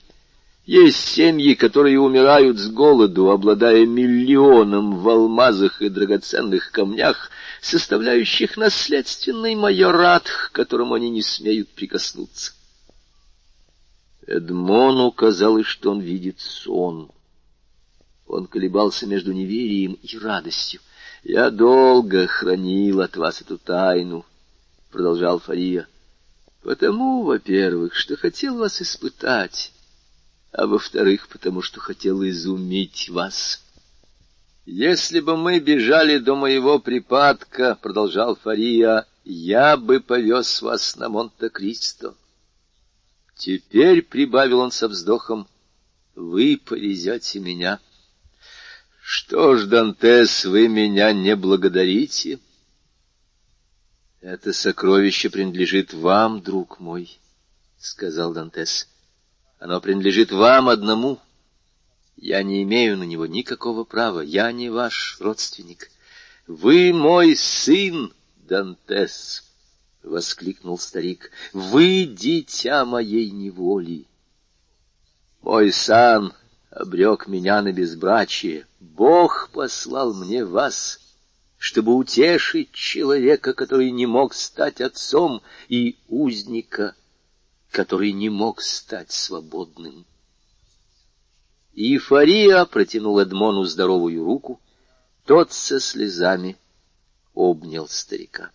есть 0.70 1.00
семьи, 1.00 1.56
которые 1.56 2.00
умирают 2.00 2.60
с 2.60 2.70
голоду, 2.70 3.32
обладая 3.32 3.88
миллионом 3.88 5.00
в 5.00 5.10
алмазах 5.10 5.82
и 5.82 5.90
драгоценных 5.90 6.70
камнях, 6.70 7.32
составляющих 7.60 8.56
наследственный 8.56 9.56
майорат, 9.56 10.26
к 10.28 10.52
которому 10.52 10.94
они 10.94 11.10
не 11.10 11.24
смеют 11.24 11.70
прикоснуться. 11.70 12.54
Эдмону 14.28 15.12
казалось, 15.12 15.66
что 15.66 15.90
он 15.90 16.02
видит 16.02 16.40
сон. 16.40 17.10
Он 18.28 18.46
колебался 18.46 19.08
между 19.08 19.34
неверием 19.34 19.94
и 19.94 20.18
радостью.— 20.20 20.82
Я 21.24 21.50
долго 21.50 22.28
хранил 22.28 23.02
от 23.02 23.18
вас 23.18 23.42
эту 23.42 23.58
тайну,— 23.58 24.24
продолжал 24.92 25.40
Фария,— 25.40 25.88
потому, 26.62 27.24
во-первых, 27.24 27.96
что 27.96 28.16
хотел 28.16 28.58
вас 28.60 28.84
испытать, 28.84 29.74
а 30.52 30.66
во-вторых, 30.66 31.28
потому 31.28 31.62
что 31.62 31.80
хотел 31.80 32.24
изумить 32.28 33.10
вас. 33.10 33.64
Если 34.66 35.20
бы 35.20 35.38
мы 35.38 35.60
бежали 35.60 36.18
до 36.18 36.36
моего 36.36 36.80
припадка,— 36.80 37.78
продолжал 37.82 38.36
Фария,— 38.36 39.06
я 39.24 39.78
бы 39.78 40.00
повез 40.00 40.62
вас 40.62 40.96
на 40.96 41.10
Монте-Кристо. 41.10 42.16
Теперь,— 43.36 44.02
прибавил 44.04 44.60
он 44.60 44.72
со 44.72 44.88
вздохом,— 44.88 45.48
вы 46.16 46.60
повезете 46.64 47.40
меня. 47.40 47.80
Что 49.02 49.56
ж, 49.56 49.66
Дантес, 49.66 50.46
вы 50.46 50.68
меня 50.68 51.14
не 51.14 51.36
благодарите? 51.36 52.40
Это 54.22 54.52
сокровище 54.54 55.30
принадлежит 55.30 55.94
вам, 55.94 56.42
друг 56.42 56.80
мой,— 56.80 57.18
сказал 57.78 58.34
Дантес. 58.34 58.88
Оно 59.60 59.82
принадлежит 59.82 60.32
вам 60.32 60.70
одному. 60.70 61.20
Я 62.16 62.44
не 62.44 62.64
имею 62.64 62.98
на 62.98 63.04
него 63.04 63.26
никакого 63.26 63.84
права. 63.84 64.22
Я 64.22 64.52
не 64.54 64.70
ваш 64.70 65.18
родственник. 65.20 65.92
Вы 66.48 66.94
мой 66.94 67.36
сын, 67.36 68.14
Дантес,— 68.38 69.44
воскликнул 70.04 70.80
старик. 70.80 71.32
Вы 71.52 72.06
дитя 72.06 72.86
моей 72.86 73.30
неволи. 73.32 74.06
Мой 75.42 75.72
сан 75.74 76.34
обрек 76.72 77.28
меня 77.28 77.62
на 77.62 77.74
безбрачие. 77.74 78.66
Бог 78.80 79.50
послал 79.52 80.14
мне 80.14 80.46
вас, 80.46 81.00
чтобы 81.58 81.96
утешить 81.96 82.72
человека, 82.72 83.54
который 83.54 83.92
не 83.92 84.06
мог 84.06 84.34
стать 84.34 84.80
отцом, 84.80 85.42
и 85.68 85.98
узника, 86.08 86.96
который 87.72 88.12
не 88.12 88.30
мог 88.30 88.62
стать 88.62 89.12
свободным. 89.12 90.06
И 91.74 91.98
Фария 91.98 92.66
протянул 92.66 93.20
Эдмону 93.20 93.64
здоровую 93.64 94.24
руку, 94.24 94.60
тот 95.26 95.54
со 95.54 95.80
слезами 95.80 96.58
обнял 97.34 97.88
старика. 97.88 98.52